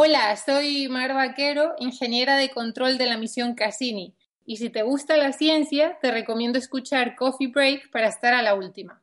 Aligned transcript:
Hola, 0.00 0.36
soy 0.36 0.88
Mar 0.88 1.12
Vaquero, 1.12 1.74
ingeniera 1.80 2.36
de 2.36 2.50
control 2.50 2.98
de 2.98 3.06
la 3.06 3.18
misión 3.18 3.56
Cassini. 3.56 4.14
Y 4.46 4.58
si 4.58 4.70
te 4.70 4.82
gusta 4.82 5.16
la 5.16 5.32
ciencia, 5.32 5.98
te 6.00 6.12
recomiendo 6.12 6.56
escuchar 6.56 7.16
Coffee 7.16 7.48
Break 7.48 7.90
para 7.90 8.06
estar 8.06 8.32
a 8.32 8.42
la 8.42 8.54
última. 8.54 9.02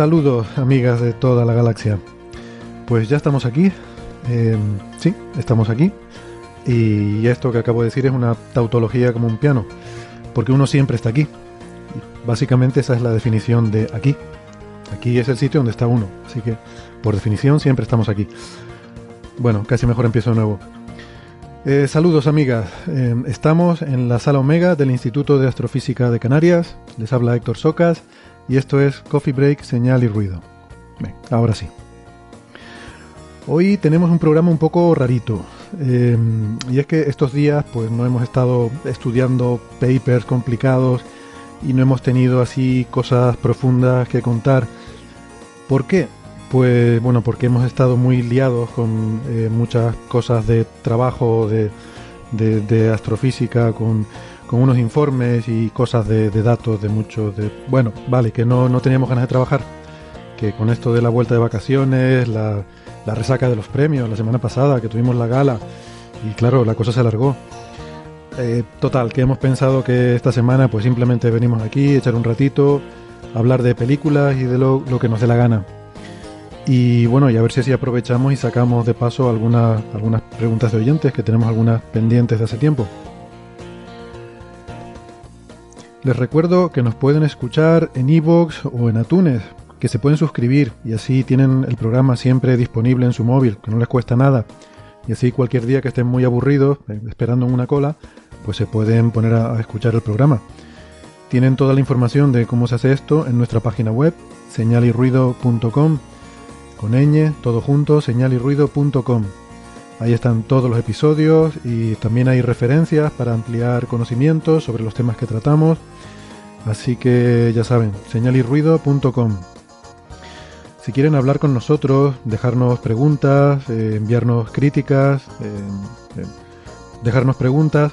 Saludos, 0.00 0.46
amigas 0.56 0.98
de 1.02 1.12
toda 1.12 1.44
la 1.44 1.52
galaxia. 1.52 1.98
Pues 2.86 3.10
ya 3.10 3.18
estamos 3.18 3.44
aquí. 3.44 3.70
Eh, 4.30 4.56
sí, 4.98 5.14
estamos 5.38 5.68
aquí. 5.68 5.92
Y 6.66 7.26
esto 7.26 7.52
que 7.52 7.58
acabo 7.58 7.82
de 7.82 7.88
decir 7.88 8.06
es 8.06 8.12
una 8.12 8.34
tautología 8.54 9.12
como 9.12 9.26
un 9.26 9.36
piano. 9.36 9.66
Porque 10.32 10.52
uno 10.52 10.66
siempre 10.66 10.96
está 10.96 11.10
aquí. 11.10 11.26
Básicamente 12.26 12.80
esa 12.80 12.96
es 12.96 13.02
la 13.02 13.10
definición 13.10 13.70
de 13.70 13.90
aquí. 13.92 14.16
Aquí 14.90 15.18
es 15.18 15.28
el 15.28 15.36
sitio 15.36 15.58
donde 15.58 15.72
está 15.72 15.86
uno. 15.86 16.06
Así 16.24 16.40
que, 16.40 16.56
por 17.02 17.14
definición, 17.14 17.60
siempre 17.60 17.82
estamos 17.82 18.08
aquí. 18.08 18.26
Bueno, 19.36 19.64
casi 19.68 19.86
mejor 19.86 20.06
empiezo 20.06 20.30
de 20.30 20.36
nuevo. 20.36 20.58
Eh, 21.66 21.88
saludos 21.88 22.26
amigas, 22.26 22.70
Eh, 22.88 23.14
estamos 23.26 23.82
en 23.82 24.08
la 24.08 24.18
sala 24.18 24.38
Omega 24.38 24.76
del 24.76 24.92
Instituto 24.92 25.38
de 25.38 25.46
Astrofísica 25.46 26.10
de 26.10 26.18
Canarias. 26.18 26.74
Les 26.96 27.12
habla 27.12 27.36
Héctor 27.36 27.58
Socas 27.58 28.02
y 28.50 28.56
esto 28.58 28.80
es 28.80 28.96
Coffee 29.08 29.32
Break, 29.32 29.62
Señal 29.62 30.04
y 30.04 30.08
Ruido. 30.08 30.42
Ven, 30.98 31.14
ahora 31.30 31.54
sí. 31.54 31.66
Hoy 33.46 33.78
tenemos 33.78 34.10
un 34.10 34.18
programa 34.18 34.50
un 34.50 34.58
poco 34.58 34.94
rarito. 34.94 35.40
Eh, 35.80 36.18
y 36.70 36.78
es 36.80 36.86
que 36.86 37.02
estos 37.02 37.32
días 37.32 37.64
pues 37.72 37.90
no 37.90 38.04
hemos 38.04 38.22
estado 38.22 38.70
estudiando 38.84 39.60
papers 39.80 40.24
complicados 40.24 41.00
y 41.66 41.72
no 41.72 41.80
hemos 41.82 42.02
tenido 42.02 42.42
así 42.42 42.86
cosas 42.90 43.36
profundas 43.36 44.08
que 44.08 44.20
contar. 44.20 44.66
¿Por 45.68 45.84
qué? 45.86 46.08
Pues 46.50 47.00
bueno, 47.00 47.22
porque 47.22 47.46
hemos 47.46 47.64
estado 47.64 47.96
muy 47.96 48.22
liados 48.22 48.68
con 48.70 49.20
eh, 49.28 49.48
muchas 49.50 49.94
cosas 50.08 50.46
de 50.46 50.66
trabajo, 50.82 51.48
de- 51.48 51.70
de 52.32 52.90
astrofísica, 52.92 53.72
con, 53.72 54.06
con 54.50 54.62
unos 54.62 54.78
informes 54.78 55.46
y 55.46 55.70
cosas 55.70 56.08
de, 56.08 56.28
datos, 56.42 56.82
de 56.82 56.88
muchos, 56.88 57.36
de... 57.36 57.52
Bueno, 57.68 57.92
vale, 58.08 58.32
que 58.32 58.44
no, 58.44 58.68
no 58.68 58.80
teníamos 58.80 59.08
ganas 59.08 59.22
de 59.22 59.28
trabajar, 59.28 59.60
que 60.36 60.50
con 60.50 60.70
esto 60.70 60.92
de 60.92 61.00
la 61.00 61.08
vuelta 61.08 61.34
de 61.34 61.40
vacaciones, 61.40 62.26
la, 62.26 62.64
la 63.06 63.14
resaca 63.14 63.48
de 63.48 63.54
los 63.54 63.68
premios, 63.68 64.10
la 64.10 64.16
semana 64.16 64.40
pasada 64.40 64.80
que 64.80 64.88
tuvimos 64.88 65.14
la 65.14 65.28
gala, 65.28 65.60
y 66.28 66.34
claro, 66.34 66.64
la 66.64 66.74
cosa 66.74 66.90
se 66.90 66.98
alargó. 66.98 67.36
Eh, 68.38 68.64
total, 68.80 69.12
que 69.12 69.20
hemos 69.20 69.38
pensado 69.38 69.84
que 69.84 70.16
esta 70.16 70.32
semana 70.32 70.68
pues 70.68 70.82
simplemente 70.82 71.30
venimos 71.30 71.62
aquí, 71.62 71.94
echar 71.94 72.16
un 72.16 72.24
ratito, 72.24 72.80
hablar 73.36 73.62
de 73.62 73.76
películas 73.76 74.34
y 74.34 74.42
de 74.42 74.58
lo, 74.58 74.82
lo 74.90 74.98
que 74.98 75.08
nos 75.08 75.20
dé 75.20 75.28
la 75.28 75.36
gana. 75.36 75.64
Y 76.66 77.06
bueno, 77.06 77.30
y 77.30 77.36
a 77.36 77.42
ver 77.42 77.52
si 77.52 77.60
así 77.60 77.70
aprovechamos 77.70 78.32
y 78.32 78.36
sacamos 78.36 78.84
de 78.84 78.94
paso 78.94 79.30
algunas, 79.30 79.80
algunas 79.94 80.22
preguntas 80.22 80.72
de 80.72 80.78
oyentes, 80.78 81.12
que 81.12 81.22
tenemos 81.22 81.46
algunas 81.46 81.82
pendientes 81.82 82.40
de 82.40 82.46
hace 82.46 82.56
tiempo. 82.56 82.88
Les 86.02 86.16
recuerdo 86.16 86.70
que 86.70 86.82
nos 86.82 86.94
pueden 86.94 87.22
escuchar 87.22 87.90
en 87.94 88.08
iVoox 88.08 88.64
o 88.64 88.88
en 88.88 88.96
Atunes, 88.96 89.42
que 89.78 89.88
se 89.88 89.98
pueden 89.98 90.16
suscribir 90.16 90.72
y 90.82 90.94
así 90.94 91.24
tienen 91.24 91.66
el 91.68 91.76
programa 91.76 92.16
siempre 92.16 92.56
disponible 92.56 93.04
en 93.04 93.12
su 93.12 93.22
móvil, 93.22 93.58
que 93.58 93.70
no 93.70 93.78
les 93.78 93.86
cuesta 93.86 94.16
nada. 94.16 94.46
Y 95.06 95.12
así 95.12 95.30
cualquier 95.30 95.66
día 95.66 95.82
que 95.82 95.88
estén 95.88 96.06
muy 96.06 96.24
aburridos, 96.24 96.78
eh, 96.88 97.00
esperando 97.06 97.44
en 97.46 97.52
una 97.52 97.66
cola, 97.66 97.96
pues 98.46 98.56
se 98.56 98.66
pueden 98.66 99.10
poner 99.10 99.34
a, 99.34 99.54
a 99.56 99.60
escuchar 99.60 99.94
el 99.94 100.00
programa. 100.00 100.40
Tienen 101.28 101.56
toda 101.56 101.74
la 101.74 101.80
información 101.80 102.32
de 102.32 102.46
cómo 102.46 102.66
se 102.66 102.76
hace 102.76 102.92
esto 102.92 103.26
en 103.26 103.36
nuestra 103.36 103.60
página 103.60 103.92
web, 103.92 104.14
señalirruido.com, 104.50 105.98
con 106.78 106.92
ñ, 106.92 107.32
todo 107.42 107.60
junto, 107.60 108.00
señalirruido.com. 108.00 109.24
Ahí 110.00 110.14
están 110.14 110.44
todos 110.44 110.70
los 110.70 110.78
episodios 110.78 111.52
y 111.62 111.94
también 111.96 112.28
hay 112.28 112.40
referencias 112.40 113.12
para 113.12 113.34
ampliar 113.34 113.86
conocimientos 113.86 114.64
sobre 114.64 114.82
los 114.82 114.94
temas 114.94 115.18
que 115.18 115.26
tratamos. 115.26 115.76
Así 116.66 116.96
que 116.96 117.52
ya 117.54 117.64
saben, 117.64 117.92
señalirruido.com. 118.10 119.36
Si 120.82 120.92
quieren 120.92 121.14
hablar 121.14 121.38
con 121.38 121.52
nosotros, 121.52 122.14
dejarnos 122.24 122.78
preguntas, 122.80 123.68
eh, 123.68 123.94
enviarnos 123.96 124.50
críticas, 124.50 125.22
eh, 125.40 126.20
eh, 126.20 126.24
dejarnos 127.04 127.36
preguntas, 127.36 127.92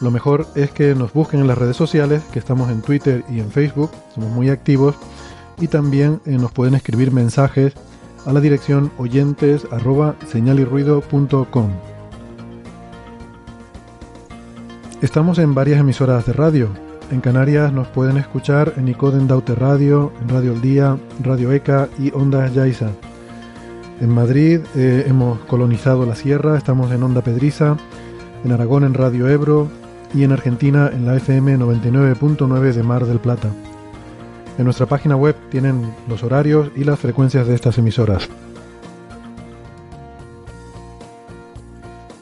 lo 0.00 0.12
mejor 0.12 0.46
es 0.54 0.70
que 0.70 0.94
nos 0.94 1.12
busquen 1.12 1.40
en 1.40 1.48
las 1.48 1.58
redes 1.58 1.76
sociales, 1.76 2.22
que 2.32 2.38
estamos 2.38 2.70
en 2.70 2.82
Twitter 2.82 3.24
y 3.28 3.40
en 3.40 3.50
Facebook, 3.50 3.90
somos 4.14 4.30
muy 4.30 4.50
activos, 4.50 4.94
y 5.60 5.66
también 5.66 6.20
nos 6.24 6.52
pueden 6.52 6.76
escribir 6.76 7.10
mensajes 7.10 7.72
a 8.24 8.32
la 8.32 8.40
dirección 8.40 8.92
oyentes 8.96 9.66
señalirruido.com. 10.30 11.70
Estamos 15.02 15.38
en 15.38 15.54
varias 15.54 15.80
emisoras 15.80 16.24
de 16.26 16.32
radio. 16.32 16.87
En 17.10 17.22
Canarias 17.22 17.72
nos 17.72 17.88
pueden 17.88 18.18
escuchar 18.18 18.74
en 18.76 18.86
Icoden 18.88 19.28
Daute 19.28 19.54
Radio, 19.54 20.12
en 20.20 20.28
Radio 20.28 20.52
El 20.52 20.60
Día, 20.60 20.98
Radio 21.22 21.52
ECA 21.52 21.88
y 21.98 22.12
Ondas 22.12 22.52
Yaiza. 22.52 22.90
En 24.00 24.10
Madrid 24.10 24.60
eh, 24.76 25.04
hemos 25.08 25.38
colonizado 25.40 26.04
la 26.04 26.14
sierra, 26.14 26.58
estamos 26.58 26.92
en 26.92 27.02
Onda 27.02 27.22
Pedriza, 27.22 27.78
en 28.44 28.52
Aragón 28.52 28.84
en 28.84 28.92
Radio 28.92 29.26
Ebro 29.26 29.68
y 30.14 30.24
en 30.24 30.32
Argentina 30.32 30.90
en 30.92 31.06
la 31.06 31.16
FM 31.16 31.58
99.9 31.58 32.72
de 32.72 32.82
Mar 32.82 33.06
del 33.06 33.20
Plata. 33.20 33.48
En 34.58 34.64
nuestra 34.64 34.84
página 34.84 35.16
web 35.16 35.34
tienen 35.50 35.90
los 36.08 36.22
horarios 36.22 36.70
y 36.76 36.84
las 36.84 36.98
frecuencias 36.98 37.46
de 37.46 37.54
estas 37.54 37.78
emisoras. 37.78 38.28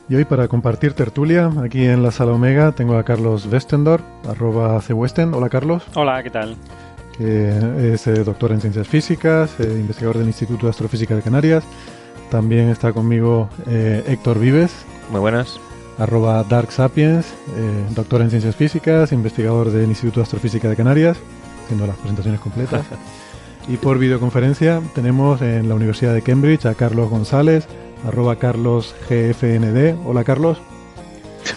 Y 0.08 0.14
hoy 0.14 0.24
para 0.24 0.46
compartir 0.46 0.92
tertulia, 0.92 1.50
aquí 1.64 1.84
en 1.84 2.02
la 2.02 2.12
sala 2.12 2.32
Omega 2.32 2.70
tengo 2.72 2.96
a 2.96 3.02
Carlos 3.02 3.46
Westendorf, 3.46 4.04
arroba 4.28 4.80
cwesten. 4.80 5.34
Hola 5.34 5.48
Carlos, 5.48 5.82
Hola, 5.94 6.22
¿qué 6.22 6.30
tal? 6.30 6.56
que 7.18 7.92
es 7.92 8.06
eh, 8.06 8.22
doctor 8.22 8.52
en 8.52 8.60
ciencias 8.60 8.86
físicas, 8.86 9.58
eh, 9.58 9.64
investigador 9.64 10.18
del 10.18 10.28
Instituto 10.28 10.66
de 10.66 10.70
Astrofísica 10.70 11.16
de 11.16 11.22
Canarias. 11.22 11.64
También 12.30 12.68
está 12.68 12.92
conmigo 12.92 13.48
eh, 13.66 14.04
Héctor 14.06 14.38
Vives, 14.38 14.72
Muy 15.10 15.20
buenas. 15.20 15.58
arroba 15.98 16.44
Dark 16.44 16.70
Sapiens, 16.70 17.26
eh, 17.56 17.84
doctor 17.96 18.20
en 18.22 18.30
ciencias 18.30 18.54
físicas, 18.54 19.10
investigador 19.10 19.70
del 19.70 19.88
Instituto 19.88 20.20
de 20.20 20.24
Astrofísica 20.24 20.68
de 20.68 20.76
Canarias, 20.76 21.16
haciendo 21.64 21.84
las 21.86 21.96
presentaciones 21.96 22.40
completas. 22.40 22.82
y 23.68 23.76
por 23.76 23.98
videoconferencia 23.98 24.80
tenemos 24.94 25.42
en 25.42 25.68
la 25.68 25.74
Universidad 25.74 26.14
de 26.14 26.22
Cambridge 26.22 26.66
a 26.66 26.74
Carlos 26.74 27.10
González, 27.10 27.66
arroba 28.04 28.36
Carlos 28.36 28.94
GFND. 29.08 29.96
Hola 30.04 30.24
Carlos, 30.24 30.58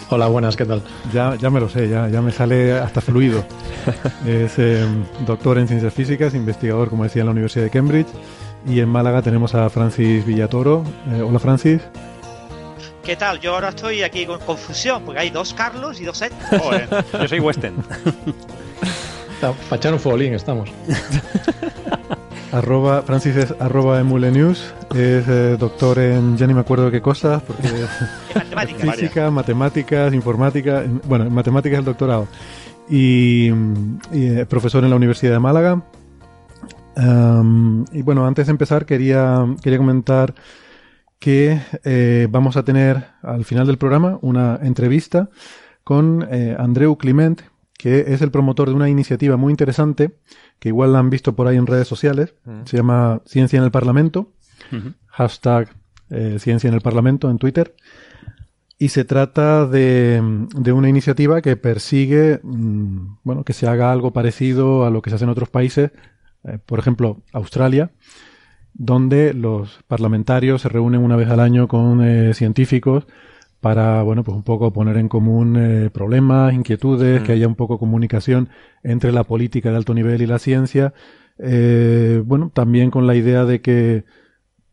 Hola, 0.08 0.26
buenas, 0.26 0.56
¿qué 0.56 0.64
tal? 0.64 0.82
ya, 1.12 1.36
ya 1.36 1.50
me 1.50 1.60
lo 1.60 1.68
sé, 1.68 1.88
ya, 1.88 2.08
ya 2.08 2.20
me 2.20 2.32
sale 2.32 2.72
hasta 2.72 3.00
fluido. 3.00 3.44
es 4.26 4.58
eh, 4.58 4.84
doctor 5.26 5.58
en 5.58 5.68
ciencias 5.68 5.94
físicas, 5.94 6.34
investigador, 6.34 6.90
como 6.90 7.04
decía, 7.04 7.20
en 7.22 7.26
la 7.26 7.32
Universidad 7.32 7.64
de 7.64 7.70
Cambridge. 7.70 8.08
Y 8.66 8.80
en 8.80 8.88
Málaga 8.88 9.22
tenemos 9.22 9.54
a 9.54 9.70
Francis 9.70 10.24
Villatoro. 10.26 10.84
Eh, 11.12 11.22
hola 11.22 11.38
Francis. 11.38 11.80
¿Qué 13.04 13.16
tal? 13.16 13.40
Yo 13.40 13.54
ahora 13.54 13.70
estoy 13.70 14.02
aquí 14.02 14.26
con 14.26 14.38
confusión, 14.40 15.02
porque 15.04 15.20
hay 15.20 15.30
dos 15.30 15.54
Carlos 15.54 16.00
y 16.00 16.04
dos 16.04 16.20
Ed. 16.22 16.32
Joder, 16.58 16.88
yo 17.12 17.28
soy 17.28 17.40
Western. 17.40 17.76
Para 19.40 19.76
echar 19.76 19.92
un 19.94 20.00
folín 20.00 20.34
estamos. 20.34 20.68
Arroba, 22.52 23.02
Francis 23.02 23.36
es 23.36 23.54
arroba 23.60 24.00
emulenews, 24.00 24.74
es 24.92 25.24
eh, 25.28 25.56
doctor 25.58 25.98
en 26.00 26.36
ya 26.36 26.48
ni 26.48 26.54
me 26.54 26.60
acuerdo 26.60 26.86
de 26.86 26.90
qué 26.90 27.00
cosas, 27.00 27.40
porque 27.42 27.68
matemáticas. 28.34 28.96
física, 28.96 29.30
matemáticas, 29.30 30.12
informática, 30.14 30.82
en- 30.82 31.00
bueno, 31.06 31.26
en 31.26 31.32
matemáticas 31.32 31.74
es 31.74 31.78
el 31.80 31.84
doctorado, 31.84 32.26
y, 32.88 33.50
y, 34.12 34.26
eh, 34.38 34.46
profesor 34.48 34.82
en 34.82 34.90
la 34.90 34.96
Universidad 34.96 35.32
de 35.32 35.38
Málaga. 35.38 35.82
Y 37.92 38.02
bueno, 38.02 38.26
antes 38.26 38.46
de 38.46 38.50
empezar 38.50 38.84
quería, 38.84 39.46
quería 39.62 39.78
comentar 39.78 40.34
que 41.18 41.60
eh, 41.84 42.26
vamos 42.30 42.56
a 42.58 42.64
tener 42.64 43.04
al 43.22 43.44
final 43.44 43.66
del 43.66 43.78
programa 43.78 44.18
una 44.22 44.58
entrevista 44.62 45.30
con 45.84 46.26
eh, 46.30 46.54
Andreu 46.58 46.96
Clement, 46.98 47.40
que 47.80 48.12
es 48.12 48.20
el 48.20 48.30
promotor 48.30 48.68
de 48.68 48.74
una 48.74 48.90
iniciativa 48.90 49.38
muy 49.38 49.52
interesante, 49.52 50.12
que 50.58 50.68
igual 50.68 50.92
la 50.92 50.98
han 50.98 51.08
visto 51.08 51.34
por 51.34 51.46
ahí 51.46 51.56
en 51.56 51.66
redes 51.66 51.88
sociales, 51.88 52.34
se 52.66 52.76
llama 52.76 53.22
Ciencia 53.24 53.56
en 53.56 53.64
el 53.64 53.70
Parlamento, 53.70 54.34
hashtag 55.06 55.70
eh, 56.10 56.36
Ciencia 56.38 56.68
en 56.68 56.74
el 56.74 56.82
Parlamento 56.82 57.30
en 57.30 57.38
Twitter, 57.38 57.74
y 58.78 58.88
se 58.88 59.06
trata 59.06 59.66
de, 59.66 60.20
de 60.54 60.72
una 60.72 60.90
iniciativa 60.90 61.40
que 61.40 61.56
persigue, 61.56 62.40
mm, 62.42 63.16
bueno, 63.24 63.44
que 63.44 63.54
se 63.54 63.66
haga 63.66 63.90
algo 63.92 64.12
parecido 64.12 64.84
a 64.84 64.90
lo 64.90 65.00
que 65.00 65.08
se 65.08 65.16
hace 65.16 65.24
en 65.24 65.30
otros 65.30 65.48
países, 65.48 65.90
eh, 66.44 66.58
por 66.64 66.78
ejemplo, 66.78 67.22
Australia, 67.32 67.92
donde 68.74 69.32
los 69.32 69.80
parlamentarios 69.88 70.60
se 70.60 70.68
reúnen 70.68 71.00
una 71.00 71.16
vez 71.16 71.30
al 71.30 71.40
año 71.40 71.66
con 71.66 72.04
eh, 72.04 72.34
científicos 72.34 73.06
para, 73.60 74.02
bueno, 74.02 74.24
pues 74.24 74.36
un 74.36 74.42
poco 74.42 74.72
poner 74.72 74.96
en 74.96 75.08
común 75.08 75.56
eh, 75.58 75.90
problemas, 75.90 76.54
inquietudes, 76.54 77.22
que 77.22 77.32
haya 77.32 77.46
un 77.46 77.54
poco 77.54 77.78
comunicación 77.78 78.48
entre 78.82 79.12
la 79.12 79.24
política 79.24 79.70
de 79.70 79.76
alto 79.76 79.94
nivel 79.94 80.22
y 80.22 80.26
la 80.26 80.38
ciencia. 80.38 80.94
Eh, 81.38 82.22
bueno, 82.24 82.50
también 82.52 82.90
con 82.90 83.06
la 83.06 83.14
idea 83.14 83.44
de 83.44 83.60
que, 83.60 84.04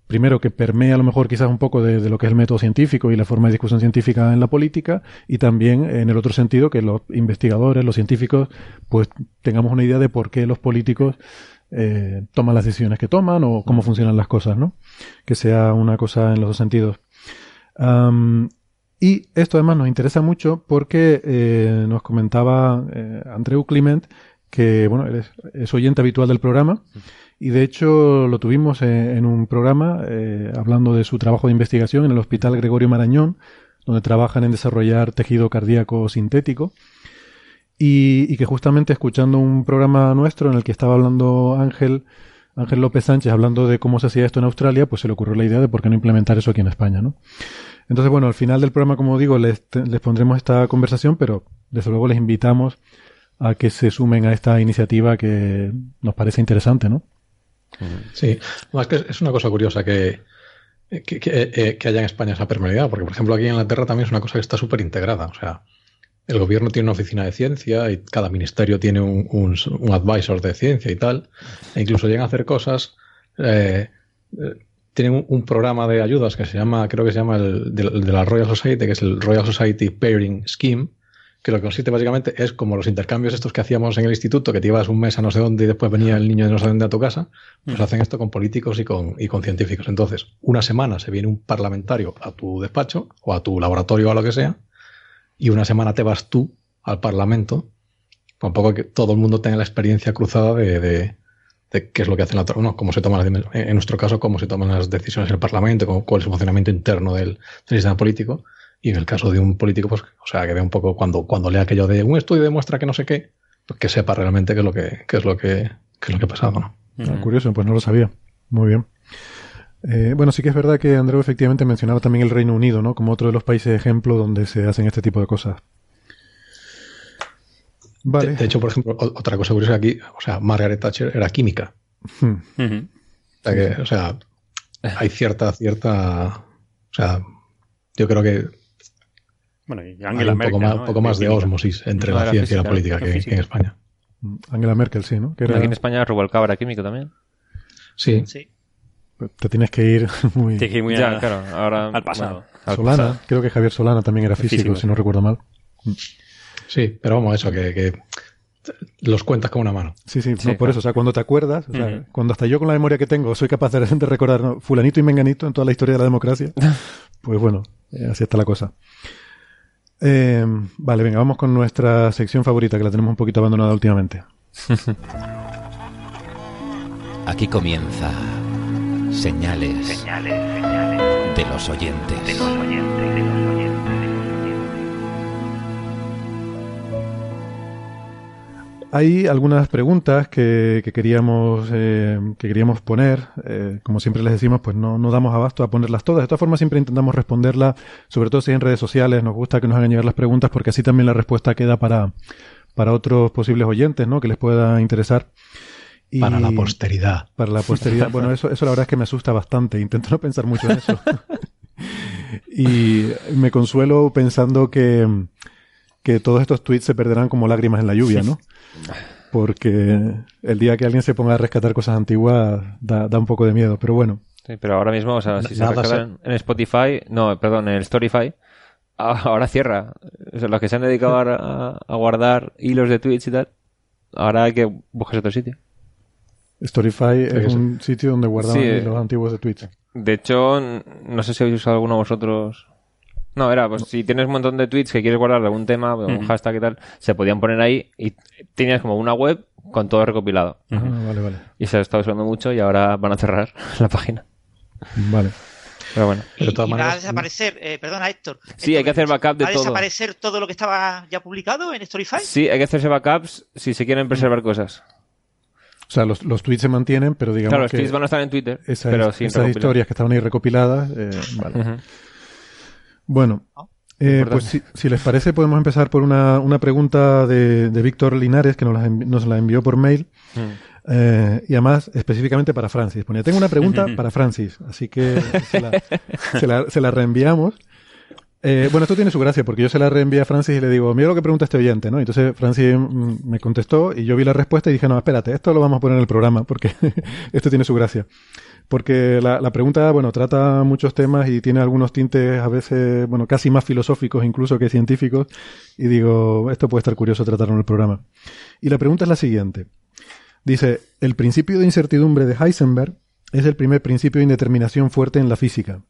primero, 0.08 0.40
que 0.40 0.52
permea 0.52 0.96
a 0.96 0.98
lo 0.98 1.04
mejor 1.04 1.28
quizás 1.28 1.50
un 1.50 1.58
poco 1.58 1.84
de, 1.84 2.00
de 2.00 2.10
lo 2.10 2.18
que 2.18 2.28
es 2.28 2.32
el 2.32 2.38
método 2.38 2.60
científico 2.60 3.12
y 3.12 3.18
la 3.18 3.26
forma 3.26 3.50
de 3.50 3.54
discusión 3.54 3.82
científica 3.82 4.32
en 4.32 4.40
la 4.40 4.48
política, 4.48 5.04
y 5.28 5.38
también 5.38 5.84
en 5.84 6.10
el 6.10 6.16
otro 6.16 6.32
sentido 6.32 6.70
que 6.70 6.82
los 6.82 7.02
investigadores, 7.10 7.84
los 7.84 7.96
científicos, 7.96 8.48
pues 8.88 9.10
tengamos 9.42 9.72
una 9.72 9.84
idea 9.84 10.00
de 10.00 10.08
por 10.08 10.32
qué 10.32 10.46
los 10.48 10.60
políticos 10.60 11.18
eh, 11.72 12.26
toman 12.34 12.56
las 12.56 12.64
decisiones 12.64 13.00
que 13.00 13.10
toman 13.10 13.44
o 13.44 13.64
cómo 13.66 13.82
funcionan 13.82 14.16
las 14.16 14.30
cosas, 14.30 14.58
¿no? 14.58 14.74
Que 15.26 15.36
sea 15.36 15.74
una 15.74 15.98
cosa 15.98 16.34
en 16.34 16.40
los 16.40 16.52
dos 16.52 16.58
sentidos. 16.58 17.02
Y 19.00 19.28
esto 19.36 19.58
además 19.58 19.78
nos 19.78 19.88
interesa 19.88 20.22
mucho 20.22 20.64
porque 20.68 21.22
eh, 21.24 21.86
nos 21.88 22.02
comentaba 22.02 22.84
eh, 22.94 23.22
Andreu 23.26 23.66
Clement 23.66 24.08
que 24.50 24.88
bueno, 24.88 25.08
es, 25.08 25.32
es 25.54 25.74
oyente 25.74 26.02
habitual 26.02 26.28
del 26.28 26.40
programa 26.40 26.82
y 27.40 27.50
de 27.50 27.64
hecho 27.64 28.28
lo 28.28 28.40
tuvimos 28.40 28.82
eh, 28.82 29.18
en 29.18 29.26
un 29.26 29.48
programa 29.48 30.02
eh, 30.08 30.52
hablando 30.58 30.94
de 30.96 31.04
su 31.04 31.20
trabajo 31.20 31.48
de 31.48 31.52
investigación 31.52 32.06
en 32.06 32.12
el 32.12 32.18
Hospital 32.18 32.58
Gregorio 32.58 32.90
Marañón, 32.90 33.38
donde 33.86 34.02
trabajan 34.02 34.44
en 34.44 34.52
desarrollar 34.52 35.12
tejido 35.12 35.50
cardíaco 35.50 36.10
sintético 36.10 36.74
y, 37.78 38.26
y 38.30 38.38
que 38.38 38.46
justamente 38.46 38.94
escuchando 38.94 39.38
un 39.38 39.66
programa 39.66 40.16
nuestro 40.16 40.50
en 40.50 40.58
el 40.58 40.64
que 40.64 40.72
estaba 40.72 40.96
hablando 40.96 41.58
Ángel, 41.60 42.06
Ángel 42.56 42.82
López 42.82 43.06
Sánchez 43.06 43.32
hablando 43.32 43.68
de 43.68 43.78
cómo 43.78 44.00
se 44.00 44.08
hacía 44.08 44.26
esto 44.26 44.40
en 44.40 44.46
Australia, 44.46 44.88
pues 44.88 45.02
se 45.02 45.08
le 45.08 45.14
ocurrió 45.14 45.36
la 45.36 45.46
idea 45.46 45.62
de 45.62 45.68
por 45.68 45.84
qué 45.84 45.90
no 45.90 45.96
implementar 45.96 46.40
eso 46.40 46.52
aquí 46.52 46.62
en 46.62 46.68
España, 46.68 47.02
¿no? 47.02 47.14
Entonces, 47.90 48.12
bueno, 48.12 48.28
al 48.28 48.34
final 48.34 48.62
del 48.62 48.72
programa, 48.72 48.98
como 48.98 49.18
digo, 49.18 49.38
les, 49.38 49.62
pondremos 50.02 50.38
esta 50.38 50.68
conversación, 50.68 51.16
pero 51.16 51.44
desde 51.70 51.90
luego 51.90 52.08
les 52.08 52.18
invitamos 52.18 52.78
a 53.40 53.56
que 53.56 53.70
se 53.70 53.92
sumen 53.92 54.26
a 54.26 54.34
esta 54.34 54.60
iniciativa 54.60 55.18
que 55.18 55.72
nos 56.02 56.16
parece 56.16 56.42
interesante, 56.42 56.90
¿no? 56.90 57.04
Sí, 58.14 58.40
más 58.72 58.88
que 58.88 59.06
es 59.08 59.22
una 59.22 59.32
cosa 59.32 59.50
curiosa 59.50 59.84
que, 59.84 60.22
que, 60.90 61.20
eh, 61.24 61.78
que 61.78 61.88
haya 61.88 62.00
en 62.00 62.06
España 62.06 62.34
esa 62.34 62.48
permeabilidad, 62.48 62.90
porque 62.90 63.04
por 63.04 63.12
ejemplo 63.12 63.36
aquí 63.36 63.46
en 63.46 63.52
Inglaterra 63.52 63.86
también 63.86 64.06
es 64.06 64.12
una 64.12 64.22
cosa 64.22 64.34
que 64.34 64.40
está 64.40 64.58
súper 64.58 64.82
integrada. 64.82 65.28
O 65.28 65.34
sea, 65.34 65.64
el 66.28 66.40
gobierno 66.40 66.70
tiene 66.70 66.86
una 66.86 66.92
oficina 66.94 67.24
de 67.24 67.32
ciencia 67.32 67.90
y 67.90 68.00
cada 68.00 68.30
ministerio 68.30 68.80
tiene 68.80 69.00
un, 69.00 69.28
un, 69.32 69.92
advisor 69.94 70.42
de 70.42 70.54
ciencia 70.54 70.92
y 70.92 70.96
tal, 70.96 71.30
e 71.74 71.82
incluso 71.82 72.08
llegan 72.08 72.24
a 72.24 72.26
hacer 72.26 72.46
cosas. 72.46 72.96
Eh, 73.38 73.90
eh, 74.34 74.67
tienen 74.98 75.28
un, 75.30 75.46
programa 75.46 75.88
de 75.88 76.02
ayudas 76.02 76.36
que 76.36 76.48
se 76.48 76.58
llama, 76.58 76.88
creo 76.88 77.06
que 77.06 77.12
se 77.12 77.20
llama 77.20 77.36
el 77.36 77.76
de, 77.76 77.84
el 77.84 78.04
de, 78.04 78.12
la 78.12 78.26
Royal 78.26 78.48
Society, 78.48 78.88
que 78.88 78.94
es 78.94 79.04
el 79.04 79.22
Royal 79.22 79.46
Society 79.46 79.92
Pairing 79.92 80.48
Scheme, 80.48 80.88
que 81.44 81.52
lo 81.52 81.60
que 81.60 81.62
consiste 81.62 81.92
básicamente 81.92 82.34
es 82.44 82.52
como 82.52 82.76
los 82.76 82.88
intercambios 82.88 83.36
estos 83.36 83.54
que 83.54 83.62
hacíamos 83.62 83.96
en 84.00 84.06
el 84.06 84.10
instituto, 84.10 84.52
que 84.52 84.60
te 84.60 84.70
ibas 84.70 84.90
un 84.90 85.00
mes 85.00 85.20
a 85.20 85.22
no 85.22 85.30
sé 85.30 85.38
dónde 85.38 85.66
y 85.66 85.68
después 85.68 85.92
venía 85.92 86.18
el 86.18 86.28
niño 86.28 86.46
de 86.46 86.52
no 86.52 86.58
sé 86.58 86.68
dónde 86.68 86.86
a 86.86 86.90
tu 86.90 87.00
casa, 87.00 87.30
pues 87.64 87.78
mm. 87.78 87.82
hacen 87.84 88.02
esto 88.02 88.18
con 88.18 88.32
políticos 88.32 88.80
y 88.80 88.86
con, 88.86 89.14
y 89.20 89.28
con 89.28 89.44
científicos. 89.44 89.88
Entonces, 89.88 90.26
una 90.42 90.64
semana 90.64 90.98
se 90.98 91.12
viene 91.12 91.28
un 91.28 91.44
parlamentario 91.44 92.16
a 92.20 92.32
tu 92.32 92.60
despacho 92.60 93.10
o 93.22 93.36
a 93.36 93.44
tu 93.44 93.60
laboratorio 93.60 94.08
o 94.08 94.12
a 94.12 94.16
lo 94.16 94.24
que 94.24 94.32
sea, 94.32 94.58
y 95.38 95.52
una 95.52 95.64
semana 95.64 95.94
te 95.94 96.02
vas 96.02 96.32
tú 96.32 96.58
al 96.82 97.02
parlamento, 97.02 97.70
un 98.42 98.52
poco 98.54 98.74
que 98.74 98.84
todo 98.84 99.12
el 99.12 99.20
mundo 99.20 99.42
tenga 99.42 99.58
la 99.58 99.64
experiencia 99.64 100.12
cruzada 100.12 100.56
de, 100.56 100.80
de, 100.80 101.18
de 101.72 101.92
qué 101.92 102.02
es 102.02 102.08
lo 102.08 102.16
que 102.16 102.24
hacen 102.24 102.36
la 102.38 102.44
otra, 102.44 102.62
no, 102.62 102.76
cómo 102.76 102.94
se 102.94 103.02
toman 103.02 103.34
las, 103.34 103.44
en 103.54 103.74
nuestro 103.74 103.98
caso, 103.98 104.20
cómo 104.20 104.40
se 104.40 104.48
toman 104.48 104.70
las 104.70 104.90
decisiones 104.90 105.30
en 105.30 105.36
el 105.36 105.40
parlamento, 105.40 105.86
cómo, 105.86 106.06
cuál 106.06 106.22
es 106.22 106.28
el 106.28 106.32
funcionamiento 106.32 106.72
interno 106.72 107.14
del, 107.14 107.40
del 107.68 107.78
sistema 107.78 107.98
político. 107.98 108.44
Y 108.82 108.92
en 108.92 108.96
el 108.98 109.06
caso 109.06 109.32
de 109.32 109.40
un 109.40 109.58
político, 109.58 109.90
pues, 109.90 110.02
o 110.02 110.28
sea, 110.28 110.46
que 110.46 110.54
vea 110.54 110.62
un 110.64 110.70
poco 110.70 110.96
cuando, 110.96 111.26
cuando 111.26 111.50
lea 111.50 111.64
aquello 111.64 111.88
de 111.88 112.04
un 112.04 112.18
estudio 112.18 112.44
demuestra 112.44 112.78
que 112.78 112.86
no 112.86 112.94
sé 112.94 113.06
qué, 113.06 113.32
pues 113.66 113.80
que 113.80 113.90
sepa 113.90 114.14
realmente 114.14 114.54
qué 114.54 114.60
es 114.60 114.66
lo 114.66 114.72
que, 114.72 115.00
qué 115.08 115.18
es 115.18 115.26
lo 115.26 115.36
que, 115.36 115.72
qué 116.00 116.08
es 116.08 116.14
lo 116.14 116.20
que 116.20 116.26
ha 116.26 116.28
pasado, 116.28 116.60
¿no? 116.60 116.78
Uh 116.98 117.04
-huh. 117.04 117.20
Curioso, 117.22 117.54
pues 117.54 117.66
no 117.66 117.74
lo 117.74 117.80
sabía. 117.80 118.12
Muy 118.50 118.68
bien. 118.70 118.86
Eh, 119.84 120.14
bueno, 120.16 120.32
sí 120.32 120.42
que 120.42 120.50
es 120.50 120.56
verdad 120.56 120.80
que 120.80 120.96
Andreu 120.96 121.20
efectivamente 121.20 121.66
mencionaba 121.66 122.00
también 122.00 122.24
el 122.24 122.30
Reino 122.30 122.54
Unido, 122.54 122.82
¿no? 122.82 122.96
Como 122.96 123.12
otro 123.12 123.28
de 123.28 123.34
los 123.34 123.44
países 123.44 123.72
de 123.72 123.76
ejemplo 123.76 124.16
donde 124.16 124.46
se 124.46 124.68
hacen 124.68 124.88
este 124.88 125.02
tipo 125.02 125.20
de 125.20 125.28
cosas. 125.28 125.62
Vale. 128.10 128.30
De, 128.30 128.36
de 128.36 128.46
hecho, 128.46 128.60
por 128.60 128.72
ejemplo, 128.72 128.96
otra 128.98 129.36
cosa 129.38 129.54
curiosa 129.54 129.76
aquí, 129.76 130.00
o 130.18 130.22
sea, 130.22 130.40
Margaret 130.40 130.80
Thatcher 130.80 131.12
era 131.14 131.30
química. 131.30 131.74
Hmm. 132.22 132.26
Uh 132.32 132.38
-huh. 132.58 132.88
o, 132.88 133.44
sea 133.44 133.54
que, 133.76 133.82
o 133.82 133.86
sea, 133.86 134.18
hay 134.98 135.10
cierta, 135.10 135.52
cierta, 135.52 136.28
o 136.38 136.94
sea, 136.94 137.22
yo 137.98 138.08
creo 138.08 138.24
que 138.24 138.46
bueno, 139.66 139.86
y 139.86 140.02
Angela 140.06 140.22
hay 140.22 140.30
un 140.30 140.38
Merkel, 140.38 140.52
poco 140.54 140.64
más, 140.64 140.76
¿no? 140.78 140.86
poco 140.86 141.02
más 141.02 141.20
de 141.20 141.28
osmosis 141.28 141.84
entre 141.86 142.14
No, 142.14 142.20
la 142.24 142.32
ciencia 142.32 142.54
y 142.54 142.58
la 142.58 142.64
física, 142.64 142.70
política 142.70 142.98
que, 143.00 143.06
que 143.06 143.12
física. 143.12 143.36
en 143.36 143.42
España. 143.42 143.76
Angela 144.50 144.76
Merkel, 144.76 145.04
sí, 145.04 145.20
¿no? 145.20 145.36
Que 145.36 145.44
era- 145.44 145.58
Aquí 145.58 145.66
en 145.66 145.74
España 145.74 146.06
Rubalcaba 146.06 146.46
era 146.46 146.56
químico 146.56 146.82
también. 146.84 147.12
Sí, 147.98 148.24
Sí. 148.26 148.48
te 149.38 149.50
tienes 149.50 149.70
que 149.70 149.84
ir 149.84 150.08
muy... 150.36 150.58
Tienes 150.58 150.72
que 150.72 150.78
ir 150.78 150.84
muy 150.84 150.96
Ya, 150.96 151.18
a- 151.18 151.20
claro, 151.20 151.44
ahora 151.54 151.90
al 151.90 152.04
pasado. 152.04 152.34
bueno, 152.36 152.48
al 152.66 152.76
Solana, 152.78 152.98
pasado. 152.98 153.20
creo 153.28 153.42
que 153.42 153.50
Javier 153.50 153.72
Solana 153.74 154.02
también 154.02 154.26
era 154.28 154.36
físico, 154.38 154.62
Físico, 154.62 154.76
si 154.76 154.82
sí. 154.82 154.88
no 154.88 154.96
recuerdo 154.96 155.22
mal. 155.22 155.38
Sí, 156.68 156.98
pero 157.02 157.16
vamos, 157.16 157.36
eso, 157.36 157.52
que, 157.52 157.74
que 157.74 157.94
los 159.02 159.24
cuentas 159.24 159.50
con 159.52 159.62
una 159.62 159.72
mano. 159.72 159.94
Sí, 160.06 160.22
sí, 160.22 160.36
Sí, 160.38 160.48
no, 160.48 160.58
por 160.58 160.68
claro. 160.68 160.72
eso, 160.72 160.80
o 160.80 160.82
sea, 160.82 160.94
cuando 160.94 161.14
te 161.14 161.20
acuerdas, 161.20 161.68
o 161.70 161.72
sea, 161.72 162.04
cuando 162.12 162.34
hasta 162.34 162.46
yo 162.48 162.60
con 162.60 162.68
la 162.68 162.74
memoria 162.74 162.98
que 162.98 163.08
tengo 163.08 163.34
soy 163.36 163.48
capaz 163.48 163.72
de, 163.72 163.80
de 163.86 164.06
recordar 164.06 164.42
¿no? 164.42 164.60
fulanito 164.60 165.00
y 165.00 165.04
menganito 165.04 165.48
en 165.48 165.54
toda 165.54 165.66
la 165.66 165.72
historia 165.72 165.94
de 165.94 166.00
la 166.00 166.04
democracia, 166.04 166.52
pues 167.22 167.40
bueno, 167.40 167.64
eh, 167.92 168.08
así 168.12 168.24
está 168.24 168.38
la 168.38 168.46
cosa. 168.46 168.74
Eh, 170.00 170.46
vale, 170.78 171.04
venga, 171.04 171.18
vamos 171.18 171.38
con 171.38 171.54
nuestra 171.54 172.12
sección 172.12 172.44
favorita, 172.44 172.78
que 172.78 172.84
la 172.84 172.92
tenemos 172.92 173.10
un 173.12 173.16
poquito 173.16 173.40
abandonada 173.40 173.74
últimamente. 173.74 174.24
Aquí 177.26 177.48
comienza 177.48 178.12
Señales, 179.12 179.88
Señales, 179.88 179.88
señales 179.88 181.36
de 181.36 181.46
los 181.46 181.70
oyentes. 181.70 182.26
de 182.26 182.34
los 182.34 182.42
oyentes, 182.58 183.16
de 183.16 183.20
los 183.24 183.28
oyentes, 183.28 183.37
Hay 188.92 189.28
algunas 189.28 189.68
preguntas 189.68 190.30
que, 190.30 190.82
que 190.84 190.94
queríamos 190.94 191.70
eh, 191.74 192.20
que 192.38 192.48
queríamos 192.48 192.80
poner. 192.82 193.28
eh, 193.46 193.80
como 193.84 194.00
siempre 194.00 194.24
les 194.24 194.34
decimos, 194.34 194.62
pues 194.62 194.76
no, 194.78 194.98
no 194.98 195.12
damos 195.12 195.36
abasto 195.36 195.64
a 195.64 195.70
ponerlas 195.70 196.04
todas. 196.06 196.24
De 196.24 196.28
todas 196.28 196.40
formas, 196.40 196.60
siempre 196.60 196.80
intentamos 196.80 197.14
responderlas, 197.14 197.76
sobre 198.08 198.30
todo 198.30 198.42
si 198.42 198.52
en 198.52 198.62
redes 198.62 198.80
sociales. 198.80 199.24
Nos 199.24 199.36
gusta 199.36 199.60
que 199.60 199.68
nos 199.68 199.78
hagan 199.78 199.90
llegar 199.90 200.06
las 200.06 200.14
preguntas 200.14 200.50
porque 200.50 200.70
así 200.70 200.84
también 200.84 201.06
la 201.06 201.14
respuesta 201.14 201.54
queda 201.54 201.78
para, 201.78 202.14
para 202.76 202.94
otros 202.94 203.32
posibles 203.32 203.68
oyentes, 203.68 204.08
¿no? 204.08 204.22
Que 204.22 204.30
les 204.30 204.38
pueda 204.38 204.80
interesar. 204.82 205.28
Y- 206.10 206.22
Para 206.22 206.40
la 206.40 206.52
posteridad. 206.52 207.28
Para 207.36 207.52
la 207.52 207.62
posteridad. 207.64 208.10
Bueno, 208.10 208.32
eso, 208.32 208.50
eso 208.50 208.64
la 208.64 208.72
verdad 208.72 208.84
es 208.84 208.88
que 208.88 208.96
me 208.98 209.04
asusta 209.04 209.34
bastante. 209.34 209.82
Intento 209.82 210.08
no 210.12 210.18
pensar 210.20 210.46
mucho 210.46 210.70
en 210.72 210.78
eso. 210.78 210.98
y 212.56 213.08
me 213.36 213.52
consuelo 213.52 214.12
pensando 214.14 214.72
que, 214.72 215.06
que 216.04 216.22
todos 216.22 216.40
estos 216.42 216.64
tweets 216.64 216.86
se 216.86 216.96
perderán 216.96 217.28
como 217.28 217.50
lágrimas 217.50 217.82
en 217.82 217.88
la 217.88 217.94
lluvia, 217.94 218.24
¿no? 218.24 218.40
Porque 219.32 220.14
el 220.42 220.60
día 220.60 220.78
que 220.78 220.86
alguien 220.86 221.04
se 221.04 221.14
ponga 221.14 221.34
a 221.36 221.38
rescatar 221.38 221.74
cosas 221.74 221.98
antiguas 221.98 222.62
da, 222.80 223.08
da 223.08 223.20
un 223.20 223.26
poco 223.26 223.46
de 223.46 223.54
miedo. 223.54 223.78
Pero 223.80 223.94
bueno, 223.94 224.20
Sí, 224.46 224.56
pero 224.56 224.76
ahora 224.76 224.94
mismo, 224.94 225.16
o 225.16 225.22
sea, 225.22 225.42
si 225.44 225.56
se 225.56 225.66
rescatan 225.68 226.20
en 226.24 226.32
Spotify, 226.32 227.02
no, 227.10 227.38
perdón, 227.38 227.68
en 227.68 227.76
el 227.76 227.84
Storyfy, 227.84 228.34
a- 228.98 229.20
ahora 229.24 229.46
cierra. 229.48 229.92
O 230.34 230.40
sea, 230.40 230.48
los 230.48 230.62
que 230.62 230.70
se 230.70 230.78
han 230.78 230.84
dedicado 230.84 231.18
a, 231.18 231.78
a 231.86 231.96
guardar 231.98 232.54
hilos 232.58 232.88
de 232.88 232.98
tweets 233.00 233.28
y 233.28 233.32
tal, 233.32 233.50
ahora 234.16 234.44
hay 234.46 234.54
que 234.54 234.64
buscarse 234.94 235.20
otro 235.20 235.32
sitio. 235.32 235.58
Storyfy 236.64 237.24
es 237.24 237.54
un 237.56 237.82
sitio 237.82 238.12
donde 238.12 238.28
guardaban 238.30 238.62
Sí. 238.62 238.82
los 238.82 238.96
antiguos 238.96 239.34
de 239.34 239.38
Twitch. 239.38 239.70
De 239.94 240.14
hecho, 240.14 240.62
no 241.06 241.24
sé 241.24 241.34
si 241.34 241.44
habéis 241.44 241.60
usado 241.60 241.76
alguno 241.76 241.96
de 241.96 242.00
vosotros. 242.00 242.68
No, 243.38 243.52
era, 243.52 243.70
pues 243.70 243.84
si 243.84 244.04
tienes 244.04 244.26
un 244.26 244.32
montón 244.32 244.58
de 244.58 244.68
tweets 244.68 244.92
que 244.92 245.02
quieres 245.02 245.18
guardar 245.20 245.40
de 245.42 245.48
algún 245.48 245.66
tema, 245.66 245.92
de 245.96 246.06
un 246.06 246.16
Ujú. 246.18 246.28
hashtag 246.28 246.56
y 246.56 246.60
tal, 246.60 246.80
se 246.98 247.14
podían 247.16 247.40
poner 247.40 247.62
ahí 247.62 247.92
y 247.98 248.12
tenías 248.56 248.82
como 248.82 248.98
una 248.98 249.14
web 249.14 249.46
con 249.72 249.88
todo 249.90 250.06
recopilado. 250.06 250.58
Ah, 250.72 250.82
vale, 251.06 251.22
vale. 251.22 251.36
Y 251.60 251.68
se 251.68 251.78
ha 251.78 251.82
estado 251.82 252.02
usando 252.02 252.24
mucho 252.26 252.52
y 252.52 252.60
ahora 252.60 252.98
van 252.98 253.12
a 253.12 253.18
cerrar 253.18 253.54
la 253.80 253.88
página. 253.90 254.26
Vale. 254.96 255.30
Pero 255.94 256.08
bueno. 256.08 256.22
Pero 256.38 256.46
de 256.48 256.52
y, 256.52 256.54
todas 256.56 256.68
y 256.70 256.72
va 256.72 256.76
a 256.76 256.80
maneras- 256.80 257.02
desaparecer, 257.04 257.58
eh, 257.62 257.78
perdona 257.80 258.10
Héctor. 258.10 258.40
Sí, 258.58 258.76
hay 258.76 258.84
que 258.84 258.90
hacer 258.90 259.08
backup 259.08 259.38
de 259.38 259.44
¿Va 259.46 259.50
a 259.52 259.54
todo. 259.54 259.64
desaparecer 259.64 260.14
todo 260.16 260.40
lo 260.40 260.48
que 260.48 260.52
estaba 260.54 261.06
ya 261.10 261.20
publicado 261.22 261.74
en 261.74 261.86
Storyfy? 261.86 262.18
Sí, 262.24 262.50
hay 262.50 262.58
que 262.58 262.64
hacerse 262.66 262.88
backups 262.88 263.46
si 263.56 263.74
se 263.74 263.86
quieren 263.86 264.08
preservar 264.08 264.42
cosas. 264.42 264.84
O 265.88 265.92
sea, 265.92 266.04
los, 266.06 266.24
los 266.24 266.44
tweets 266.44 266.62
se 266.64 266.68
mantienen, 266.68 267.16
pero 267.16 267.34
digamos 267.34 267.52
Claro, 267.52 267.64
los 267.64 267.72
que 267.72 267.78
tweets 267.78 267.92
van 267.94 268.02
a 268.02 268.06
estar 268.06 268.20
en 268.22 268.30
Twitter, 268.30 268.60
esas, 268.68 268.92
pero 268.92 269.12
sin 269.14 269.28
esas 269.28 269.44
recopilar. 269.44 269.58
historias 269.58 269.88
que 269.88 269.94
estaban 269.94 270.12
ahí 270.12 270.20
recopiladas, 270.20 270.90
eh, 270.98 271.10
vale. 271.38 271.78
Bueno, 273.08 273.44
¿No? 273.56 273.70
eh, 274.00 274.26
pues 274.30 274.44
si, 274.44 274.62
si 274.74 274.90
les 274.90 275.02
parece 275.02 275.34
podemos 275.34 275.58
empezar 275.58 275.90
por 275.90 276.04
una, 276.04 276.40
una 276.40 276.60
pregunta 276.60 277.26
de, 277.26 277.70
de 277.70 277.82
Víctor 277.82 278.16
Linares 278.16 278.56
que 278.56 278.66
nos 278.66 278.74
la, 278.76 278.88
envi- 278.88 279.06
nos 279.06 279.26
la 279.26 279.38
envió 279.38 279.64
por 279.64 279.76
mail 279.78 280.08
Mm. 280.36 280.40
eh, 280.90 281.44
y 281.48 281.54
además 281.54 281.90
específicamente 281.94 282.54
para 282.54 282.70
Francis. 282.70 283.04
Ponía, 283.06 283.24
tengo 283.24 283.38
una 283.38 283.50
pregunta 283.50 283.86
para 283.96 284.12
Francis, 284.12 284.60
así 284.70 284.88
que 284.88 285.20
se 285.50 285.60
la, 285.62 285.72
se 286.40 286.46
la- 286.48 286.66
se 286.70 286.80
la 286.82 286.92
reenviamos. 286.92 287.56
Eh, 288.44 288.70
bueno, 288.72 288.84
esto 288.84 288.96
tiene 288.96 289.10
su 289.10 289.20
gracia 289.20 289.44
porque 289.44 289.64
yo 289.64 289.70
se 289.70 289.80
la 289.80 289.90
reenvié 289.90 290.22
a 290.22 290.26
Francis 290.26 290.58
y 290.58 290.62
le 290.62 290.70
digo, 290.70 290.94
mira 290.94 291.08
lo 291.08 291.16
que 291.16 291.24
pregunta 291.24 291.46
este 291.46 291.58
oyente, 291.58 291.90
¿no? 291.90 292.00
Entonces 292.00 292.36
Francis 292.36 292.76
mm, 292.78 293.28
me 293.28 293.40
contestó 293.40 293.94
y 293.94 294.06
yo 294.06 294.16
vi 294.16 294.24
la 294.24 294.34
respuesta 294.34 294.70
y 294.70 294.74
dije, 294.74 294.88
no, 294.88 294.98
espérate, 294.98 295.34
esto 295.34 295.54
lo 295.54 295.60
vamos 295.60 295.78
a 295.78 295.80
poner 295.80 295.96
en 295.96 296.02
el 296.02 296.08
programa 296.08 296.44
porque 296.44 296.72
esto 297.32 297.50
tiene 297.50 297.66
su 297.66 297.74
gracia. 297.74 298.06
Porque 298.68 299.20
la, 299.24 299.42
la 299.42 299.52
pregunta, 299.52 299.92
bueno, 299.92 300.12
trata 300.12 300.64
muchos 300.64 300.94
temas 300.94 301.30
y 301.30 301.42
tiene 301.42 301.62
algunos 301.62 301.94
tintes 301.94 302.40
a 302.40 302.48
veces, 302.48 303.08
bueno, 303.08 303.26
casi 303.26 303.50
más 303.50 303.64
filosóficos 303.64 304.24
incluso 304.24 304.60
que 304.60 304.70
científicos. 304.70 305.28
Y 305.78 305.88
digo, 305.88 306.52
esto 306.52 306.68
puede 306.68 306.82
estar 306.82 306.96
curioso 306.96 307.26
tratarlo 307.26 307.54
en 307.54 307.60
el 307.60 307.66
programa. 307.66 308.02
Y 308.62 308.70
la 308.70 308.78
pregunta 308.78 309.06
es 309.06 309.10
la 309.10 309.16
siguiente. 309.16 309.68
Dice, 310.44 310.82
el 311.02 311.16
principio 311.16 311.60
de 311.60 311.66
incertidumbre 311.66 312.26
de 312.26 312.36
Heisenberg 312.40 312.94
es 313.32 313.46
el 313.46 313.56
primer 313.56 313.82
principio 313.82 314.20
de 314.20 314.24
indeterminación 314.24 314.92
fuerte 314.92 315.20
en 315.20 315.30
la 315.30 315.36
física. 315.36 315.82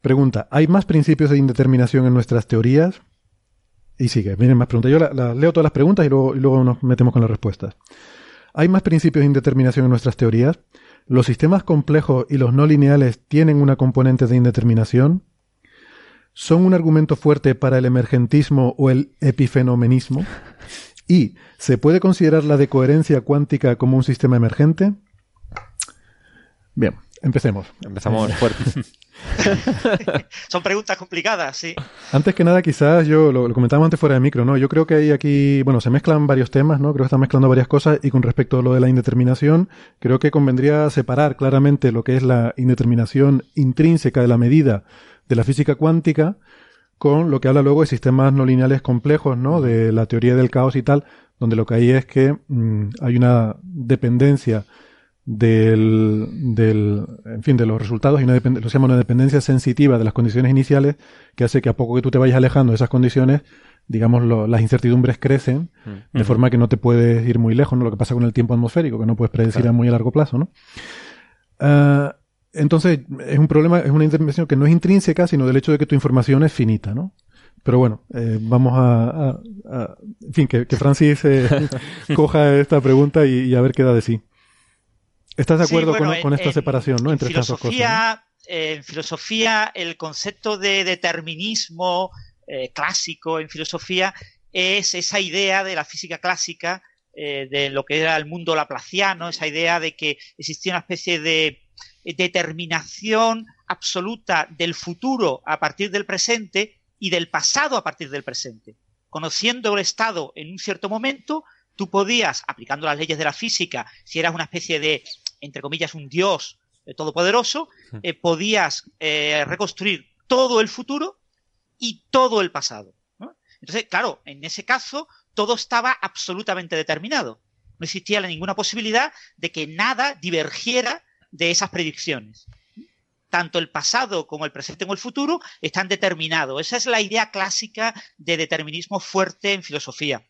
Pregunta, 0.00 0.48
¿hay 0.50 0.66
más 0.66 0.86
principios 0.86 1.30
de 1.30 1.38
indeterminación 1.38 2.06
en 2.06 2.14
nuestras 2.14 2.46
teorías? 2.46 3.02
Y 3.98 4.08
sigue, 4.08 4.34
vienen 4.36 4.56
más 4.56 4.68
preguntas. 4.68 4.90
Yo 4.90 4.98
la- 4.98 5.34
leo 5.34 5.52
todas 5.52 5.64
las 5.64 5.72
preguntas 5.72 6.06
y 6.06 6.08
luego, 6.08 6.34
y 6.34 6.40
luego 6.40 6.64
nos 6.64 6.82
metemos 6.82 7.12
con 7.12 7.20
las 7.20 7.30
respuestas. 7.30 7.76
¿Hay 8.54 8.68
más 8.68 8.82
principios 8.82 9.20
de 9.22 9.26
indeterminación 9.26 9.84
en 9.84 9.90
nuestras 9.90 10.16
teorías? 10.16 10.58
¿Los 11.06 11.26
sistemas 11.26 11.64
complejos 11.64 12.24
y 12.30 12.38
los 12.38 12.54
no 12.54 12.66
lineales 12.66 13.20
tienen 13.28 13.60
una 13.60 13.76
componente 13.76 14.26
de 14.26 14.36
indeterminación? 14.36 15.22
¿Son 16.32 16.64
un 16.64 16.72
argumento 16.72 17.16
fuerte 17.16 17.54
para 17.54 17.78
el 17.78 17.84
emergentismo 17.84 18.74
o 18.78 18.88
el 18.88 19.12
epifenomenismo? 19.20 20.24
¿Y 21.06 21.34
se 21.58 21.76
puede 21.76 22.00
considerar 22.00 22.44
la 22.44 22.56
decoherencia 22.56 23.20
cuántica 23.20 23.76
como 23.76 23.96
un 23.96 24.04
sistema 24.04 24.36
emergente? 24.36 24.94
Bien, 26.74 26.94
empecemos. 27.22 27.66
Empezamos 27.84 28.32
fuerte. 28.34 28.64
Son 30.48 30.62
preguntas 30.62 30.96
complicadas, 30.96 31.56
sí. 31.56 31.74
Antes 32.12 32.34
que 32.34 32.44
nada, 32.44 32.62
quizás 32.62 33.06
yo 33.06 33.32
lo, 33.32 33.48
lo 33.48 33.54
comentábamos 33.54 33.86
antes 33.86 34.00
fuera 34.00 34.14
de 34.14 34.20
micro, 34.20 34.44
¿no? 34.44 34.56
Yo 34.56 34.68
creo 34.68 34.86
que 34.86 34.94
hay 34.94 35.10
aquí, 35.10 35.62
bueno, 35.62 35.80
se 35.80 35.90
mezclan 35.90 36.26
varios 36.26 36.50
temas, 36.50 36.80
¿no? 36.80 36.92
Creo 36.92 37.04
que 37.04 37.08
están 37.08 37.20
mezclando 37.20 37.48
varias 37.48 37.68
cosas 37.68 37.98
y 38.02 38.10
con 38.10 38.22
respecto 38.22 38.58
a 38.58 38.62
lo 38.62 38.74
de 38.74 38.80
la 38.80 38.88
indeterminación, 38.88 39.68
creo 39.98 40.18
que 40.18 40.30
convendría 40.30 40.88
separar 40.90 41.36
claramente 41.36 41.92
lo 41.92 42.04
que 42.04 42.16
es 42.16 42.22
la 42.22 42.54
indeterminación 42.56 43.44
intrínseca 43.54 44.20
de 44.22 44.28
la 44.28 44.38
medida 44.38 44.84
de 45.28 45.36
la 45.36 45.44
física 45.44 45.76
cuántica 45.76 46.36
con 46.98 47.30
lo 47.30 47.40
que 47.40 47.48
habla 47.48 47.62
luego 47.62 47.80
de 47.80 47.86
sistemas 47.86 48.30
no 48.30 48.44
lineales 48.44 48.82
complejos, 48.82 49.38
¿no? 49.38 49.62
De 49.62 49.90
la 49.90 50.04
teoría 50.04 50.36
del 50.36 50.50
caos 50.50 50.76
y 50.76 50.82
tal, 50.82 51.04
donde 51.38 51.56
lo 51.56 51.64
que 51.64 51.74
hay 51.74 51.90
es 51.90 52.04
que 52.04 52.36
mm, 52.48 52.90
hay 53.00 53.16
una 53.16 53.56
dependencia 53.62 54.66
del, 55.32 56.26
del, 56.56 57.06
en 57.24 57.42
fin, 57.44 57.56
de 57.56 57.64
los 57.64 57.80
resultados 57.80 58.20
y 58.20 58.24
una 58.24 58.34
lo 58.34 58.68
se 58.68 58.74
llama 58.74 58.86
una 58.86 58.96
dependencia 58.96 59.40
sensitiva 59.40 59.96
de 59.96 60.02
las 60.02 60.12
condiciones 60.12 60.50
iniciales 60.50 60.96
que 61.36 61.44
hace 61.44 61.62
que 61.62 61.68
a 61.68 61.76
poco 61.76 61.94
que 61.94 62.02
tú 62.02 62.10
te 62.10 62.18
vayas 62.18 62.36
alejando 62.36 62.72
de 62.72 62.74
esas 62.74 62.88
condiciones, 62.88 63.42
digamos, 63.86 64.24
lo- 64.24 64.48
las 64.48 64.60
incertidumbres 64.60 65.18
crecen 65.18 65.70
de 66.12 66.24
forma 66.24 66.50
que 66.50 66.58
no 66.58 66.68
te 66.68 66.76
puedes 66.76 67.26
ir 67.28 67.38
muy 67.38 67.54
lejos, 67.54 67.78
¿no? 67.78 67.84
Lo 67.84 67.92
que 67.92 67.96
pasa 67.96 68.14
con 68.14 68.24
el 68.24 68.32
tiempo 68.32 68.54
atmosférico, 68.54 68.98
que 68.98 69.06
no 69.06 69.14
puedes 69.14 69.30
predecir 69.30 69.68
a 69.68 69.72
muy 69.72 69.86
a 69.86 69.92
largo 69.92 70.10
plazo, 70.10 70.36
¿no? 70.36 70.50
Ah, 71.60 72.16
entonces, 72.52 73.00
es 73.28 73.38
un 73.38 73.46
problema, 73.46 73.78
es 73.78 73.90
una 73.90 74.04
intervención 74.04 74.46
que 74.48 74.56
no 74.56 74.66
es 74.66 74.72
intrínseca, 74.72 75.26
sino 75.28 75.46
del 75.46 75.56
hecho 75.56 75.70
de 75.70 75.78
que 75.78 75.86
tu 75.86 75.94
información 75.94 76.42
es 76.42 76.52
finita, 76.52 76.92
¿no? 76.94 77.12
Pero 77.62 77.78
bueno, 77.78 78.02
eh, 78.14 78.38
vamos 78.40 78.72
a, 78.74 79.04
a- 79.10 79.40
a- 79.70 79.96
En 80.26 80.32
fin, 80.32 80.48
que, 80.48 80.66
que 80.66 80.76
Francis 80.82 81.24
eh, 81.24 81.48
coja 82.16 82.56
esta 82.56 82.80
pregunta 82.80 83.26
y, 83.26 83.42
y 83.44 83.54
a 83.54 83.60
ver 83.60 83.72
qué 83.72 83.84
da 83.84 83.94
de 83.94 84.00
sí. 84.02 84.20
¿Estás 85.40 85.58
de 85.60 85.66
Sí, 85.66 85.74
acuerdo 85.74 85.92
bueno, 85.98 86.20
con, 86.22 86.34
esta 86.34 86.48
en- 86.48 86.52
separación, 86.52 86.98
¿no? 87.02 87.10
en 87.10 87.14
Entre 87.14 87.28
estas 87.28 87.46
dos 87.48 87.60
cosas. 87.60 88.20
en 88.46 88.84
filosofía, 88.84 89.70
el 89.74 89.96
concepto 89.96 90.58
de 90.58 90.84
determinismo 90.84 92.10
eh, 92.46 92.72
clásico 92.72 93.38
en 93.40 93.48
filosofía 93.48 94.12
es 94.52 94.94
esa 94.94 95.20
idea 95.20 95.62
de 95.64 95.74
la 95.76 95.84
física 95.84 96.18
clásica, 96.18 96.82
eh, 97.14 97.46
de 97.50 97.70
lo 97.70 97.84
que 97.84 98.00
era 98.00 98.16
el 98.16 98.26
mundo 98.26 98.54
laplaciano, 98.54 99.28
esa 99.28 99.46
idea 99.46 99.80
de 99.80 99.94
que 99.96 100.18
existía 100.36 100.72
una 100.72 100.80
especie 100.80 101.20
de 101.20 101.62
determinación 102.04 103.46
absoluta 103.66 104.46
del 104.50 104.74
futuro 104.74 105.42
a 105.46 105.58
partir 105.60 105.90
del 105.90 106.06
presente 106.06 106.80
y 106.98 107.10
del 107.10 107.28
pasado 107.30 107.76
a 107.76 107.84
partir 107.84 108.10
del 108.10 108.24
presente. 108.24 108.76
Conociendo 109.08 109.72
el 109.74 109.80
estado 109.80 110.32
en 110.34 110.50
un 110.52 110.58
cierto 110.58 110.88
momento, 110.88 111.44
tú 111.76 111.88
podías, 111.88 112.42
aplicando 112.46 112.86
las 112.86 112.98
leyes 112.98 113.16
de 113.18 113.24
la 113.24 113.32
física, 113.32 113.86
si 114.04 114.18
eras 114.18 114.34
una 114.34 114.44
especie 114.44 114.78
de, 114.80 115.02
entre 115.40 115.62
comillas, 115.62 115.94
un 115.94 116.08
dios 116.08 116.58
eh, 116.86 116.94
todopoderoso, 116.94 117.68
eh, 118.02 118.14
podías 118.14 118.90
eh, 118.98 119.44
reconstruir 119.46 120.06
todo 120.26 120.60
el 120.60 120.68
futuro 120.68 121.18
y 121.78 122.04
todo 122.10 122.40
el 122.40 122.50
pasado. 122.50 122.94
¿no? 123.18 123.36
Entonces, 123.60 123.86
claro, 123.88 124.22
en 124.24 124.44
ese 124.44 124.64
caso, 124.64 125.08
todo 125.34 125.54
estaba 125.54 125.92
absolutamente 125.92 126.76
determinado. 126.76 127.40
No 127.78 127.84
existía 127.84 128.20
ninguna 128.20 128.54
posibilidad 128.54 129.12
de 129.36 129.52
que 129.52 129.66
nada 129.66 130.14
divergiera 130.14 131.04
de 131.30 131.50
esas 131.50 131.70
predicciones. 131.70 132.46
Tanto 133.28 133.58
el 133.58 133.70
pasado 133.70 134.26
como 134.26 134.44
el 134.44 134.52
presente 134.52 134.84
como 134.84 134.94
el 134.94 134.98
futuro 134.98 135.40
están 135.60 135.88
determinados. 135.88 136.60
Esa 136.60 136.76
es 136.76 136.86
la 136.86 137.00
idea 137.00 137.30
clásica 137.30 137.94
de 138.18 138.36
determinismo 138.36 139.00
fuerte 139.00 139.52
en 139.52 139.62
filosofía. 139.62 140.26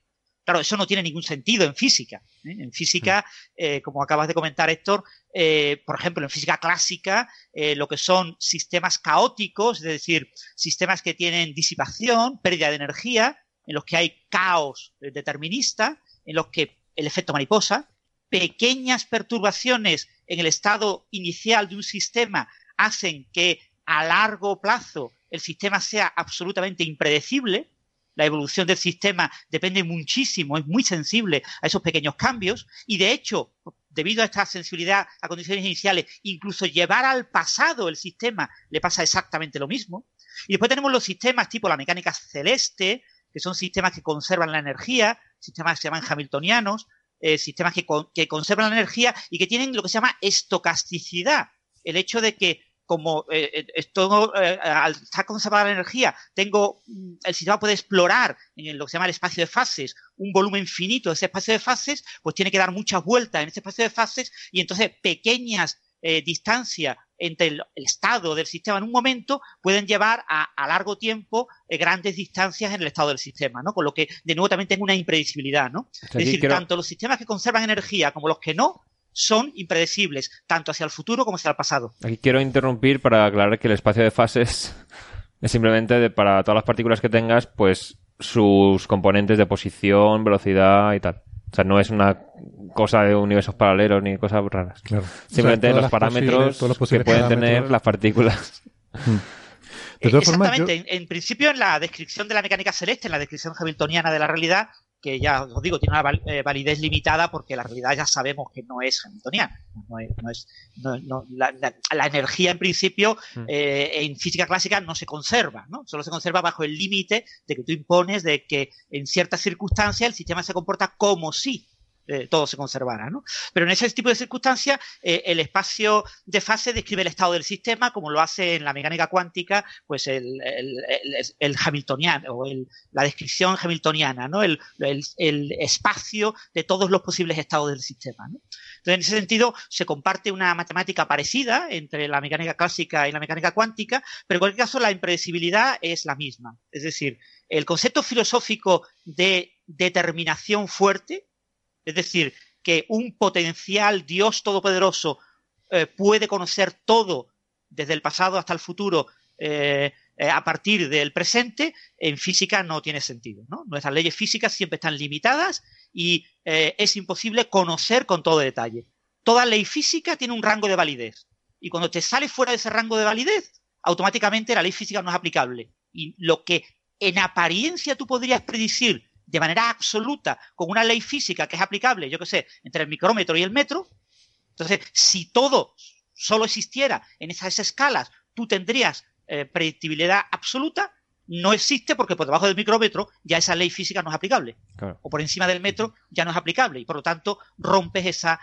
Claro, 0.51 0.63
eso 0.63 0.77
no 0.77 0.85
tiene 0.85 1.05
ningún 1.05 1.23
sentido 1.23 1.65
en 1.65 1.77
física. 1.77 2.25
¿eh? 2.43 2.57
En 2.59 2.73
física, 2.73 3.25
eh, 3.57 3.81
como 3.83 4.03
acabas 4.03 4.27
de 4.27 4.35
comentar, 4.35 4.69
Héctor, 4.69 5.05
eh, 5.33 5.81
por 5.87 5.97
ejemplo, 5.97 6.25
en 6.25 6.29
física 6.29 6.59
clásica, 6.59 7.29
lo 7.77 7.87
que 7.87 7.97
son 7.97 8.35
sistemas 8.41 8.99
caóticos, 8.99 9.79
es 9.79 9.85
decir, 9.85 10.29
sistemas 10.57 11.03
que 11.03 11.15
tienen 11.15 11.55
disipación, 11.55 12.41
pérdida 12.41 12.69
de 12.71 12.75
energía, 12.75 13.39
en 13.65 13.77
los 13.77 13.85
que 13.85 13.97
hay 13.97 14.25
caos 14.29 14.97
determinista, 14.99 16.03
en 16.25 16.35
los 16.35 16.49
que 16.49 16.81
el 16.97 17.07
efecto 17.07 17.33
mariposa, 17.33 17.89
pequeñas 18.29 19.05
perturbaciones 19.05 20.09
en 20.27 20.41
el 20.41 20.47
estado 20.47 21.07
inicial 21.13 21.69
de 21.69 21.77
un 21.77 21.85
sistema 21.85 22.49
hacen 22.77 23.31
que 23.33 23.61
a 23.87 24.05
largo 24.05 24.61
plazo 24.61 25.13
el 25.31 25.39
sistema 25.39 25.81
sea 25.81 26.09
absolutamente 26.09 26.83
impredecible. 26.83 27.71
La 28.15 28.27
evolución 28.27 28.67
del 28.67 28.77
sistema 28.77 29.31
depende 29.49 29.85
muchísimo, 29.85 30.59
es 30.59 30.67
muy 30.67 30.83
sensible 30.83 31.43
a 31.63 31.67
esos 31.67 31.83
pequeños 31.83 32.17
cambios 32.17 32.67
y 32.87 32.99
de 32.99 33.13
hecho, 33.13 33.55
debido 33.89 34.23
a 34.23 34.27
esta 34.27 34.47
sensibilidad 34.47 35.07
a 35.21 35.29
condiciones 35.29 35.65
iniciales, 35.65 36.07
incluso 36.23 36.67
llevar 36.67 37.05
al 37.05 37.29
pasado 37.29 37.89
el 37.89 37.97
sistema 37.97 38.51
le 38.69 38.81
pasa 38.81 39.03
exactamente 39.03 39.59
lo 39.59 39.69
mismo. 39.69 40.07
Y 40.47 40.55
después 40.55 40.69
tenemos 40.69 40.93
los 40.93 41.05
sistemas 41.05 41.49
tipo 41.49 41.69
la 41.69 41.77
mecánica 41.77 42.13
celeste, 42.13 43.05
que 43.33 43.41
son 43.41 43.55
sistemas 43.55 43.93
que 43.93 44.03
conservan 44.03 44.53
la 44.53 44.59
energía, 44.59 45.19
sistemas 45.39 45.79
que 45.79 45.83
se 45.83 45.89
llaman 45.89 46.05
hamiltonianos, 46.09 46.89
eh, 47.21 47.39
sistemas 47.39 47.75
que, 47.75 47.85
con, 47.85 48.11
que, 48.15 48.27
conservan 48.29 48.71
la 48.71 48.77
energía 48.77 49.15
y 49.29 49.39
que 49.39 49.47
tienen 49.47 49.75
lo 49.75 49.83
que 49.83 49.89
se 49.89 49.95
llama 49.95 50.17
estocasticidad. 50.21 51.49
El 51.85 51.97
hecho 51.97 52.21
de 52.21 52.35
que 52.35 52.63
como 52.91 53.25
eh, 53.31 53.67
esto, 53.77 54.35
eh, 54.35 54.59
al 54.61 54.95
estar 54.95 55.25
conservada 55.25 55.67
la 55.67 55.71
energía, 55.71 56.13
tengo 56.35 56.83
el 57.23 57.35
sistema 57.37 57.61
puede 57.61 57.75
explorar 57.75 58.37
en 58.57 58.77
lo 58.77 58.85
que 58.85 58.91
se 58.91 58.97
llama 58.97 59.05
el 59.05 59.13
espacio 59.13 59.43
de 59.43 59.47
fases 59.47 59.95
un 60.17 60.33
volumen 60.33 60.67
finito 60.67 61.09
de 61.09 61.15
ese 61.15 61.27
espacio 61.27 61.53
de 61.53 61.61
fases, 61.61 62.03
pues 62.21 62.35
tiene 62.35 62.51
que 62.51 62.59
dar 62.59 62.73
muchas 62.73 63.05
vueltas 63.05 63.45
en 63.45 63.49
ese 63.49 63.61
espacio 63.61 63.85
de 63.85 63.91
fases 63.91 64.33
y 64.51 64.61
entonces 64.61 64.91
pequeñas 65.01 65.79
eh, 66.03 66.21
distancias 66.21 66.97
entre 67.17 67.47
el, 67.47 67.63
el 67.77 67.85
estado 67.85 68.35
del 68.35 68.47
sistema 68.47 68.79
en 68.79 68.85
un 68.85 68.91
momento 68.91 69.41
pueden 69.63 69.87
llevar 69.87 70.25
a, 70.29 70.49
a 70.57 70.67
largo 70.67 70.99
tiempo 70.99 71.47
eh, 71.69 71.77
grandes 71.77 72.17
distancias 72.17 72.75
en 72.75 72.81
el 72.81 72.89
estado 72.89 73.11
del 73.11 73.19
sistema, 73.19 73.63
¿no? 73.63 73.73
Con 73.73 73.85
lo 73.85 73.95
que, 73.95 74.09
de 74.25 74.35
nuevo, 74.35 74.49
también 74.49 74.67
tengo 74.67 74.83
una 74.83 74.97
impredecibilidad, 74.97 75.71
¿no? 75.71 75.91
sea, 75.93 76.09
es 76.21 76.27
decir, 76.27 76.41
tanto 76.49 76.75
los 76.75 76.89
sistemas 76.89 77.19
que 77.19 77.25
conservan 77.25 77.63
energía 77.63 78.11
como 78.11 78.27
los 78.27 78.41
que 78.41 78.53
no 78.53 78.83
son 79.13 79.51
impredecibles, 79.55 80.31
tanto 80.47 80.71
hacia 80.71 80.85
el 80.85 80.91
futuro 80.91 81.25
como 81.25 81.37
hacia 81.37 81.51
el 81.51 81.57
pasado. 81.57 81.95
Aquí 82.05 82.17
quiero 82.19 82.41
interrumpir 82.41 83.01
para 83.01 83.27
aclarar 83.27 83.59
que 83.59 83.69
el 83.69 83.75
espacio 83.75 84.03
de 84.03 84.11
fases 84.11 84.75
es 85.41 85.51
simplemente 85.51 85.95
de, 85.99 86.11
para 86.11 86.43
todas 86.43 86.57
las 86.57 86.65
partículas 86.65 87.01
que 87.01 87.09
tengas, 87.09 87.47
pues 87.47 87.99
sus 88.19 88.87
componentes 88.87 89.39
de 89.39 89.47
posición, 89.47 90.23
velocidad 90.25 90.93
y 90.95 91.01
tal. 91.01 91.23
O 91.53 91.55
sea, 91.57 91.65
no 91.65 91.81
es 91.81 91.91
una 91.91 92.17
cosa 92.75 93.03
de 93.03 93.15
universos 93.17 93.55
paralelos 93.57 94.03
ni 94.03 94.17
cosas 94.19 94.45
raras. 94.51 94.81
Claro. 94.83 95.05
Simplemente 95.27 95.67
O 95.67 95.71
sea, 95.71 95.81
todas 95.81 95.83
los 95.83 95.91
parámetros 95.91 96.59
posibles- 96.59 96.69
los 96.81 96.89
que 96.91 97.01
pueden 97.01 97.23
parámetros. 97.23 97.41
tener 97.41 97.71
las 97.71 97.83
partículas. 97.83 98.63
De 100.01 100.09
todas 100.11 100.25
formas, 100.25 100.57
yo- 100.57 100.65
Exactamente. 100.65 100.93
En, 100.95 101.03
en 101.03 101.09
principio, 101.09 101.51
en 101.51 101.59
la 101.59 101.79
descripción 101.79 102.27
de 102.29 102.35
la 102.35 102.43
mecánica 102.43 102.73
celeste, 102.73 103.09
en 103.09 103.13
la 103.13 103.19
descripción 103.19 103.53
hamiltoniana 103.59 104.11
de 104.11 104.19
la 104.19 104.27
realidad, 104.27 104.69
que 105.01 105.19
ya 105.19 105.45
os 105.45 105.63
digo, 105.63 105.79
tiene 105.79 105.99
una 105.99 106.11
eh, 106.27 106.43
validez 106.43 106.79
limitada 106.81 107.31
porque 107.31 107.57
la 107.57 107.63
realidad 107.63 107.97
ya 107.97 108.07
sabemos 108.07 108.49
que 108.53 108.63
no 108.63 108.83
es 108.83 109.05
hamiltoniana. 109.07 109.59
No 109.89 109.99
es, 109.99 110.11
no 110.23 110.31
es- 110.31 110.47
no- 110.77 110.99
no- 110.99 111.27
la, 111.31 111.53
la- 111.53 111.75
la 111.95 112.07
energía, 112.07 112.51
en 112.51 112.59
principio, 112.59 113.17
Mm. 113.35 113.45
eh, 113.49 113.91
en 114.05 114.17
física 114.17 114.47
clásica 114.47 114.81
no 114.81 114.95
se 114.95 115.07
conserva, 115.07 115.65
¿no? 115.71 115.85
Solo 115.87 116.03
se 116.03 116.11
conserva 116.11 116.43
bajo 116.43 116.65
el 116.65 116.77
límite 116.77 117.25
de 117.47 117.57
que 117.57 117.63
tú 117.65 117.73
impones 117.73 118.23
de 118.23 118.45
que 118.47 118.71
en 118.91 119.07
ciertas 119.07 119.41
circunstancias 119.41 120.09
el 120.09 120.15
sistema 120.15 120.43
se 120.43 120.53
comporta 120.53 120.95
como 120.99 121.33
si 121.33 121.67
eh, 122.11 122.27
todo 122.29 122.47
se 122.47 122.57
conservara, 122.57 123.09
¿no? 123.11 123.23
Pero 123.53 123.67
en 123.67 123.73
ese 123.73 123.89
tipo 123.91 124.09
de 124.09 124.15
circunstancias, 124.15 124.79
eh, 125.03 125.23
el 125.27 125.41
espacio 125.41 126.05
de 126.27 126.41
fase 126.41 126.73
describe 126.73 127.03
el 127.03 127.09
estado 127.09 127.33
del 127.35 127.45
sistema, 127.45 127.93
como 127.93 128.11
lo 128.11 128.21
hace 128.21 128.57
en 128.57 128.65
la 128.65 128.73
mecánica 128.73 129.07
cuántica, 129.07 129.65
pues 129.87 130.07
el, 130.07 130.41
el, 130.43 130.77
el- 130.89 131.27
el 131.39 131.57
hamiltoniano, 131.65 132.35
o 132.35 132.45
la 132.93 133.03
descripción 133.03 133.57
hamiltoniana, 133.61 134.29
¿no? 134.29 134.43
El, 134.43 134.59
espacio 135.61 136.35
de 136.55 136.65
todos 136.65 136.91
los 136.91 137.03
posibles 137.03 137.39
estados 137.39 137.71
del 137.71 137.81
sistema. 137.81 138.27
Entonces, 138.29 138.95
en 138.95 139.01
ese 139.01 139.17
sentido, 139.17 139.55
se 139.69 139.87
comparte 139.87 140.33
una 140.33 140.55
matemática 140.55 141.07
parecida 141.07 141.69
entre 141.71 142.09
la 142.09 142.21
mecánica 142.21 142.55
clásica 142.55 143.09
y 143.09 143.13
la 143.13 143.21
mecánica 143.21 143.53
cuántica, 143.53 144.03
pero 144.27 144.37
en 144.37 144.41
cualquier 144.41 144.65
caso 144.67 144.81
la 144.81 144.91
impredecibilidad 144.91 145.79
es 145.81 146.05
la 146.05 146.17
misma. 146.17 146.59
Es 146.71 146.83
decir, 146.83 147.19
el 147.49 147.65
concepto 147.65 148.03
filosófico 148.03 148.87
de 149.05 149.53
determinación 149.67 150.69
fuerte, 150.69 151.29
es 151.91 151.95
decir, 151.95 152.35
que 152.63 152.87
un 152.89 153.17
potencial 153.17 154.07
Dios 154.07 154.43
todopoderoso 154.43 155.19
eh, 155.71 155.87
puede 155.87 156.29
conocer 156.29 156.73
todo 156.73 157.29
desde 157.69 157.95
el 157.95 158.03
pasado 158.03 158.39
hasta 158.39 158.53
el 158.53 158.59
futuro 158.59 159.07
eh, 159.39 159.93
eh, 160.17 160.29
a 160.29 160.45
partir 160.45 160.89
del 160.89 161.13
presente, 161.13 161.75
en 161.97 162.19
física 162.19 162.63
no 162.63 162.83
tiene 162.83 163.01
sentido. 163.01 163.45
¿no? 163.49 163.65
Nuestras 163.67 163.95
leyes 163.95 164.15
físicas 164.15 164.53
siempre 164.53 164.77
están 164.77 164.97
limitadas 164.97 165.63
y 165.93 166.27
es 166.45 166.97
imposible 166.97 167.49
conocer 167.49 168.07
con 168.07 168.23
todo 168.23 168.39
detalle. 168.39 168.87
Toda 169.23 169.47
ley 169.47 169.65
física 169.65 170.17
tiene 170.17 170.35
un 170.35 170.43
rango 170.43 170.69
de 170.69 170.77
validez 170.77 171.27
y 171.61 171.69
cuando 171.69 171.91
te 171.91 172.01
sales 172.01 172.33
fuera 172.33 172.51
de 172.51 172.57
ese 172.57 172.71
rango 172.71 172.97
de 172.97 173.05
validez, 173.05 173.61
automáticamente 173.83 174.55
la 174.55 174.63
ley 174.63 174.73
física 174.73 175.03
no 175.03 175.11
es 175.11 175.17
aplicable. 175.17 175.73
Y 175.93 176.15
lo 176.19 176.45
que 176.45 176.65
en 176.99 177.19
apariencia 177.19 177.97
tú 177.97 178.07
podrías 178.07 178.43
predecir 178.43 179.10
de 179.31 179.41
manera 179.41 179.71
absoluta 179.71 180.39
con 180.55 180.71
una 180.71 180.85
ley 180.85 181.01
física 181.01 181.47
que 181.47 181.57
es 181.57 181.63
aplicable, 181.63 182.11
yo 182.11 182.19
qué 182.19 182.27
sé, 182.27 182.47
entre 182.65 182.83
el 182.83 182.89
micrómetro 182.89 183.37
y 183.37 183.43
el 183.43 183.51
metro, 183.51 183.89
entonces 184.51 184.81
si 184.93 185.31
todo 185.31 185.75
solo 186.13 186.45
existiera 186.45 187.03
en 187.19 187.31
esas 187.31 187.59
escalas, 187.59 188.11
tú 188.35 188.47
tendrías 188.47 189.05
eh, 189.27 189.45
predictibilidad 189.47 190.23
absoluta, 190.31 190.93
no 191.29 191.53
existe 191.53 191.95
porque 191.95 192.17
por 192.17 192.27
debajo 192.27 192.47
del 192.47 192.57
micrómetro 192.57 193.09
ya 193.23 193.39
esa 193.39 193.55
ley 193.55 193.71
física 193.71 194.03
no 194.03 194.11
es 194.11 194.17
aplicable 194.17 194.57
Claro. 194.77 194.99
o 195.03 195.09
por 195.09 195.21
encima 195.21 195.47
del 195.47 195.61
metro 195.61 195.95
ya 196.11 196.25
no 196.25 196.33
es 196.33 196.37
aplicable 196.37 196.81
y 196.81 196.85
por 196.85 196.97
lo 196.97 197.03
tanto 197.03 197.39
rompes 197.57 198.05
ese 198.07 198.37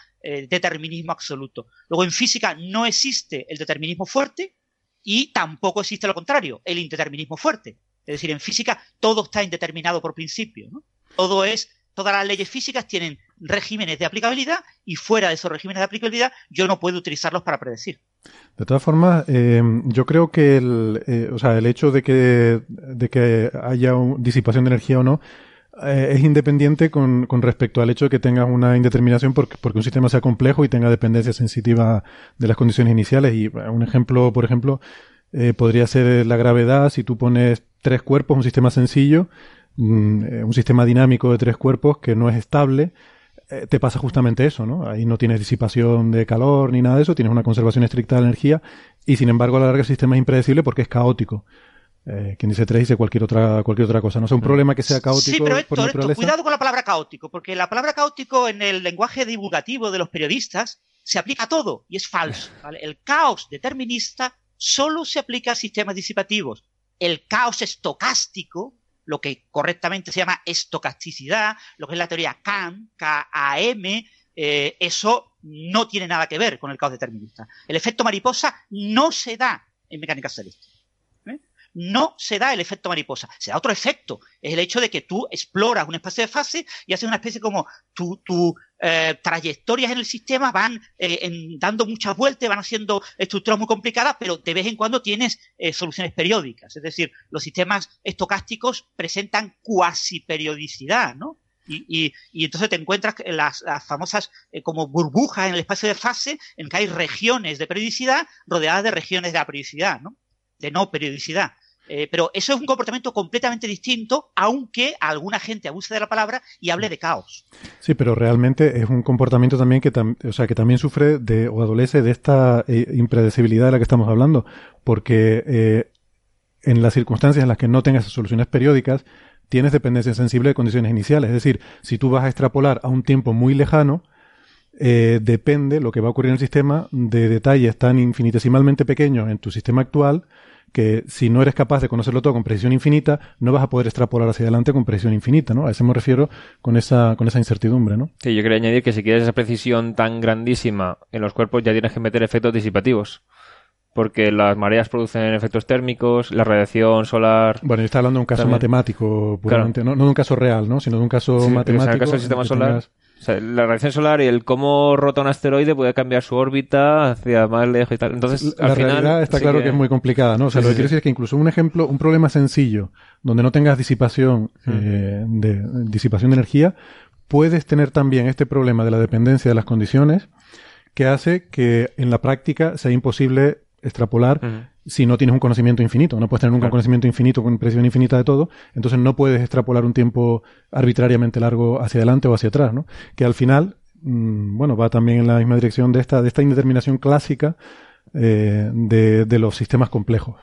determinismo 0.48 1.12
absoluto. 1.12 1.68
Luego 1.90 2.06
en 2.06 2.12
física 2.12 2.56
no 2.58 2.86
existe 2.86 3.46
el 3.50 3.58
determinismo 3.58 4.06
fuerte 4.06 4.56
y 5.04 5.34
tampoco 5.34 5.82
existe 5.82 6.08
lo 6.08 6.14
contrario, 6.14 6.62
el 6.64 6.80
indeterminismo 6.80 7.36
fuerte. 7.36 7.78
Es 8.08 8.16
decir, 8.16 8.32
en 8.32 8.40
física 8.40 8.82
todo 9.00 9.26
está 9.26 9.44
indeterminado 9.44 10.02
por 10.02 10.14
principio. 10.14 10.70
¿no? 10.72 10.84
Todo 11.16 11.44
es, 11.44 11.70
todas 11.94 12.14
las 12.14 12.26
leyes 12.26 12.50
físicas 12.50 12.88
tienen 12.88 13.20
regímenes 13.40 14.00
de 14.00 14.06
aplicabilidad 14.06 14.60
y 14.86 14.96
fuera 14.96 15.28
de 15.28 15.34
esos 15.36 15.52
regímenes 15.52 15.82
de 15.82 15.86
aplicabilidad 15.86 16.32
yo 16.50 16.68
no 16.68 16.80
puedo 16.80 16.98
utilizarlos 16.98 17.44
para 17.44 17.60
predecir. 17.60 18.00
De 18.58 18.66
todas 18.66 18.82
formas, 18.82 19.26
eh, 19.28 19.62
yo 19.86 20.06
creo 20.06 20.32
que 20.32 20.58
el, 20.58 21.04
eh, 21.06 21.30
o 21.32 21.38
sea, 21.38 21.58
el 21.58 21.66
hecho 21.66 21.92
de 21.92 22.02
que, 22.02 22.62
de 22.68 23.10
que 23.10 23.52
haya 23.62 23.94
disipación 24.18 24.64
de 24.64 24.70
energía 24.70 25.00
o 25.00 25.04
no 25.04 25.22
eh, 25.84 26.14
es 26.14 26.24
independiente 26.24 26.90
con, 26.90 27.28
con 27.28 27.42
respecto 27.42 27.82
al 27.82 27.90
hecho 27.90 28.06
de 28.06 28.10
que 28.10 28.20
tengas 28.20 28.48
una 28.50 28.76
indeterminación 28.76 29.34
porque, 29.34 29.58
porque 29.60 29.78
un 29.78 29.84
sistema 29.84 30.10
sea 30.10 30.22
complejo 30.22 30.66
y 30.66 30.70
tenga 30.70 30.90
dependencia 30.90 31.34
sensitiva 31.34 32.04
de 32.38 32.48
las 32.48 32.58
condiciones 32.58 32.92
iniciales. 32.92 33.36
Y 33.36 33.48
un 33.48 33.84
ejemplo, 33.84 34.34
por 34.34 34.46
ejemplo, 34.46 34.82
podría 35.56 35.86
ser 35.86 36.26
la 36.26 36.38
gravedad. 36.38 36.90
Si 36.90 37.04
tú 37.04 37.18
pones 37.18 37.62
tres 37.82 38.02
cuerpos, 38.02 38.38
un 38.38 38.44
sistema 38.44 38.72
sencillo, 38.72 39.28
mm, 39.76 40.24
eh, 40.26 40.44
un 40.44 40.54
sistema 40.54 40.86
dinámico 40.86 41.32
de 41.32 41.38
tres 41.38 41.58
cuerpos 41.58 42.00
que 42.00 42.16
no 42.16 42.30
es 42.30 42.36
estable, 42.36 42.94
eh, 43.50 43.66
te 43.68 43.80
pasa 43.80 44.00
justamente 44.00 44.46
eso, 44.46 44.66
¿no? 44.66 44.88
Ahí 44.88 45.06
no 45.06 45.18
tienes 45.18 45.40
disipación 45.40 46.12
de 46.12 46.26
calor 46.26 46.72
ni 46.72 46.82
nada 46.82 46.98
de 46.98 47.04
eso, 47.04 47.16
tienes 47.16 47.32
una 47.32 47.44
conservación 47.44 47.84
estricta 47.84 48.16
de 48.16 48.22
la 48.22 48.28
energía 48.28 48.62
y 49.06 49.16
sin 49.16 49.30
embargo 49.30 49.58
a 49.58 49.62
la 49.62 49.66
larga 49.68 49.82
el 49.82 49.88
sistema 49.88 50.16
es 50.16 50.20
impredecible 50.20 50.64
porque 50.64 50.82
es 50.82 50.88
caótico. 50.88 51.46
Eh, 52.10 52.38
quien 52.40 52.50
dice 52.50 52.66
tres 52.66 52.82
dice 52.82 52.96
cualquier 52.96 53.26
otra, 53.26 53.64
cualquier 53.64 53.86
otra 53.86 54.02
cosa. 54.02 54.20
No 54.20 54.28
es 54.28 54.32
un 54.32 54.40
problema 54.40 54.76
que 54.76 54.84
sea 54.84 55.02
caótico 55.02 55.38
Sí, 55.38 55.44
pero 55.44 55.58
por 55.68 55.80
Héctor, 55.80 56.16
cuidado 56.16 56.42
con 56.42 56.52
la 56.52 56.58
palabra 56.58 56.84
caótico, 56.84 57.30
porque 57.30 57.56
la 57.56 57.68
palabra 57.68 57.94
caótico 57.94 58.48
en 58.48 58.62
el 58.62 58.82
lenguaje 58.82 59.26
divulgativo 59.26 59.92
de 59.92 60.00
los 60.00 60.10
periodistas 60.10 60.82
se 61.04 61.20
aplica 61.20 61.44
a 61.44 61.50
todo 61.50 61.86
y 61.90 61.98
es 61.98 62.08
falso. 62.08 62.50
¿vale? 62.64 62.80
El 62.82 63.00
caos 63.04 63.48
determinista 63.50 64.38
solo 64.56 65.06
se 65.06 65.20
aplica 65.20 65.52
a 65.52 65.56
sistemas 65.56 65.96
disipativos. 65.96 66.64
El 67.00 67.28
caos 67.28 67.62
estocástico, 67.62 68.76
lo 69.06 69.22
que 69.22 69.48
correctamente 69.50 70.12
se 70.12 70.20
llama 70.20 70.42
estocasticidad, 70.46 71.56
lo 71.78 71.88
que 71.88 71.94
es 71.94 72.00
la 72.00 72.08
teoría 72.08 72.40
KAM, 72.42 72.90
K-A-M, 72.96 74.10
eh, 74.36 74.78
eso 74.80 75.38
no 75.42 75.88
tiene 75.88 76.08
nada 76.08 76.28
que 76.28 76.38
ver 76.38 76.60
con 76.60 76.72
el 76.72 76.78
caos 76.78 76.92
determinista. 76.92 77.48
El 77.68 77.76
efecto 77.76 78.04
mariposa 78.04 78.56
no 78.70 79.12
se 79.12 79.38
da 79.38 79.66
en 79.90 80.00
mecánica 80.00 80.30
celeste. 80.30 80.77
No 81.80 82.16
se 82.18 82.40
da 82.40 82.54
el 82.54 82.60
efecto 82.60 82.90
mariposa, 82.90 83.30
se 83.38 83.52
da 83.52 83.58
otro 83.58 83.72
efecto. 83.72 84.20
Es 84.42 84.52
el 84.54 84.60
hecho 84.60 84.82
de 84.82 84.90
que 84.90 85.02
tú 85.02 85.28
exploras 85.30 85.88
un 85.88 85.94
espacio 85.94 86.24
de 86.24 86.28
fase 86.28 86.66
y 86.88 86.94
haces 86.94 87.06
una 87.08 87.18
especie 87.18 87.40
como 87.40 87.68
tu, 87.94 88.18
tu 88.26 88.56
eh, 88.80 89.20
trayectorias 89.24 89.92
en 89.92 90.00
el 90.00 90.06
sistema 90.06 90.52
van 90.52 90.82
eh, 90.98 91.20
en- 91.22 91.60
dando 91.60 91.86
muchas 91.86 92.18
vueltas, 92.18 92.50
van 92.50 92.58
haciendo 92.58 93.04
estructuras 93.20 93.60
muy 93.60 93.68
complicadas, 93.68 94.16
pero 94.20 94.38
de 94.38 94.54
vez 94.56 94.66
en 94.66 94.76
cuando 94.76 95.04
tienes 95.04 95.38
eh, 95.60 95.72
soluciones 95.72 96.14
periódicas. 96.14 96.76
Es 96.76 96.82
decir, 96.82 97.12
los 97.30 97.44
sistemas 97.44 97.90
estocásticos 98.04 98.88
presentan 98.96 99.56
cuasi 99.62 100.22
periodicidad, 100.22 101.16
¿no? 101.16 101.40
Y, 101.70 102.14
entonces 102.34 102.70
te 102.70 102.78
encuentras 102.78 103.16
las, 103.26 103.62
las 103.62 103.86
famosas 103.86 104.32
como 104.64 104.88
burbujas 104.88 105.48
en 105.50 105.54
el 105.54 105.60
espacio 105.60 105.90
de 105.90 105.96
fase 105.96 106.40
en 106.56 106.70
que 106.70 106.78
hay 106.78 106.88
regiones 106.88 107.60
de 107.60 107.68
periodicidad 107.68 108.26
rodeadas 108.46 108.84
de 108.84 108.92
regiones 108.92 109.34
de 109.34 109.46
periodicidad, 109.46 110.00
¿no? 110.00 110.16
De 110.60 110.72
no 110.72 110.90
periodicidad. 110.92 111.52
Eh, 111.90 112.08
pero 112.12 112.30
eso 112.34 112.54
es 112.54 112.60
un 112.60 112.66
comportamiento 112.66 113.14
completamente 113.14 113.68
distinto, 113.68 114.32
aunque 114.36 114.96
alguna 115.00 115.40
gente 115.40 115.68
abuse 115.68 115.94
de 115.94 116.00
la 116.00 116.10
palabra 116.10 116.42
y 116.60 116.70
hable 116.70 116.90
de 116.90 116.98
caos. 116.98 117.46
Sí, 117.80 117.94
pero 117.94 118.14
realmente 118.14 118.80
es 118.82 118.90
un 118.90 119.04
comportamiento 119.04 119.58
también 119.58 119.82
que, 119.82 119.94
tam- 119.94 120.18
o 120.28 120.34
sea, 120.34 120.48
que 120.48 120.56
también 120.56 120.80
sufre 120.80 121.18
de 121.18 121.48
o 121.48 121.62
adolece 121.62 122.02
de 122.02 122.12
esta 122.12 122.66
eh, 122.68 122.88
impredecibilidad 122.94 123.66
de 123.68 123.72
la 123.72 123.78
que 123.78 123.84
estamos 123.84 124.10
hablando, 124.10 124.46
porque 124.84 125.44
eh, 125.48 125.92
en 126.64 126.82
las 126.82 126.94
circunstancias 126.94 127.44
en 127.44 127.48
las 127.50 127.58
que 127.58 127.68
no 127.68 127.84
tengas 127.84 128.06
soluciones 128.06 128.48
periódicas, 128.48 129.06
tienes 129.48 129.72
dependencia 129.72 130.14
sensible 130.14 130.50
de 130.50 130.56
condiciones 130.56 130.92
iniciales. 130.92 131.30
Es 131.30 131.36
decir, 131.36 131.62
si 131.82 131.98
tú 131.98 132.10
vas 132.10 132.26
a 132.26 132.28
extrapolar 132.28 132.82
a 132.84 132.90
un 132.90 133.04
tiempo 133.04 133.32
muy 133.32 133.54
lejano, 133.54 134.04
eh, 134.80 135.20
depende 135.22 135.80
lo 135.80 135.92
que 135.92 136.02
va 136.02 136.10
a 136.10 136.12
ocurrir 136.12 136.30
en 136.30 136.34
el 136.34 136.40
sistema 136.40 136.88
de 136.92 137.30
detalles 137.30 137.78
tan 137.78 137.98
infinitesimalmente 137.98 138.86
pequeños 138.86 139.30
en 139.30 139.38
tu 139.40 139.52
sistema 139.52 139.82
actual 139.82 140.28
que 140.74 141.04
si 141.08 141.30
no 141.30 141.42
eres 141.42 141.56
capaz 141.56 141.82
de 141.82 141.90
conocerlo 141.90 142.22
todo 142.22 142.34
con 142.34 142.44
precisión 142.44 142.72
infinita, 142.74 143.20
no 143.40 143.52
vas 143.52 143.64
a 143.64 143.70
poder 143.70 143.88
extrapolar 143.88 144.30
hacia 144.30 144.44
adelante 144.44 144.74
con 144.74 144.86
precisión 144.86 145.14
infinita, 145.14 145.54
¿no? 145.54 145.66
A 145.68 145.72
eso 145.72 145.84
me 145.84 145.94
refiero 145.94 146.30
con 146.62 146.78
esa, 146.78 147.16
con 147.18 147.28
esa 147.28 147.40
incertidumbre, 147.40 147.98
¿no? 147.98 148.10
Sí, 148.20 148.36
yo 148.36 148.44
quería 148.44 148.58
añadir 148.58 148.84
que 148.84 148.94
si 148.94 149.02
quieres 149.04 149.24
esa 149.24 149.32
precisión 149.34 149.96
tan 149.96 150.22
grandísima 150.22 150.98
en 151.12 151.22
los 151.22 151.34
cuerpos 151.34 151.64
ya 151.64 151.72
tienes 151.72 151.92
que 151.94 152.00
meter 152.00 152.22
efectos 152.24 152.54
disipativos. 152.54 153.24
Porque 153.94 154.32
las 154.32 154.56
mareas 154.56 154.90
producen 154.90 155.34
efectos 155.34 155.66
térmicos, 155.66 156.30
la 156.32 156.44
radiación 156.44 157.06
solar... 157.06 157.60
Bueno, 157.64 157.82
yo 157.82 157.86
estaba 157.86 158.02
hablando 158.02 158.20
de 158.20 158.22
un 158.22 158.26
caso 158.28 158.44
También. 158.44 158.58
matemático 158.58 159.40
puramente, 159.42 159.84
no, 159.84 159.96
no 159.96 160.04
de 160.04 160.10
un 160.10 160.14
caso 160.14 160.36
real, 160.36 160.70
¿no? 160.70 160.80
Sino 160.80 160.98
de 160.98 161.04
un 161.04 161.10
caso 161.10 161.40
Sí, 161.40 161.46
pero 161.48 161.50
en 161.50 161.58
el 161.58 161.64
matemático. 161.78 162.00
caso 162.02 162.12
del 162.12 162.20
sistema 162.20 162.44
solar- 162.46 162.68
tengas- 162.70 162.92
O 163.20 163.24
sea, 163.24 163.40
la 163.40 163.64
radiación 163.66 163.92
solar 163.92 164.22
y 164.22 164.26
el 164.26 164.46
cómo 164.46 164.96
rota 164.96 165.22
un 165.22 165.28
asteroide 165.28 165.76
puede 165.76 165.94
cambiar 165.94 166.24
su 166.24 166.36
órbita 166.36 167.12
hacia 167.12 167.48
más 167.48 167.68
lejos 167.68 167.94
y 167.94 167.98
tal. 167.98 168.14
Entonces, 168.14 168.56
la 168.58 168.68
al 168.68 168.76
final, 168.76 168.92
realidad 168.92 169.24
está 169.24 169.38
sí 169.38 169.44
claro 169.44 169.62
que... 169.62 169.70
es 169.70 169.74
muy 169.74 169.90
complicada, 169.90 170.38
¿no? 170.38 170.46
O 170.46 170.52
sea, 170.52 170.62
Sí, 170.62 170.66
lo 170.66 170.70
que 170.70 170.74
sí, 170.74 170.78
quiero 170.78 170.86
decir 170.86 170.98
es 170.98 171.04
que 171.04 171.10
incluso 171.10 171.36
un 171.36 171.48
ejemplo, 171.48 171.88
un 171.88 171.98
problema 171.98 172.30
sencillo, 172.30 172.92
donde 173.24 173.44
no 173.44 173.52
tengas 173.52 173.78
disipación, 173.78 174.52
Mm. 174.66 174.72
eh, 174.72 175.26
de, 175.28 175.64
disipación 175.90 176.32
de 176.32 176.36
energía, 176.36 176.76
puedes 177.28 177.66
tener 177.66 177.92
también 177.92 178.28
este 178.28 178.46
problema 178.46 178.86
de 178.86 178.92
la 178.92 179.00
dependencia 179.00 179.50
de 179.50 179.56
las 179.56 179.66
condiciones, 179.66 180.30
que 180.94 181.06
hace 181.08 181.48
que 181.50 181.92
en 181.98 182.10
la 182.10 182.22
práctica 182.22 182.78
sea 182.78 182.92
imposible 182.92 183.60
extrapolar 183.82 184.38
Ujú. 184.44 184.64
Si 184.88 185.06
no 185.06 185.18
tienes 185.18 185.34
un 185.34 185.40
conocimiento 185.40 185.84
infinito. 185.84 186.20
No 186.20 186.28
puedes 186.30 186.42
tener 186.42 186.54
nunca 186.54 186.68
un 186.68 186.72
conocimiento 186.72 187.08
infinito 187.08 187.44
con 187.44 187.58
precisión 187.60 187.86
infinita 187.86 188.18
de 188.18 188.24
todo, 188.24 188.50
entonces 188.74 189.00
no 189.00 189.16
puedes 189.16 189.42
extrapolar 189.42 189.86
un 189.86 189.94
tiempo 189.94 190.44
arbitrariamente 190.72 191.40
largo 191.40 191.82
hacia 191.82 192.00
adelante 192.00 192.28
o 192.28 192.34
hacia 192.34 192.50
atrás, 192.50 192.74
¿no? 192.74 192.88
Que 193.16 193.26
al 193.26 193.34
final, 193.34 193.78
mm, 194.02 194.58
bueno, 194.58 194.76
va 194.78 194.90
también 194.90 195.20
en 195.20 195.28
la 195.28 195.38
misma 195.38 195.56
dirección 195.56 195.92
de 195.92 196.00
esta, 196.00 196.22
de 196.22 196.30
esta 196.30 196.42
indeterminación 196.42 196.98
clásica 196.98 197.58
eh, 198.14 198.72
de, 198.74 199.26
de 199.26 199.40
los 199.40 199.56
sistemas 199.56 199.90
complejos. 199.90 200.36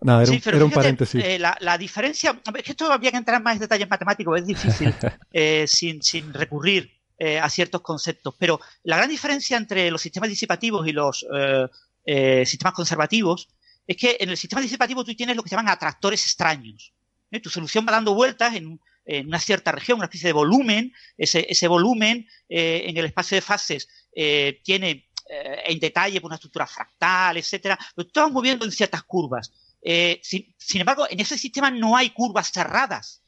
Nada, 0.00 0.22
era, 0.22 0.32
Sí, 0.32 0.42
un, 0.62 0.70
paréntesis. 0.70 1.24
eh, 1.24 1.38
la, 1.38 1.56
la 1.60 1.78
diferencia, 1.78 2.38
es 2.54 2.62
que 2.62 2.72
esto 2.72 2.92
habría 2.92 3.10
que 3.10 3.16
entrar 3.16 3.42
más 3.42 3.54
en 3.54 3.60
detalles 3.60 3.88
matemáticos, 3.88 4.38
es 4.38 4.46
difícil 4.46 4.92
eh, 5.32 5.64
sin, 5.66 6.02
sin 6.02 6.32
recurrir 6.34 6.90
eh, 7.18 7.38
a 7.38 7.48
ciertos 7.48 7.80
conceptos. 7.80 8.34
Pero 8.38 8.60
la 8.82 8.96
gran 8.98 9.08
diferencia 9.08 9.56
entre 9.56 9.90
los 9.90 10.02
sistemas 10.02 10.28
disipativos 10.28 10.86
y 10.86 10.92
los 10.92 11.24
eh, 11.34 11.66
eh, 12.04 12.44
sistemas 12.46 12.74
conservativos 12.74 13.48
es 13.86 13.96
que 13.96 14.16
en 14.20 14.30
el 14.30 14.36
sistema 14.36 14.62
disipativo 14.62 15.04
tú 15.04 15.14
tienes 15.14 15.36
lo 15.36 15.42
que 15.42 15.48
se 15.48 15.56
llaman 15.56 15.72
atractores 15.72 16.22
extraños. 16.24 16.92
¿eh? 17.30 17.40
Tu 17.40 17.50
solución 17.50 17.84
va 17.86 17.92
dando 17.92 18.14
vueltas 18.14 18.54
en, 18.54 18.80
en 19.04 19.26
una 19.26 19.38
cierta 19.38 19.72
región, 19.72 19.98
una 19.98 20.06
especie 20.06 20.28
de 20.28 20.32
volumen. 20.32 20.92
Ese, 21.16 21.46
ese 21.48 21.68
volumen 21.68 22.26
eh, 22.48 22.84
en 22.86 22.96
el 22.96 23.06
espacio 23.06 23.36
de 23.36 23.42
fases 23.42 23.88
tiene 24.62 25.08
en 25.26 25.80
detalle 25.80 26.20
pues, 26.20 26.28
una 26.28 26.36
estructura 26.36 26.66
fractal, 26.66 27.36
etcétera. 27.36 27.78
Pero 27.96 28.08
tú 28.08 28.30
moviendo 28.30 28.64
en 28.64 28.70
ciertas 28.70 29.02
curvas. 29.02 29.52
Sin, 30.22 30.54
sin, 30.56 30.80
embargo, 30.80 31.06
en 31.10 31.18
ese 31.18 31.36
sistema 31.36 31.70
no 31.70 31.96
hay 31.96 32.10
curvas 32.10 32.52
cerradas. 32.52 33.24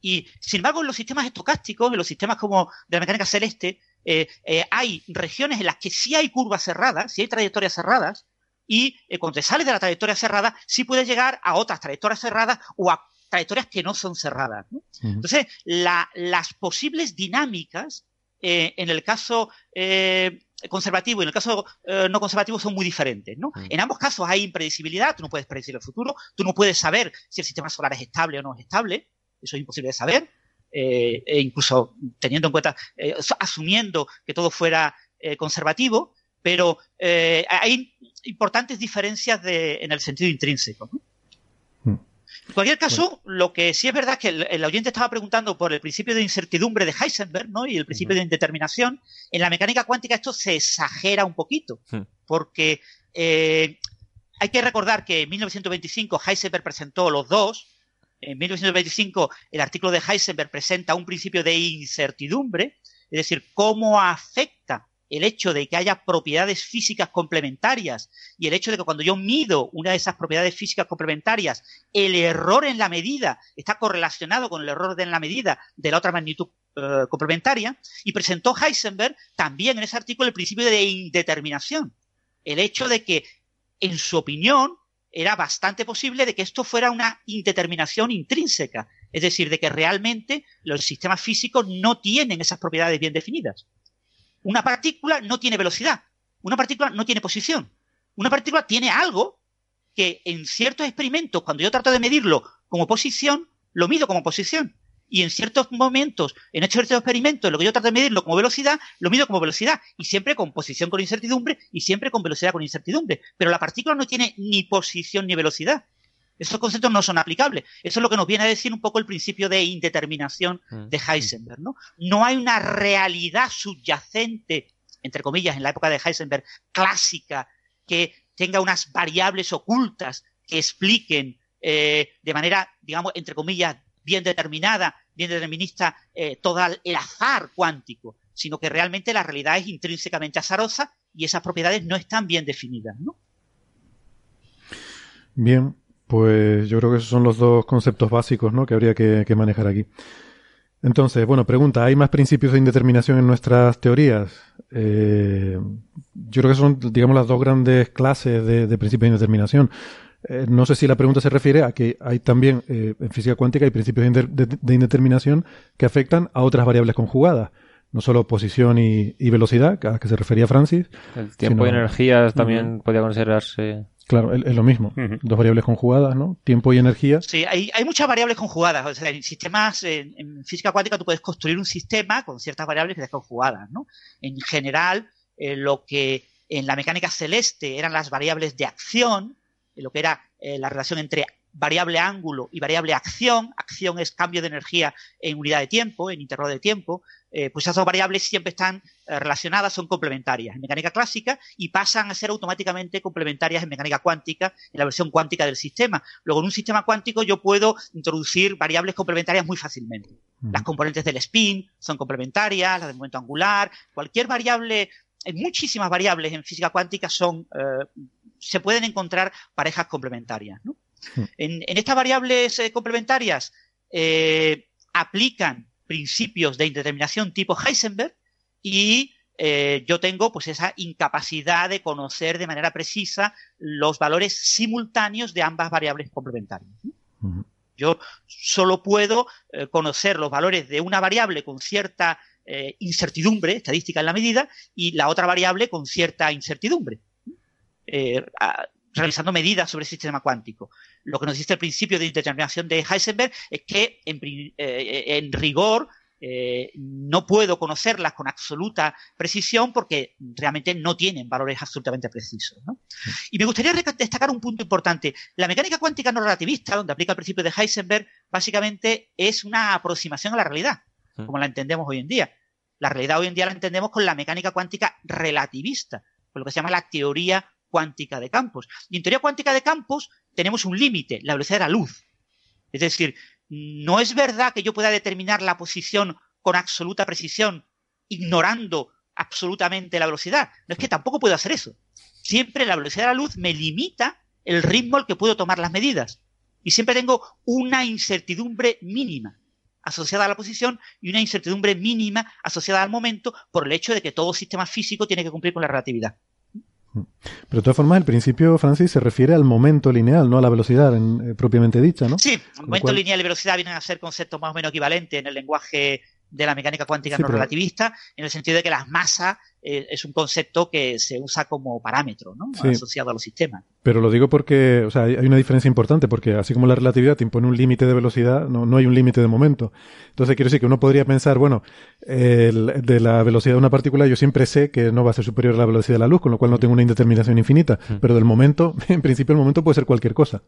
Y, 0.00 0.28
sin 0.40 0.58
embargo, 0.58 0.80
en 0.80 0.86
los 0.86 0.96
sistemas 0.96 1.26
estocásticos, 1.26 1.90
en 1.90 1.98
los 1.98 2.06
sistemas 2.06 2.36
como 2.36 2.70
de 2.88 2.96
la 2.96 3.00
mecánica 3.00 3.26
celeste, 3.26 3.80
eh, 4.04 4.28
eh, 4.44 4.64
hay 4.70 5.02
regiones 5.08 5.60
en 5.60 5.66
las 5.66 5.76
que 5.76 5.90
sí 5.90 6.14
hay 6.14 6.30
curvas 6.30 6.62
cerradas, 6.62 7.12
sí 7.12 7.22
hay 7.22 7.28
trayectorias 7.28 7.74
cerradas, 7.74 8.26
y 8.66 8.98
eh, 9.08 9.18
cuando 9.18 9.34
te 9.34 9.42
sales 9.42 9.66
de 9.66 9.72
la 9.72 9.80
trayectoria 9.80 10.14
cerrada, 10.14 10.56
sí 10.66 10.84
puedes 10.84 11.06
llegar 11.06 11.40
a 11.42 11.54
otras 11.54 11.80
trayectorias 11.80 12.20
cerradas 12.20 12.58
o 12.76 12.90
a 12.90 13.02
trayectorias 13.28 13.66
que 13.66 13.82
no 13.82 13.94
son 13.94 14.14
cerradas. 14.14 14.66
¿no? 14.70 14.82
Entonces, 15.02 15.46
la, 15.64 16.08
las 16.14 16.54
posibles 16.54 17.16
dinámicas, 17.16 18.06
en 18.42 18.88
el 18.88 19.04
caso 19.04 19.50
eh, 20.62 20.68
conservativo 20.68 21.22
y 21.22 21.24
en 21.24 21.28
el 21.28 21.34
caso 21.34 21.64
eh, 21.84 22.08
no 22.10 22.20
conservativo 22.20 22.58
son 22.58 22.74
muy 22.74 22.84
diferentes. 22.84 23.36
¿no? 23.38 23.52
En 23.68 23.80
ambos 23.80 23.98
casos 23.98 24.28
hay 24.28 24.42
impredecibilidad, 24.42 25.16
tú 25.16 25.22
no 25.22 25.28
puedes 25.28 25.46
predecir 25.46 25.74
el 25.74 25.82
futuro, 25.82 26.14
tú 26.34 26.44
no 26.44 26.54
puedes 26.54 26.78
saber 26.78 27.12
si 27.28 27.40
el 27.40 27.46
sistema 27.46 27.68
solar 27.68 27.92
es 27.94 28.02
estable 28.02 28.38
o 28.38 28.42
no 28.42 28.54
es 28.54 28.60
estable, 28.60 29.08
eso 29.40 29.56
es 29.56 29.60
imposible 29.60 29.88
de 29.88 29.92
saber, 29.92 30.30
eh, 30.72 31.22
e 31.26 31.40
incluso 31.40 31.96
teniendo 32.18 32.48
en 32.48 32.52
cuenta, 32.52 32.76
eh, 32.96 33.14
asumiendo 33.38 34.06
que 34.24 34.34
todo 34.34 34.50
fuera 34.50 34.94
eh, 35.18 35.36
conservativo, 35.36 36.14
pero 36.42 36.78
hay 37.48 37.94
importantes 38.24 38.78
diferencias 38.78 39.42
de, 39.42 39.80
en 39.82 39.92
el 39.92 40.00
sentido 40.00 40.30
intrínseco. 40.30 40.88
¿no? 40.90 41.00
Mm. 41.84 41.98
En 42.48 42.54
cualquier 42.54 42.78
caso, 42.78 43.20
lo 43.26 43.52
que 43.52 43.74
sí 43.74 43.88
es 43.88 43.94
verdad 43.94 44.14
es 44.14 44.18
que 44.20 44.28
el, 44.28 44.46
el 44.50 44.64
oyente 44.64 44.88
estaba 44.88 45.10
preguntando 45.10 45.58
por 45.58 45.74
el 45.74 45.80
principio 45.80 46.14
de 46.14 46.22
incertidumbre 46.22 46.86
de 46.86 46.94
Heisenberg 46.98 47.50
¿no? 47.50 47.66
y 47.66 47.76
el 47.76 47.84
principio 47.84 48.16
de 48.16 48.22
indeterminación. 48.22 49.02
En 49.30 49.42
la 49.42 49.50
mecánica 49.50 49.84
cuántica 49.84 50.14
esto 50.14 50.32
se 50.32 50.56
exagera 50.56 51.26
un 51.26 51.34
poquito, 51.34 51.80
porque 52.26 52.80
hay 54.40 54.48
que 54.48 54.62
recordar 54.62 55.04
que 55.04 55.22
en 55.22 55.28
1925 55.28 56.20
Heisenberg 56.26 56.64
presentó 56.64 57.10
los 57.10 57.28
dos. 57.28 57.68
En 58.20 58.38
1925 58.38 59.30
el 59.50 59.60
artículo 59.60 59.92
de 59.92 60.02
Heisenberg 60.06 60.50
presenta 60.50 60.94
un 60.94 61.04
principio 61.04 61.42
de 61.42 61.56
incertidumbre, 61.56 62.78
es 63.10 63.18
decir, 63.18 63.44
cómo 63.54 64.00
afecta 64.00 64.86
el 65.08 65.24
hecho 65.24 65.52
de 65.52 65.68
que 65.68 65.76
haya 65.76 66.04
propiedades 66.04 66.62
físicas 66.62 67.08
complementarias 67.08 68.10
y 68.38 68.46
el 68.46 68.54
hecho 68.54 68.70
de 68.70 68.76
que 68.76 68.84
cuando 68.84 69.02
yo 69.02 69.16
mido 69.16 69.68
una 69.72 69.90
de 69.90 69.96
esas 69.96 70.14
propiedades 70.14 70.54
físicas 70.54 70.86
complementarias, 70.86 71.64
el 71.92 72.14
error 72.14 72.64
en 72.64 72.78
la 72.78 72.88
medida 72.88 73.40
está 73.56 73.78
correlacionado 73.78 74.48
con 74.48 74.62
el 74.62 74.68
error 74.68 75.00
en 75.00 75.10
la 75.10 75.18
medida 75.18 75.58
de 75.76 75.90
la 75.90 75.98
otra 75.98 76.12
magnitud 76.12 76.48
eh, 76.76 77.06
complementaria, 77.08 77.76
y 78.04 78.12
presentó 78.12 78.54
Heisenberg 78.56 79.16
también 79.34 79.76
en 79.76 79.82
ese 79.82 79.96
artículo 79.96 80.28
el 80.28 80.32
principio 80.32 80.64
de 80.64 80.84
indeterminación. 80.84 81.92
El 82.44 82.60
hecho 82.60 82.88
de 82.88 83.04
que, 83.04 83.24
en 83.80 83.98
su 83.98 84.16
opinión, 84.16 84.76
era 85.12 85.36
bastante 85.36 85.84
posible 85.84 86.24
de 86.24 86.34
que 86.34 86.42
esto 86.42 86.64
fuera 86.64 86.90
una 86.90 87.20
indeterminación 87.26 88.10
intrínseca, 88.10 88.88
es 89.12 89.22
decir, 89.22 89.50
de 89.50 89.58
que 89.58 89.68
realmente 89.68 90.44
los 90.62 90.84
sistemas 90.84 91.20
físicos 91.20 91.66
no 91.68 92.00
tienen 92.00 92.40
esas 92.40 92.58
propiedades 92.58 93.00
bien 93.00 93.12
definidas. 93.12 93.66
Una 94.42 94.62
partícula 94.62 95.20
no 95.20 95.40
tiene 95.40 95.56
velocidad, 95.56 96.02
una 96.42 96.56
partícula 96.56 96.90
no 96.90 97.04
tiene 97.04 97.20
posición, 97.20 97.72
una 98.14 98.30
partícula 98.30 98.66
tiene 98.66 98.90
algo 98.90 99.40
que 99.94 100.22
en 100.24 100.46
ciertos 100.46 100.86
experimentos, 100.86 101.42
cuando 101.42 101.62
yo 101.62 101.70
trato 101.70 101.90
de 101.90 101.98
medirlo 101.98 102.44
como 102.68 102.86
posición, 102.86 103.48
lo 103.72 103.88
mido 103.88 104.06
como 104.06 104.22
posición. 104.22 104.76
Y 105.10 105.22
en 105.22 105.30
ciertos 105.30 105.70
momentos, 105.72 106.34
en 106.52 106.62
estos 106.62 106.90
experimentos, 106.90 107.50
lo 107.50 107.58
que 107.58 107.64
yo 107.64 107.72
trato 107.72 107.88
de 107.88 107.92
medirlo 107.92 108.24
como 108.24 108.36
velocidad, 108.36 108.78
lo 109.00 109.10
mido 109.10 109.26
como 109.26 109.40
velocidad. 109.40 109.80
Y 109.96 110.04
siempre 110.04 110.36
con 110.36 110.52
posición 110.52 110.88
con 110.88 111.00
incertidumbre 111.00 111.58
y 111.72 111.80
siempre 111.80 112.10
con 112.10 112.22
velocidad 112.22 112.52
con 112.52 112.62
incertidumbre. 112.62 113.20
Pero 113.36 113.50
la 113.50 113.58
partícula 113.58 113.94
no 113.94 114.06
tiene 114.06 114.34
ni 114.38 114.62
posición 114.62 115.26
ni 115.26 115.34
velocidad. 115.34 115.84
Esos 116.38 116.58
conceptos 116.58 116.90
no 116.90 117.02
son 117.02 117.18
aplicables. 117.18 117.64
Eso 117.82 118.00
es 118.00 118.02
lo 118.02 118.08
que 118.08 118.16
nos 118.16 118.26
viene 118.26 118.44
a 118.44 118.46
decir 118.46 118.72
un 118.72 118.80
poco 118.80 118.98
el 118.98 119.04
principio 119.04 119.50
de 119.50 119.62
indeterminación 119.62 120.62
de 120.70 120.98
Heisenberg. 121.06 121.60
¿no? 121.60 121.74
no 121.98 122.24
hay 122.24 122.36
una 122.36 122.58
realidad 122.58 123.50
subyacente, 123.50 124.68
entre 125.02 125.22
comillas, 125.22 125.56
en 125.56 125.62
la 125.62 125.70
época 125.70 125.90
de 125.90 126.00
Heisenberg, 126.02 126.42
clásica, 126.72 127.46
que 127.86 128.14
tenga 128.36 128.62
unas 128.62 128.90
variables 128.90 129.52
ocultas 129.52 130.24
que 130.46 130.56
expliquen 130.58 131.38
eh, 131.60 132.12
de 132.22 132.34
manera, 132.34 132.72
digamos, 132.80 133.12
entre 133.14 133.34
comillas, 133.34 133.76
bien 134.02 134.24
determinada, 134.24 134.96
bien 135.14 135.30
determinista, 135.30 135.96
eh, 136.14 136.36
todo 136.36 136.60
el 136.82 136.96
azar 136.96 137.50
cuántico, 137.54 138.16
sino 138.32 138.58
que 138.58 138.68
realmente 138.68 139.12
la 139.12 139.22
realidad 139.22 139.58
es 139.58 139.68
intrínsecamente 139.68 140.38
azarosa 140.38 140.94
y 141.14 141.24
esas 141.24 141.42
propiedades 141.42 141.84
no 141.84 141.96
están 141.96 142.26
bien 142.26 142.44
definidas. 142.44 142.98
¿no? 142.98 143.16
Bien, 145.34 145.74
pues 146.06 146.68
yo 146.68 146.78
creo 146.78 146.90
que 146.90 146.98
esos 146.98 147.10
son 147.10 147.22
los 147.22 147.38
dos 147.38 147.66
conceptos 147.66 148.10
básicos 148.10 148.52
¿no? 148.52 148.66
que 148.66 148.74
habría 148.74 148.94
que, 148.94 149.34
manejar 149.36 149.66
aquí. 149.66 149.86
Entonces, 150.82 151.26
bueno, 151.26 151.44
pregunta, 151.44 151.84
¿hay 151.84 151.94
más 151.94 152.08
principios 152.08 152.52
de 152.52 152.58
indeterminación 152.58 153.18
en 153.18 153.26
nuestras 153.26 153.80
teorías? 153.80 154.32
Eh, 154.70 155.58
yo 156.14 156.42
creo 156.42 156.54
que 156.54 156.58
son, 156.58 156.78
digamos, 156.92 157.14
las 157.14 157.26
dos 157.26 157.38
grandes 157.38 157.90
clases 157.90 158.46
de 158.46 158.78
principios 158.78 159.00
de 159.02 159.08
indeterminación. 159.08 159.70
Eh, 160.32 160.46
no 160.48 160.64
sé 160.64 160.76
si 160.76 160.86
la 160.86 160.94
pregunta 160.94 161.20
se 161.20 161.28
refiere 161.28 161.64
a 161.64 161.72
que 161.72 161.96
hay 162.00 162.20
también 162.20 162.62
eh, 162.68 162.94
en 163.00 163.10
física 163.10 163.34
cuántica 163.34 163.64
hay 163.64 163.72
principios 163.72 164.02
de, 164.04 164.06
inter- 164.06 164.28
de- 164.28 164.58
de 164.60 164.74
indeterminación 164.74 165.44
que 165.76 165.86
afectan 165.86 166.30
a 166.34 166.42
otras 166.42 166.64
variables 166.64 166.94
conjugadas, 166.94 167.50
no 167.90 168.00
solo 168.00 168.28
posición 168.28 168.78
y, 168.78 169.16
y 169.18 169.30
velocidad, 169.30 169.78
a 169.84 169.90
las 169.90 169.98
que 170.00 170.06
se 170.06 170.14
refería 170.14 170.46
Francis. 170.46 170.86
El 171.16 171.36
tiempo 171.36 171.64
y 171.66 171.68
sino- 171.70 171.78
energía 171.80 172.30
también 172.30 172.80
podría 172.80 173.02
considerarse. 173.02 173.86
Claro, 174.06 174.32
es, 174.34 174.54
lo 174.56 174.62
mismo. 174.62 174.92
Dos 175.22 175.38
variables 175.38 175.64
conjugadas, 175.64 176.16
¿no? 176.16 176.36
Tiempo 176.44 176.72
y 176.72 176.78
energía. 176.78 177.20
Sí, 177.22 177.44
hay, 177.48 177.70
hay 177.74 177.84
muchas 177.84 178.08
variables 178.08 178.36
conjugadas. 178.36 178.86
O 178.86 178.94
sea, 178.94 179.08
en 179.10 179.22
sistemas, 179.22 179.82
en, 179.84 180.14
en 180.16 180.44
física 180.44 180.72
cuántica 180.72 180.98
tú 180.98 181.04
puedes 181.04 181.20
construir 181.20 181.56
un 181.58 181.64
sistema 181.64 182.24
con 182.24 182.40
ciertas 182.40 182.66
variables 182.66 182.96
que 182.96 183.02
están 183.02 183.20
conjugadas, 183.20 183.70
¿no? 183.70 183.86
En 184.20 184.40
general, 184.40 185.08
eh, 185.36 185.54
lo 185.56 185.84
que 185.86 186.24
en 186.48 186.66
la 186.66 186.74
mecánica 186.74 187.08
celeste 187.08 187.78
eran 187.78 187.92
las 187.92 188.10
variables 188.10 188.56
de 188.56 188.64
acción, 188.66 189.36
lo 189.80 189.90
que 189.90 190.00
era 190.00 190.30
eh, 190.38 190.58
la 190.58 190.68
relación 190.68 190.98
entre 190.98 191.26
variable 191.52 191.98
ángulo 191.98 192.48
y 192.52 192.60
variable 192.60 192.94
acción, 192.94 193.52
acción 193.56 193.98
es 193.98 194.12
cambio 194.12 194.40
de 194.40 194.48
energía 194.48 194.94
en 195.20 195.38
unidad 195.38 195.60
de 195.60 195.66
tiempo, 195.66 196.10
en 196.10 196.20
intervalo 196.20 196.50
de 196.50 196.60
tiempo, 196.60 197.02
eh, 197.32 197.50
pues 197.50 197.64
esas 197.64 197.76
dos 197.76 197.84
variables 197.84 198.22
siempre 198.22 198.50
están 198.50 198.82
eh, 199.06 199.18
relacionadas, 199.18 199.72
son 199.72 199.86
complementarias 199.86 200.54
en 200.54 200.60
mecánica 200.60 200.90
clásica 200.90 201.38
y 201.56 201.68
pasan 201.68 202.10
a 202.10 202.14
ser 202.14 202.30
automáticamente 202.30 203.00
complementarias 203.00 203.62
en 203.62 203.68
mecánica 203.68 204.00
cuántica, 204.00 204.54
en 204.72 204.78
la 204.78 204.84
versión 204.84 205.10
cuántica 205.10 205.46
del 205.46 205.56
sistema. 205.56 206.02
Luego, 206.24 206.40
en 206.40 206.46
un 206.46 206.52
sistema 206.52 206.84
cuántico 206.84 207.22
yo 207.22 207.40
puedo 207.40 207.76
introducir 207.92 208.56
variables 208.56 208.94
complementarias 208.94 209.46
muy 209.46 209.56
fácilmente. 209.56 210.10
Las 210.42 210.62
componentes 210.62 211.04
del 211.04 211.18
spin 211.18 211.70
son 211.78 211.98
complementarias, 211.98 212.80
las 212.80 212.88
del 212.88 212.96
momento 212.96 213.18
angular, 213.18 213.70
cualquier 213.92 214.26
variable, 214.26 214.88
hay 215.24 215.34
muchísimas 215.34 215.90
variables 215.90 216.32
en 216.32 216.42
física 216.44 216.70
cuántica 216.70 217.08
son, 217.08 217.46
eh, 217.54 217.86
se 218.40 218.60
pueden 218.60 218.84
encontrar 218.84 219.32
parejas 219.54 219.86
complementarias. 219.86 220.60
¿no? 220.64 220.76
Hmm. 221.14 221.24
En, 221.36 221.62
en 221.66 221.78
estas 221.78 221.94
variables 221.94 222.58
eh, 222.58 222.72
complementarias 222.72 223.52
eh, 223.92 224.68
aplican 224.92 225.68
principios 225.86 226.58
de 226.58 226.66
indeterminación 226.66 227.32
tipo 227.32 227.56
Heisenberg 227.56 228.14
y 228.62 229.14
eh, 229.42 229.84
yo 229.86 230.00
tengo 230.00 230.30
pues 230.32 230.48
esa 230.48 230.74
incapacidad 230.76 231.70
de 231.70 231.80
conocer 231.80 232.36
de 232.36 232.46
manera 232.46 232.72
precisa 232.72 233.34
los 233.58 233.98
valores 233.98 234.36
simultáneos 234.36 235.32
de 235.32 235.42
ambas 235.42 235.70
variables 235.70 236.10
complementarias. 236.10 236.70
Yo 237.74 237.98
solo 238.26 238.82
puedo 238.82 239.26
eh, 239.50 239.66
conocer 239.68 240.18
los 240.18 240.30
valores 240.30 240.68
de 240.68 240.82
una 240.82 241.00
variable 241.00 241.42
con 241.42 241.58
cierta 241.58 242.18
eh, 242.44 242.76
incertidumbre 242.80 243.56
estadística 243.56 244.00
en 244.00 244.06
la 244.06 244.12
medida 244.12 244.50
y 244.74 244.92
la 244.92 245.08
otra 245.08 245.26
variable 245.26 245.70
con 245.70 245.86
cierta 245.86 246.30
incertidumbre, 246.32 246.98
eh, 247.86 248.24
a- 248.40 248.66
realizando 248.92 249.32
medidas 249.32 249.70
sobre 249.70 249.84
el 249.84 249.88
sistema 249.88 250.20
cuántico. 250.20 250.70
Lo 251.04 251.18
que 251.20 251.26
nos 251.26 251.38
dice 251.38 251.52
el 251.52 251.58
principio 251.58 251.98
de 251.98 252.06
indeterminación 252.06 252.66
de 252.68 252.84
Heisenberg 252.88 253.32
es 253.50 253.62
que 253.66 254.00
en, 254.04 254.18
eh, 254.22 255.04
en 255.18 255.32
rigor 255.32 255.88
eh, 256.22 256.72
no 256.74 257.24
puedo 257.26 257.58
conocerlas 257.58 258.12
con 258.12 258.28
absoluta 258.28 258.94
precisión 259.16 259.72
porque 259.72 260.16
realmente 260.18 260.74
no 260.74 260.94
tienen 260.96 261.28
valores 261.28 261.62
absolutamente 261.62 262.08
precisos. 262.10 262.58
¿no? 262.66 262.80
Y 263.30 263.38
me 263.38 263.46
gustaría 263.46 263.72
destacar 263.72 264.28
un 264.28 264.40
punto 264.40 264.62
importante. 264.62 265.14
La 265.36 265.48
mecánica 265.48 265.78
cuántica 265.78 266.12
no 266.12 266.20
relativista, 266.20 266.76
donde 266.76 266.92
aplica 266.92 267.12
el 267.12 267.16
principio 267.16 267.42
de 267.44 267.52
Heisenberg, 267.56 268.06
básicamente 268.30 269.12
es 269.16 269.44
una 269.44 269.72
aproximación 269.74 270.34
a 270.34 270.36
la 270.36 270.44
realidad, 270.44 270.82
Mm. 271.16 271.26
como 271.26 271.38
la 271.38 271.46
entendemos 271.46 271.86
hoy 271.88 271.98
en 271.98 272.08
día. 272.08 272.32
La 272.78 272.88
realidad 272.88 273.18
hoy 273.20 273.26
en 273.28 273.34
día 273.34 273.46
la 273.46 273.52
entendemos 273.52 273.90
con 273.90 274.04
la 274.04 274.14
mecánica 274.14 274.50
cuántica 274.50 274.96
relativista, 275.04 276.02
con 276.32 276.40
lo 276.40 276.44
que 276.44 276.50
se 276.50 276.56
llama 276.56 276.70
la 276.70 276.88
teoría 276.90 277.50
cuántica 277.70 278.20
de 278.20 278.30
campos. 278.30 278.68
Y 278.88 278.96
en 278.96 279.02
teoría 279.02 279.20
cuántica 279.20 279.54
de 279.54 279.62
campos 279.62 280.10
tenemos 280.34 280.64
un 280.64 280.78
límite, 280.78 281.20
la 281.22 281.34
velocidad 281.34 281.58
de 281.58 281.64
la 281.64 281.68
luz. 281.70 282.04
Es 282.72 282.80
decir, 282.80 283.14
no 283.48 284.00
es 284.00 284.14
verdad 284.14 284.52
que 284.52 284.62
yo 284.62 284.74
pueda 284.74 284.90
determinar 284.90 285.42
la 285.42 285.56
posición 285.56 286.16
con 286.42 286.56
absoluta 286.56 287.06
precisión, 287.06 287.66
ignorando 288.08 288.92
absolutamente 289.14 289.98
la 289.98 290.06
velocidad. 290.06 290.50
No 290.68 290.74
es 290.74 290.78
que 290.78 290.88
tampoco 290.88 291.20
puedo 291.20 291.34
hacer 291.34 291.52
eso. 291.52 291.76
Siempre 292.22 292.66
la 292.66 292.76
velocidad 292.76 293.04
de 293.04 293.08
la 293.08 293.14
luz 293.14 293.36
me 293.36 293.52
limita 293.52 294.22
el 294.44 294.62
ritmo 294.62 294.96
al 294.96 295.06
que 295.06 295.16
puedo 295.16 295.36
tomar 295.36 295.58
las 295.58 295.72
medidas. 295.72 296.22
Y 296.62 296.72
siempre 296.72 296.94
tengo 296.94 297.22
una 297.44 297.84
incertidumbre 297.84 298.78
mínima 298.82 299.40
asociada 299.82 300.26
a 300.26 300.28
la 300.28 300.36
posición 300.36 300.78
y 301.00 301.10
una 301.10 301.20
incertidumbre 301.20 301.74
mínima 301.74 302.32
asociada 302.42 302.82
al 302.82 302.90
momento 302.90 303.34
por 303.50 303.66
el 303.66 303.72
hecho 303.72 303.94
de 303.94 304.02
que 304.02 304.12
todo 304.12 304.34
sistema 304.34 304.66
físico 304.66 305.06
tiene 305.06 305.24
que 305.24 305.30
cumplir 305.30 305.54
con 305.54 305.62
la 305.62 305.68
relatividad. 305.68 306.16
Pero 306.92 307.60
de 307.60 307.62
todas 307.62 307.76
formas, 307.76 307.98
el 307.98 308.04
principio, 308.04 308.58
Francis, 308.58 308.90
se 308.90 309.00
refiere 309.00 309.34
al 309.34 309.44
momento 309.44 309.92
lineal, 309.92 310.28
no 310.28 310.38
a 310.38 310.40
la 310.40 310.48
velocidad 310.48 310.96
en- 310.96 311.30
eh, 311.30 311.34
propiamente 311.34 311.80
dicha, 311.80 312.08
¿no? 312.08 312.18
Sí, 312.18 312.38
momento 312.62 312.86
cual- 312.86 312.96
lineal 312.96 313.20
y 313.20 313.22
velocidad 313.22 313.54
vienen 313.56 313.74
a 313.74 313.80
ser 313.80 314.00
conceptos 314.00 314.40
más 314.40 314.50
o 314.50 314.54
menos 314.54 314.70
equivalentes 314.70 315.18
en 315.20 315.26
el 315.26 315.34
lenguaje 315.34 316.02
de 316.30 316.46
la 316.46 316.54
mecánica 316.54 316.84
cuántica 316.86 317.16
Sí, 317.16 317.22
no 317.22 317.26
pero- 317.28 317.38
relativista, 317.38 317.92
en 318.16 318.24
el 318.24 318.30
sentido 318.30 318.56
de 318.56 318.62
que 318.62 318.70
las 318.70 318.88
masas 318.88 319.36
eh, 319.62 319.86
es 319.90 320.04
un 320.06 320.12
concepto 320.14 320.70
que 320.70 320.98
se 320.98 321.18
usa 321.20 321.44
como 321.44 321.82
parámetro, 321.82 322.34
¿no? 322.34 322.46
Sí. 322.60 322.68
Asociado 322.68 323.10
a 323.10 323.12
los 323.12 323.20
sistemas. 323.22 323.62
Pero 323.82 324.00
lo 324.00 324.10
digo 324.10 324.28
porque, 324.30 324.84
o 324.86 324.90
sea, 324.90 325.02
hay 325.02 325.16
una 325.26 325.36
diferencia 325.36 325.68
importante, 325.68 326.08
porque 326.08 326.32
así 326.34 326.54
como 326.54 326.66
la 326.66 326.74
relatividad 326.74 327.16
te 327.16 327.24
impone 327.24 327.46
un 327.46 327.56
límite 327.56 327.84
de 327.84 327.92
velocidad, 327.92 328.48
no, 328.48 328.64
no 328.64 328.78
hay 328.78 328.86
un 328.86 328.94
límite 328.94 329.20
de 329.20 329.26
momento. 329.26 329.70
Entonces 330.10 330.34
quiero 330.36 330.46
decir 330.46 330.60
que 330.60 330.66
uno 330.66 330.80
podría 330.80 331.04
pensar, 331.04 331.36
bueno, 331.36 331.62
el- 332.06 332.80
de 332.82 333.00
la 333.00 333.22
velocidad 333.22 333.54
de 333.54 333.58
una 333.58 333.68
partícula 333.70 334.06
yo 334.06 334.16
siempre 334.16 334.46
sé 334.46 334.70
que 334.70 334.92
no 334.92 335.04
va 335.04 335.10
a 335.10 335.14
ser 335.14 335.24
superior 335.26 335.54
a 335.54 335.58
la 335.58 335.66
velocidad 335.66 335.96
de 335.96 336.00
la 336.00 336.08
luz, 336.08 336.20
con 336.22 336.32
lo 336.32 336.38
cual 336.38 336.50
no 336.50 336.58
tengo 336.58 336.72
una 336.72 336.82
indeterminación 336.82 337.36
infinita. 337.36 337.78
Pero 338.00 338.14
del 338.14 338.24
momento, 338.24 338.74
en 338.88 339.02
principio 339.02 339.32
el 339.34 339.38
momento 339.38 339.62
puede 339.62 339.74
ser 339.74 339.84
cualquier 339.84 340.14
cosa. 340.14 340.42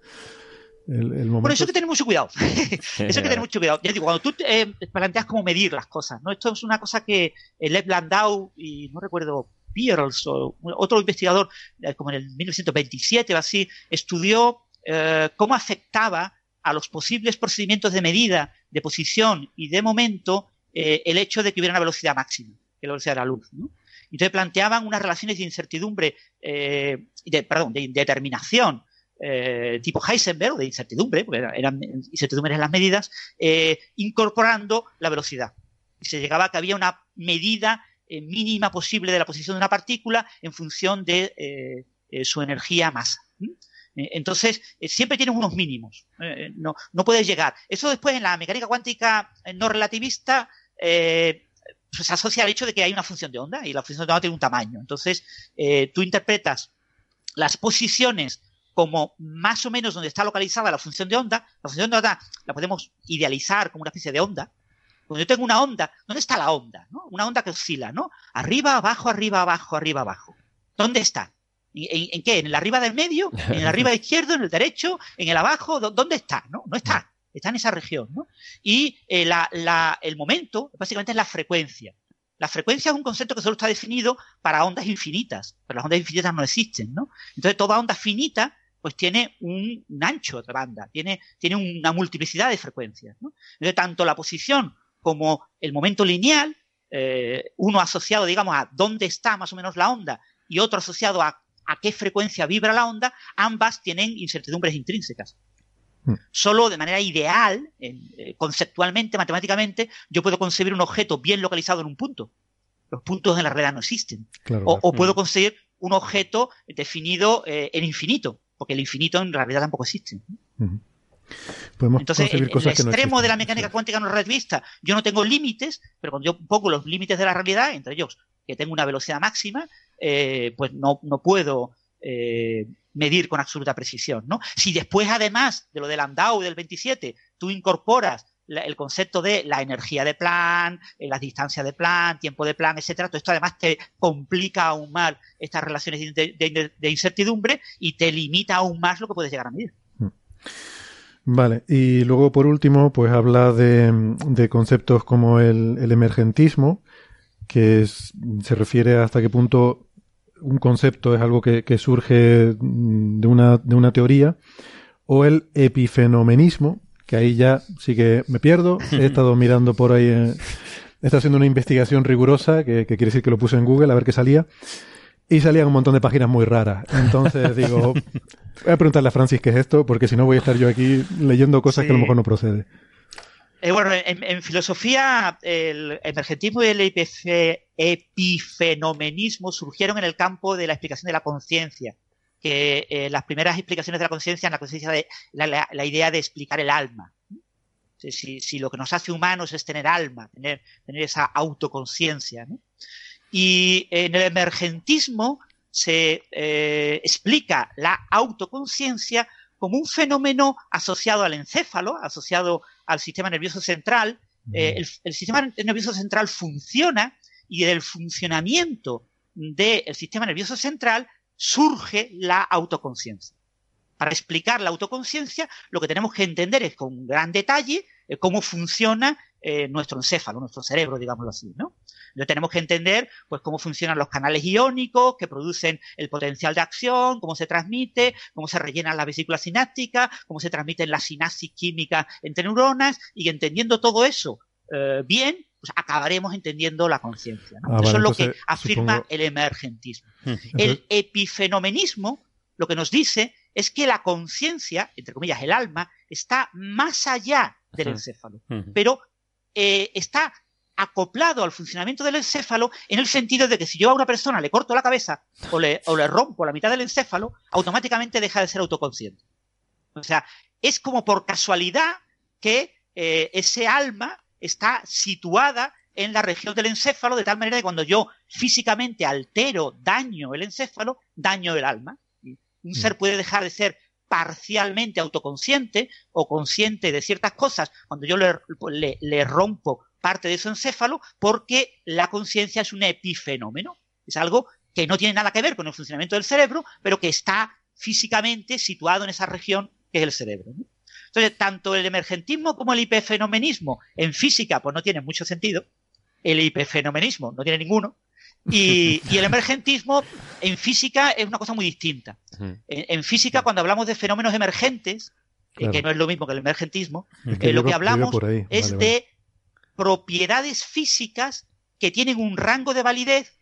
El, 0.89 1.13
el 1.13 1.27
momento... 1.27 1.43
Por 1.43 1.53
eso 1.53 1.65
hay 1.65 1.67
que 1.69 1.73
tener 1.73 1.89
mucho 1.89 2.05
cuidado. 2.05 2.29
eso 2.39 3.03
hay 3.03 3.09
que 3.09 3.23
tener 3.23 3.41
mucho 3.41 3.59
cuidado. 3.59 3.81
Ya 3.83 3.93
digo, 3.93 4.05
cuando 4.05 4.21
tú 4.21 4.35
eh, 4.47 4.73
planteas 4.93 5.27
cómo 5.27 5.43
medir 5.43 5.73
las 5.73 5.87
cosas, 5.87 6.21
¿no? 6.23 6.33
Esto 6.33 6.53
es 6.53 6.63
una 6.63 6.79
cosa 6.79 7.05
que 7.05 7.35
eh, 7.59 7.71
Lev 7.71 7.87
Landau 7.87 8.53
y 8.57 8.89
no 8.91 9.01
recuerdo 9.01 9.49
Peierls 9.73 10.27
o 10.27 10.57
otro 10.63 11.01
investigador, 11.01 11.49
eh, 11.81 11.95
como 11.95 12.11
en 12.11 12.17
el 12.17 12.25
1927 12.37 13.35
o 13.35 13.39
así, 13.39 13.69
estudió 13.91 14.63
eh, 14.85 15.31
cómo 15.37 15.55
afectaba 15.55 16.35
a 16.63 16.73
los 16.73 16.89
posibles 16.89 17.37
procedimientos 17.37 17.93
de 17.93 18.03
medida, 18.03 18.53
de 18.71 18.81
posición 18.81 19.51
y 19.57 19.69
de 19.69 19.83
momento 19.83 20.49
eh, 20.73 21.03
el 21.05 21.19
hecho 21.19 21.43
de 21.43 21.53
que 21.53 21.61
hubiera 21.61 21.73
una 21.73 21.81
velocidad 21.81 22.15
máxima, 22.15 22.57
que 22.81 22.87
es 22.87 22.89
la 22.89 22.93
velocidad 22.93 23.15
de 23.15 23.21
la 23.21 23.27
luz, 23.27 23.49
¿no? 23.53 23.71
Entonces 24.11 24.31
planteaban 24.31 24.87
unas 24.87 25.01
relaciones 25.01 25.39
de 25.39 25.45
incertidumbre, 25.45 26.17
eh, 26.41 27.07
de, 27.25 27.43
perdón, 27.45 27.73
de 27.73 27.89
determinación 27.89 28.83
eh, 29.25 29.79
tipo 29.85 30.03
Heisenberg, 30.05 30.57
de 30.57 30.65
incertidumbre, 30.65 31.25
porque 31.25 31.39
eran, 31.39 31.81
incertidumbres 32.11 32.59
las 32.59 32.73
medidas, 32.73 33.09
eh, 33.39 33.79
incorporando 33.95 34.87
la 34.99 35.11
velocidad. 35.11 35.55
Y 36.01 36.07
se 36.07 36.21
llegaba 36.21 36.47
a 36.47 36.49
que 36.49 36.59
había 36.59 36.75
una 36.75 37.01
medida 37.15 37.85
eh, 38.09 38.21
mínima 38.21 38.73
posible 38.73 39.13
de 39.13 39.21
la 39.21 39.25
posición 39.25 39.55
de 39.55 39.59
una 39.59 39.69
partícula 39.69 40.29
en 40.41 40.53
función 40.53 41.05
de 41.05 41.87
su 42.25 42.43
energía 42.43 42.91
masa. 42.91 43.21
¿Mm? 43.39 43.51
Entonces, 43.95 44.61
siempre 44.81 45.17
tienes 45.17 45.37
unos 45.37 45.55
mínimos. 45.55 46.09
No, 46.57 46.75
no 46.93 47.05
puedes 47.05 47.25
llegar. 47.25 47.55
Eso 47.69 47.91
después 47.91 48.17
en 48.17 48.25
la 48.25 48.37
mecánica 48.37 48.67
cuántica 48.67 49.31
no 49.55 49.69
relativista 49.69 50.49
pues, 50.77 52.07
se 52.07 52.13
asocia 52.13 52.43
al 52.43 52.51
hecho 52.51 52.67
de 52.67 52.75
que 52.75 52.83
hay 52.83 52.93
una 52.93 53.05
función 53.05 53.31
de 53.31 53.39
onda 53.39 53.65
y 53.65 53.73
la 53.73 53.83
función 53.83 54.07
de 54.07 54.13
onda 54.15 54.21
tiene 54.21 54.35
un 54.35 54.41
tamaño. 54.41 54.81
Entonces, 54.81 55.25
tú 55.95 56.03
interpretas 56.03 56.73
las 57.37 57.57
posiciones 57.57 58.43
como 58.75 59.15
más 59.19 59.65
o 59.67 59.71
menos 59.71 59.95
donde 59.95 60.09
está 60.09 60.25
localizada 60.25 60.71
la 60.71 60.79
función 60.79 61.09
de 61.09 61.17
onda. 61.17 61.47
La 61.63 61.69
función 61.69 61.91
de 61.91 61.97
onda 61.97 62.19
la 62.45 62.55
podemos 62.55 62.93
idealizar 63.07 63.71
como 63.71 63.83
una 63.83 63.89
especie 63.91 64.13
de 64.13 64.21
onda. 64.21 64.53
Cuando 65.07 65.21
yo 65.21 65.27
tengo 65.27 65.45
una 65.45 65.61
onda, 65.63 65.93
¿dónde 66.07 66.21
está 66.21 66.37
la 66.39 66.51
onda? 66.53 66.87
¿no? 66.91 67.05
Una 67.11 67.27
onda 67.27 67.43
que 67.43 67.51
oscila, 67.51 67.93
¿no? 67.93 68.11
Arriba, 68.33 68.77
abajo, 68.77 69.09
arriba, 69.11 69.43
abajo, 69.43 69.77
arriba, 69.77 70.01
abajo. 70.03 70.35
¿Dónde 70.77 71.01
está? 71.01 71.33
¿En, 71.75 72.09
en 72.13 72.23
qué? 72.23 72.39
¿En 72.39 72.47
el 72.47 72.55
arriba 72.55 72.81
del 72.81 72.95
medio? 72.95 73.31
¿En 73.49 73.55
el 73.61 73.67
arriba 73.67 73.93
izquierdo? 73.93 74.35
¿En 74.35 74.43
el 74.43 74.49
derecho? 74.51 74.99
¿En 75.17 75.29
el 75.29 75.37
abajo? 75.37 75.81
¿Dó- 75.81 75.91
¿Dónde 75.91 76.17
está? 76.17 76.45
No, 76.51 76.63
no 76.67 76.77
está. 76.77 77.13
Está 77.35 77.49
en 77.51 77.57
esa 77.57 77.71
región, 77.71 78.09
¿no? 78.15 78.27
Y 78.63 78.99
eh, 79.09 79.25
la- 79.25 79.99
el 80.01 80.17
momento, 80.17 80.71
básicamente, 80.79 81.13
es 81.13 81.17
la 81.17 81.25
frecuencia. 81.25 81.95
La 82.39 82.49
frecuencia 82.49 82.91
es 82.91 82.97
un 82.97 83.03
concepto 83.03 83.35
que 83.35 83.41
solo 83.43 83.53
está 83.53 83.67
definido 83.69 84.17
para 84.41 84.65
ondas 84.65 84.87
infinitas, 84.87 85.57
pero 85.67 85.77
las 85.79 85.85
ondas 85.85 86.01
infinitas 86.01 86.35
no 86.35 86.43
existen, 86.43 86.93
¿no? 86.93 87.09
Entonces, 87.37 87.57
toda 87.57 87.79
onda 87.79 87.95
finita, 87.95 88.57
pues 88.83 88.97
tiene 88.97 89.37
un, 89.41 89.85
un 89.89 90.05
ancho 90.05 90.43
de 90.43 90.53
banda, 90.53 90.91
tiene, 90.93 91.21
tiene 91.39 91.57
una 91.57 91.93
multiplicidad 91.93 92.51
de 92.51 92.59
frecuencias, 92.59 93.17
¿no? 93.21 93.33
Entonces, 93.55 93.75
tanto 93.75 94.05
la 94.05 94.17
posición 94.17 94.75
como 95.01 95.47
el 95.61 95.73
momento 95.73 96.05
lineal, 96.05 96.55
eh, 96.91 97.53
uno 97.57 97.81
asociado, 97.81 98.27
digamos, 98.27 98.55
a 98.55 98.69
dónde 98.73 99.07
está 99.07 99.37
más 99.37 99.53
o 99.53 99.57
menos 99.57 99.77
la 99.77 99.91
onda 99.91 100.21
y 100.49 100.59
otro 100.59 100.79
asociado 100.79 101.23
a, 101.23 101.43
a 101.65 101.81
qué 101.81 101.93
frecuencia 101.93 102.47
vibra 102.47 102.73
la 102.73 102.87
onda, 102.87 103.15
ambas 103.37 103.81
tienen 103.81 104.11
incertidumbres 104.19 104.75
intrínsecas. 104.75 105.37
Hmm. 106.05 106.15
Solo 106.33 106.69
de 106.69 106.77
manera 106.77 107.01
ideal, 107.01 107.73
eh, 107.79 108.35
conceptualmente, 108.37 109.17
matemáticamente, 109.17 109.89
yo 110.11 110.23
puedo 110.23 110.39
concebir 110.39 110.75
un 110.75 110.81
objeto 110.81 111.19
bien 111.19 111.41
localizado 111.41 111.81
en 111.81 111.87
un 111.87 111.97
punto. 111.97 112.33
Los 112.91 113.03
puntos 113.03 113.39
en 113.39 113.45
la 113.45 113.51
realidad 113.51 113.73
no 113.73 113.79
existen. 113.79 114.29
Claro, 114.43 114.65
O, 114.67 114.93
puedo 114.93 115.15
conseguir 115.15 115.57
un 115.79 115.95
objeto 115.95 116.51
definido 116.67 117.43
eh, 117.47 117.71
en 117.73 117.85
infinito, 117.85 118.42
porque 118.63 118.75
el 118.75 118.79
infinito 118.79 119.21
en 119.21 119.33
realidad 119.33 119.61
tampoco 119.63 119.83
existe. 119.83 120.21
Podemos 121.77 122.03
Entonces, 122.03 122.33
el 122.33 122.47
no 122.47 122.61
extremo 122.71 123.21
de 123.21 123.27
la 123.27 123.37
mecánica 123.37 123.71
cuántica 123.71 123.99
no 123.99 124.09
relativista, 124.09 124.63
yo 124.83 124.95
no 124.95 125.03
tengo 125.03 125.25
límites, 125.25 125.83
pero 126.01 126.13
cuando 126.13 126.27
yo 126.27 126.39
pongo 126.47 126.71
los 126.71 126.87
límites 126.87 127.19
de 127.19 127.25
la 127.25 127.35
realidad, 127.35 127.75
entre 127.75 127.95
ellos 127.95 128.19
que 128.47 128.55
tengo 128.55 128.73
una 128.73 128.85
velocidad 128.85 129.21
máxima, 129.21 129.69
eh, 129.99 130.55
pues 130.57 130.73
no, 130.75 131.01
no 131.03 131.21
puedo 131.21 131.73
eh, 132.01 132.69
medir 132.95 133.29
con 133.29 133.41
absoluta 133.41 133.75
precisión. 133.75 134.23
¿no? 134.29 134.39
Si 134.55 134.73
después, 134.73 135.09
además 135.09 135.69
de 135.73 135.81
lo 135.81 135.89
del 135.89 135.97
Landau 135.97 136.41
del 136.41 136.55
27, 136.55 137.17
tú 137.39 137.51
incorporas 137.51 138.27
el 138.59 138.77
concepto 138.77 139.23
de 139.23 139.45
la 139.45 139.63
energía 139.63 140.05
de 140.05 140.15
plan, 140.15 140.81
eh, 140.99 141.09
las 141.09 141.21
distancias 141.21 141.65
de 141.65 141.73
plan, 141.73 142.19
tiempo 142.19 142.45
de 142.45 142.55
plan, 142.55 142.77
etcétera, 142.79 143.09
todo 143.09 143.19
esto 143.19 143.31
además 143.31 143.59
te 143.59 143.79
complica 143.99 144.67
aún 144.67 144.93
más 144.93 145.15
estas 145.39 145.65
relaciones 145.65 146.15
de, 146.15 146.73
incertidumbre 146.83 147.61
y 147.79 147.97
te 147.97 148.13
limita 148.13 148.57
aún 148.57 148.81
más 148.81 149.01
lo 149.01 149.09
que 149.09 149.15
puedes 149.15 149.33
llegar 149.33 149.47
a 149.47 149.51
medir. 149.51 149.73
Vale, 151.25 151.65
y 151.69 152.05
luego 152.05 152.33
por 152.33 152.47
último, 152.47 152.93
pues 152.93 153.13
habla 153.13 153.53
de, 153.53 154.49
conceptos 154.51 155.05
como 155.05 155.41
el, 155.41 155.91
emergentismo, 155.91 156.83
que 157.47 157.87
se 157.87 158.55
refiere 158.55 158.97
a 158.97 159.05
hasta 159.05 159.21
qué 159.21 159.31
punto 159.31 159.89
un 160.41 160.59
concepto 160.59 161.15
es 161.15 161.21
algo 161.21 161.41
que, 161.41 161.63
que 161.63 161.79
surge 161.79 162.57
mm, 162.59 163.21
de 163.21 163.29
una, 163.29 163.59
de 163.59 163.75
una 163.77 163.93
teoría, 163.93 164.37
o 165.07 165.25
el 165.25 165.49
epifenomenismo, 165.55 166.81
que 167.13 167.17
ahí 167.19 167.37
ya 167.37 167.61
sí 167.79 167.95
que 167.95 168.25
me 168.27 168.41
pierdo, 168.41 168.79
he 168.93 169.05
estado 169.05 169.37
mirando 169.37 169.75
por 169.75 169.93
ahí, 169.93 170.07
eh, 170.07 170.33
he 171.03 171.07
estado 171.07 171.19
haciendo 171.19 171.37
una 171.37 171.45
investigación 171.45 172.05
rigurosa, 172.05 172.65
que, 172.65 172.87
que 172.87 172.97
quiere 172.97 173.07
decir 173.07 173.21
que 173.21 173.29
lo 173.29 173.37
puse 173.37 173.57
en 173.59 173.67
Google 173.67 173.93
a 173.93 173.95
ver 173.95 174.05
qué 174.05 174.13
salía, 174.13 174.47
y 175.29 175.41
salían 175.41 175.67
un 175.67 175.75
montón 175.75 175.93
de 175.93 176.01
páginas 176.01 176.31
muy 176.31 176.47
raras. 176.47 176.87
Entonces 176.95 177.55
digo, 177.63 177.93
voy 177.93 178.73
a 178.73 178.79
preguntarle 178.79 179.09
a 179.09 179.13
Francis 179.13 179.43
qué 179.43 179.51
es 179.51 179.57
esto, 179.57 179.85
porque 179.85 180.09
si 180.09 180.17
no 180.17 180.25
voy 180.25 180.37
a 180.37 180.39
estar 180.39 180.57
yo 180.57 180.69
aquí 180.69 181.05
leyendo 181.21 181.61
cosas 181.61 181.85
que 181.85 181.91
a 181.91 181.93
lo 181.93 181.99
mejor 181.99 182.17
no 182.17 182.23
procede. 182.23 182.65
Eh, 183.61 183.73
bueno, 183.73 183.91
en, 183.93 184.25
en 184.25 184.43
filosofía, 184.43 185.39
el 185.43 186.01
emergentismo 186.03 186.63
y 186.63 186.69
el 186.69 186.81
epif- 186.81 187.59
epifenomenismo 187.77 189.53
surgieron 189.53 189.99
en 189.99 190.05
el 190.05 190.17
campo 190.17 190.57
de 190.57 190.67
la 190.67 190.73
explicación 190.73 191.09
de 191.09 191.13
la 191.13 191.21
conciencia. 191.21 191.95
Que 192.43 192.87
eh, 192.91 193.09
las 193.11 193.25
primeras 193.25 193.57
explicaciones 193.57 193.99
de 194.01 194.05
la 194.05 194.09
conciencia, 194.09 194.47
en 194.49 194.53
la 194.53 194.59
conciencia 194.59 194.91
de 194.91 195.07
la, 195.33 195.47
la- 195.47 195.69
la 195.73 195.85
idea 195.85 196.11
de 196.11 196.19
explicar 196.19 196.59
el 196.61 196.71
alma. 196.71 197.13
Si, 197.99 198.11
si- 198.11 198.41
si 198.41 198.59
lo 198.59 198.69
que 198.71 198.77
nos 198.79 198.93
hace 198.93 199.13
humanos 199.13 199.53
es 199.53 199.65
tener 199.65 199.87
alma, 199.87 200.29
tener, 200.35 200.61
tener 200.85 201.03
esa 201.03 201.25
autoconciencia. 201.25 202.45
¿no? 202.47 202.59
Y 203.31 203.87
en 203.91 204.15
el 204.17 204.23
emergentismo 204.23 205.41
se 205.71 206.25
eh, 206.33 207.01
explica 207.05 207.71
la 207.77 208.07
autoconciencia 208.11 209.29
como 209.57 209.79
un 209.79 209.87
fenómeno 209.87 210.57
asociado 210.71 211.23
al 211.23 211.35
encéfalo, 211.35 211.97
asociado 212.03 212.63
al 212.87 212.99
sistema 212.99 213.31
nervioso 213.31 213.61
central. 213.61 214.19
Eh, 214.53 214.75
el, 214.79 214.89
el 215.05 215.15
sistema 215.15 215.41
nervioso 215.57 215.95
central 215.95 216.27
funciona 216.27 217.17
y 217.49 217.63
del 217.65 217.81
funcionamiento 217.81 219.07
del 219.35 219.95
sistema 219.95 220.27
nervioso 220.27 220.57
central 220.57 221.07
surge 221.43 222.11
la 222.13 222.41
autoconciencia. 222.41 223.37
Para 223.97 224.13
explicar 224.13 224.61
la 224.61 224.71
autoconciencia, 224.71 225.49
lo 225.71 225.81
que 225.81 225.89
tenemos 225.89 226.13
que 226.13 226.23
entender 226.23 226.63
es 226.63 226.77
con 226.77 227.05
gran 227.05 227.33
detalle 227.33 227.85
eh, 228.07 228.17
cómo 228.17 228.41
funciona 228.41 229.19
eh, 229.41 229.67
nuestro 229.67 229.99
encéfalo, 229.99 230.39
nuestro 230.39 230.63
cerebro, 230.63 231.01
digámoslo 231.01 231.31
así, 231.31 231.53
¿no? 231.57 231.75
Tenemos 232.29 232.49
que 232.49 232.61
entender 232.61 233.09
pues 233.29 233.43
cómo 233.43 233.59
funcionan 233.59 233.99
los 233.99 234.09
canales 234.09 234.45
iónicos 234.45 235.17
que 235.19 235.27
producen 235.27 235.81
el 235.97 236.09
potencial 236.09 236.55
de 236.55 236.61
acción, 236.61 237.19
cómo 237.19 237.35
se 237.35 237.49
transmite, 237.49 238.15
cómo 238.35 238.47
se 238.47 238.61
rellenan 238.61 238.97
las 238.97 239.07
vesículas 239.07 239.41
sinápticas, 239.41 240.11
cómo 240.29 240.39
se 240.39 240.51
transmiten 240.51 240.91
las 240.91 241.03
sinapsis 241.03 241.53
químicas 241.55 242.07
entre 242.23 242.45
neuronas 242.45 243.01
y 243.15 243.29
entendiendo 243.31 243.81
todo 243.81 244.05
eso 244.05 244.39
eh, 244.73 245.03
bien, 245.05 245.45
pues 245.63 245.73
acabaremos 245.77 246.35
entendiendo 246.35 246.89
la 246.89 246.99
conciencia. 246.99 247.61
¿no? 247.63 247.69
Ah, 247.77 247.81
eso 247.85 247.93
vale, 247.93 247.99
es 247.99 248.03
lo 248.03 248.15
que 248.15 248.35
afirma 248.49 248.97
supongo- 248.97 249.07
el 249.11 249.21
emergentismo. 249.21 250.11
Entonces- 250.25 250.51
El 250.59 250.85
epifenomenismo 250.89 252.23
lo 252.57 252.67
que 252.67 252.75
nos 252.75 252.91
dice 252.91 253.35
es 253.55 253.71
que 253.71 253.87
la 253.87 254.03
conciencia, 254.03 254.91
entre 254.97 255.15
comillas, 255.15 255.43
el 255.43 255.53
alma, 255.53 255.91
está 256.09 256.51
más 256.53 257.07
allá 257.07 257.57
del 257.73 257.89
encéfalo, 257.89 258.41
Ujú. 258.51 258.73
pero 258.75 259.01
eh, 259.55 259.91
está 259.95 260.33
acoplado 260.77 261.45
al 261.45 261.53
funcionamiento 261.53 262.03
del 262.03 262.17
encéfalo 262.17 262.71
en 262.89 262.99
el 262.99 263.07
sentido 263.07 263.47
de 263.47 263.59
que 263.59 263.67
si 263.67 263.79
yo 263.79 263.91
a 263.91 263.95
una 263.95 264.07
persona 264.07 264.41
le 264.41 264.51
corto 264.51 264.75
la 264.75 264.83
cabeza 264.83 265.23
o 265.51 265.61
le, 265.61 265.83
o 265.87 265.97
le 265.97 266.09
rompo 266.09 266.45
la 266.47 266.53
mitad 266.53 266.71
del 266.71 266.81
encéfalo, 266.81 267.35
automáticamente 267.51 268.21
deja 268.21 268.41
de 268.41 268.49
ser 268.49 268.63
autoconsciente. 268.63 269.23
O 269.95 270.03
sea, 270.03 270.25
es 270.61 270.81
como 270.81 271.05
por 271.05 271.25
casualidad 271.27 271.93
que 272.41 272.75
eh, 272.95 273.31
ese 273.35 273.69
alma 273.69 274.22
está 274.43 274.83
situada 274.85 275.75
en 275.95 276.13
la 276.13 276.23
región 276.23 276.55
del 276.55 276.67
encéfalo, 276.67 277.17
de 277.17 277.25
tal 277.25 277.39
manera 277.39 277.57
que 277.59 277.63
cuando 277.63 277.83
yo 277.83 278.09
físicamente 278.29 279.05
altero, 279.07 279.77
daño 279.81 280.35
el 280.35 280.43
encéfalo, 280.43 280.99
daño 281.15 281.55
el 281.57 281.65
alma. 281.65 281.99
Un 282.65 282.75
ser 282.75 282.97
puede 282.99 283.17
dejar 283.17 283.43
de 283.43 283.51
ser 283.51 283.79
parcialmente 284.09 285.01
autoconsciente 285.01 285.89
o 286.13 286.29
consciente 286.29 286.93
de 286.93 287.03
ciertas 287.03 287.33
cosas 287.33 287.71
cuando 287.89 288.07
yo 288.07 288.17
le, 288.17 288.35
le- 288.71 288.99
le 289.01 289.25
rompo 289.25 289.85
parte 290.01 290.29
de 290.29 290.39
su 290.39 290.49
encéfalo 290.49 291.01
porque 291.19 291.81
la 291.85 292.09
conciencia 292.09 292.63
es 292.63 292.73
un 292.73 292.83
epifenómeno. 292.83 293.79
Es 294.07 294.17
algo 294.17 294.47
que 294.75 294.87
no 294.87 294.97
tiene 294.99 295.15
nada 295.15 295.31
que 295.33 295.43
ver 295.43 295.57
con 295.57 295.67
el 295.67 295.73
funcionamiento 295.75 296.17
del 296.17 296.25
cerebro, 296.25 296.65
pero 296.83 297.01
que 297.01 297.09
está 297.09 297.55
físicamente 297.75 298.59
situado 298.59 299.05
en 299.05 299.11
esa 299.11 299.27
región 299.27 299.71
que 299.93 299.99
es 299.99 300.05
el 300.05 300.13
cerebro. 300.13 300.53
¿no? 300.57 300.65
Entonces, 301.15 301.37
tanto 301.37 301.75
el 301.75 301.85
emergentismo 301.85 302.57
como 302.57 302.73
el 302.73 302.81
hipofenomenismo 302.81 303.81
en 303.97 304.15
física 304.15 304.61
pues 304.61 304.75
no 304.75 304.83
tienen 304.83 305.05
mucho 305.05 305.27
sentido. 305.27 305.67
El 306.23 306.41
hipofenomenismo 306.41 307.33
no 307.37 307.43
tiene 307.43 307.59
ninguno. 307.59 307.99
Y, 308.51 309.03
y 309.11 309.19
el 309.19 309.25
emergentismo 309.25 310.03
en 310.41 310.57
física 310.57 311.11
es 311.11 311.27
una 311.27 311.39
cosa 311.39 311.53
muy 311.53 311.67
distinta. 311.67 312.19
En, 312.41 312.63
en 312.67 313.05
física, 313.05 313.43
cuando 313.43 313.61
hablamos 313.61 313.87
de 313.87 313.95
fenómenos 313.95 314.33
emergentes, 314.33 315.13
eh, 315.57 315.71
que 315.71 315.83
no 315.83 315.91
es 315.91 315.97
lo 315.97 316.07
mismo 316.07 316.27
que 316.27 316.33
el 316.33 316.39
emergentismo, 316.39 317.09
Es 317.27 317.39
eh, 317.41 317.53
lo 317.53 317.63
que 317.63 317.75
hablamos 317.75 318.15
es 318.49 318.73
Vale, 318.73 318.85
de 318.85 319.07
propiedades 319.77 320.65
físicas 320.65 321.47
que 321.79 321.91
tienen 321.91 322.19
un 322.19 322.39
rango 322.39 322.73
de 322.73 322.83
validez 322.83 323.39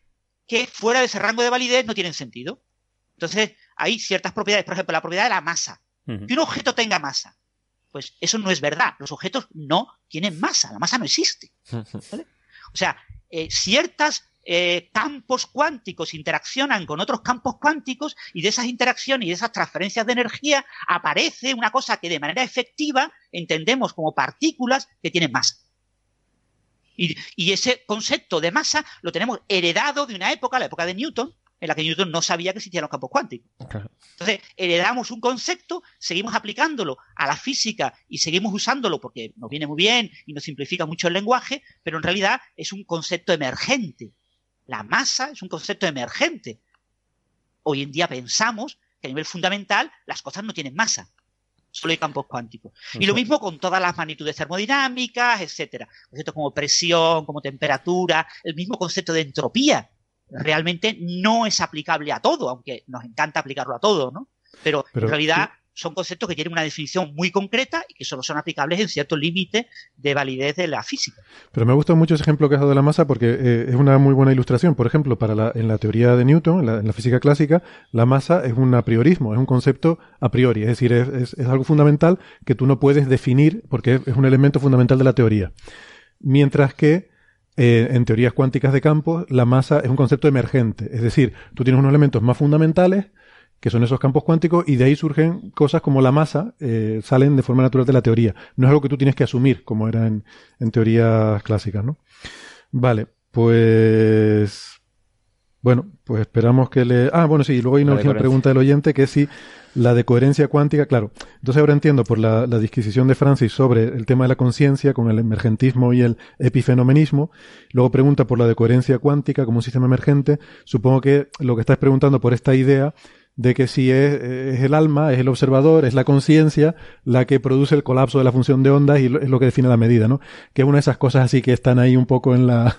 que 0.49 0.67
fuera 0.67 0.99
de 0.99 1.07
ese 1.07 1.21
rango 1.21 1.43
de 1.43 1.51
validez 1.51 1.87
no 1.87 1.95
tienen 1.95 2.15
sentido. 2.15 2.65
Entonces, 3.13 3.53
hay 3.77 4.01
ciertas 4.01 4.33
propiedades, 4.33 4.65
por 4.65 4.75
ejemplo, 4.75 4.93
la 4.93 5.03
propiedad 5.03 5.25
de 5.25 5.31
la 5.31 5.41
masa. 5.41 5.81
Que 6.07 6.33
un 6.33 6.41
objeto 6.41 6.75
tenga 6.75 6.99
masa. 6.99 7.37
Pues 7.91 8.17
eso 8.21 8.39
no 8.39 8.51
es 8.51 8.61
verdad. 8.61 8.95
Los 8.99 9.13
objetos 9.13 9.49
no 9.53 9.89
tienen 10.09 10.39
masa. 10.39 10.73
La 10.73 10.79
masa 10.79 10.99
no 10.99 11.05
existe. 11.05 11.53
O 11.73 12.77
sea, 12.77 12.97
eh, 13.29 13.49
ciertos 13.51 14.25
campos 14.93 15.47
cuánticos 15.47 16.15
interaccionan 16.15 16.87
con 16.87 16.99
otros 16.99 17.21
campos 17.21 17.57
cuánticos 17.61 18.17
y 18.33 18.43
de 18.43 18.49
esas 18.49 18.65
interacciones 18.65 19.27
y 19.27 19.29
de 19.29 19.35
esas 19.35 19.53
transferencias 19.53 20.05
de 20.07 20.13
energía 20.13 20.65
aparece 20.89 21.55
una 21.55 21.71
cosa 21.71 21.99
que 21.99 22.09
de 22.09 22.19
manera 22.19 22.43
efectiva 22.43 23.13
entendemos 23.31 23.93
como 23.93 24.15
partículas 24.15 24.89
que 25.03 25.11
tienen 25.11 25.31
masa. 25.31 25.57
Y, 26.97 27.17
y 27.37 27.53
ese 27.53 27.85
concepto 27.87 28.41
de 28.41 28.51
masa 28.51 28.85
lo 29.03 29.13
tenemos 29.13 29.41
heredado 29.47 30.07
de 30.07 30.15
una 30.17 30.33
época, 30.33 30.59
la 30.59 30.65
época 30.65 30.87
de 30.87 30.95
Newton, 30.95 31.35
en 31.61 31.69
la 31.69 31.75
que 31.75 31.83
Newton 31.83 32.11
no 32.11 32.23
sabía 32.23 32.53
que 32.53 32.59
existían 32.59 32.83
los 32.83 32.91
campos 32.91 33.11
cuánticos. 33.11 33.51
Entonces, 34.13 34.41
heredamos 34.57 35.11
un 35.11 35.21
concepto, 35.21 35.83
seguimos 35.99 36.35
aplicándolo 36.35 36.97
a 37.15 37.27
la 37.27 37.37
física 37.37 37.95
y 38.09 38.19
seguimos 38.19 38.53
usándolo 38.53 39.01
porque 39.01 39.35
nos 39.37 39.51
viene 39.51 39.67
muy 39.67 39.77
bien 39.77 40.11
y 40.27 40.33
nos 40.33 40.45
simplifica 40.45 40.87
mucho 40.87 41.09
el 41.09 41.15
lenguaje, 41.15 41.63
pero 41.83 41.99
en 41.99 42.03
realidad 42.03 42.41
es 42.57 42.73
un 42.73 42.85
concepto 42.85 43.33
emergente. 43.33 44.13
La 44.67 44.83
masa 44.83 45.31
es 45.31 45.43
un 45.43 45.49
concepto 45.49 45.87
emergente. 45.87 46.61
Hoy 47.63 47.83
en 47.83 47.93
día 47.93 48.09
pensamos 48.09 48.79
que 49.01 49.09
a 49.09 49.11
nivel 49.11 49.25
fundamental 49.25 49.93
las 50.07 50.23
cosas 50.23 50.45
no 50.45 50.55
tienen 50.55 50.75
masa, 50.75 51.11
solo 51.71 51.93
hay 51.93 51.99
campos 51.99 52.27
cuánticos. 52.27 52.73
Y 52.95 53.07
lo 53.07 53.15
mismo 53.15 53.39
con 53.39 53.59
todas 53.59 53.81
las 53.81 53.97
magnitudes 53.97 54.37
termodinámicas, 54.37 55.41
etcétera. 55.41 55.89
Conceptos 56.09 56.35
como 56.35 56.55
presión, 56.55 57.25
como 57.25 57.41
temperatura, 57.41 58.27
el 58.45 58.55
mismo 58.55 58.79
concepto 58.79 59.13
de 59.13 59.23
entropía. 59.23 59.91
Realmente 60.33 60.97
no 61.01 61.47
es 61.47 61.61
aplicable 61.61 62.13
a 62.13 62.21
todo, 62.21 62.49
aunque 62.49 62.85
nos 62.87 63.05
encanta 63.05 63.41
aplicarlo 63.41 63.75
a 63.75 63.81
todo, 63.81 64.11
¿no? 64.11 64.29
Pero, 64.63 64.85
Pero- 64.93 65.07
en 65.07 65.11
realidad 65.11 65.51
son 65.73 65.95
conceptos 65.95 66.29
que 66.29 66.35
tienen 66.35 66.53
una 66.53 66.63
definición 66.63 67.15
muy 67.15 67.31
concreta 67.31 67.85
y 67.89 67.95
que 67.95 68.05
solo 68.05 68.23
son 68.23 68.37
aplicables 68.37 68.81
en 68.81 68.89
cierto 68.89 69.17
límite 69.17 69.69
de 69.97 70.13
validez 70.15 70.57
de 70.57 70.67
la 70.67 70.83
física. 70.83 71.23
Pero 71.53 71.65
me 71.65 71.73
gusta 71.73 71.95
mucho 71.95 72.15
ese 72.17 72.23
ejemplo 72.23 72.49
que 72.49 72.57
has 72.57 72.61
dado 72.61 72.71
de 72.71 72.75
la 72.75 72.83
masa 72.83 73.07
porque 73.07 73.31
eh, 73.31 73.67
es 73.69 73.75
una 73.77 73.97
muy 73.97 74.13
buena 74.13 74.33
ilustración. 74.33 74.75
Por 74.75 74.87
ejemplo, 74.87 75.17
para 75.19 75.35
la, 75.35 75.53
en 75.55 75.69
la 75.69 75.79
teoría 75.79 76.17
de 76.17 76.25
Newton, 76.27 76.61
en 76.61 76.67
la, 76.67 76.79
en 76.81 76.87
la 76.87 76.93
física 76.93 77.19
clásica, 77.21 77.63
la 77.93 78.05
masa 78.05 78.45
es 78.45 78.53
un 78.55 78.75
a 78.75 78.85
priorismo, 78.85 79.33
es 79.33 79.39
un 79.39 79.47
concepto 79.47 79.99
a 80.21 80.31
priori. 80.31 80.63
Es 80.63 80.69
decir, 80.69 80.93
es, 80.93 81.09
es- 81.09 81.35
es 81.35 81.47
algo 81.47 81.65
fundamental 81.65 82.19
que 82.45 82.55
tú 82.57 82.67
no 82.67 82.79
puedes 82.79 83.09
definir 83.09 83.63
porque 83.71 83.95
es, 83.95 84.07
es 84.09 84.17
un 84.17 84.27
elemento 84.27 84.61
fundamental 84.61 84.99
de 84.99 85.05
la 85.05 85.15
teoría. 85.15 85.53
Mientras 86.19 86.75
que 86.75 87.10
eh, 87.63 87.89
en 87.91 88.07
teorías 88.07 88.33
cuánticas 88.33 88.73
de 88.73 88.81
campos, 88.81 89.27
la 89.29 89.45
masa 89.45 89.81
es 89.81 89.91
un 89.91 89.97
concepto 89.97 90.29
emergente. 90.29 90.89
Es 90.93 91.03
decir, 91.03 91.35
tú 91.55 91.63
tienes 91.63 91.79
unos 91.79 91.91
elementos 91.91 92.23
más 92.23 92.39
fundamentales 92.39 93.09
que 93.61 93.69
son 93.69 93.85
esos 93.85 94.01
campos 94.01 94.25
cuánticos, 94.25 94.65
y 94.67 94.77
de 94.77 94.85
ahí 94.85 94.97
surgen 94.97 95.51
cosas 95.51 95.83
como 95.83 96.01
la 96.01 96.13
masa, 96.13 96.55
eh, 96.61 97.03
salen 97.05 97.37
de 97.37 97.43
forma 97.43 97.63
natural 97.63 97.87
de 97.87 97.93
la 97.93 98.01
teoría. 98.01 98.35
No 98.57 98.67
es 98.67 98.71
algo 98.71 98.81
que 98.81 98.89
tú 98.89 98.97
tienes 98.97 99.15
que 99.15 99.25
asumir, 99.25 99.65
como 99.65 99.87
era 99.87 100.07
en, 100.07 100.25
en 100.59 100.71
teorías 100.71 101.43
clásicas, 101.43 101.85
¿no? 101.85 101.99
Vale, 102.73 103.09
pues... 103.31 104.70
Bueno, 105.63 105.87
pues 106.05 106.23
esperamos 106.23 106.71
que 106.71 106.85
le... 106.87 107.11
Ah, 107.13 107.27
bueno, 107.27 107.45
sí, 107.45 107.55
y 107.55 107.63
luego 107.63 107.77
hay 107.77 107.83
una 107.83 107.93
última 107.99 108.13
pregunta 108.21 108.49
del 108.49 108.59
oyente, 108.59 108.95
que 108.95 109.03
es 109.03 109.11
si 109.11 109.29
la 109.75 109.93
de 109.95 110.05
coherencia 110.05 110.49
cuántica, 110.49 110.87
claro. 110.87 111.11
Entonces 111.37 111.61
ahora 111.61 111.75
entiendo 111.75 112.03
por 112.05 112.19
la, 112.19 112.47
la 112.47 112.59
disquisición 112.59 113.09
de 113.09 113.15
Francis 113.15 113.53
sobre 113.53 113.85
el 113.85 114.07
tema 114.07 114.25
de 114.25 114.29
la 114.29 114.37
conciencia 114.37 114.95
con 114.95 115.11
el 115.11 115.19
emergentismo 115.19 115.93
y 115.93 116.01
el 116.01 116.17
epifenomenismo. 116.39 117.31
Luego 117.73 117.91
pregunta 117.91 118.27
por 118.27 118.39
la 118.39 118.47
de 118.47 118.55
coherencia 118.55 118.99
cuántica 118.99 119.45
como 119.45 119.59
un 119.59 119.63
sistema 119.63 119.87
emergente. 119.87 120.39
Supongo 120.65 121.01
que 121.03 121.29
lo 121.41 121.55
que 121.57 121.61
estás 121.61 121.77
preguntando 121.77 122.21
por 122.21 122.33
esta 122.33 122.55
idea 122.55 122.95
de 123.37 123.55
que 123.55 123.69
si 123.69 123.91
es, 123.91 124.15
es 124.21 124.61
el 124.61 124.75
alma, 124.75 125.13
es 125.13 125.19
el 125.21 125.29
observador, 125.29 125.85
es 125.85 125.95
la 125.95 126.05
conciencia 126.05 126.75
la 127.05 127.27
que 127.27 127.39
produce 127.39 127.75
el 127.75 127.83
colapso 127.85 128.19
de 128.19 128.25
la 128.25 128.33
función 128.33 128.63
de 128.63 128.71
ondas 128.71 128.99
y 129.01 129.09
lo- 129.09 129.21
es 129.21 129.29
lo 129.29 129.39
que 129.39 129.45
define 129.47 129.69
la 129.69 129.77
medida, 129.77 130.09
¿no? 130.09 130.21
Que 130.53 130.63
es 130.63 130.69
una 130.69 130.77
de 130.77 130.81
esas 130.81 130.99
cosas 130.99 131.25
así 131.27 131.41
que 131.43 131.53
están 131.53 131.79
ahí 131.79 131.97
un 131.97 132.07
poco 132.07 132.35
en 132.35 132.47
la 132.47 132.77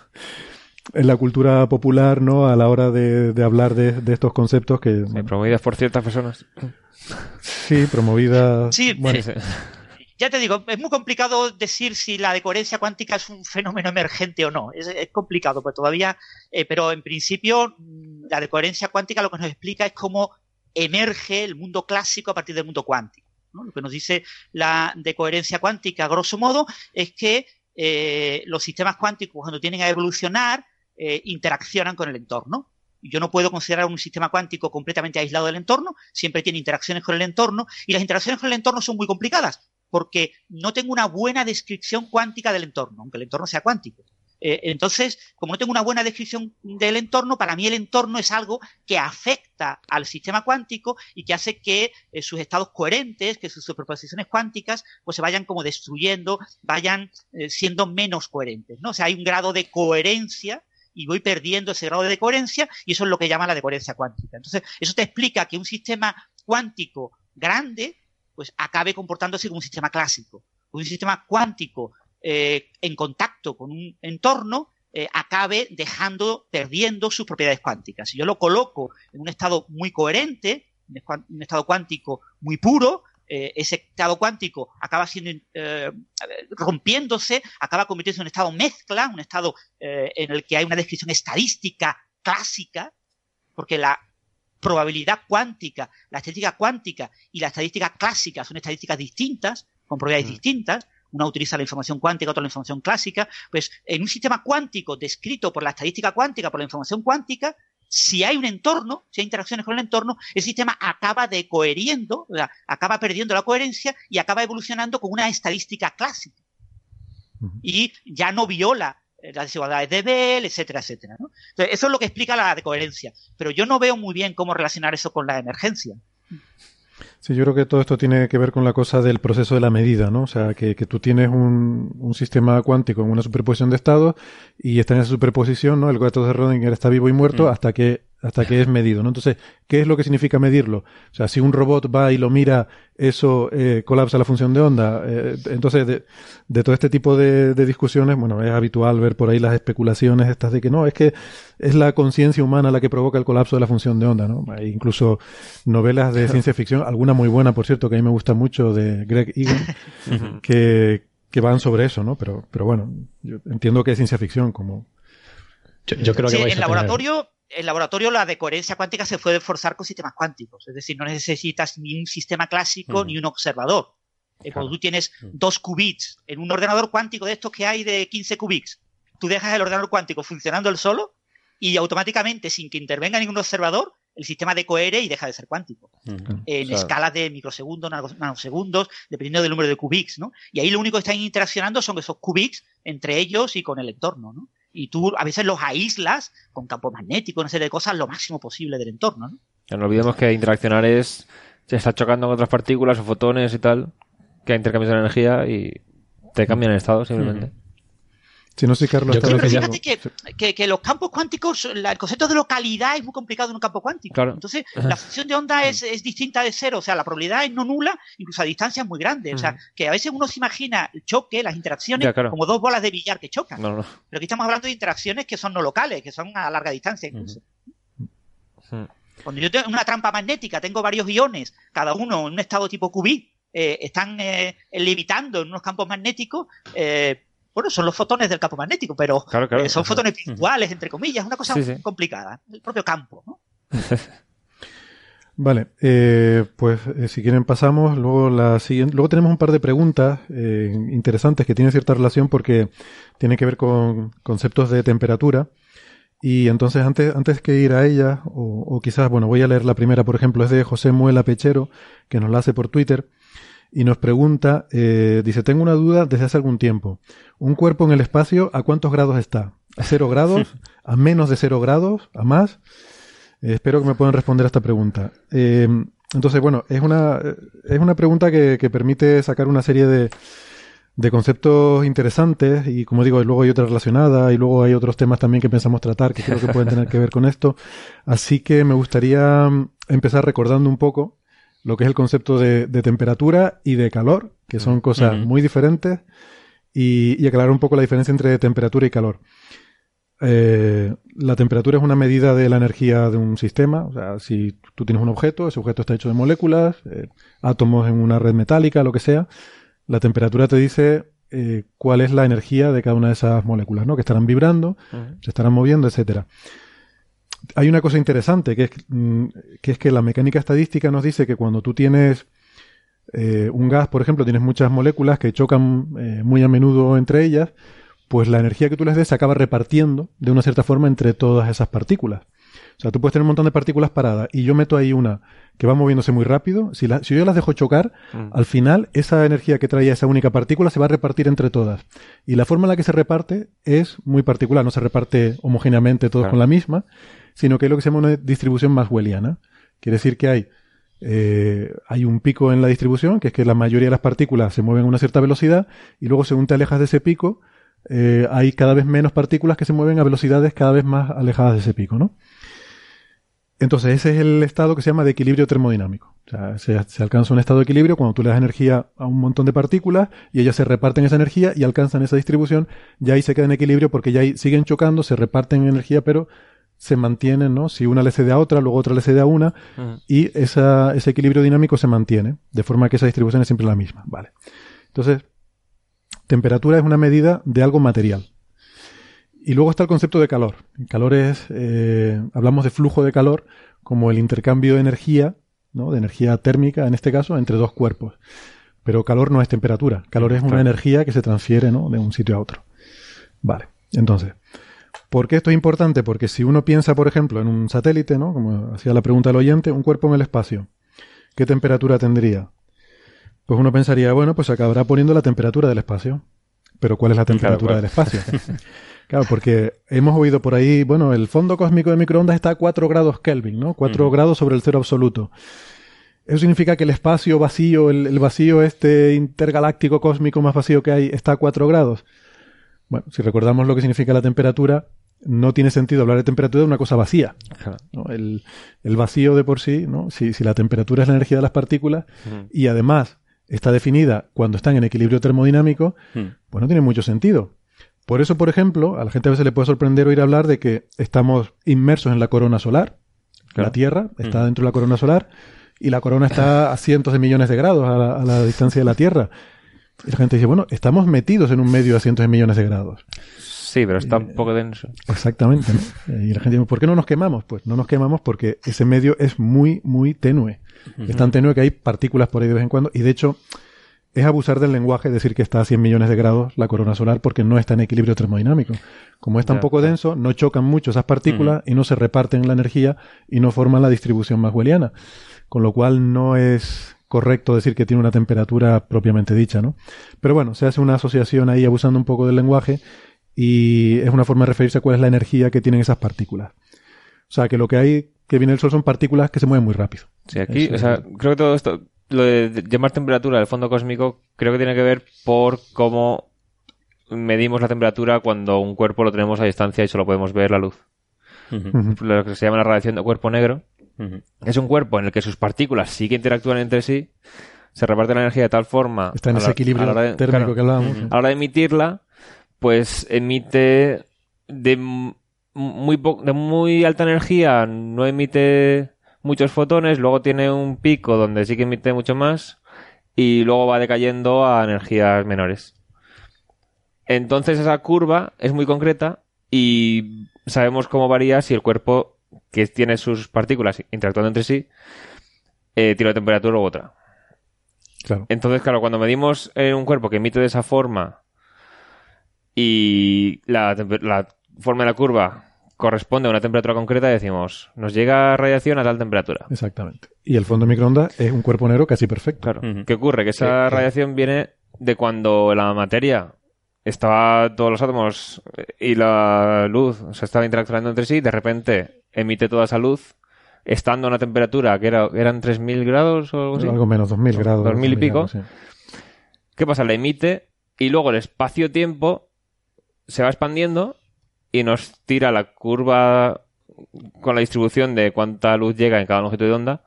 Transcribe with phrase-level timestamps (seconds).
[0.93, 2.47] en la cultura popular, ¿no?
[2.47, 6.03] A la hora de, de hablar de, de estos conceptos que Sí, promovidas por ciertas
[6.03, 6.45] personas.
[7.39, 8.75] sí, promovidas.
[8.75, 9.35] Sí, bueno, eh,
[10.17, 13.89] ya te digo, es muy complicado decir si la de coherencia cuántica es un fenómeno
[13.89, 14.71] emergente o no.
[14.73, 16.17] Es, es complicado, pues todavía,
[16.51, 20.31] eh, pero en principio mm, la de coherencia cuántica lo que nos explica es cómo
[20.73, 23.27] emerge el mundo clásico a partir del mundo cuántico.
[23.53, 23.63] ¿no?
[23.63, 24.23] Lo que nos dice
[24.53, 29.89] la de coherencia cuántica, grosso modo, es que eh, los sistemas cuánticos, cuando tienen a
[29.89, 30.65] evolucionar,
[31.03, 32.69] eh, interaccionan con el entorno.
[33.01, 37.15] Yo no puedo considerar un sistema cuántico completamente aislado del entorno, siempre tiene interacciones con
[37.15, 41.07] el entorno, y las interacciones con el entorno son muy complicadas, porque no tengo una
[41.07, 44.03] buena descripción cuántica del entorno, aunque el entorno sea cuántico.
[44.41, 48.29] Eh, entonces, como no tengo una buena descripción del entorno, para mí el entorno es
[48.29, 53.49] algo que afecta al sistema cuántico y que hace que eh, sus estados coherentes, que
[53.49, 57.09] sus superposiciones cuánticas, pues se vayan como destruyendo, vayan
[57.49, 58.91] siendo menos coherentes, ¿no?
[58.91, 60.63] O sea, hay un grado de coherencia
[60.93, 63.93] y voy perdiendo ese grado de coherencia y eso es lo que llama la decoherencia
[63.93, 64.37] cuántica.
[64.37, 66.15] Entonces, eso te explica que un sistema
[66.45, 67.97] cuántico grande,
[68.35, 70.43] pues acabe comportándose como un sistema clásico.
[70.71, 77.61] Un sistema cuántico eh, en contacto con un entorno eh, acabe dejando, perdiendo sus propiedades
[77.61, 78.09] cuánticas.
[78.09, 80.67] Si yo lo coloco en un estado muy coherente,
[81.29, 83.03] un estado cuántico muy puro,
[83.33, 85.31] eh, ese estado cuántico acaba siendo
[86.51, 91.09] rompiéndose, acaba convirtiéndose en un estado mezcla, un estado en el que hay una descripción
[91.09, 92.93] estadística clásica,
[93.55, 93.97] porque la
[94.59, 100.33] probabilidad cuántica, la estadística cuántica y la estadística clásica son estadísticas distintas, con probabilidades Mm.
[100.33, 104.95] distintas, una utiliza la información cuántica, otra la información clásica, pues en un sistema cuántico
[104.95, 107.55] descrito por la estadística cuántica, por la información cuántica,
[107.93, 112.33] si hay un entorno, si hay interacciones con el entorno, el sistema acaba decoheriendo, o
[112.33, 116.41] sea, acaba perdiendo la coherencia y acaba evolucionando con una estadística clásica.
[117.61, 121.17] Y ya no viola eh, las desigualdades de Bell, etcétera, etcétera.
[121.19, 121.31] ¿no?
[121.49, 123.11] Entonces, eso es lo que explica la decoherencia.
[123.35, 125.95] Pero yo no veo muy bien cómo relacionar eso con la emergencia.
[127.23, 129.61] Sí, yo creo que todo esto tiene que ver con la cosa del proceso de
[129.61, 130.23] la medida, ¿no?
[130.23, 134.15] O sea, que, que tú tienes un, un sistema cuántico en una superposición de estados
[134.57, 135.91] y está en esa superposición, ¿no?
[135.91, 137.47] El gato de Rödinger está vivo y muerto Mm.
[137.49, 139.09] hasta que hasta que es medido, ¿no?
[139.09, 140.79] Entonces, ¿qué es lo que significa medirlo?
[140.79, 144.61] O sea, si un robot va y lo mira, eso eh, colapsa la función de
[144.61, 145.01] onda.
[145.07, 146.05] Eh, entonces, de,
[146.47, 150.29] de todo este tipo de, de discusiones, bueno, es habitual ver por ahí las especulaciones
[150.29, 151.15] estas de que no, es que
[151.57, 154.45] es la conciencia humana la que provoca el colapso de la función de onda, ¿no?
[154.49, 155.17] Hay incluso
[155.65, 159.05] novelas de ciencia ficción, muy buena, por cierto, que a mí me gusta mucho, de
[159.05, 159.75] Greg Egan,
[160.41, 162.17] que, que van sobre eso, ¿no?
[162.17, 162.91] Pero, pero bueno,
[163.21, 164.85] yo entiendo que es ciencia ficción, como...
[165.87, 169.05] Yo, yo creo que Sí, vais en a tener- laboratorio, en laboratorio la decoherencia cuántica
[169.05, 170.67] se puede forzar con sistemas cuánticos.
[170.67, 173.07] Es decir, no necesitas ni un sistema clásico Mm.
[173.07, 173.95] ni un observador.
[174.43, 175.27] Eh, Cuando tú tienes Mm.
[175.33, 178.79] dos qubits en un ordenador cuántico de estos que hay de 15 qubits,
[179.19, 181.15] tú dejas el ordenador cuántico funcionando él solo
[181.59, 185.89] y automáticamente, sin que intervenga ningún observador, el sistema decohere y deja de ser cuántico.
[186.45, 190.31] En O sea, escalas de microsegundos, nano- nanosegundos, dependiendo del número de qubits, ¿no?
[190.51, 193.89] Y ahí lo único que están interaccionando son esos qubits entre ellos y con el
[193.89, 194.49] entorno, ¿no?
[194.73, 198.39] Y tú a veces los aíslas con campo magnético, una serie de cosas, lo máximo
[198.39, 199.37] posible del entorno, ¿no?
[199.65, 201.27] que no olvidemos que interaccionar es
[201.67, 203.93] se está chocando con otras partículas o fotones y tal,
[204.45, 204.57] que
[204.97, 205.71] de energía y
[206.33, 207.51] te cambian el estado simplemente.
[208.55, 209.99] Si no sé, Carlos, Yo creo Pero que ya que,
[210.37, 213.59] que- que los campos cuánticos, la- el concepto de localidad es muy complicado en un
[213.61, 214.13] campo cuántico.
[214.13, 214.33] Claro.
[214.33, 216.77] Entonces, la función de onda es, es distinta de cero.
[216.79, 219.33] O sea, la probabilidad es no nula, incluso a distancias muy grandes.
[219.33, 222.29] O sea, que a veces uno se imagina el choque, las interacciones, Ya, claro.
[222.29, 223.61] como dos bolas de billar que chocan.
[223.61, 223.83] No, no.
[224.09, 227.09] Pero aquí estamos hablando de interacciones que son no locales, que son a larga distancia
[227.09, 227.41] incluso.
[229.23, 232.91] Cuando yo tengo una trampa magnética, tengo varios iones, cada uno en un estado tipo
[232.91, 237.23] qubit, eh, están eh, levitando en unos campos magnéticos, eh,
[237.53, 239.63] bueno, son los fotones del campo magnético, pero Claro, claro.
[239.63, 241.81] eh, son fotones virtuales, entre comillas, una cosa Sí, sí.
[241.81, 242.39] complicada.
[242.51, 243.39] El propio campo, ¿no?
[245.37, 247.97] Vale, eh, pues eh, si quieren pasamos.
[247.97, 252.27] Luego la siguiente, luego tenemos un par de preguntas eh, interesantes que tienen cierta relación
[252.27, 252.69] porque
[253.17, 255.49] tienen que ver con conceptos de temperatura.
[256.21, 259.65] Y entonces antes, antes que ir a ella, o, o quizás, bueno, voy a leer
[259.65, 261.69] la primera, por ejemplo, es de José Muela Pechero,
[262.09, 263.09] que nos la hace por Twitter,
[263.71, 266.99] y nos pregunta, eh, dice, tengo una duda desde hace algún tiempo.
[267.39, 269.53] ¿Un cuerpo en el espacio a cuántos grados está?
[269.77, 270.55] ¿A cero grados?
[270.83, 272.09] ¿A menos de cero grados?
[272.13, 272.59] ¿A más?
[273.41, 275.11] Eh, espero que me puedan responder a esta pregunta.
[275.31, 275.67] Eh,
[276.13, 277.21] entonces, bueno, es una,
[277.63, 280.09] es una pregunta que, que permite sacar una serie de,
[280.95, 285.19] de conceptos interesantes y, como digo, luego hay otra relacionada y luego hay otros temas
[285.19, 287.55] también que pensamos tratar que creo que pueden tener que ver con esto.
[288.05, 291.20] Así que me gustaría mm, empezar recordando un poco
[291.63, 295.27] lo que es el concepto de, de temperatura y de calor, que son cosas Ujú.
[295.27, 295.99] muy diferentes,
[296.73, 299.19] y, y aclarar un poco la diferencia entre temperatura y calor.
[300.23, 303.85] Eh, la temperatura es una medida de la energía de un sistema.
[303.85, 307.07] O sea, si tú tienes un objeto, ese objeto está hecho de moléculas, eh,
[307.41, 309.27] átomos en una red metálica, lo que sea.
[309.87, 313.87] La temperatura te dice eh, cuál es la energía de cada una de esas moléculas,
[313.87, 313.95] ¿no?
[313.95, 314.77] Que estarán vibrando,
[315.21, 316.27] se estarán moviendo, etcétera.
[317.55, 319.25] Hay una cosa interesante que es, mm,
[319.61, 322.27] que es que la mecánica estadística nos dice que cuando tú tienes
[323.13, 327.25] eh, un gas, por ejemplo, tienes muchas moléculas que chocan eh, muy a menudo entre
[327.25, 327.49] ellas,
[328.07, 331.13] pues la energía que tú les des se acaba repartiendo de una cierta forma entre
[331.13, 332.21] todas esas partículas.
[332.77, 335.21] O sea, tú puedes tener un montón de partículas paradas y yo meto ahí una
[335.57, 336.73] que va moviéndose muy rápido.
[336.73, 338.29] Si, la- si yo las dejo chocar, Mm.
[338.33, 341.85] al final esa energía que traía esa única partícula se va a repartir entre todas.
[342.25, 344.65] Y la forma en la que se reparte es muy particular.
[344.65, 346.31] No se reparte homogéneamente todos Claro.
[346.31, 346.85] con la misma,
[347.33, 349.39] sino que hay lo que se llama una distribución maxwelliana.
[349.79, 350.47] Quiere decir que hay,
[351.01, 354.53] eh, hay un pico en la distribución, que es que la mayoría de las partículas
[354.53, 355.67] se mueven a una cierta velocidad,
[355.99, 357.41] y luego según te alejas de ese pico,
[357.89, 361.53] eh, hay cada vez menos partículas que se mueven a velocidades cada vez más alejadas
[361.53, 362.15] de ese pico, ¿no?
[363.61, 366.15] Entonces, ese es el estado que se llama de equilibrio termodinámico.
[366.25, 369.19] O sea, se, alcanza un estado de equilibrio cuando tú le das energía a un
[369.19, 372.67] montón de partículas y ellas se reparten esa energía y alcanzan esa distribución,
[372.99, 376.27] y ahí se queda en equilibrio porque ya ahí siguen chocando, se reparten energía, pero
[376.81, 377.69] se mantienen, ¿no?
[377.69, 379.53] Si una le cede a otra, luego otra le cede a una,
[380.07, 383.75] y esa, ese equilibrio dinámico se mantiene, de forma que esa distribución es siempre la
[383.75, 384.01] misma.
[384.07, 384.31] Vale.
[384.87, 385.23] Entonces,
[386.25, 388.31] temperatura es una medida de algo material.
[389.43, 390.55] Y luego está el concepto de calor.
[390.79, 393.45] El calor es, eh, hablamos de flujo de calor
[393.83, 395.35] como el intercambio de energía,
[395.73, 395.91] ¿no?
[395.91, 398.15] de energía térmica en este caso, entre dos cuerpos.
[398.83, 400.01] Pero calor no es temperatura.
[400.09, 400.61] Calor es una Claro.
[400.61, 401.91] energía que se transfiere ¿no?
[401.91, 402.63] de un sitio a otro.
[403.43, 403.67] Vale.
[403.91, 404.33] Entonces,
[405.11, 406.03] ¿por qué esto es importante?
[406.03, 408.33] Porque si uno piensa, por ejemplo, en un satélite, ¿no?
[408.33, 410.67] como hacía la pregunta del oyente, un cuerpo en el espacio,
[411.35, 412.49] ¿qué temperatura tendría?
[413.45, 416.21] Pues uno pensaría, bueno, pues acabará poniendo la temperatura del espacio.
[416.79, 418.19] Pero ¿cuál es la temperatura del espacio?
[419.07, 422.87] Claro, porque hemos oído por ahí, bueno, el fondo cósmico de microondas está a 4
[422.87, 423.73] grados Kelvin, ¿no?
[423.73, 424.11] 4 Ujú.
[424.13, 425.31] grados sobre el cero absoluto.
[426.25, 430.93] Eso significa que el espacio vacío, el, el vacío este intergaláctico cósmico más vacío que
[430.93, 432.05] hay, está a 4 grados.
[432.87, 434.87] Bueno, si recordamos lo que significa la temperatura,
[435.25, 437.35] no tiene sentido hablar de temperatura de una cosa vacía.
[438.09, 438.43] El,
[438.83, 440.09] el vacío de por sí, ¿no?
[440.11, 442.05] Si, si la temperatura es la energía de las partículas
[442.51, 443.17] y además
[443.47, 446.19] está definida cuando están en equilibrio termodinámico, Mm.
[446.49, 447.51] pues no tiene mucho sentido.
[448.05, 450.57] Por eso, por ejemplo, a la gente a veces le puede sorprender oír hablar de
[450.59, 452.97] que estamos inmersos en la corona solar.
[453.53, 453.67] Claro.
[453.67, 454.45] La Tierra está Mm.
[454.45, 455.29] dentro de la corona solar
[455.79, 458.79] y la corona está a cientos de millones de grados a la, a la distancia
[458.79, 459.29] de la Tierra.
[460.07, 462.63] Y la gente dice, bueno, estamos metidos en un medio a cientos de millones de
[462.65, 463.05] grados.
[463.71, 464.89] Sí, pero está un poco denso.
[465.07, 465.71] Exactamente.
[465.71, 466.13] ¿no?
[466.13, 467.45] Eh, Y la gente dice, ¿por qué no nos quemamos?
[467.45, 470.59] Pues no nos quemamos porque ese medio es muy, muy tenue.
[470.97, 472.91] Es tan tenue que hay partículas por ahí de vez en cuando.
[472.93, 473.37] Y de hecho,
[474.13, 477.21] es abusar del lenguaje decir que está a 100 millones de grados la corona solar
[477.21, 478.73] porque no está en equilibrio termodinámico.
[479.21, 482.53] Como es tan poco denso, no chocan mucho esas partículas y no se reparten la
[482.53, 482.97] energía
[483.29, 484.91] y no forman la distribución maxwelliana.
[485.47, 489.75] Con lo cual no es correcto decir que tiene una temperatura propiamente dicha, ¿no?
[490.19, 492.81] Pero bueno, se hace una asociación ahí abusando un poco del lenguaje
[493.35, 496.51] y es una forma de referirse a cuál es la energía que tienen esas partículas.
[496.53, 499.63] O sea, que lo que hay que viene del Sol son partículas que se mueven
[499.65, 500.05] muy rápido.
[500.27, 503.69] Sí, aquí, Eso o sea, creo que todo esto, lo de llamar temperatura del fondo
[503.69, 506.29] cósmico, creo que tiene que ver por cómo
[507.09, 510.59] medimos la temperatura cuando un cuerpo lo tenemos a distancia y solo podemos ver la
[510.59, 510.75] luz.
[512.01, 513.63] Lo que se llama la radiación de cuerpo negro
[514.45, 517.09] es un cuerpo en el que sus partículas sí que interactúan entre sí,
[517.73, 519.11] se reparte la energía de tal forma...
[519.13, 520.97] Está en ese la- equilibrio la de- térmico claro, que hablábamos.
[520.97, 522.01] a la hora de emitirla,
[522.61, 524.05] pues emite
[524.47, 528.91] de muy, de muy alta energía, no emite
[529.23, 532.59] muchos fotones, luego tiene un pico donde sí que emite mucho más
[533.15, 535.73] y luego va decayendo a energías menores.
[537.07, 542.19] Entonces esa curva es muy concreta y sabemos cómo varía si el cuerpo
[542.51, 544.67] que tiene sus partículas interactuando entre sí
[545.75, 546.93] eh, tiene una temperatura u otra.
[548.03, 548.27] Claro.
[548.29, 551.20] Entonces, claro, cuando medimos en un cuerpo que emite de esa forma
[552.55, 554.27] y la, la
[554.59, 555.45] forma de la curva
[555.81, 559.47] corresponde a una temperatura concreta, decimos, nos llega radiación a tal temperatura.
[559.49, 560.09] Exactamente.
[560.23, 562.41] Y el fondo de microondas es un cuerpo negro casi perfecto.
[562.41, 562.61] Claro.
[562.85, 563.23] ¿Qué ocurre?
[563.23, 566.35] Que esa radiación viene de cuando la materia
[566.85, 568.41] estaba todos los átomos
[568.79, 573.15] y la luz o sea, estaba interactuando entre sí, de repente emite toda esa luz
[573.65, 576.67] estando a una temperatura que era, eran 3.000 grados o algo así.
[576.67, 577.63] Algo menos, 2000 grados.
[577.63, 578.13] 2000 y 2000 pico.
[578.13, 578.39] grados, sí.
[579.55, 579.83] ¿Qué pasa?
[579.83, 580.49] La emite
[580.79, 582.30] y luego el espacio-tiempo
[583.11, 583.97] se va expandiendo
[584.51, 586.41] y nos tira la curva
[587.21, 589.83] con la distribución de cuánta luz llega en cada longitud de onda,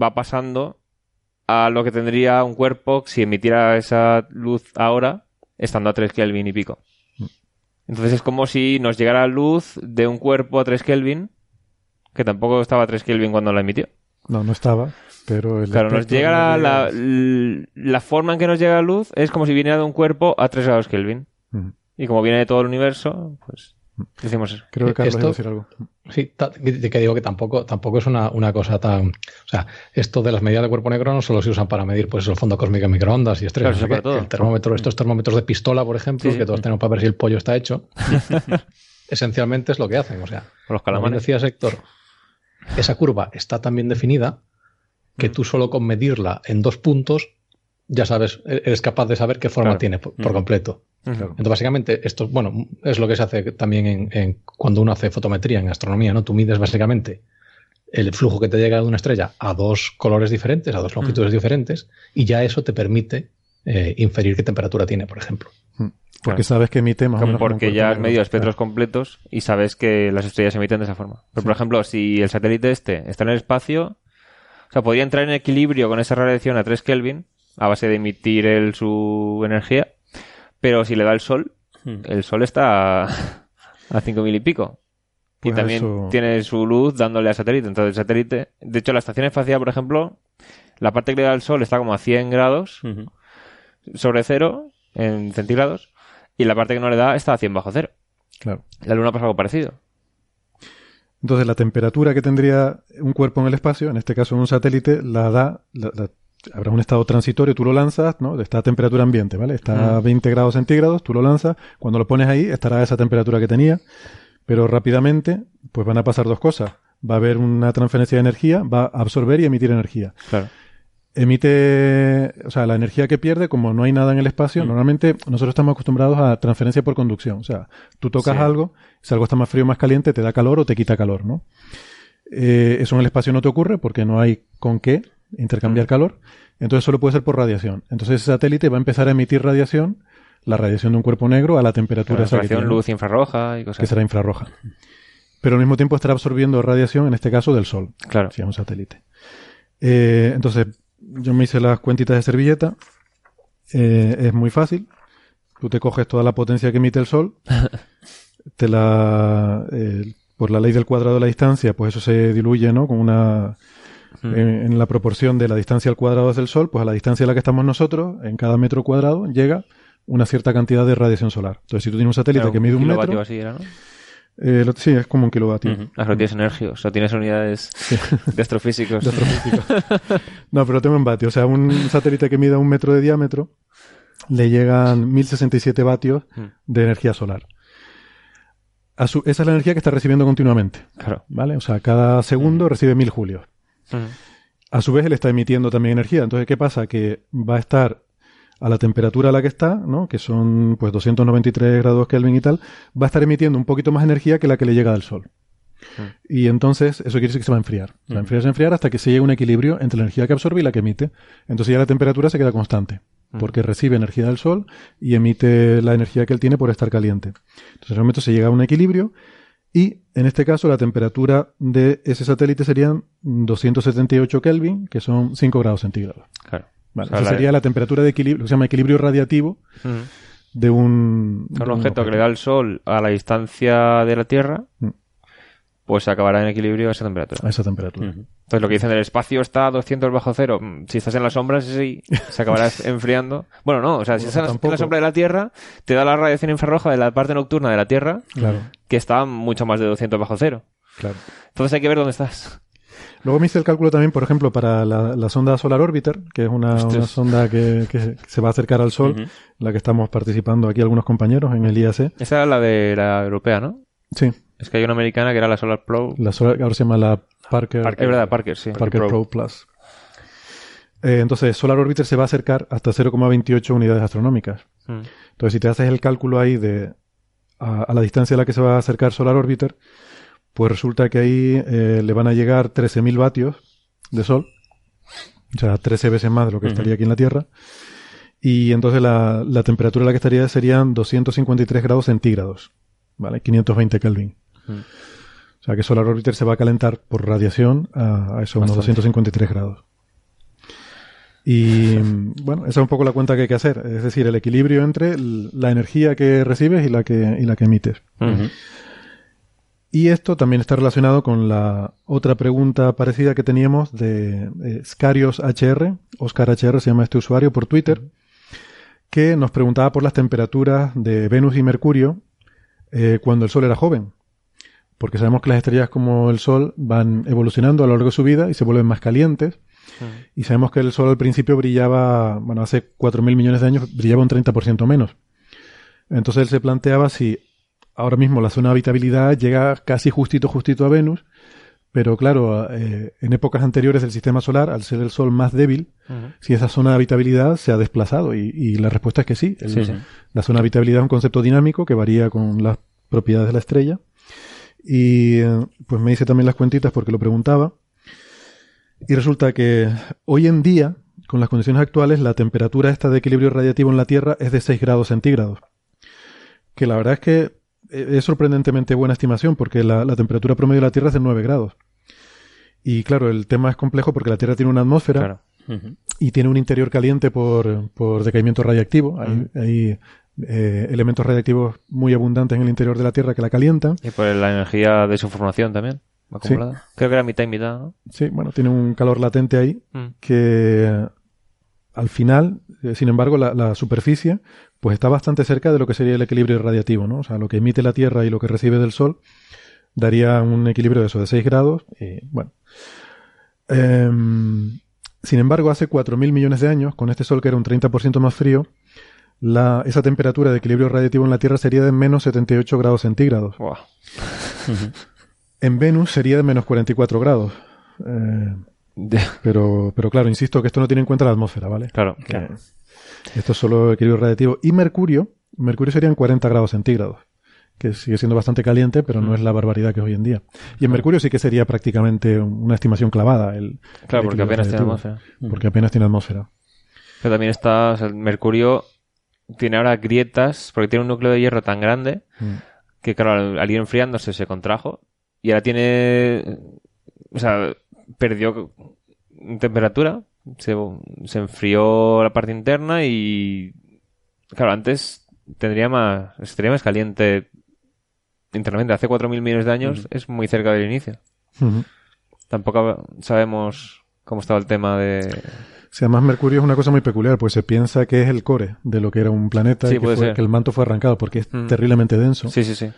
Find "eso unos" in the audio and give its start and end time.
298.42-298.76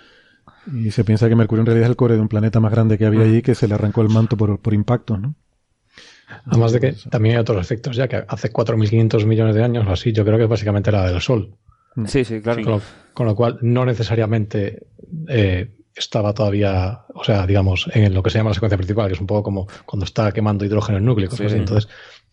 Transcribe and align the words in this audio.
Y 0.72 0.90
se 0.90 1.04
piensa 1.04 1.28
que 1.28 1.36
Mercurio 1.36 1.60
en 1.60 1.66
realidad 1.66 1.84
es 1.86 1.90
el 1.90 1.96
core 1.96 2.14
de 2.14 2.20
un 2.20 2.28
planeta 2.28 2.60
más 2.60 2.72
grande 2.72 2.98
que 2.98 3.06
había 3.06 3.22
allí 3.22 3.42
que 3.42 3.54
se 3.54 3.68
le 3.68 3.74
arrancó 3.74 4.02
el 4.02 4.08
manto 4.08 4.36
por, 4.36 4.58
por 4.60 4.74
impacto, 4.74 5.16
¿no? 5.16 5.34
Además 6.46 6.72
de 6.72 6.80
que 6.80 6.94
también 7.10 7.36
hay 7.36 7.40
otros 7.40 7.60
efectos 7.60 7.96
ya, 7.96 8.06
que 8.08 8.22
hace 8.28 8.50
4.500 8.52 9.24
millones 9.26 9.54
de 9.54 9.62
años 9.64 9.86
o 9.86 9.92
así, 9.92 10.12
yo 10.12 10.24
creo 10.24 10.36
que 10.36 10.44
es 10.44 10.50
básicamente 10.50 10.92
la 10.92 11.10
del 11.10 11.20
Sol. 11.22 11.54
Sí, 12.06 12.24
sí, 12.24 12.40
claro. 12.42 12.62
Con 12.62 12.72
lo, 12.74 12.82
con 13.14 13.26
lo 13.26 13.34
cual, 13.34 13.58
no 13.62 13.84
necesariamente 13.86 14.86
eh, 15.28 15.74
estaba 15.94 16.32
todavía, 16.34 17.00
o 17.14 17.24
sea, 17.24 17.46
digamos, 17.46 17.88
en 17.94 18.12
lo 18.14 18.22
que 18.22 18.30
se 18.30 18.38
llama 18.38 18.50
la 18.50 18.54
secuencia 18.54 18.76
principal, 18.76 19.08
que 19.08 19.14
es 19.14 19.20
un 19.20 19.26
poco 19.26 19.42
como 19.42 19.66
cuando 19.86 20.04
está 20.04 20.30
quemando 20.32 20.64
hidrógeno 20.64 20.98
en 20.98 21.04
núcleo. 21.06 21.30
Sí, 21.30 21.48
sí. 21.48 21.56
Entonces, 21.56 21.90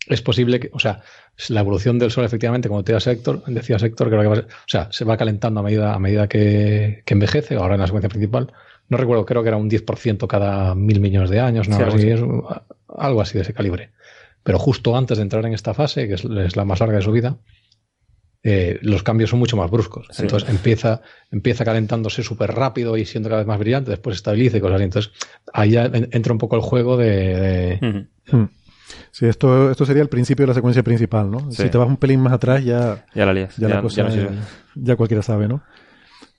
es 0.08 0.22
posible 0.22 0.60
que, 0.60 0.70
o 0.74 0.80
sea, 0.80 1.02
la 1.50 1.62
evolución 1.62 1.98
del 2.00 2.12
Sol, 2.12 2.24
efectivamente, 2.26 2.68
como 2.70 2.84
decía 2.84 3.00
Sector, 3.00 3.44
decía 3.48 3.80
Sector, 3.80 4.08
creo 4.10 4.22
que 4.22 4.28
va 4.28 4.34
a 4.34 4.36
ser- 4.38 4.46
o 4.46 4.68
sea, 4.68 4.88
se 4.92 5.06
va 5.06 5.18
calentando 5.18 5.60
a 5.60 5.64
medida, 5.64 5.94
a 5.94 6.00
medida 6.00 6.28
que, 6.28 7.02
que 7.06 7.14
envejece, 7.14 7.56
ahora 7.56 7.76
en 7.76 7.82
la 7.82 7.88
secuencia 7.88 8.10
principal. 8.10 8.52
No 8.88 8.98
recuerdo, 8.98 9.26
creo 9.26 9.42
que 9.42 9.48
era 9.50 9.58
un 9.58 9.70
10% 9.70 10.28
cada 10.28 10.76
mil 10.76 11.00
millones 11.00 11.30
de 11.32 11.40
años, 11.40 11.68
¿no? 11.68 11.78
Sí, 11.78 11.82
algo, 11.84 11.96
así, 11.98 12.10
es 12.12 12.22
un- 12.22 12.44
algo 12.88 13.22
así 13.22 13.34
de 13.36 13.42
ese 13.42 13.54
calibre. 13.54 13.90
Pero 14.44 14.60
justo 14.60 14.96
antes 14.96 15.18
de 15.18 15.24
entrar 15.24 15.44
en 15.46 15.54
esta 15.54 15.74
fase, 15.74 16.08
que 16.08 16.14
es, 16.14 16.24
es 16.26 16.56
la 16.56 16.66
más 16.66 16.80
larga 16.80 16.98
de 16.98 17.02
su 17.04 17.12
vida, 17.12 17.38
eh, 18.44 18.78
los 18.84 19.02
cambios 19.02 19.32
son 19.32 19.40
mucho 19.40 19.58
más 19.58 19.72
bruscos. 19.72 20.06
Sí. 20.12 20.22
Entonces 20.24 20.48
empieza, 20.50 21.02
empieza 21.32 21.66
calentándose 21.66 22.22
súper 22.22 22.52
rápido 22.54 22.96
y 22.96 23.06
siendo 23.06 23.28
cada 23.30 23.42
vez 23.42 23.48
más 23.48 23.58
brillante, 23.58 23.90
después 23.90 24.16
estabiliza 24.18 24.58
y 24.58 24.62
cosas 24.62 24.76
así. 24.76 24.84
Entonces 24.84 25.12
ahí 25.52 25.72
ya 25.72 25.86
entra 25.92 26.32
un 26.32 26.38
poco 26.38 26.56
el 26.56 26.62
juego 26.62 26.96
de... 26.96 27.08
de-. 27.36 27.80
Sí, 29.12 29.26
esto, 29.26 29.72
esto 29.72 29.86
sería 29.86 30.02
el 30.04 30.10
principio 30.10 30.44
de 30.44 30.48
la 30.50 30.54
secuencia 30.54 30.84
principal, 30.84 31.32
¿no? 31.32 31.52
Sí. 31.52 31.64
Si 31.64 31.70
te 31.70 31.78
vas 31.78 31.88
un 31.88 31.98
pelín 31.98 32.20
más 32.22 32.34
atrás 32.34 32.64
ya, 32.64 33.06
Ya 33.16 33.26
la 33.26 33.34
lías. 33.34 33.56
ya, 33.58 33.68
Ya, 33.68 33.76
la 33.76 33.82
cosa 33.82 34.08
ya 34.10 34.30
no 34.76 34.98
cualquiera 34.98 35.24
sabe, 35.24 35.48
¿no? 35.48 35.62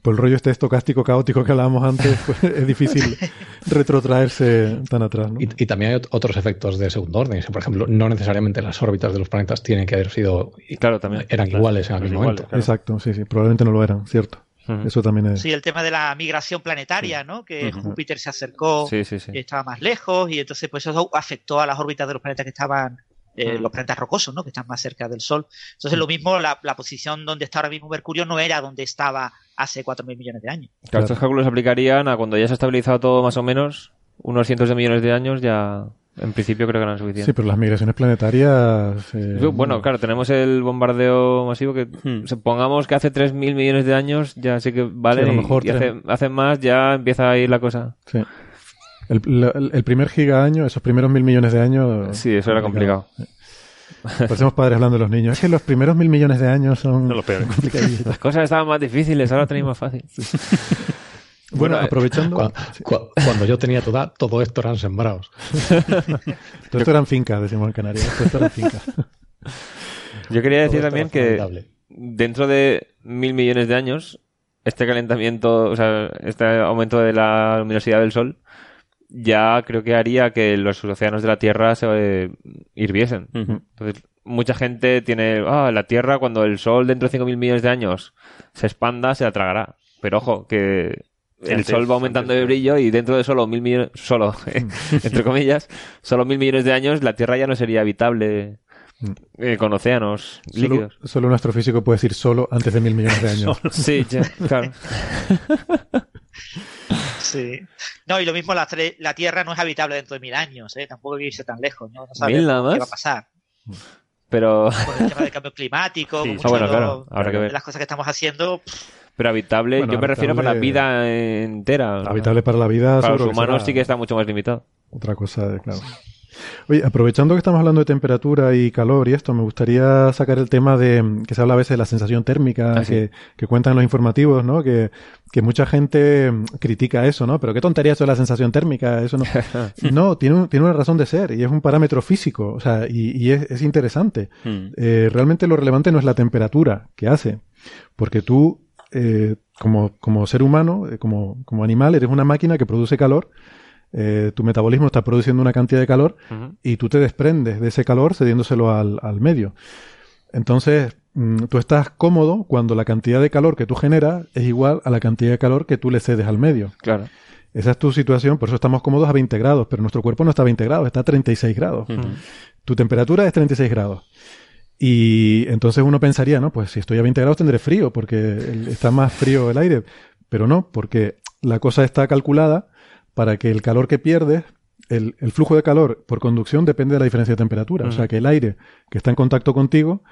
Pues 0.02 0.14
el 0.16 0.22
rollo 0.22 0.36
este 0.36 0.50
estocástico 0.50 1.02
caótico 1.02 1.42
que 1.42 1.50
hablábamos 1.50 1.82
antes, 1.82 2.16
pues, 2.26 2.44
es 2.44 2.66
difícil 2.66 3.16
retrotraerse 3.66 4.78
tan 4.88 5.02
atrás, 5.02 5.32
¿no? 5.32 5.40
y, 5.40 5.48
y 5.56 5.66
también 5.66 5.92
hay 5.92 5.96
ot- 5.98 6.08
otros 6.10 6.36
efectos 6.36 6.78
de 6.78 6.90
segundo 6.90 7.18
orden. 7.20 7.42
Por 7.52 7.58
ejemplo, 7.60 7.86
no 7.88 8.08
necesariamente 8.08 8.62
las 8.62 8.80
órbitas 8.82 9.12
de 9.12 9.18
los 9.18 9.28
planetas 9.28 9.62
tienen 9.62 9.86
que 9.86 9.94
haber 9.96 10.10
sido... 10.10 10.52
Claro, 10.78 11.00
también. 11.00 11.26
Eran 11.28 11.46
Claro. 11.46 11.58
iguales 11.58 11.90
en 11.90 11.96
aquel 11.96 12.08
Iguales, 12.12 12.22
momento. 12.26 12.44
claro. 12.48 12.60
Exacto, 12.60 13.00
sí, 13.00 13.14
sí, 13.14 13.24
probablemente 13.24 13.64
no 13.64 13.72
lo 13.72 13.82
eran, 13.82 14.06
cierto. 14.06 14.38
Eso 14.84 15.02
también 15.02 15.26
es... 15.26 15.40
Sí, 15.40 15.52
el 15.52 15.62
tema 15.62 15.82
de 15.82 15.90
la 15.90 16.14
migración 16.14 16.60
planetaria, 16.60 17.24
¿no? 17.24 17.44
Que. 17.44 17.70
Júpiter 17.72 18.18
se 18.18 18.30
acercó, 18.30 18.86
Sí, 18.88 19.04
sí, 19.04 19.18
sí. 19.18 19.30
y 19.34 19.38
estaba 19.38 19.62
más 19.64 19.80
lejos, 19.80 20.30
y 20.30 20.40
entonces 20.40 20.68
pues 20.68 20.86
eso 20.86 21.10
afectó 21.12 21.60
a 21.60 21.66
las 21.66 21.78
órbitas 21.78 22.06
de 22.06 22.14
los 22.14 22.22
planetas 22.22 22.44
que 22.44 22.50
estaban, 22.50 22.98
eh, 23.36 23.58
los 23.58 23.70
planetas 23.70 23.98
rocosos, 23.98 24.34
¿no? 24.34 24.42
Que 24.42 24.50
están 24.50 24.66
más 24.66 24.80
cerca 24.80 25.08
del 25.08 25.20
Sol. 25.20 25.46
Entonces 25.74 25.98
lo 25.98 26.06
mismo, 26.06 26.38
la, 26.38 26.58
la 26.62 26.74
posición 26.74 27.24
donde 27.26 27.44
está 27.44 27.58
ahora 27.60 27.70
mismo 27.70 27.88
Mercurio 27.88 28.24
no 28.24 28.38
era 28.38 28.60
donde 28.60 28.82
estaba 28.82 29.32
hace 29.56 29.84
4.000 29.84 30.16
millones 30.16 30.42
de 30.42 30.50
años. 30.50 30.70
Claro, 30.90 31.04
estos 31.04 31.18
cálculos 31.18 31.44
se 31.44 31.48
aplicarían 31.48 32.08
a 32.08 32.16
cuando 32.16 32.36
ya 32.38 32.46
se 32.46 32.52
ha 32.52 32.54
estabilizado 32.54 32.98
todo 33.00 33.22
más 33.22 33.36
o 33.36 33.42
menos, 33.42 33.92
unos 34.18 34.46
cientos 34.46 34.68
de 34.68 34.74
millones 34.74 35.02
de 35.02 35.12
años 35.12 35.40
ya, 35.42 35.84
en 36.18 36.32
principio 36.32 36.66
creo 36.66 36.80
que 36.80 36.84
eran 36.84 36.98
Sí, 36.98 37.04
suficientes. 37.04 37.34
pero 37.34 37.48
las 37.48 37.58
migraciones 37.58 37.94
planetarias... 37.94 39.14
eh, 39.14 39.38
Bueno, 39.52 39.82
claro, 39.82 39.98
tenemos 39.98 40.30
el 40.30 40.62
bombardeo 40.62 41.46
masivo 41.46 41.74
que 41.74 41.88
supongamos 42.24 42.86
que 42.86 42.94
hace 42.94 43.12
3.000 43.12 43.54
millones 43.54 43.84
de 43.84 43.94
años 43.94 44.34
ya 44.36 44.58
sí 44.60 44.72
que 44.72 44.88
vale 44.90 45.22
Sí, 45.22 45.24
a 45.24 45.26
lo 45.28 45.34
y- 45.34 45.36
mejor 45.42 45.66
y, 45.66 45.70
hace, 45.70 45.78
tres. 45.78 45.94
hace 46.08 46.28
más 46.28 46.58
ya 46.60 46.94
empieza 46.94 47.30
a 47.30 47.36
ir 47.38 47.50
la 47.50 47.58
cosa. 47.58 47.96
Sí. 48.06 48.18
El, 49.08 49.20
el- 49.54 49.70
el 49.72 49.84
primer 49.84 50.08
giga 50.08 50.42
año, 50.42 50.66
esos 50.66 50.82
primeros 50.82 51.10
mil 51.10 51.22
millones 51.22 51.52
de 51.52 51.60
años... 51.60 52.16
Sí, 52.16 52.34
eso 52.34 52.50
era 52.50 52.62
complicado. 52.62 53.06
Parecemos 54.18 54.52
padres 54.54 54.76
hablando 54.76 54.94
de 54.98 55.00
los 55.00 55.10
niños. 55.10 55.34
Es 55.34 55.40
que 55.40 55.48
los 55.48 55.62
primeros 55.62 55.96
mil 55.96 56.08
millones 56.08 56.40
de 56.40 56.48
años 56.48 56.78
son 56.78 57.08
No 57.08 57.22
peores. 57.22 57.46
complicadillos. 57.48 58.06
Las 58.06 58.18
cosas 58.18 58.44
estaban 58.44 58.66
más 58.66 58.80
difíciles, 58.80 59.30
ahora 59.32 59.46
tenéis 59.46 59.66
más 59.66 59.78
fácil. 59.78 60.04
Bueno, 61.52 61.74
Bueno, 61.74 61.76
eh, 61.76 61.84
aprovechando... 61.86 62.36
Cua- 62.36 62.52
cua- 62.82 63.08
Cuando 63.24 63.44
yo 63.44 63.58
tenía 63.58 63.80
tu 63.80 63.90
edad, 63.90 64.12
todo 64.18 64.42
esto 64.42 64.60
eran 64.60 64.76
sembrados. 64.76 65.30
Todo 66.70 66.78
esto 66.80 66.90
eran 66.90 67.06
fincas, 67.06 67.40
decimos 67.40 67.68
en 67.68 67.72
Canarias. 67.72 68.08
Todo 68.16 68.24
esto 68.24 68.38
eran 68.38 68.50
fincas. 68.50 68.82
Yo 70.30 70.42
quería 70.42 70.62
decir 70.62 70.80
también 70.82 71.08
que 71.08 71.20
formidable. 71.36 71.66
dentro 71.88 72.46
de 72.48 72.94
mil 73.02 73.32
millones 73.34 73.68
de 73.68 73.74
años, 73.76 74.20
este 74.64 74.86
calentamiento, 74.86 75.64
o 75.70 75.76
sea, 75.76 76.10
este 76.20 76.44
aumento 76.58 76.98
de 76.98 77.12
la 77.12 77.58
luminosidad 77.60 78.00
del 78.00 78.10
Sol, 78.10 78.38
ya 79.08 79.62
creo 79.64 79.84
que 79.84 79.94
haría 79.94 80.30
que 80.32 80.56
los 80.56 80.84
océanos 80.84 81.22
de 81.22 81.28
la 81.28 81.38
Tierra 81.38 81.76
se 81.76 81.86
eh, 82.24 82.30
hirviesen. 82.74 83.28
Entonces, 83.34 84.02
mucha 84.24 84.54
gente 84.54 85.00
tiene, 85.02 85.44
ah, 85.46 85.70
la 85.72 85.84
Tierra 85.84 86.18
cuando 86.18 86.42
el 86.42 86.58
Sol 86.58 86.88
dentro 86.88 87.08
de 87.08 87.18
5.000 87.20 87.36
millones 87.36 87.62
de 87.62 87.68
años 87.68 88.14
se 88.52 88.66
expanda, 88.66 89.14
se 89.14 89.22
la 89.22 89.30
tragará. 89.30 89.76
Pero 90.00 90.18
ojo, 90.18 90.48
que 90.48 91.04
el 91.42 91.50
Antes- 91.58 91.66
Sol 91.66 91.90
va 91.90 91.94
aumentando 91.94 92.32
antes- 92.32 92.40
de 92.40 92.44
brillo 92.46 92.78
y 92.78 92.90
dentro 92.90 93.16
de 93.16 93.24
solo 93.24 93.46
mil 93.46 93.60
millones, 93.62 93.90
solo, 93.94 94.34
entre 94.92 95.22
comillas, 95.24 95.68
solo 96.02 96.24
mil 96.24 96.38
millones 96.38 96.64
de 96.64 96.72
años, 96.72 97.02
la 97.02 97.14
Tierra 97.14 97.36
ya 97.36 97.46
no 97.46 97.56
sería 97.56 97.80
habitable 97.82 98.58
eh, 99.38 99.56
con 99.58 99.72
océanos 99.74 100.40
Solo, 100.50 100.68
líquidos. 100.68 100.98
solo 101.04 101.28
un 101.28 101.34
astrofísico 101.34 101.84
puede 101.84 101.96
decir 101.96 102.14
solo 102.14 102.48
antes 102.50 102.72
de 102.72 102.80
mil 102.80 102.94
millones 102.94 103.20
de 103.22 103.28
años. 103.30 103.60
Sí, 103.70 104.06
ya, 104.08 104.22
claro. 104.48 104.72
Sí. 107.18 107.60
No, 108.06 108.20
y 108.20 108.24
lo 108.24 108.32
mismo 108.32 108.54
la, 108.54 108.68
la 108.98 109.14
Tierra 109.14 109.42
no 109.44 109.52
es 109.52 109.58
habitable 109.58 109.96
dentro 109.96 110.14
de 110.14 110.20
mil 110.20 110.34
años, 110.34 110.76
¿eh? 110.76 110.86
Tampoco 110.86 111.16
hay 111.16 111.22
que 111.22 111.26
irse 111.28 111.44
tan 111.44 111.58
lejos, 111.60 111.90
¿no? 111.90 112.02
No 112.02 112.06
¿Mil 112.06 112.16
sabemos 112.16 112.44
nada 112.46 112.60
qué 112.74 112.78
más? 112.78 112.80
va 112.80 112.84
a 112.84 112.88
pasar. 112.88 113.26
Pero, 114.28 114.70
Con 114.86 115.02
el 115.04 115.08
tema 115.10 115.22
del 115.22 115.30
cambio 115.32 115.52
climático, 115.52 116.22
Sí, 116.22 116.28
con 116.28 116.30
ah, 116.30 116.34
mucho 116.36 116.48
bueno, 116.48 116.66
de 116.66 116.70
claro, 116.70 117.06
habrá 117.10 117.30
que 117.30 117.36
de 117.36 117.42
ver. 117.44 117.52
las 117.52 117.62
cosas 117.62 117.78
que 117.78 117.82
estamos 117.84 118.06
haciendo. 118.06 118.58
pff, 118.58 118.84
pero 119.16 119.30
habitable, 119.30 119.78
Bueno, 119.78 119.92
yo 119.94 119.98
me 119.98 120.06
refiero 120.06 120.34
para 120.34 120.52
la 120.54 120.60
vida 120.60 121.10
entera. 121.10 122.00
Habitable 122.02 122.42
para 122.42 122.58
la 122.58 122.68
vida. 122.68 123.00
Para 123.00 123.14
los 123.16 123.22
humanos 123.28 123.46
será 123.56 123.64
sí 123.64 123.74
que 123.74 123.80
está 123.80 123.96
mucho 123.96 124.14
más 124.16 124.26
limitado. 124.26 124.64
Otra 124.90 125.14
cosa, 125.14 125.54
eh, 125.56 125.60
claro. 125.64 125.80
Oye, 126.68 126.82
aprovechando 126.84 127.34
que 127.34 127.38
estamos 127.38 127.58
hablando 127.60 127.80
de 127.80 127.86
temperatura 127.86 128.54
y 128.54 128.70
calor 128.70 129.08
y 129.08 129.14
esto, 129.14 129.32
me 129.32 129.40
gustaría 129.40 130.12
sacar 130.12 130.38
el 130.38 130.50
tema 130.50 130.76
de 130.76 131.02
mm, 131.02 131.22
que 131.22 131.34
se 131.34 131.40
habla 131.40 131.54
a 131.54 131.56
veces 131.56 131.70
de 131.70 131.76
la 131.78 131.86
sensación 131.86 132.24
térmica 132.24 132.74
Ah, 132.76 132.84
sí. 132.84 133.08
que, 133.38 133.46
cuentan 133.46 133.74
los 133.74 133.82
informativos, 133.82 134.44
¿no? 134.44 134.62
Que, 134.62 134.90
que 135.32 135.40
mucha 135.40 135.64
gente 135.64 136.30
mm, 136.30 136.44
critica 136.60 137.06
eso, 137.06 137.26
¿no? 137.26 137.40
Pero 137.40 137.54
qué 137.54 137.62
tontería 137.62 137.92
eso 137.94 138.04
de 138.04 138.08
la 138.08 138.16
sensación 138.16 138.52
térmica, 138.52 139.00
eso 139.02 139.16
no. 139.16 139.24
no, 139.92 140.18
tiene, 140.18 140.36
un- 140.36 140.48
tiene 140.48 140.66
una 140.66 140.74
razón 140.74 140.98
de 140.98 141.06
ser 141.06 141.30
y 141.30 141.42
es 141.42 141.50
un 141.50 141.62
parámetro 141.62 142.02
físico, 142.02 142.52
o 142.52 142.60
sea, 142.60 142.86
y, 142.86 143.16
y 143.16 143.30
es, 143.32 143.50
es 143.50 143.62
interesante. 143.62 144.28
Mm. 144.44 144.66
Eh, 144.76 145.08
realmente 145.10 145.46
lo 145.46 145.56
relevante 145.56 145.90
no 145.90 145.98
es 145.98 146.04
la 146.04 146.12
temperatura 146.14 146.88
que 146.96 147.08
hace, 147.08 147.38
porque 147.96 148.20
tú, 148.20 148.60
eh, 148.98 149.36
como, 149.58 149.98
como 149.98 150.26
ser 150.26 150.42
humano, 150.42 150.88
eh, 150.88 150.96
como, 150.96 151.36
como 151.44 151.64
animal, 151.64 151.94
eres 151.94 152.08
una 152.08 152.24
máquina 152.24 152.56
que 152.56 152.64
produce 152.64 152.96
calor, 152.96 153.28
eh, 153.92 154.32
tu 154.34 154.42
metabolismo 154.42 154.86
está 154.86 155.04
produciendo 155.04 155.42
una 155.42 155.52
cantidad 155.52 155.78
de 155.78 155.86
calor 155.86 156.16
y 156.62 156.78
tú 156.78 156.88
te 156.88 156.98
desprendes 156.98 157.60
de 157.60 157.68
ese 157.68 157.84
calor 157.84 158.14
cediéndoselo 158.14 158.70
al, 158.70 158.98
al 159.02 159.20
medio. 159.20 159.54
Entonces, 160.32 160.96
mm, 161.12 161.44
tú 161.44 161.58
estás 161.58 161.90
cómodo 161.90 162.44
cuando 162.44 162.74
la 162.74 162.86
cantidad 162.86 163.20
de 163.20 163.28
calor 163.28 163.54
que 163.54 163.66
tú 163.66 163.74
generas 163.74 164.28
es 164.32 164.44
igual 164.44 164.80
a 164.82 164.88
la 164.88 164.98
cantidad 164.98 165.30
de 165.30 165.38
calor 165.38 165.66
que 165.66 165.76
tú 165.76 165.90
le 165.90 166.00
cedes 166.00 166.26
al 166.26 166.38
medio. 166.38 166.72
Claro. 166.78 167.04
Esa 167.52 167.72
es 167.72 167.78
tu 167.78 167.92
situación, 167.92 168.38
por 168.38 168.48
eso 168.48 168.56
estamos 168.56 168.80
cómodos 168.80 169.10
a 169.10 169.12
20 169.12 169.36
grados, 169.38 169.66
pero 169.68 169.82
nuestro 169.82 170.00
cuerpo 170.00 170.24
no 170.24 170.30
está 170.30 170.40
a 170.40 170.46
20 170.46 170.64
grados, 170.64 170.86
está 170.86 171.00
a 171.00 171.04
36 171.04 171.54
grados. 171.54 171.86
Tu 172.64 172.74
temperatura 172.74 173.26
es 173.26 173.32
36 173.34 173.70
grados. 173.70 174.04
Y 174.78 175.46
entonces 175.48 175.82
uno 175.82 176.00
pensaría, 176.00 176.40
no, 176.40 176.52
pues 176.52 176.70
si 176.70 176.80
estoy 176.80 176.98
a 176.98 177.02
20 177.02 177.20
grados 177.20 177.38
tendré 177.38 177.58
frío, 177.58 177.92
porque 177.92 178.36
está 178.68 178.90
más 178.90 179.12
frío 179.12 179.50
el 179.50 179.58
aire. 179.58 179.84
Pero 180.28 180.46
no, 180.46 180.70
porque 180.70 181.16
la 181.40 181.58
cosa 181.60 181.84
está 181.84 182.06
calculada 182.08 182.68
para 183.14 183.38
que 183.38 183.50
el 183.50 183.62
calor 183.62 183.88
que 183.88 183.98
pierdes, 183.98 184.44
el, 184.88 185.16
el 185.20 185.32
flujo 185.32 185.56
de 185.56 185.62
calor 185.62 186.04
por 186.06 186.18
conducción 186.18 186.64
depende 186.64 186.94
de 186.94 186.98
la 186.98 187.04
diferencia 187.04 187.32
de 187.32 187.38
temperatura. 187.38 187.88
O 187.88 187.92
sea 187.92 188.06
que 188.06 188.18
el 188.18 188.26
aire 188.26 188.56
que 188.90 188.98
está 188.98 189.10
en 189.10 189.16
contacto 189.16 189.54
contigo 189.54 190.02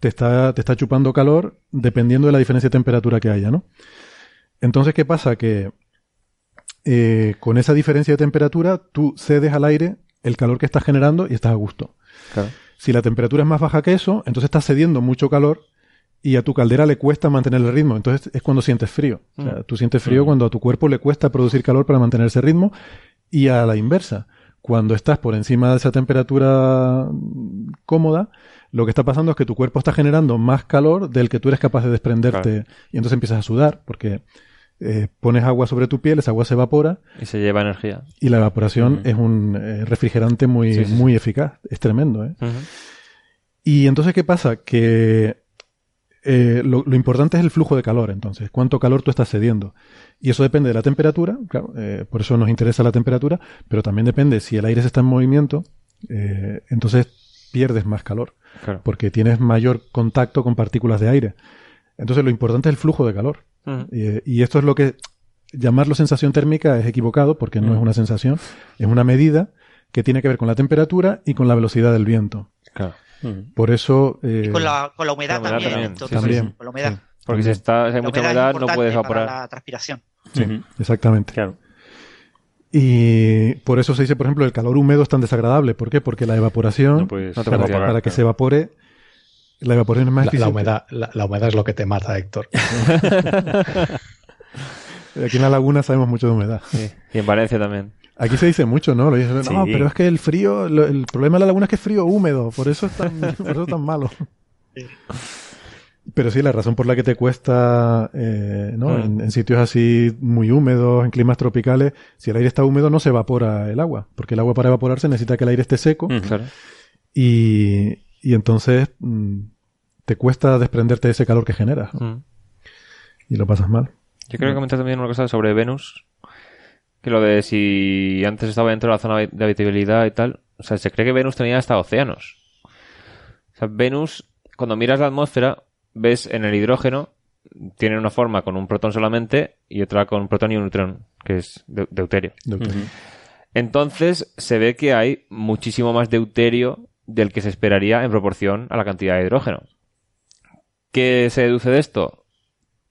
te 0.00 0.08
está, 0.08 0.54
te 0.54 0.60
está 0.60 0.76
chupando 0.76 1.12
calor 1.12 1.58
dependiendo 1.70 2.26
de 2.26 2.32
la 2.32 2.38
diferencia 2.38 2.68
de 2.68 2.72
temperatura 2.72 3.20
que 3.20 3.30
haya, 3.30 3.50
¿no? 3.50 3.64
Entonces, 4.60 4.94
¿qué 4.94 5.04
pasa? 5.04 5.36
Que 5.36 5.72
eh, 6.84 7.34
con 7.40 7.58
esa 7.58 7.74
diferencia 7.74 8.12
de 8.12 8.18
temperatura 8.18 8.78
tú 8.78 9.14
cedes 9.16 9.52
al 9.52 9.64
aire 9.64 9.96
el 10.22 10.36
calor 10.36 10.58
que 10.58 10.66
estás 10.66 10.84
generando 10.84 11.26
y 11.28 11.34
estás 11.34 11.52
a 11.52 11.56
gusto. 11.56 11.96
Claro. 12.32 12.48
Si 12.84 12.92
la 12.92 13.00
temperatura 13.00 13.44
es 13.44 13.48
más 13.48 13.62
baja 13.62 13.80
que 13.80 13.94
eso, 13.94 14.22
entonces 14.26 14.44
estás 14.44 14.66
cediendo 14.66 15.00
mucho 15.00 15.30
calor 15.30 15.62
y 16.20 16.36
a 16.36 16.42
tu 16.42 16.52
caldera 16.52 16.84
le 16.84 16.98
cuesta 16.98 17.30
mantener 17.30 17.62
el 17.62 17.72
ritmo. 17.72 17.96
Entonces 17.96 18.30
es 18.34 18.42
cuando 18.42 18.60
sientes 18.60 18.90
frío. 18.90 19.22
O 19.38 19.42
sea, 19.42 19.62
tú 19.62 19.78
sientes 19.78 20.02
frío 20.02 20.26
cuando 20.26 20.44
a 20.44 20.50
tu 20.50 20.60
cuerpo 20.60 20.86
le 20.86 20.98
cuesta 20.98 21.32
producir 21.32 21.62
calor 21.62 21.86
para 21.86 21.98
mantener 21.98 22.26
ese 22.26 22.42
ritmo 22.42 22.74
y 23.30 23.48
a 23.48 23.64
la 23.64 23.76
inversa. 23.76 24.26
Cuando 24.60 24.94
estás 24.94 25.16
por 25.16 25.34
encima 25.34 25.70
de 25.70 25.78
esa 25.78 25.92
temperatura 25.92 27.08
mm, 27.10 27.72
cómoda, 27.86 28.28
lo 28.70 28.84
que 28.84 28.90
está 28.90 29.02
pasando 29.02 29.30
es 29.30 29.36
que 29.38 29.46
tu 29.46 29.54
cuerpo 29.54 29.78
está 29.78 29.94
generando 29.94 30.36
más 30.36 30.66
calor 30.66 31.08
del 31.08 31.30
que 31.30 31.40
tú 31.40 31.48
eres 31.48 31.60
capaz 31.60 31.84
de 31.84 31.90
desprenderte 31.90 32.66
y 32.92 32.98
entonces 32.98 33.14
empiezas 33.14 33.38
a 33.38 33.42
sudar 33.42 33.80
porque 33.86 34.20
eh, 34.80 35.08
pones 35.20 35.44
agua 35.44 35.66
sobre 35.66 35.86
tu 35.88 36.00
piel, 36.00 36.18
esa 36.18 36.30
agua 36.32 36.44
se 36.44 36.54
evapora 36.54 36.98
Y 37.20 37.26
se 37.26 37.38
lleva 37.40 37.60
energía. 37.62 38.02
y 38.20 38.28
la 38.28 38.38
evaporación 38.38 39.00
es 39.04 39.14
un 39.14 39.56
eh, 39.60 39.84
refrigerante 39.84 40.46
muy, 40.46 40.74
Sí, 40.74 40.84
sí, 40.84 40.90
sí. 40.90 40.96
muy 40.96 41.14
eficaz. 41.14 41.54
Es 41.70 41.80
tremendo, 41.80 42.24
¿eh? 42.24 42.34
Y 43.62 43.86
entonces, 43.86 44.12
¿qué 44.12 44.24
pasa? 44.24 44.56
Que 44.56 45.42
eh, 46.22 46.62
lo, 46.64 46.82
lo 46.86 46.96
importante 46.96 47.36
es 47.38 47.42
el 47.44 47.50
flujo 47.50 47.76
de 47.76 47.82
calor, 47.82 48.10
entonces, 48.10 48.50
cuánto 48.50 48.78
calor 48.78 49.02
tú 49.02 49.10
estás 49.10 49.28
cediendo. 49.30 49.74
Y 50.20 50.30
eso 50.30 50.42
depende 50.42 50.68
de 50.68 50.74
la 50.74 50.82
temperatura, 50.82 51.38
claro, 51.48 51.72
por 52.10 52.20
eso 52.22 52.36
nos 52.36 52.48
interesa 52.48 52.82
la 52.82 52.92
temperatura, 52.92 53.40
pero 53.68 53.82
también 53.82 54.04
depende 54.06 54.40
si 54.40 54.56
el 54.56 54.64
aire 54.64 54.80
se 54.80 54.86
está 54.88 55.00
en 55.00 55.06
movimiento, 55.06 55.64
entonces 56.08 57.08
pierdes 57.52 57.84
más 57.86 58.02
calor, 58.02 58.34
Claro. 58.64 58.80
porque 58.84 59.10
tienes 59.10 59.38
mayor 59.40 59.82
contacto 59.92 60.42
con 60.42 60.54
partículas 60.56 61.00
de 61.00 61.08
aire. 61.08 61.34
Entonces, 61.98 62.24
lo 62.24 62.30
importante 62.30 62.68
es 62.68 62.72
el 62.72 62.76
flujo 62.78 63.06
de 63.06 63.14
calor. 63.14 63.44
Ujú. 63.66 63.86
Eh, 63.92 64.22
y 64.24 64.42
esto 64.42 64.58
es 64.58 64.64
lo 64.64 64.74
que 64.74 64.96
llamarlo 65.52 65.94
sensación 65.94 66.32
térmica 66.32 66.78
es 66.78 66.86
equivocado 66.86 67.38
porque 67.38 67.60
no 67.60 67.68
Mm. 67.72 67.76
es 67.76 67.82
una 67.82 67.92
sensación, 67.92 68.38
es 68.78 68.86
una 68.86 69.04
medida 69.04 69.50
que 69.92 70.02
tiene 70.02 70.20
que 70.22 70.28
ver 70.28 70.36
con 70.38 70.48
la 70.48 70.54
temperatura 70.56 71.22
y 71.24 71.34
con 71.34 71.46
la 71.48 71.54
velocidad 71.54 71.92
del 71.92 72.04
viento. 72.04 72.50
Claro. 72.74 72.94
Mm. 73.22 73.52
Por 73.54 73.70
eso... 73.70 74.18
eh, 74.22 74.48
con, 74.52 74.64
la, 74.64 74.92
con 74.96 75.06
la 75.06 75.12
humedad 75.12 75.34
la 75.34 75.40
humedad 75.40 75.50
también. 75.52 75.70
también, 75.72 75.90
entonces, 75.92 76.20
también. 76.20 76.50
Con 76.56 76.64
la 76.66 76.70
humedad. 76.70 76.98
Porque 77.24 77.42
si, 77.42 77.50
está, 77.50 77.90
si 77.90 77.96
hay 77.96 78.02
La 78.02 78.08
mucha 78.08 78.20
humedad 78.20 78.52
no 78.52 78.66
puedes 78.66 78.76
para 78.76 78.92
evaporar. 78.92 79.26
la 79.26 79.48
transpiración. 79.48 80.02
Ujú. 80.34 80.62
Exactamente. 80.78 81.32
Claro. 81.32 81.56
Y 82.72 83.54
por 83.56 83.78
eso 83.78 83.94
se 83.94 84.02
dice, 84.02 84.16
por 84.16 84.26
ejemplo, 84.26 84.44
el 84.44 84.52
calor 84.52 84.76
húmedo 84.76 85.02
es 85.02 85.08
tan 85.08 85.20
desagradable. 85.20 85.74
¿Por 85.74 85.90
qué? 85.90 86.00
Porque 86.00 86.26
la 86.26 86.36
evaporación, 86.36 86.98
No 86.98 87.06
puedes 87.08 87.36
no 87.36 87.44
te 87.44 87.50
para, 87.50 87.66
para 87.66 87.94
que 88.00 88.02
claro. 88.02 88.14
se 88.16 88.20
evapore, 88.22 88.70
la 89.60 89.74
evaporación 89.74 90.08
es 90.08 90.14
más 90.14 90.34
La, 90.34 90.48
humedad, 90.48 90.84
la, 90.90 91.10
la 91.14 91.24
humedad 91.24 91.48
es 91.48 91.54
lo 91.54 91.64
que 91.64 91.72
te 91.74 91.86
mata, 91.86 92.16
Héctor. 92.18 92.48
Aquí 95.24 95.36
en 95.36 95.42
la 95.42 95.50
laguna 95.50 95.82
sabemos 95.82 96.08
mucho 96.08 96.26
de 96.26 96.32
humedad. 96.32 96.60
Sí. 96.70 96.90
Y 97.12 97.18
en 97.18 97.26
Valencia 97.26 97.58
también. 97.58 97.92
Aquí 98.16 98.36
se 98.36 98.46
dice 98.46 98.64
mucho, 98.64 98.94
¿no? 98.94 99.10
Lo 99.10 99.16
dicen, 99.16 99.42
no, 99.52 99.64
pero 99.64 99.86
es 99.86 99.94
que 99.94 100.06
el 100.06 100.18
frío, 100.18 100.68
lo- 100.68 100.86
el 100.86 101.04
problema 101.06 101.36
de 101.36 101.40
la 101.40 101.46
laguna 101.46 101.64
es 101.66 101.70
que 101.70 101.76
es 101.76 101.80
frío 101.82 102.04
húmedo, 102.04 102.50
por 102.50 102.68
eso 102.68 102.86
es 102.86 102.92
tan, 102.92 103.10
por 103.38 103.50
eso 103.50 103.62
es 103.62 103.68
tan 103.68 103.80
malo. 103.80 104.10
Pero 106.14 106.30
sí, 106.30 106.42
la 106.42 106.52
razón 106.52 106.74
por 106.76 106.86
la 106.86 106.94
que 106.94 107.02
te 107.02 107.14
cuesta, 107.16 108.10
eh, 108.12 108.72
¿no? 108.76 108.90
Mm. 108.98 109.02
En, 109.02 109.20
en 109.22 109.30
sitios 109.32 109.58
así 109.58 110.16
muy 110.20 110.50
húmedos, 110.50 111.04
en 111.04 111.10
climas 111.10 111.36
tropicales, 111.38 111.92
si 112.16 112.30
el 112.30 112.36
aire 112.36 112.46
está 112.48 112.62
húmedo 112.64 112.90
no 112.90 113.00
se 113.00 113.08
evapora 113.08 113.70
el 113.70 113.80
agua, 113.80 114.06
porque 114.14 114.34
el 114.34 114.40
agua 114.40 114.54
para 114.54 114.68
evaporarse 114.68 115.08
necesita 115.08 115.36
que 115.36 115.44
el 115.44 115.50
aire 115.50 115.62
esté 115.62 115.76
seco. 115.78 116.08
Claro. 116.08 116.44
y, 117.14 118.03
y 118.24 118.34
entonces 118.34 118.90
mm, 118.98 119.40
te 120.04 120.16
cuesta 120.16 120.58
desprenderte 120.58 121.08
de 121.08 121.12
ese 121.12 121.26
calor 121.26 121.44
que 121.44 121.52
generas 121.52 121.92
¿no? 121.94 122.06
Mm. 122.06 122.22
y 123.28 123.36
lo 123.36 123.46
pasas 123.46 123.68
mal. 123.68 123.90
Yo 124.28 124.38
creo 124.38 124.50
que 124.50 124.54
comenté 124.54 124.76
también 124.76 124.98
una 124.98 125.08
cosa 125.08 125.28
sobre 125.28 125.52
Venus. 125.52 126.06
Que 127.02 127.10
lo 127.10 127.20
de 127.20 127.42
si 127.42 128.22
antes 128.26 128.48
estaba 128.48 128.70
dentro 128.70 128.88
de 128.88 128.94
la 128.94 128.98
zona 128.98 129.18
de 129.30 129.44
habitabilidad 129.44 130.06
y 130.06 130.10
tal. 130.12 130.40
O 130.56 130.62
sea, 130.62 130.78
se 130.78 130.90
cree 130.90 131.04
que 131.06 131.12
Venus 131.12 131.36
tenía 131.36 131.58
hasta 131.58 131.76
océanos. 131.76 132.36
O 132.64 133.56
sea, 133.58 133.68
Venus, 133.70 134.24
cuando 134.56 134.76
miras 134.76 135.00
la 135.00 135.08
atmósfera, 135.08 135.64
ves 135.92 136.26
en 136.26 136.46
el 136.46 136.54
hidrógeno, 136.54 137.10
tiene 137.76 137.98
una 137.98 138.08
forma 138.08 138.40
con 138.40 138.56
un 138.56 138.66
protón 138.66 138.92
solamente 138.92 139.56
y 139.68 139.82
otra 139.82 140.06
con 140.06 140.22
un 140.22 140.28
protón 140.28 140.52
y 140.52 140.56
un 140.56 140.62
neutrón, 140.62 141.04
que 141.22 141.36
es 141.36 141.62
de- 141.66 141.86
deuterio. 141.90 142.32
Entonces 143.52 144.32
se 144.38 144.58
ve 144.58 144.74
que 144.74 144.94
hay 144.94 145.26
muchísimo 145.28 145.92
más 145.92 146.08
deuterio 146.10 146.88
del 147.06 147.32
que 147.32 147.40
se 147.40 147.48
esperaría 147.48 148.04
en 148.04 148.10
proporción 148.10 148.66
a 148.70 148.76
la 148.76 148.84
cantidad 148.84 149.16
de 149.16 149.24
hidrógeno. 149.24 149.62
¿Qué 150.92 151.28
se 151.30 151.42
deduce 151.42 151.70
de 151.70 151.78
esto? 151.78 152.24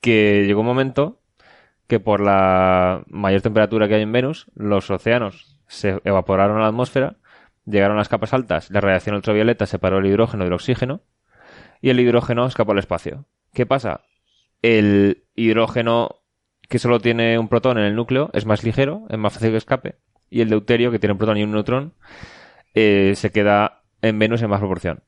Que 0.01 0.45
llegó 0.45 0.61
un 0.61 0.68
momento 0.68 1.22
que 1.88 1.99
por 1.99 2.20
la 2.20 3.03
mayor 3.07 3.41
temperatura 3.41 3.88
que 3.88 3.95
hay 3.95 4.01
en 4.01 4.11
Venus, 4.11 4.47
los 4.55 4.89
océanos 4.89 5.57
se 5.68 5.99
evaporaron 6.03 6.57
a 6.57 6.61
la 6.61 6.68
atmósfera, 6.68 7.16
llegaron 7.66 7.95
a 7.97 7.99
las 7.99 8.09
capas 8.09 8.34
altas, 8.34 8.70
la 8.72 8.82
radiación 8.82 9.16
ultravioleta 9.16 9.66
separó 9.66 9.99
el 9.99 10.05
hidrógeno 10.05 10.43
del 10.43 10.53
oxígeno 10.53 11.01
y 11.82 11.89
el 11.89 11.99
hidrógeno 11.99 12.45
escapó 12.45 12.72
al 12.74 12.80
espacio. 12.80 13.26
¿Qué 13.53 13.66
pasa? 13.66 14.01
El 14.61 15.24
hidrógeno 15.36 16.24
que 16.70 16.80
solo 16.80 16.99
tiene 16.99 17.38
un 17.38 17.49
protón 17.49 17.78
en 17.78 17.86
el 17.86 17.95
núcleo 17.95 18.30
es 18.34 18.45
más 18.45 18.64
ligero, 18.64 19.05
es 19.09 19.18
más 19.18 19.34
fácil 19.34 19.51
que 19.51 19.57
escape, 19.57 19.95
y 20.30 20.41
el 20.41 20.49
deuterio, 20.49 20.91
que 20.91 20.99
tiene 20.99 21.11
un 21.14 21.20
protón 21.20 21.38
y 21.38 21.43
un 21.43 21.51
neutrón, 21.51 21.93
eh, 22.74 23.14
se 23.16 23.32
queda 23.32 23.82
en 24.04 24.20
Venus 24.20 24.41
en 24.43 24.49
más 24.51 24.60
proporción. 24.60 25.01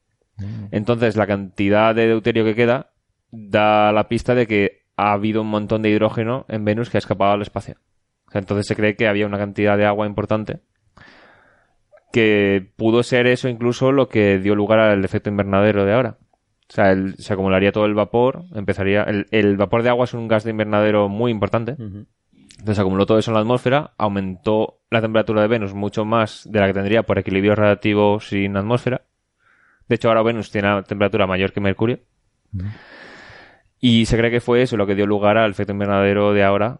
Entonces, 0.72 1.16
la 1.16 1.28
cantidad 1.28 1.93
de 1.93 2.08
deuterio 2.08 2.43
que 2.43 2.56
queda 2.56 2.89
da 3.32 3.91
la 3.91 4.08
pista 4.08 4.34
de 4.36 4.48
que 4.48 4.86
ha 4.98 5.14
habido 5.14 5.41
un 5.41 5.50
montón 5.50 5.82
de 5.84 5.89
hidrógeno 5.89 6.46
en 6.50 6.66
Venus 6.66 6.89
que 6.89 6.98
ha 6.98 7.00
escapado 7.00 7.34
al 7.34 7.41
espacio. 7.43 7.76
O 8.28 8.32
sea, 8.32 8.39
entonces 8.39 8.66
se 8.66 8.76
cree 8.76 8.96
que 8.96 9.08
había 9.08 9.28
una 9.28 9.38
cantidad 9.38 9.78
de 9.78 9.86
agua 9.86 10.08
importante 10.08 10.60
que 12.12 12.72
pudo 12.78 13.04
ser 13.04 13.28
eso 13.28 13.50
incluso 13.50 13.91
lo 13.91 14.08
que 14.08 14.39
dio 14.39 14.56
lugar 14.56 14.80
al 14.80 15.04
efecto 15.04 15.30
invernadero 15.30 15.86
de 15.86 15.93
ahora. 15.93 16.18
O 16.70 16.74
sea, 16.74 16.91
el- 16.91 17.16
se 17.18 17.34
acumularía 17.34 17.72
todo 17.72 17.86
el 17.86 17.93
vapor, 17.93 18.43
empezaría... 18.56 19.04
El, 19.04 19.28
el 19.32 19.58
vapor 19.58 19.84
de 19.84 19.89
agua 19.89 20.06
es 20.06 20.14
un 20.14 20.28
gas 20.28 20.43
de 20.43 20.52
invernadero 20.52 21.10
muy 21.10 21.32
importante. 21.32 21.76
Entonces 22.60 22.80
acumuló 22.80 23.06
todo 23.06 23.18
eso 23.18 23.32
en 23.32 23.36
la 23.36 23.41
atmósfera, 23.41 23.91
aumentó 23.97 24.80
la 24.89 25.01
temperatura 25.01 25.41
de 25.41 25.47
Venus 25.47 25.74
mucho 25.74 26.06
más 26.06 26.47
de 26.49 26.60
la 26.60 26.68
que 26.68 26.74
tendría 26.74 27.03
por 27.03 27.20
equilibrio 27.20 27.56
relativo 27.56 28.20
sin 28.20 28.56
atmósfera. 28.56 29.01
De 29.88 29.95
hecho, 29.95 30.08
ahora 30.08 30.24
Venus 30.24 30.51
tiene 30.51 30.70
una 30.70 30.84
temperatura 30.84 31.28
mayor 31.28 31.51
que 31.51 31.60
Mercurio. 31.60 31.99
Y 33.80 34.06
se 34.06 34.18
cree 34.18 34.32
que 34.32 34.39
fue 34.39 34.62
eso 34.62 34.78
lo 34.78 34.88
que 34.88 34.95
dio 34.95 35.06
lugar 35.06 35.38
al 35.38 35.51
efecto 35.51 35.74
invernadero 35.74 36.34
de 36.34 36.43
ahora, 36.43 36.80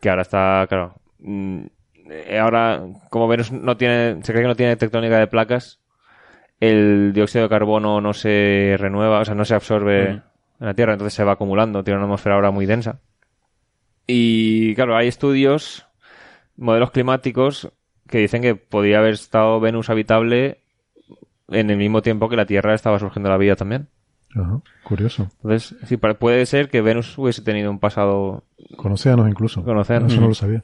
que 0.00 0.08
ahora 0.08 0.22
está, 0.22 0.66
claro, 0.68 0.94
mm, 1.18 1.60
eh, 2.10 2.38
ahora 2.38 2.82
como 3.10 3.28
Venus 3.28 3.52
no 3.52 3.76
tiene, 3.76 4.22
se 4.22 4.32
cree 4.32 4.42
que 4.42 4.48
no 4.48 4.56
tiene 4.56 4.76
tectónica 4.76 5.18
de 5.18 5.26
placas, 5.26 5.78
el 6.58 7.12
dióxido 7.12 7.44
de 7.44 7.48
carbono 7.48 8.00
no 8.00 8.12
se 8.12 8.76
renueva, 8.78 9.20
o 9.20 9.24
sea, 9.24 9.34
no 9.34 9.44
se 9.44 9.54
absorbe 9.54 10.08
en 10.10 10.22
la 10.58 10.74
Tierra, 10.74 10.92
entonces 10.94 11.14
se 11.14 11.24
va 11.24 11.32
acumulando, 11.32 11.84
tiene 11.84 11.98
una 11.98 12.06
atmósfera 12.06 12.34
ahora 12.34 12.50
muy 12.50 12.66
densa. 12.66 13.00
Y 14.10 14.74
claro, 14.74 14.96
hay 14.96 15.08
estudios, 15.08 15.86
modelos 16.56 16.90
climáticos, 16.90 17.70
que 18.08 18.18
dicen 18.18 18.42
que 18.42 18.56
podría 18.56 18.98
haber 18.98 19.14
estado 19.14 19.60
Venus 19.60 19.88
habitable 19.88 20.58
en 21.48 21.70
el 21.70 21.76
mismo 21.76 22.02
tiempo 22.02 22.28
que 22.28 22.36
la 22.36 22.46
Tierra 22.46 22.74
estaba 22.74 22.98
surgiendo 22.98 23.30
la 23.30 23.36
vida 23.36 23.54
también. 23.56 23.88
Ajá, 24.34 24.60
curioso. 24.84 25.28
Entonces, 25.42 25.76
sí, 25.86 25.96
puede 25.96 26.46
ser 26.46 26.68
que 26.68 26.80
Venus 26.80 27.16
hubiese 27.18 27.42
tenido 27.42 27.70
un 27.70 27.78
pasado 27.78 28.44
Con 28.76 28.92
océanos 28.92 29.28
incluso. 29.28 29.62
Con 29.64 29.78
océanos. 29.78 30.12
Eso 30.12 30.20
no 30.20 30.28
lo 30.28 30.34
sabía. 30.34 30.62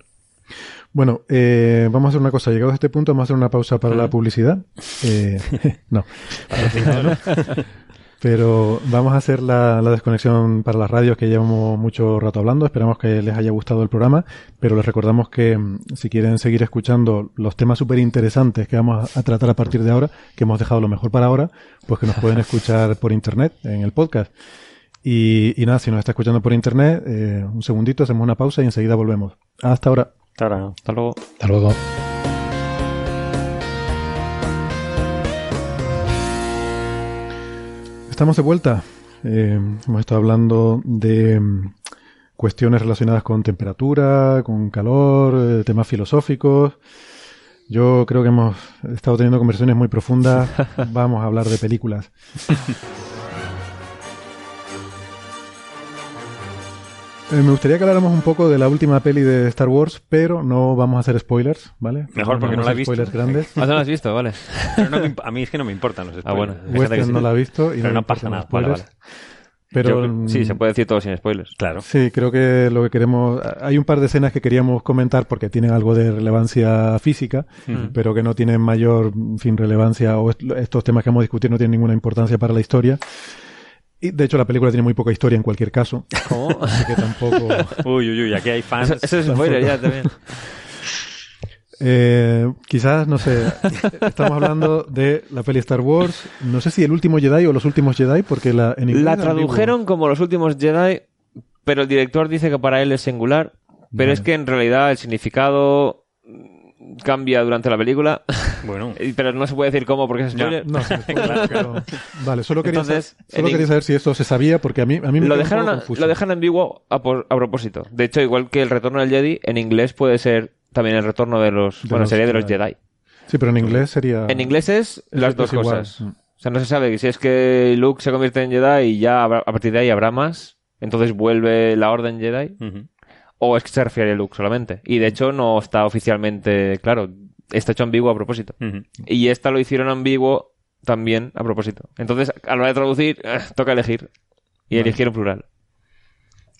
Bueno, 0.92 1.22
eh, 1.28 1.88
vamos 1.90 2.06
a 2.06 2.08
hacer 2.10 2.20
una 2.20 2.30
cosa. 2.30 2.50
Llegados 2.50 2.72
a 2.72 2.74
este 2.74 2.88
punto, 2.88 3.12
vamos 3.12 3.22
a 3.22 3.24
hacer 3.24 3.36
una 3.36 3.50
pausa 3.50 3.78
para 3.78 3.94
la 3.94 4.08
publicidad. 4.08 4.58
Eh, 5.04 5.40
no. 5.90 6.04
Pero 8.20 8.80
vamos 8.86 9.12
a 9.12 9.18
hacer 9.18 9.42
la, 9.42 9.82
la 9.82 9.90
desconexión 9.90 10.62
para 10.62 10.78
las 10.78 10.90
radios 10.90 11.16
que 11.16 11.28
llevamos 11.28 11.78
mucho 11.78 12.18
rato 12.18 12.40
hablando. 12.40 12.64
Esperamos 12.64 12.98
que 12.98 13.20
les 13.22 13.36
haya 13.36 13.50
gustado 13.50 13.82
el 13.82 13.88
programa. 13.88 14.24
Pero 14.58 14.74
les 14.74 14.86
recordamos 14.86 15.28
que 15.28 15.56
mm, 15.58 15.80
si 15.94 16.08
quieren 16.08 16.38
seguir 16.38 16.62
escuchando 16.62 17.30
los 17.36 17.56
temas 17.56 17.78
súper 17.78 17.98
interesantes 17.98 18.68
que 18.68 18.76
vamos 18.76 19.14
a, 19.16 19.20
a 19.20 19.22
tratar 19.22 19.50
a 19.50 19.54
partir 19.54 19.82
de 19.82 19.90
ahora, 19.90 20.10
que 20.34 20.44
hemos 20.44 20.58
dejado 20.58 20.80
lo 20.80 20.88
mejor 20.88 21.10
para 21.10 21.26
ahora, 21.26 21.50
pues 21.86 22.00
que 22.00 22.06
nos 22.06 22.16
pueden 22.16 22.38
escuchar 22.38 22.96
por 22.96 23.12
internet 23.12 23.52
en 23.64 23.82
el 23.82 23.92
podcast. 23.92 24.32
Y, 25.08 25.54
y 25.56 25.66
nada, 25.66 25.78
si 25.78 25.90
nos 25.92 26.00
está 26.00 26.10
escuchando 26.10 26.42
por 26.42 26.52
internet, 26.52 27.00
eh, 27.06 27.46
un 27.52 27.62
segundito, 27.62 28.02
hacemos 28.02 28.24
una 28.24 28.34
pausa 28.34 28.62
y 28.62 28.64
enseguida 28.64 28.96
volvemos. 28.96 29.34
Hasta 29.62 29.88
ahora. 29.88 30.14
Hasta 30.32 30.44
ahora. 30.46 30.72
Hasta 30.76 30.92
luego. 30.92 31.14
Hasta 31.16 31.46
luego. 31.46 32.05
Estamos 38.16 38.36
de 38.36 38.42
vuelta. 38.42 38.82
Eh, 39.24 39.60
hemos 39.86 40.00
estado 40.00 40.16
hablando 40.16 40.80
de 40.86 41.38
mm, 41.38 41.74
cuestiones 42.34 42.80
relacionadas 42.80 43.22
con 43.22 43.42
temperatura, 43.42 44.40
con 44.42 44.70
calor, 44.70 45.34
eh, 45.36 45.64
temas 45.64 45.86
filosóficos. 45.86 46.78
Yo 47.68 48.06
creo 48.08 48.22
que 48.22 48.30
hemos 48.30 48.56
estado 48.90 49.18
teniendo 49.18 49.36
conversaciones 49.36 49.76
muy 49.76 49.88
profundas. 49.88 50.48
Vamos 50.92 51.22
a 51.22 51.26
hablar 51.26 51.44
de 51.44 51.58
películas. 51.58 52.10
Eh, 57.32 57.42
me 57.42 57.50
gustaría 57.50 57.76
que 57.76 57.82
habláramos 57.82 58.12
un 58.12 58.20
poco 58.22 58.48
de 58.48 58.56
la 58.56 58.68
última 58.68 59.00
peli 59.00 59.20
de 59.22 59.48
Star 59.48 59.68
Wars, 59.68 60.00
pero 60.08 60.44
no 60.44 60.76
vamos 60.76 60.96
a 60.98 61.00
hacer 61.00 61.18
spoilers, 61.18 61.72
¿vale? 61.80 62.06
Mejor, 62.14 62.38
porque 62.38 62.56
no 62.56 62.62
la 62.62 62.70
he 62.70 62.74
visto. 62.76 62.92
Spoilers 62.92 63.12
grandes. 63.12 63.50
Ah, 63.56 63.66
no 63.66 63.74
lo 63.74 63.80
has 63.80 63.88
visto, 63.88 64.14
vale. 64.14 64.32
Pero 64.76 64.90
no 64.90 64.98
a 65.24 65.30
mí 65.32 65.42
es 65.42 65.50
que 65.50 65.58
no 65.58 65.64
me 65.64 65.72
importan 65.72 66.06
los 66.06 66.20
spoilers. 66.20 66.26
Ah, 66.26 66.32
bueno. 66.72 66.88
Que 66.88 67.04
sí. 67.04 67.12
no 67.12 67.20
la 67.20 67.30
ha 67.30 67.32
visto 67.32 67.74
y 67.74 67.80
Pero 67.82 67.92
no, 67.94 68.02
pasa 68.04 68.30
nada. 68.30 68.46
Vale, 68.50 68.66
spoilers. 68.68 68.82
vale. 68.84 68.96
Pero 69.72 70.06
Yo- 70.06 70.28
sí, 70.28 70.44
se 70.44 70.54
puede 70.54 70.70
decir 70.70 70.86
todo 70.86 71.00
sin 71.00 71.16
spoilers. 71.16 71.52
Claro. 71.58 71.80
Sí, 71.82 72.12
creo 72.12 72.30
que 72.30 72.70
lo 72.72 72.84
que 72.84 72.90
queremos. 72.90 73.40
Hay 73.60 73.76
un 73.76 73.84
par 73.84 73.98
de 73.98 74.06
escenas 74.06 74.32
que 74.32 74.40
queríamos 74.40 74.84
comentar 74.84 75.26
porque 75.26 75.50
tienen 75.50 75.72
algo 75.72 75.96
de 75.96 76.12
relevancia 76.12 76.96
física, 77.00 77.44
pero 77.92 78.14
que 78.14 78.22
no 78.22 78.36
tienen 78.36 78.60
mayor, 78.60 79.10
en 79.16 79.38
fin, 79.40 79.56
relevancia 79.56 80.16
o 80.18 80.30
est- 80.30 80.42
estos 80.56 80.84
temas 80.84 81.02
que 81.02 81.10
hemos 81.10 81.24
discutido 81.24 81.50
no 81.50 81.58
tienen 81.58 81.72
ninguna 81.72 81.92
importancia 81.94 82.38
para 82.38 82.54
la 82.54 82.60
historia. 82.60 82.98
Y 84.00 84.10
de 84.10 84.24
hecho, 84.24 84.36
la 84.36 84.44
película 84.44 84.70
tiene 84.70 84.82
muy 84.82 84.94
poca 84.94 85.10
historia 85.10 85.36
en 85.36 85.42
cualquier 85.42 85.70
caso. 85.70 86.06
¿Cómo? 86.28 86.58
Así 86.62 86.84
que 86.84 86.94
tampoco. 86.94 87.48
Uy, 87.84 88.10
uy, 88.10 88.22
uy, 88.24 88.34
aquí 88.34 88.50
hay 88.50 88.62
fans. 88.62 88.90
Eso, 88.90 89.04
eso 89.04 89.18
es 89.20 89.26
spoiler 89.26 89.64
ya 89.64 89.80
también. 89.80 90.04
Eh, 91.78 92.50
quizás, 92.66 93.06
no 93.06 93.18
sé. 93.18 93.52
Estamos 94.00 94.32
hablando 94.32 94.84
de 94.84 95.24
la 95.30 95.42
peli 95.42 95.58
Star 95.58 95.82
Wars. 95.82 96.24
No 96.40 96.62
sé 96.62 96.70
si 96.70 96.82
el 96.82 96.92
último 96.92 97.18
Jedi 97.18 97.44
o 97.44 97.52
los 97.52 97.66
últimos 97.66 97.96
Jedi, 97.96 98.22
porque 98.22 98.54
la, 98.54 98.74
en 98.78 98.88
inglés 98.88 99.04
La 99.04 99.16
tradujeron 99.16 99.84
como 99.84 100.08
los 100.08 100.20
últimos 100.20 100.56
Jedi, 100.58 101.02
pero 101.64 101.82
el 101.82 101.88
director 101.88 102.28
dice 102.28 102.48
que 102.48 102.58
para 102.58 102.80
él 102.80 102.92
es 102.92 103.02
singular. 103.02 103.52
Pero 103.94 104.08
Vale. 104.08 104.12
es 104.12 104.20
que 104.20 104.34
en 104.34 104.46
realidad 104.46 104.90
el 104.90 104.96
significado 104.96 106.05
cambia 107.02 107.42
durante 107.42 107.68
la 107.70 107.76
película. 107.78 108.22
Bueno, 108.64 108.94
pero 109.16 109.32
no 109.32 109.46
se 109.46 109.54
puede 109.54 109.70
decir 109.70 109.86
cómo 109.86 110.06
porque 110.08 110.24
es 110.24 110.34
Ya. 110.34 110.46
spoiler. 110.46 110.66
No, 110.66 110.82
sí, 110.82 110.94
pero- 111.48 111.82
Vale, 112.24 112.42
solo 112.42 112.62
quería, 112.62 112.80
Entonces, 112.80 113.16
sa- 113.28 113.36
solo 113.36 113.48
en 113.48 113.52
quería 113.52 113.66
ing- 113.66 113.68
saber 113.68 113.82
si 113.82 113.94
esto 113.94 114.14
se 114.14 114.24
sabía, 114.24 114.60
porque 114.60 114.80
a 114.82 114.86
mí, 114.86 114.96
a 115.02 115.10
mí 115.12 115.20
me 115.20 115.28
Lo 115.28 115.36
dejaron, 115.36 115.68
a- 115.68 115.82
lo 115.88 116.06
dejan 116.08 116.30
ambiguo 116.30 116.84
a, 116.88 117.02
por- 117.02 117.26
a 117.28 117.36
propósito. 117.36 117.86
De 117.90 118.04
hecho, 118.04 118.20
igual 118.20 118.50
que 118.50 118.62
el 118.62 118.70
retorno 118.70 119.00
del 119.00 119.10
Jedi, 119.10 119.40
en 119.42 119.56
inglés 119.58 119.92
puede 119.92 120.18
ser 120.18 120.52
también 120.72 120.96
el 120.96 121.04
retorno 121.04 121.40
de 121.40 121.50
los. 121.50 121.82
De 121.82 121.88
bueno, 121.88 122.02
los 122.02 122.10
sería 122.10 122.26
de 122.26 122.32
los 122.32 122.44
Jedi. 122.44 122.58
Jedi. 122.64 122.76
Sí, 123.28 123.38
pero 123.38 123.50
en 123.50 123.56
inglés 123.56 123.90
sería... 123.90 124.26
En 124.28 124.40
inglés 124.40 124.68
es 124.68 124.98
es- 124.98 125.04
las 125.10 125.30
es 125.30 125.36
dos 125.36 125.52
igual. 125.52 125.78
cosas. 125.78 126.00
Mm. 126.00 126.08
O 126.08 126.38
sea, 126.38 126.50
no 126.50 126.60
se 126.60 126.66
sabe 126.66 126.96
si 126.98 127.08
es 127.08 127.18
que 127.18 127.74
Luke 127.78 128.02
se 128.02 128.12
convierte 128.12 128.42
en 128.42 128.50
Jedi 128.50 128.84
y 128.90 128.98
ya 128.98 129.24
a 129.24 129.42
partir 129.44 129.72
de 129.72 129.78
ahí 129.80 129.90
habrá 129.90 130.10
más. 130.10 130.58
Entonces 130.80 131.12
vuelve 131.12 131.74
la 131.76 131.90
Orden 131.90 132.20
Jedi. 132.20 132.54
ujú. 132.60 132.86
O 133.38 133.56
es 133.56 133.62
que 133.62 133.68
se 133.70 133.84
refiere 133.84 134.12
a 134.12 134.14
Luke 134.14 134.36
solamente. 134.36 134.80
Y 134.84 134.98
de 134.98 135.06
hecho 135.08 135.32
no 135.32 135.58
está 135.58 135.84
oficialmente 135.84 136.78
claro. 136.82 137.10
Está 137.52 137.72
hecho 137.72 137.84
ambiguo 137.84 138.10
a 138.10 138.14
propósito. 138.14 138.54
Y 139.06 139.28
esta 139.28 139.50
lo 139.50 139.58
hicieron 139.60 139.88
ambiguo 139.88 140.52
también 140.84 141.32
a 141.34 141.44
propósito. 141.44 141.88
Entonces, 141.98 142.32
a 142.44 142.50
la 142.50 142.62
hora 142.62 142.66
de 142.68 142.74
traducir, 142.74 143.18
eh, 143.24 143.38
toca 143.54 143.72
elegir. 143.72 144.10
Y 144.68 144.78
eligieron 144.78 145.14
plural. 145.14 145.44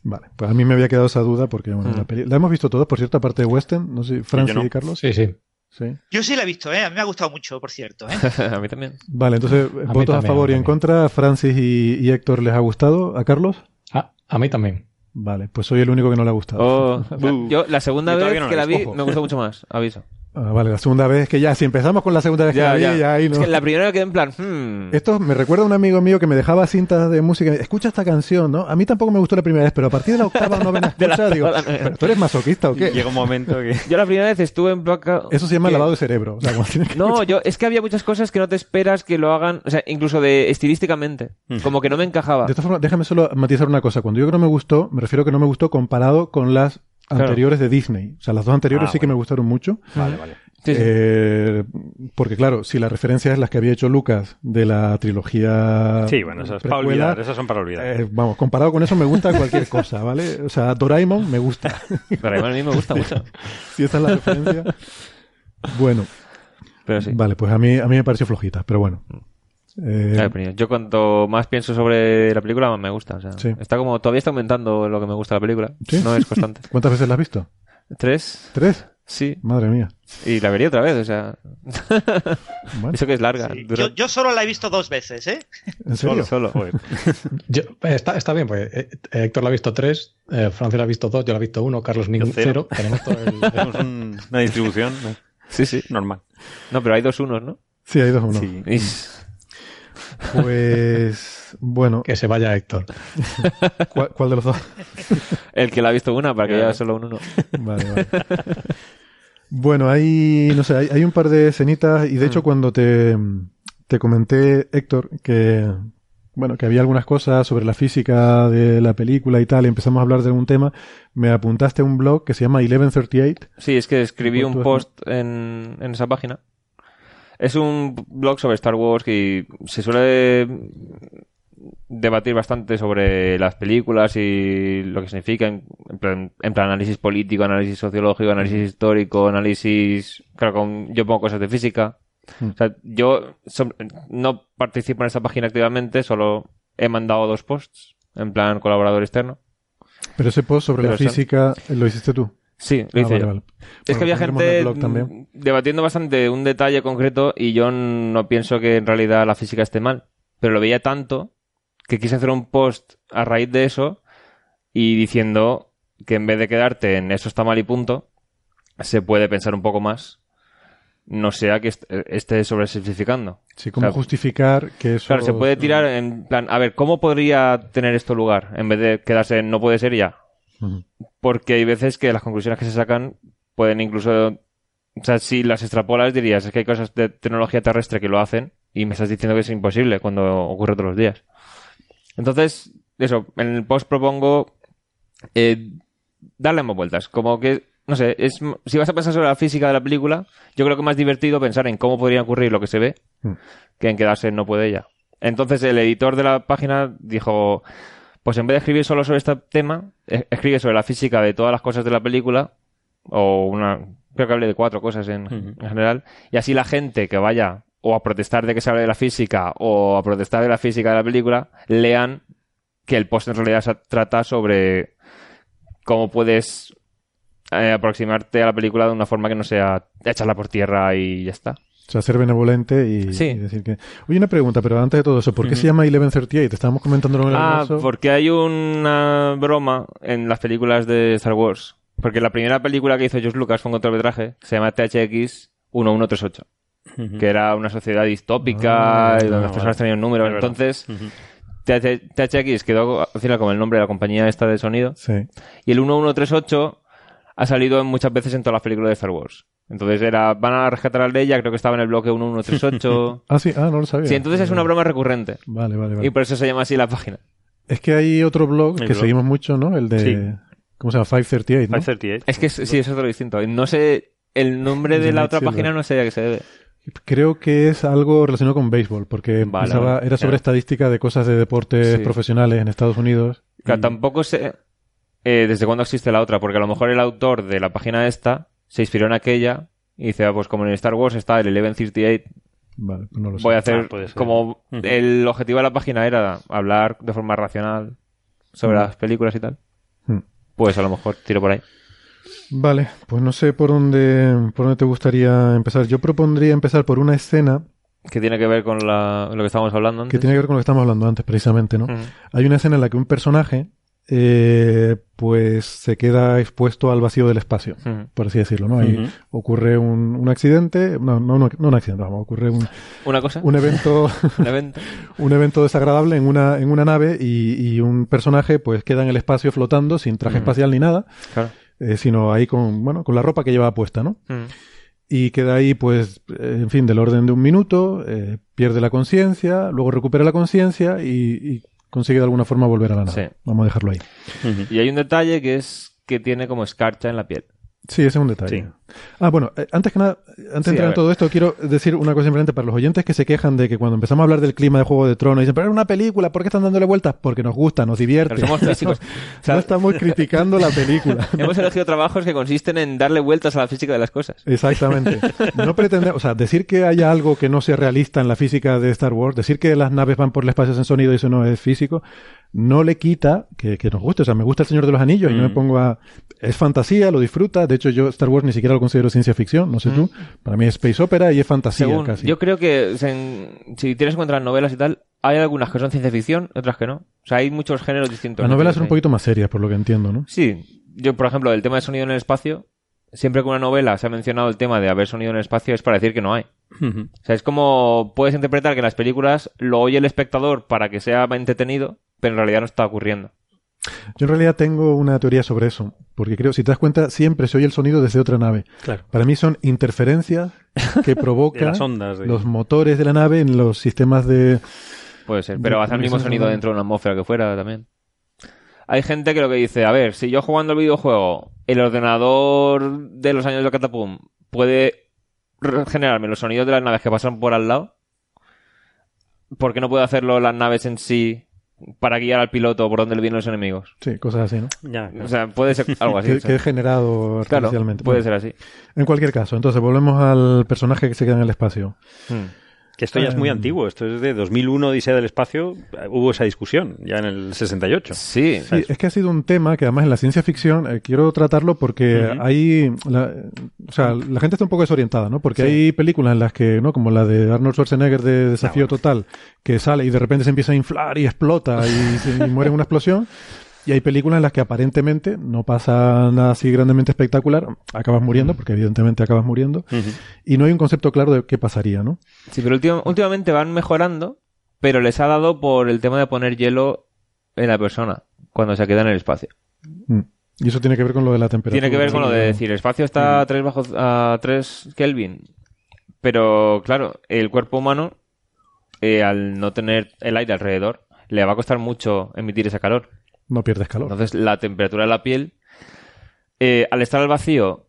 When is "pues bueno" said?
100.33-102.03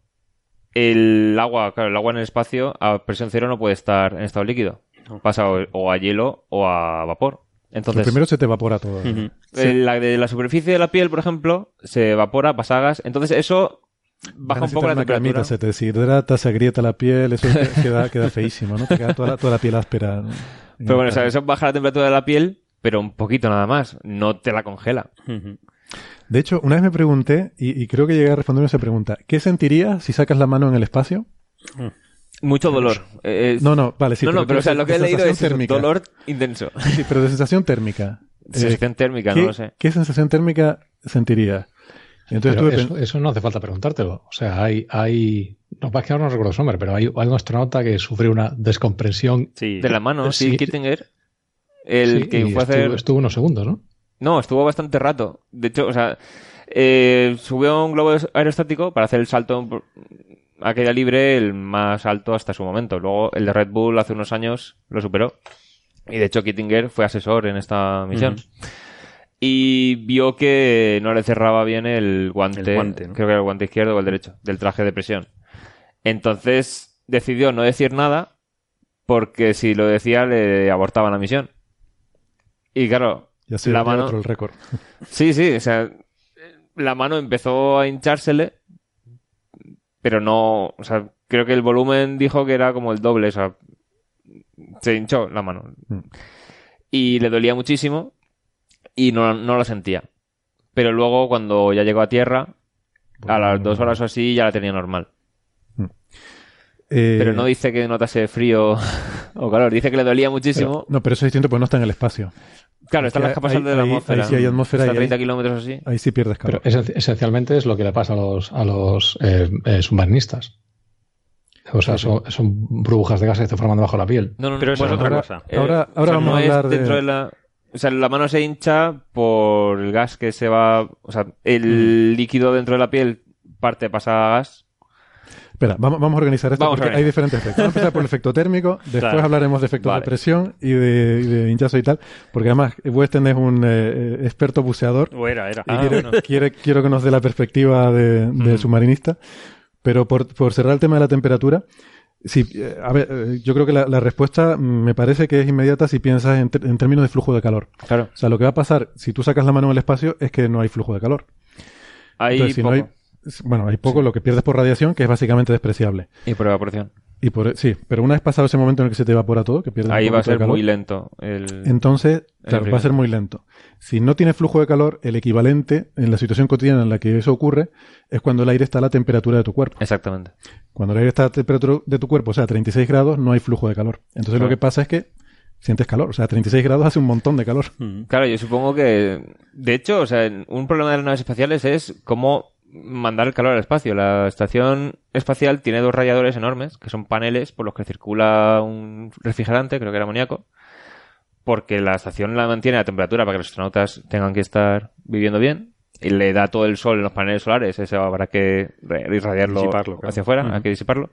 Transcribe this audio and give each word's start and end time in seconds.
el 0.73 1.37
agua, 1.39 1.73
claro, 1.73 1.89
el 1.89 1.95
agua 1.95 2.11
en 2.11 2.17
el 2.17 2.23
espacio 2.23 2.75
a 2.79 3.05
presión 3.05 3.31
cero 3.31 3.47
no 3.47 3.57
puede 3.57 3.73
estar 3.73 4.13
en 4.13 4.21
estado 4.21 4.43
líquido. 4.43 4.81
Pasa 5.21 5.49
o, 5.49 5.65
o 5.71 5.91
a 5.91 5.97
hielo 5.97 6.45
o 6.49 6.67
a 6.67 7.05
vapor. 7.05 7.41
Lo 7.71 7.77
Entonces, 7.77 8.03
primero 8.03 8.25
se 8.25 8.37
te 8.37 8.45
evapora 8.45 8.79
todo. 8.79 9.01
Eh, 9.03 9.73
la 9.73 9.99
de 9.99 10.17
la 10.17 10.27
superficie 10.27 10.73
de 10.73 10.79
la 10.79 10.89
piel, 10.89 11.09
por 11.09 11.19
ejemplo, 11.19 11.73
se 11.83 12.11
evapora, 12.11 12.55
pasa 12.55 12.79
gas. 12.79 13.01
Entonces, 13.05 13.37
eso 13.37 13.81
baja 14.35 14.65
un 14.65 14.71
poco 14.71 14.87
la 14.87 14.95
temperatura. 14.95 15.31
cremita, 15.31 15.43
se 15.43 15.57
te 15.57 15.67
deshidrata, 15.67 16.37
se 16.37 16.49
agrieta 16.49 16.81
la 16.81 16.93
piel, 16.93 17.33
eso 17.33 17.47
queda, 17.81 18.09
queda 18.09 18.29
feísimo, 18.29 18.77
¿no? 18.77 18.85
Te 18.85 18.97
queda 18.97 19.13
toda 19.13 19.29
la, 19.29 19.37
toda 19.37 19.53
la 19.53 19.59
piel 19.59 19.75
áspera. 19.75 20.21
¿no? 20.21 20.29
Pero 20.77 20.95
bueno, 20.95 21.09
o 21.09 21.11
sea, 21.11 21.25
eso 21.25 21.41
baja 21.41 21.67
la 21.67 21.73
temperatura 21.73 22.05
de 22.05 22.11
la 22.11 22.25
piel, 22.25 22.63
pero 22.81 22.99
un 22.99 23.11
poquito 23.15 23.49
nada 23.49 23.67
más. 23.67 23.97
No 24.03 24.39
te 24.39 24.51
la 24.51 24.63
congela. 24.63 25.11
De 26.29 26.39
hecho, 26.39 26.59
una 26.63 26.75
vez 26.75 26.83
me 26.83 26.91
pregunté, 26.91 27.53
y, 27.57 27.81
y 27.81 27.87
creo 27.87 28.07
que 28.07 28.15
llegué 28.15 28.31
a 28.31 28.35
responder 28.35 28.65
esa 28.65 28.79
pregunta, 28.79 29.17
¿qué 29.27 29.39
sentirías 29.39 30.03
si 30.03 30.13
sacas 30.13 30.37
la 30.37 30.47
mano 30.47 30.67
en 30.69 30.75
el 30.75 30.83
espacio? 30.83 31.25
Mucho 32.41 32.69
dolor. 32.71 32.97
Eh, 33.23 33.53
es- 33.55 33.63
No, 33.63 33.75
no, 33.75 33.95
vale, 33.97 34.15
sí. 34.15 34.25
no, 34.25 34.31
no, 34.31 34.45
pero 34.45 34.59
o 34.59 34.61
sea, 34.61 34.73
de- 34.73 34.77
lo 34.77 34.85
que 34.85 34.93
he 34.95 34.99
de 34.99 35.05
leído 35.05 35.25
es 35.25 35.39
térmica. 35.39 35.73
dolor 35.73 36.03
intenso. 36.27 36.71
Sí, 36.95 37.03
pero 37.07 37.21
de 37.21 37.29
sensación 37.29 37.63
térmica. 37.63 38.19
Eh, 38.53 38.59
Sensación 38.59 38.95
térmica, 38.95 39.33
¿qué, 39.33 39.41
no 39.41 39.47
lo 39.47 39.53
sé. 39.53 39.73
¿Qué 39.77 39.91
sensación 39.91 40.29
térmica 40.29 40.79
sentirías? 41.03 41.67
Entonces 42.29 42.61
eso, 42.85 42.97
eso 42.97 43.19
no 43.21 43.29
hace 43.29 43.39
falta 43.41 43.59
preguntártelo. 43.61 44.13
O 44.27 44.31
sea, 44.31 44.61
hay, 44.63 44.85
hay, 44.89 45.57
no, 45.81 45.87
es 45.97 46.05
que 46.05 46.13
ahora 46.13 46.25
no 46.25 46.29
recuerdo 46.29 46.51
su 46.53 46.61
nombre, 46.61 46.77
pero 46.77 46.93
hay, 46.93 47.05
hay 47.05 47.27
un 47.27 47.33
astronauta 47.33 47.83
que 47.83 47.97
sufrió 47.99 48.31
una 48.31 48.53
descompresión. 48.57 49.51
Sí. 49.55 49.79
De 49.79 49.89
la 49.89 49.99
mano, 50.01 50.31
sí, 50.33 50.51
Sí. 50.51 50.57
Kittinger. 50.57 51.07
El 51.87 52.23
Sí, 52.23 52.29
que 52.29 52.39
y 52.41 52.51
fue 52.51 52.61
a 52.61 52.63
hacer... 52.63 52.79
estuvo, 52.79 52.95
estuvo 52.95 53.17
unos 53.17 53.33
segundos, 53.33 53.65
¿no? 53.65 53.79
No, 54.19 54.39
estuvo 54.39 54.63
bastante 54.65 54.99
rato. 54.99 55.41
De 55.51 55.69
hecho, 55.69 55.87
o 55.87 55.93
sea, 55.93 56.17
eh, 56.67 57.35
subió 57.39 57.71
a 57.71 57.85
un 57.85 57.93
globo 57.93 58.15
aerostático 58.33 58.93
para 58.93 59.05
hacer 59.05 59.19
el 59.19 59.27
salto 59.27 59.83
a 60.59 60.73
caída 60.73 60.91
libre 60.91 61.37
el 61.37 61.53
más 61.53 62.05
alto 62.05 62.33
hasta 62.33 62.53
su 62.53 62.63
momento. 62.63 62.99
Luego 62.99 63.31
el 63.33 63.45
de 63.45 63.53
Red 63.53 63.69
Bull 63.69 63.99
hace 63.99 64.13
unos 64.13 64.31
años 64.31 64.77
lo 64.89 65.01
superó. 65.01 65.33
Y 66.09 66.17
de 66.17 66.25
hecho 66.25 66.43
Kittinger 66.43 66.89
fue 66.89 67.05
asesor 67.05 67.47
en 67.47 67.57
esta 67.57 68.05
misión. 68.07 68.37
Y 69.39 69.95
vio 70.05 70.35
que 70.35 70.99
no 71.03 71.13
le 71.13 71.21
cerraba 71.21 71.63
bien 71.63 71.85
el 71.85 72.31
guante, 72.33 72.61
El 72.61 72.75
guante, 72.75 73.07
¿no? 73.07 73.13
creo 73.13 73.27
que 73.27 73.31
era 73.33 73.39
el 73.39 73.43
guante 73.43 73.65
izquierdo 73.65 73.95
o 73.95 73.99
el 73.99 74.05
derecho, 74.05 74.35
del 74.41 74.57
traje 74.57 74.83
de 74.83 74.93
presión. 74.93 75.27
Entonces 76.03 77.03
decidió 77.07 77.51
no 77.51 77.61
decir 77.61 77.93
nada 77.93 78.39
porque 79.05 79.53
si 79.53 79.75
lo 79.75 79.85
decía 79.85 80.25
le 80.25 80.71
abortaba 80.71 81.11
la 81.11 81.19
misión. 81.19 81.51
Y 82.79 82.87
claro, 82.89 83.31
Ya 83.47 83.57
se 83.57 83.71
la 83.71 83.79
la 83.79 83.83
mano- 83.85 84.05
otro 84.05 84.17
el 84.19 84.23
récord. 84.23 84.51
Sí, 85.09 85.33
sí, 85.33 85.53
o 85.55 85.59
sea, 85.59 85.89
la 86.75 86.93
mano 86.95 87.17
empezó 87.17 87.79
a 87.79 87.87
hinchársele, 87.87 88.53
pero 90.01 90.21
no, 90.21 90.67
o 90.77 90.83
sea, 90.83 91.09
creo 91.27 91.45
que 91.45 91.53
el 91.53 91.61
volumen 91.61 92.17
dijo 92.17 92.45
que 92.45 92.53
era 92.53 92.73
como 92.73 92.91
el 92.91 92.99
doble, 92.99 93.29
o 93.29 93.31
sea, 93.31 93.55
se 94.81 94.95
hinchó 94.95 95.29
la 95.29 95.41
mano. 95.41 95.73
Mm. 95.87 95.99
Y 96.91 97.19
le 97.19 97.29
dolía 97.29 97.55
muchísimo 97.55 98.13
y 98.95 99.11
no, 99.11 99.33
no 99.33 99.57
lo 99.57 99.63
sentía. 99.63 100.03
Pero 100.73 100.91
luego 100.91 101.27
cuando 101.27 101.73
ya 101.73 101.83
llegó 101.83 102.01
a 102.01 102.09
tierra, 102.09 102.49
a 103.27 103.39
las 103.39 103.63
dos 103.63 103.79
horas 103.79 103.99
o 104.01 104.05
así 104.05 104.35
ya 104.35 104.45
la 104.45 104.51
tenía 104.51 104.71
normal. 104.71 105.07
Eh, 106.89 107.15
Pero 107.19 107.33
no 107.33 107.43
dice 107.45 107.73
que 107.73 107.87
notase 107.87 108.27
frío 108.29 108.77
o 109.37 109.49
calor, 109.51 109.71
dice 109.71 109.89
que 109.91 109.97
le 109.97 110.03
dolía 110.03 110.29
muchísimo. 110.29 110.85
No, 110.89 111.01
pero 111.03 111.13
eso 111.13 111.25
es 111.25 111.31
distinto 111.31 111.49
porque 111.49 111.59
no 111.59 111.65
está 111.65 111.77
en 111.77 111.83
el 111.83 111.89
espacio. 111.89 112.31
claro, 112.89 113.07
están 113.07 113.21
que 113.23 113.27
las 113.29 113.35
capas 113.35 113.53
de 113.53 113.59
la 113.75 113.81
atmósfera. 113.83 114.23
ahí 114.23 114.29
sí 114.29 114.35
hay 114.35 114.45
atmósfera 114.45 114.83
Está 114.83 114.91
a 114.91 114.93
y 114.93 114.97
ahí- 114.97 115.07
30 115.07 115.17
kilómetros 115.17 115.63
así. 115.63 115.79
Ahí 115.85 115.97
sí 115.99 116.11
pierdes 116.11 116.37
Pero 116.37 116.61
calor. 116.61 116.83
esen- 116.85 116.93
esencialmente 116.95 117.57
es 117.57 117.65
lo 117.65 117.75
que 117.77 117.83
le 117.83 117.91
pasa 117.93 118.13
a 118.13 118.15
los, 118.15 118.51
a 118.53 118.63
los 118.65 119.17
eh, 119.21 119.49
eh, 119.65 119.81
submarinistas. 119.81 120.59
O 121.73 121.81
sea, 121.81 121.97
son, 121.97 122.23
son 122.31 122.53
burbujas 122.83 123.19
de 123.19 123.27
gas 123.27 123.39
que 123.39 123.47
se 123.47 123.57
forman 123.57 123.75
debajo 123.77 123.97
de 123.97 124.03
la 124.03 124.05
piel. 124.07 124.35
No, 124.37 124.49
no, 124.51 124.57
Pero 124.59 124.73
eso 124.73 124.83
bueno, 124.83 124.95
es 124.95 124.99
otra 125.01 125.07
ahora- 125.15 125.21
cosa. 125.21 125.43
Eh, 125.49 125.57
Ahora- 125.57 125.89
o 125.93 125.99
ahora 125.99 126.11
sea, 126.11 126.17
vamos 126.19 126.29
no 126.31 126.35
a 126.37 126.43
es 126.43 126.49
hablar 126.49 126.67
de- 126.69 126.77
dentro 126.77 126.95
de 126.95 127.01
la... 127.01 127.31
O 127.73 127.77
sea, 127.77 127.91
la 127.91 128.07
mano 128.09 128.27
se 128.29 128.39
hincha 128.41 129.03
por 129.11 129.81
el 129.81 129.91
gas 129.91 130.15
que 130.17 130.31
se 130.31 130.47
va... 130.47 130.83
O 131.01 131.11
sea, 131.11 131.27
el 131.43 132.13
Mm. 132.13 132.15
líquido 132.15 132.53
dentro 132.53 132.75
de 132.75 132.79
la 132.79 132.89
piel 132.89 133.23
parte 133.59 133.89
pasa 133.89 134.27
a 134.35 134.37
gas. 134.37 134.65
Espera, 135.57 135.75
vamos, 135.79 135.99
vamos 135.99 136.13
a 136.13 136.17
organizar 136.19 136.53
esto 136.53 136.63
Vamos 136.65 136.79
porque 136.79 136.95
hay 136.95 137.03
diferentes 137.03 137.39
efectos. 137.39 137.57
Vamos 137.57 137.75
a 137.75 137.79
empezar 137.79 137.91
por 137.91 138.01
el 138.01 138.05
efecto 138.05 138.31
térmico, 138.31 138.77
después 138.85 139.01
Claro. 139.01 139.23
hablaremos 139.23 139.59
de 139.59 139.65
efectos 139.65 139.89
Vale. 139.89 140.01
de 140.01 140.05
presión 140.05 140.53
y 140.61 140.69
de, 140.69 141.21
y 141.23 141.27
de 141.27 141.49
hinchazo 141.51 141.79
y 141.79 141.81
tal, 141.83 141.99
porque 142.31 142.49
además 142.49 142.73
Weston 142.85 143.25
es 143.25 143.35
un 143.35 143.63
eh, 143.63 143.67
eh, 143.67 144.17
experto 144.21 144.61
buceador 144.61 145.09
O 145.15 145.27
era, 145.27 145.49
era. 145.49 145.63
y 145.65 145.71
Ah, 145.71 145.79
quiere, 145.79 146.01
bueno. 146.03 146.19
quiere- 146.23 146.51
quiero 146.51 146.83
que 146.83 146.89
nos 146.89 147.01
dé 147.01 147.09
la 147.09 147.21
perspectiva 147.21 147.91
de, 147.91 148.27
del 148.27 148.53
Mm. 148.53 148.57
submarinista. 148.59 149.17
Pero 149.81 150.07
por, 150.07 150.27
por 150.27 150.53
cerrar 150.53 150.73
el 150.73 150.79
tema 150.79 150.97
de 150.97 150.99
la 150.99 151.07
temperatura, 151.07 151.63
sí, 152.23 152.45
eh, 152.53 152.77
a 152.83 152.93
ver, 152.93 153.39
yo 153.41 153.53
creo 153.55 153.65
que 153.65 153.73
la, 153.73 153.87
la 153.87 153.99
respuesta 153.99 154.57
me 154.57 154.93
parece 154.93 155.27
que 155.27 155.41
es 155.41 155.47
inmediata 155.47 155.87
si 155.87 155.97
piensas 155.97 156.37
en, 156.39 156.51
en 156.67 156.77
términos 156.77 157.01
de 157.03 157.07
flujo 157.09 157.33
de 157.33 157.41
calor. 157.41 157.69
Claro. 157.87 158.09
O 158.13 158.15
sea, 158.17 158.29
lo 158.29 158.37
que 158.37 158.43
va 158.43 158.51
a 158.51 158.53
pasar 158.53 158.89
si 158.95 159.11
tú 159.11 159.23
sacas 159.23 159.43
la 159.43 159.53
mano 159.53 159.67
en 159.67 159.71
el 159.71 159.77
espacio 159.79 160.17
es 160.19 160.29
que 160.29 160.49
no 160.49 160.59
hay 160.61 160.67
flujo 160.67 160.93
de 160.93 160.99
calor. 160.99 161.25
Hay 162.19 162.33
Entonces, 162.35 162.55
si 162.55 162.61
no 162.63 162.69
poco. 162.69 162.75
hay- 162.75 162.96
bueno, 163.43 163.67
hay 163.67 163.77
poco 163.77 164.01
lo 164.01 164.11
que 164.11 164.21
pierdes 164.21 164.43
por 164.43 164.55
radiación, 164.55 164.95
que 164.95 165.03
es 165.03 165.09
básicamente 165.09 165.53
despreciable. 165.53 166.07
Y 166.25 166.33
por 166.33 166.47
evaporación. 166.47 166.91
Y 167.19 167.31
por, 167.31 167.57
sí, 167.57 167.75
pero 167.87 168.03
una 168.03 168.13
vez 168.13 168.21
pasado 168.21 168.45
ese 168.45 168.57
momento 168.57 168.83
en 168.83 168.87
el 168.87 168.89
que 168.91 168.95
se 168.95 169.03
te 169.03 169.11
evapora 169.11 169.43
todo, 169.43 169.63
que 169.63 169.71
pierdes 169.71 169.91
Ahí 169.91 170.07
va 170.09 170.19
a 170.19 170.23
ser 170.23 170.37
calor, 170.37 170.49
muy 170.49 170.61
lento. 170.61 171.09
El... 171.19 171.63
entonces, 171.65 172.23
claro, 172.43 172.69
va 172.69 172.77
a 172.77 172.81
ser 172.81 172.93
muy 172.93 173.07
lento. 173.07 173.43
Si 173.79 173.99
no 173.99 174.15
tiene 174.15 174.33
flujo 174.33 174.59
de 174.59 174.67
calor, 174.67 174.99
el 175.01 175.15
equivalente 175.15 175.89
en 175.95 176.11
la 176.11 176.17
situación 176.17 176.47
cotidiana 176.47 176.83
en 176.83 176.89
la 176.89 176.99
que 176.99 177.17
eso 177.17 177.33
ocurre 177.33 177.71
es 178.11 178.21
cuando 178.21 178.43
el 178.43 178.49
aire 178.49 178.63
está 178.63 178.77
a 178.77 178.81
la 178.81 178.91
temperatura 178.91 179.37
de 179.37 179.43
tu 179.43 179.53
cuerpo. 179.53 179.77
Exactamente. 179.79 180.31
Cuando 180.73 180.93
el 180.93 180.99
aire 180.99 181.09
está 181.09 181.23
a 181.23 181.25
la 181.25 181.31
temperatura 181.31 181.79
de 181.85 181.97
tu 181.97 182.07
cuerpo, 182.07 182.31
o 182.31 182.33
sea, 182.35 182.43
a 182.43 182.47
36 182.47 182.87
grados, 182.87 183.17
no 183.17 183.31
hay 183.31 183.39
flujo 183.39 183.67
de 183.67 183.73
calor. 183.73 184.01
Entonces 184.13 184.39
lo 184.39 184.47
que 184.47 184.57
pasa 184.57 184.83
es 184.83 184.87
que 184.87 185.11
sientes 185.59 185.87
calor. 185.87 186.09
O 186.09 186.13
sea, 186.13 186.25
a 186.25 186.27
36 186.27 186.63
grados 186.63 186.85
hace 186.85 186.99
un 186.99 187.05
montón 187.05 187.35
de 187.35 187.45
calor. 187.45 187.65
Mm. 187.79 188.03
Claro, 188.03 188.27
yo 188.27 188.37
supongo 188.37 188.75
que... 188.75 189.23
De 189.53 189.73
hecho, 189.73 190.01
o 190.01 190.05
sea, 190.05 190.31
un 190.47 190.67
problema 190.67 190.91
de 190.91 190.97
las 190.97 191.05
naves 191.05 191.19
espaciales 191.21 191.65
es 191.65 191.95
cómo 192.03 192.56
mandar 192.71 193.27
el 193.27 193.33
calor 193.33 193.53
al 193.53 193.59
espacio. 193.59 193.95
La 193.95 194.27
estación 194.27 194.93
espacial 195.13 195.61
tiene 195.61 195.79
dos 195.79 195.93
radiadores 195.93 196.35
enormes, 196.35 196.77
que 196.77 196.89
son 196.89 197.05
paneles 197.05 197.51
por 197.51 197.65
los 197.65 197.73
que 197.73 197.85
circula 197.85 198.61
un 198.61 199.11
refrigerante, 199.21 199.79
creo 199.79 199.91
que 199.91 199.97
era 199.97 200.03
amoníaco, 200.03 200.45
porque 201.43 201.79
la 201.79 201.95
estación 201.95 202.35
la 202.35 202.47
mantiene 202.47 202.77
a 202.77 202.83
temperatura 202.83 203.25
para 203.25 203.35
que 203.35 203.39
los 203.39 203.47
astronautas 203.47 204.03
tengan 204.09 204.33
que 204.33 204.41
estar 204.41 204.91
viviendo 205.03 205.39
bien. 205.39 205.73
Y 205.99 206.11
le 206.11 206.31
da 206.31 206.49
todo 206.49 206.65
el 206.65 206.77
sol 206.77 206.97
en 206.97 207.03
los 207.03 207.11
paneles 207.11 207.41
solares, 207.41 207.79
eso 207.79 207.99
habrá 207.99 208.27
que 208.27 208.75
irradiarlo 209.09 209.61
Disiparlo, 209.61 209.99
hacia 210.03 210.21
afuera, 210.21 210.47
hay 210.53 210.61
que 210.61 210.69
disiparlo. 210.69 211.09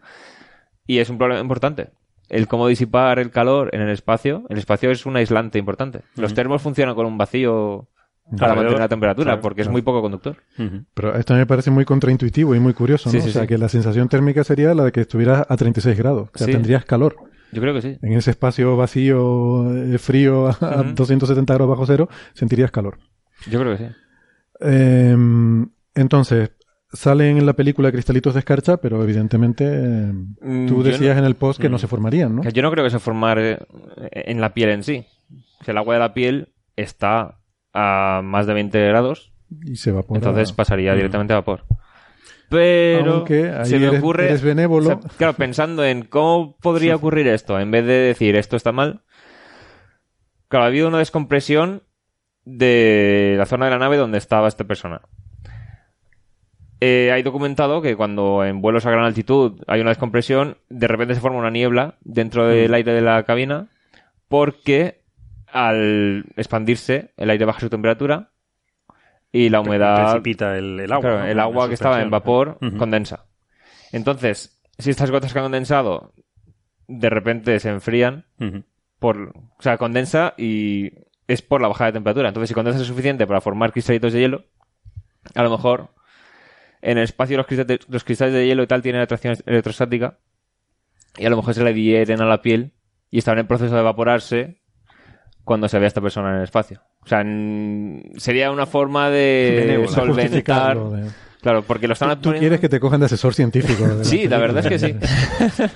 Y 0.87 0.99
es 0.99 1.09
un 1.09 1.17
problema 1.17 1.41
importante. 1.41 1.89
El 2.29 2.49
cómo 2.49 2.69
disipar 2.69 3.19
el 3.19 3.31
calor 3.31 3.71
en 3.75 3.81
el 3.81 3.91
espacio. 3.91 4.45
El 4.49 4.59
espacio 4.59 4.91
es 4.91 5.07
un 5.07 5.17
aislante 5.17 5.59
importante. 5.59 6.01
Los 6.17 6.35
termos 6.35 6.63
funcionan 6.63 6.95
con 6.95 7.07
un 7.07 7.17
vacío 7.17 7.89
para 8.39 8.55
mantener 8.55 8.81
la 8.81 8.89
temperatura, 8.89 9.25
claro, 9.33 9.41
porque 9.43 9.63
es 9.63 9.69
muy 9.69 9.83
poco 9.83 10.01
conductor. 10.03 10.37
Pero 10.95 11.15
esto 11.17 11.35
me 11.35 11.47
parece 11.47 11.71
muy 11.71 11.85
contraintuitivo 11.85 12.55
y 12.55 12.61
muy 12.61 12.73
curioso, 12.73 13.09
¿no? 13.09 13.13
Sí, 13.13 13.21
sí, 13.21 13.29
o 13.29 13.33
sea, 13.33 13.43
sí. 13.43 13.49
que 13.49 13.59
la 13.59 13.69
sensación 13.69 14.09
térmica 14.09 14.43
sería 14.45 14.75
la 14.75 14.85
de 14.85 14.93
que 14.93 15.03
estuvieras 15.03 15.47
a 15.49 15.57
36 15.57 15.97
grados. 15.99 16.31
O 16.35 16.39
sea, 16.39 16.47
Sí. 16.47 16.53
tendrías 16.53 16.85
calor. 16.85 17.17
Yo 17.53 17.61
creo 17.61 17.75
que 17.75 17.83
sí. 17.83 17.99
En 18.03 18.13
ese 18.15 18.31
espacio 18.31 18.77
vacío, 18.77 19.73
eh, 19.77 19.99
frío, 19.99 20.49
a 20.61 20.81
Ujú. 20.81 20.95
270 20.95 21.55
grados 21.55 21.71
bajo 21.71 21.87
cero, 21.87 22.09
sentirías 22.33 22.71
calor. 22.71 22.99
Yo 23.49 23.61
creo 23.61 23.77
que 23.77 23.85
sí. 23.87 23.91
Eh, 24.61 25.17
entonces, 25.95 26.51
salen 26.93 27.39
en 27.39 27.47
la 27.47 27.53
película 27.55 27.91
cristalitos 27.93 28.35
de 28.35 28.41
escarcha, 28.41 28.77
pero 28.79 29.03
evidentemente 29.03 29.65
eh, 29.67 30.13
Mm, 30.41 30.67
tú 30.67 30.77
yo 30.79 30.83
decías 30.85 31.19
en 31.19 31.25
el 31.25 31.35
post 31.35 31.61
que 31.61 31.69
no 31.69 31.77
Mm. 31.77 31.81
se 31.81 31.87
formarían, 31.89 32.37
¿no? 32.37 32.43
Que 32.43 32.53
yo 32.53 32.63
no 32.63 32.71
creo 32.71 32.85
que 32.85 32.91
se 32.91 32.99
formar 32.99 33.39
en 33.39 34.41
la 34.41 34.55
piel 34.55 34.71
en 34.71 34.83
sí. 34.83 35.05
O 35.61 35.65
sea, 35.65 35.73
el 35.73 35.79
agua 35.79 35.95
de 35.95 36.01
la 36.01 36.15
piel 36.15 36.53
está 36.77 37.39
a 37.75 38.21
más 38.25 38.47
de 38.47 38.55
20 38.55 38.79
grados, 38.89 39.33
Y 39.65 39.77
se 39.77 39.91
evapora. 39.91 40.19
entonces 40.19 40.53
pasaría 40.53 40.95
directamente 40.95 41.33
a 41.33 41.37
vapor. 41.37 41.65
Pero 42.49 43.27
se 43.27 43.79
me 43.79 43.87
eres- 43.87 43.99
ocurre, 44.01 44.27
eres 44.27 44.43
benévolo. 44.43 44.99
o 44.99 45.01
sea, 45.03 45.11
claro, 45.17 45.33
pensando 45.35 45.85
en 45.85 46.05
cómo 46.05 46.57
podría 46.59 46.95
ocurrir 46.95 47.27
esto, 47.27 47.59
en 47.59 47.71
vez 47.71 47.85
de 47.85 47.93
decir 47.95 48.37
esto 48.37 48.57
está 48.57 48.71
mal, 48.71 49.01
claro, 50.49 50.65
ha 50.65 50.69
habido 50.69 50.87
una 50.89 50.99
descompresión 50.99 51.83
de 52.45 53.35
la 53.39 53.47
zona 53.47 53.65
de 53.65 53.71
la 53.73 53.79
nave 53.79 53.97
donde 53.97 54.19
estaba 54.19 54.47
esta 54.49 54.65
persona. 54.65 55.01
Eh, 56.81 57.11
hay 57.13 57.23
documentado 57.23 57.81
que 57.81 57.97
cuando 57.97 58.45
en 58.45 58.61
vuelos 58.61 58.85
a 58.85 58.91
gran 58.91 59.05
altitud 59.05 59.63
hay 59.67 59.81
una 59.81 59.91
descompresión, 59.91 60.59
de 60.69 60.87
repente 60.87 61.15
se 61.15 61.21
forma 61.21 61.39
una 61.39 61.51
niebla 61.51 61.97
dentro 62.03 62.47
del 62.47 62.71
Mm. 62.71 62.75
aire 62.75 62.93
de 62.93 63.01
la 63.01 63.23
cabina 63.23 63.69
porque 64.29 65.01
al 65.55 66.27
expandirse 66.37 67.15
el 67.17 67.31
aire 67.31 67.45
baja 67.45 67.61
su 67.61 67.71
temperatura 67.71 68.33
y 69.31 69.51
la 69.51 69.61
humedad 69.61 70.11
Precipita 70.11 70.59
el, 70.59 70.81
el 70.81 70.93
agua. 70.93 71.01
Claro, 71.01 71.19
¿no? 71.21 71.27
el 71.27 71.41
agua 71.41 71.69
que 71.69 71.75
estaba 71.75 72.03
en 72.03 72.11
vapor 72.11 72.59
condensa. 72.77 73.27
Entonces, 73.93 74.61
si 74.79 74.91
estas 74.91 75.13
gotas 75.13 75.33
que 75.33 75.39
han 75.39 75.45
condensado 75.45 76.13
de 76.89 77.09
repente 77.09 77.59
se 77.61 77.71
enfrían, 77.71 78.27
por, 78.99 79.33
o 79.57 79.63
sea, 79.63 79.79
condensa 79.79 80.35
y 80.37 80.93
es 81.29 81.41
por 81.41 81.63
la 81.63 81.69
bajada 81.69 81.91
de 81.91 81.95
temperatura. 81.95 82.29
Entonces, 82.29 82.49
si 82.49 82.55
condensa 82.55 82.81
es 82.81 82.87
suficiente 82.87 83.27
para 83.27 83.41
formar 83.41 83.73
cristalitos 83.73 84.13
de 84.13 84.21
hielo, 84.21 84.45
a 85.35 85.43
lo 85.45 85.51
mejor 85.51 85.91
en 86.83 86.99
el 86.99 87.05
espacio 87.05 87.37
los 87.37 87.47
cristales, 87.47 87.81
los 87.89 88.03
cristales 88.03 88.35
de 88.35 88.47
hielo 88.47 88.65
y 88.65 88.67
tal 88.67 88.83
tienen 88.83 89.03
atracción 89.03 89.37
electrostática 89.47 90.19
y 91.17 91.27
a 91.27 91.31
lo 91.31 91.37
mejor 91.37 91.55
se 91.55 91.63
le 91.63 91.71
adhieren 91.71 92.21
a 92.21 92.27
la 92.27 92.43
piel 92.43 92.73
y 93.11 93.19
estaban 93.19 93.39
en 93.39 93.47
proceso 93.47 93.75
de 93.75 93.81
evaporarse 93.81 94.61
cuando 95.45 95.69
se 95.69 95.79
ve 95.79 95.85
a 95.85 95.89
esta 95.89 96.01
persona 96.01 96.31
en 96.31 96.37
el 96.39 96.43
espacio. 96.45 96.81
O 97.03 97.07
sea, 97.07 97.21
n- 97.21 98.03
sería 98.17 98.51
una 98.51 98.67
forma 98.67 99.11
de 99.11 99.85
solventar... 99.89 100.79
De- 100.79 101.25
Claro, 101.45 101.61
porque 101.61 101.87
lo 101.87 101.93
están 101.93 102.09
Tú 102.09 102.31
poniendo- 102.31 102.41
quieres 102.41 102.59
que 102.61 102.71
te 102.71 102.81
cojan 102.81 103.01
de 103.01 103.05
asesor 103.05 103.35
científico. 103.35 103.87
de 103.87 104.03
Sí, 104.07 104.27
la 104.29 104.39
verdad 104.39 104.65
es 104.65 104.67
que 104.67 104.79
sí. 104.79 104.95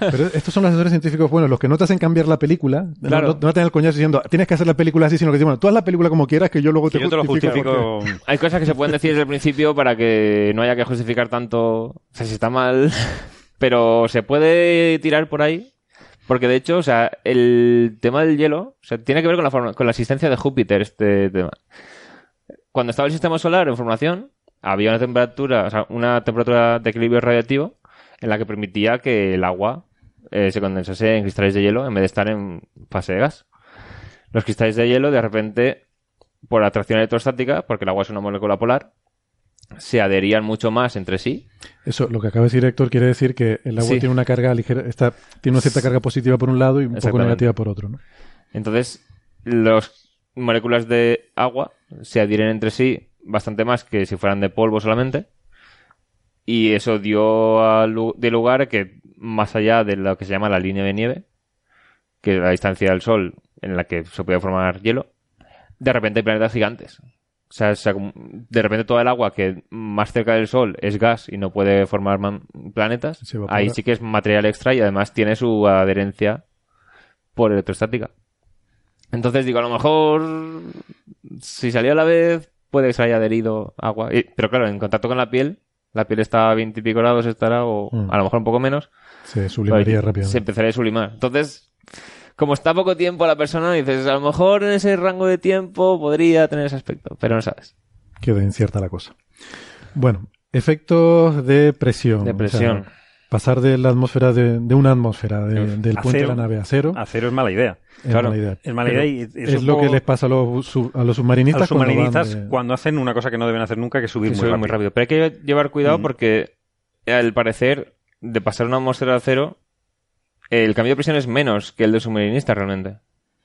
Pero 0.01 0.29
estos 0.33 0.55
son 0.55 0.63
los 0.63 0.71
asesores 0.71 0.93
científicos 0.93 1.31
buenos, 1.31 1.51
los 1.51 1.59
que 1.59 1.69
no 1.69 1.77
te 1.77 1.85
hacen 1.85 1.99
cambiar 1.99 2.27
la 2.27 2.39
película. 2.39 2.87
no- 3.03 3.09
Claro. 3.11 3.29
No, 3.35 3.39
no 3.43 3.53
te 3.53 3.61
dan 3.61 3.67
el 3.67 3.71
coñazo 3.71 3.97
diciendo, 3.99 4.23
tienes 4.31 4.47
que 4.49 4.55
hacer 4.55 4.67
la 4.67 4.73
película 4.73 5.09
así, 5.09 5.19
sino 5.19 5.31
que 5.31 5.37
dicen, 5.37 5.45
bueno, 5.45 5.59
tú 5.61 5.69
haz 5.69 5.75
la 5.75 5.85
película 5.85 6.09
como 6.09 6.27
quieras, 6.27 6.49
que 6.49 6.63
yo 6.63 6.73
luego 6.73 6.89
Que 6.89 6.97
te 6.97 7.05
yo 7.05 7.11
te 7.11 7.17
lo 7.17 7.25
justifico 7.27 7.63
porque- 7.65 7.83
justifico. 7.83 8.23
Hay 8.27 8.39
cosas 8.39 8.61
que 8.61 8.65
se 8.67 8.75
pueden 8.75 8.93
decir 8.93 9.11
desde 9.11 9.21
el 9.21 9.29
principio 9.29 9.75
para 9.75 9.95
que 9.95 10.53
no 10.55 10.63
haya 10.63 10.75
que 10.75 10.85
justificar 10.85 11.29
tanto. 11.29 11.61
O 11.61 12.03
sea, 12.13 12.25
si 12.25 12.33
está 12.33 12.49
mal. 12.49 12.91
Pero 13.59 14.07
se 14.09 14.23
puede 14.23 14.99
tirar 15.01 15.29
por 15.29 15.43
ahí. 15.43 15.75
Porque 16.29 16.47
de 16.47 16.55
hecho, 16.57 16.77
o 16.79 16.83
sea, 16.83 17.11
el 17.25 17.99
tema 18.01 18.23
del 18.23 18.37
hielo, 18.37 18.77
o 18.81 18.87
sea, 18.87 18.99
tiene 18.99 19.23
que 19.23 19.27
ver 19.29 19.37
con 19.37 19.45
la, 19.45 19.51
forma- 19.51 19.75
con 19.75 19.87
la 19.87 19.91
existencia 19.91 20.31
de 20.31 20.37
Júpiter, 20.37 20.83
este 20.83 21.31
tema. 21.31 21.51
Cuando 22.71 22.91
estaba 22.91 23.07
el 23.07 23.13
sistema 23.13 23.39
solar 23.39 23.67
en 23.67 23.77
formación, 23.77 24.31
había 24.61 24.91
una 24.91 24.99
temperatura, 24.99 25.65
o 25.65 25.71
sea, 25.71 25.87
una 25.89 26.23
temperatura 26.25 26.79
de 26.79 26.91
equilibrio 26.91 27.21
radiactivo 27.21 27.79
en 28.21 28.29
la 28.29 28.39
que 28.39 28.47
permitía 28.47 28.99
que 28.99 29.35
el 29.35 29.43
agua 29.43 29.87
eh, 30.31 30.51
se 30.53 30.61
condensase 30.61 31.17
en 31.17 31.23
cristales 31.23 31.55
de 31.55 31.63
hielo 31.63 31.87
en 31.87 31.95
vez 31.95 32.03
de 32.03 32.07
estar 32.07 32.29
en 32.29 32.61
fase 32.91 33.15
de 33.15 33.21
gas. 33.21 33.47
Los 34.31 34.45
cristales 34.45 34.77
de 34.77 34.87
hielo, 34.87 35.11
de 35.11 35.23
repente, 35.23 35.87
por 36.49 36.63
atracción 36.63 36.99
electrostática, 36.99 37.63
porque 37.63 37.87
el 37.87 37.89
agua 37.89 38.03
es 38.03 38.11
una 38.11 38.21
molécula 38.21 38.59
polar, 38.59 38.93
se 39.77 40.01
adherían 40.01 40.45
mucho 40.45 40.71
más 40.71 40.97
entre 40.97 41.19
sí. 41.19 41.49
Eso, 41.85 42.09
lo 42.09 42.21
que 42.21 42.29
acaba 42.29 42.45
de 42.45 42.47
decir 42.51 42.65
Héctor, 42.65 42.91
quiere 42.91 43.07
decir 43.07 43.35
que 43.35 43.61
el 43.65 43.79
agua 43.79 43.91
Sí. 43.95 44.01
tiene 44.01 44.13
una 44.13 44.25
carga 44.25 44.55
ligera, 44.55 44.83
está, 44.89 45.13
tiene 45.41 45.57
una 45.57 45.61
cierta 45.63 45.83
carga 45.83 46.01
positiva 46.01 46.39
por 46.39 46.49
un 46.49 46.59
lado 46.59 46.81
y 46.81 46.87
un 46.87 46.95
poco 46.95 47.19
negativa 47.19 47.53
por 47.53 47.69
otro, 47.69 47.89
¿no? 47.89 47.99
Entonces, 48.53 49.07
las 49.45 50.09
moléculas 50.35 50.89
de 50.89 51.31
agua 51.37 51.73
se 52.03 52.21
adhieren 52.21 52.49
entre 52.49 52.71
sí 52.71 53.11
bastante 53.23 53.65
más 53.65 53.85
que 53.85 54.07
si 54.07 54.17
fueran 54.17 54.41
de 54.41 54.49
polvo 54.49 54.81
solamente. 54.81 55.27
Y 56.47 56.73
eso 56.73 56.99
dio 56.99 57.63
a 57.63 57.87
lu- 57.87 58.15
de 58.17 58.31
lugar 58.31 58.63
a 58.63 58.69
que, 58.69 59.01
más 59.17 59.55
allá 59.55 59.85
de 59.85 59.97
lo 59.97 60.17
que 60.17 60.25
se 60.25 60.31
llama 60.31 60.49
la 60.49 60.59
línea 60.59 60.83
de 60.83 60.95
nieve, 60.95 61.25
que 62.23 62.37
es 62.37 62.41
la 62.41 62.51
distancia 62.51 62.91
del 62.91 63.03
Sol 63.03 63.35
en 63.61 63.77
la 63.77 63.85
que 63.85 64.05
se 64.07 64.25
puede 64.25 64.41
formar 64.41 64.81
hielo, 64.81 65.13
de 65.79 65.93
repente 65.93 66.21
hay 66.21 66.25
planetas 66.25 66.53
gigantes. 66.53 67.03
O 67.51 67.53
sea, 67.53 67.73
de 67.73 68.63
repente 68.63 68.85
toda 68.85 69.01
el 69.03 69.09
agua 69.09 69.33
que 69.33 69.65
más 69.71 70.13
cerca 70.13 70.35
del 70.35 70.49
Sol 70.49 70.77
es 70.83 70.99
gas 70.99 71.29
y 71.31 71.39
no 71.39 71.51
puede 71.51 71.87
formar 71.87 72.19
planetas, 72.75 73.21
ahí 73.49 73.71
sí 73.71 73.83
que 73.83 73.93
es 73.93 74.03
material 74.03 74.45
extra 74.45 74.75
y 74.75 74.81
además 74.81 75.15
tiene 75.15 75.35
su 75.35 75.67
adherencia 75.67 76.45
por 77.35 77.53
electrostática. 77.53 78.11
Entonces 79.13 79.47
digo, 79.47 79.61
a 79.61 79.63
lo 79.63 79.71
mejor 79.71 80.23
si 81.41 81.71
salió 81.73 81.93
a 81.93 81.95
la 81.95 82.05
vez 82.05 82.53
puede 82.71 82.89
que 82.89 82.93
se 82.93 83.03
haya 83.03 83.17
adherido 83.17 83.75
agua. 83.79 84.15
Y- 84.15 84.25
pero 84.37 84.51
claro, 84.51 84.69
en 84.69 84.79
contacto 84.79 85.09
con 85.09 85.17
la 85.17 85.31
piel, 85.31 85.61
la 85.95 86.05
piel 86.07 86.21
está 86.21 86.51
a 86.51 86.55
20 86.55 86.81
y 86.81 86.83
pico 86.83 86.99
grados, 86.99 87.25
estará, 87.25 87.65
o 87.65 87.89
Mm. 87.91 88.11
a 88.11 88.19
lo 88.19 88.25
mejor 88.25 88.39
un 88.41 88.45
poco 88.45 88.61
menos, 88.61 88.91
Se 89.25 89.49
sublimaría 89.49 90.03
rápidamente. 90.03 90.33
se 90.33 90.39
empezaría 90.39 90.69
a 90.69 90.73
sublimar. 90.75 91.11
Entonces, 91.15 91.68
como 92.39 92.55
está 92.55 92.73
poco 92.73 92.97
tiempo 92.97 93.27
la 93.27 93.37
persona, 93.37 93.73
dices, 93.73 94.07
a 94.07 94.15
lo 94.15 94.21
mejor 94.21 94.63
en 94.63 94.71
ese 94.71 94.97
rango 94.97 95.27
de 95.27 95.37
tiempo 95.39 95.99
podría 96.01 96.49
tener 96.49 96.67
ese 96.67 96.77
aspecto, 96.77 97.17
pero 97.21 97.35
no 97.35 97.43
sabes. 97.43 97.77
Queda 98.21 98.43
incierta 98.43 98.81
la 98.81 98.89
cosa. 98.89 99.15
Bueno, 99.95 100.29
efectos 100.53 101.45
de 101.47 101.73
presión. 101.73 102.25
De 102.25 102.31
o 102.31 102.37
presión. 102.37 102.85
sea, 102.85 102.93
pasar 103.29 103.61
de 103.61 103.77
la 103.79 103.91
atmósfera, 103.91 104.33
de, 104.33 104.59
de 104.61 104.75
una 104.75 104.93
atmósfera, 104.93 105.45
de- 105.47 105.77
del 105.79 105.99
A 105.99 106.03
puente 106.03 106.21
de 106.23 106.27
la 106.29 106.35
nave 106.35 106.57
a 106.59 106.65
cero, 106.65 106.93
A 106.97 107.05
cero 107.07 107.27
es 107.29 107.33
mala 107.33 107.51
idea. 107.51 107.79
es 108.05 108.11
claro, 108.11 108.29
mala 108.31 108.41
idea. 108.41 108.59
Es 108.63 108.75
mala 108.75 108.93
idea 108.93 109.05
y 109.05 109.21
es, 109.23 109.35
es 109.35 109.63
lo 109.65 109.75
poco- 109.75 109.87
que 109.87 109.93
les 109.93 110.01
pasa 110.03 110.27
a 110.27 110.29
los, 110.29 110.77
a 110.95 111.05
los 111.05 111.11
a 111.11 111.15
submarinistas, 111.15 111.61
los 111.63 111.69
submarinistas 111.69 112.13
cuando, 112.29 112.35
van 112.39 112.45
de- 112.45 112.51
cuando 112.51 112.75
hacen 112.75 112.99
una 112.99 113.15
cosa 113.15 113.31
que 113.31 113.39
no 113.39 113.47
deben 113.47 113.63
hacer 113.63 113.79
nunca, 113.79 113.99
que 113.99 114.07
es 114.07 114.11
subir 114.13 114.31
muy, 114.33 114.41
rápido. 114.41 114.59
muy 114.59 114.69
rápido. 114.69 114.91
Pero 114.93 115.03
hay 115.03 115.07
que 115.31 115.39
llevar 115.45 115.71
cuidado 115.71 115.99
Mm. 115.99 116.03
porque, 116.03 116.57
al 117.07 117.33
parecer, 117.35 117.95
de 118.21 118.41
pasar 118.41 118.67
una 118.67 118.77
atmósfera 118.77 119.17
a 119.17 119.21
cero, 119.21 119.59
el 120.51 120.75
cambio 120.75 120.93
de 120.93 120.97
presión 120.97 121.17
es 121.17 121.27
menos 121.27 121.73
que 121.73 121.85
el 121.85 121.93
de 121.93 122.01
submarinista 122.01 122.55
realmente. 122.55 122.99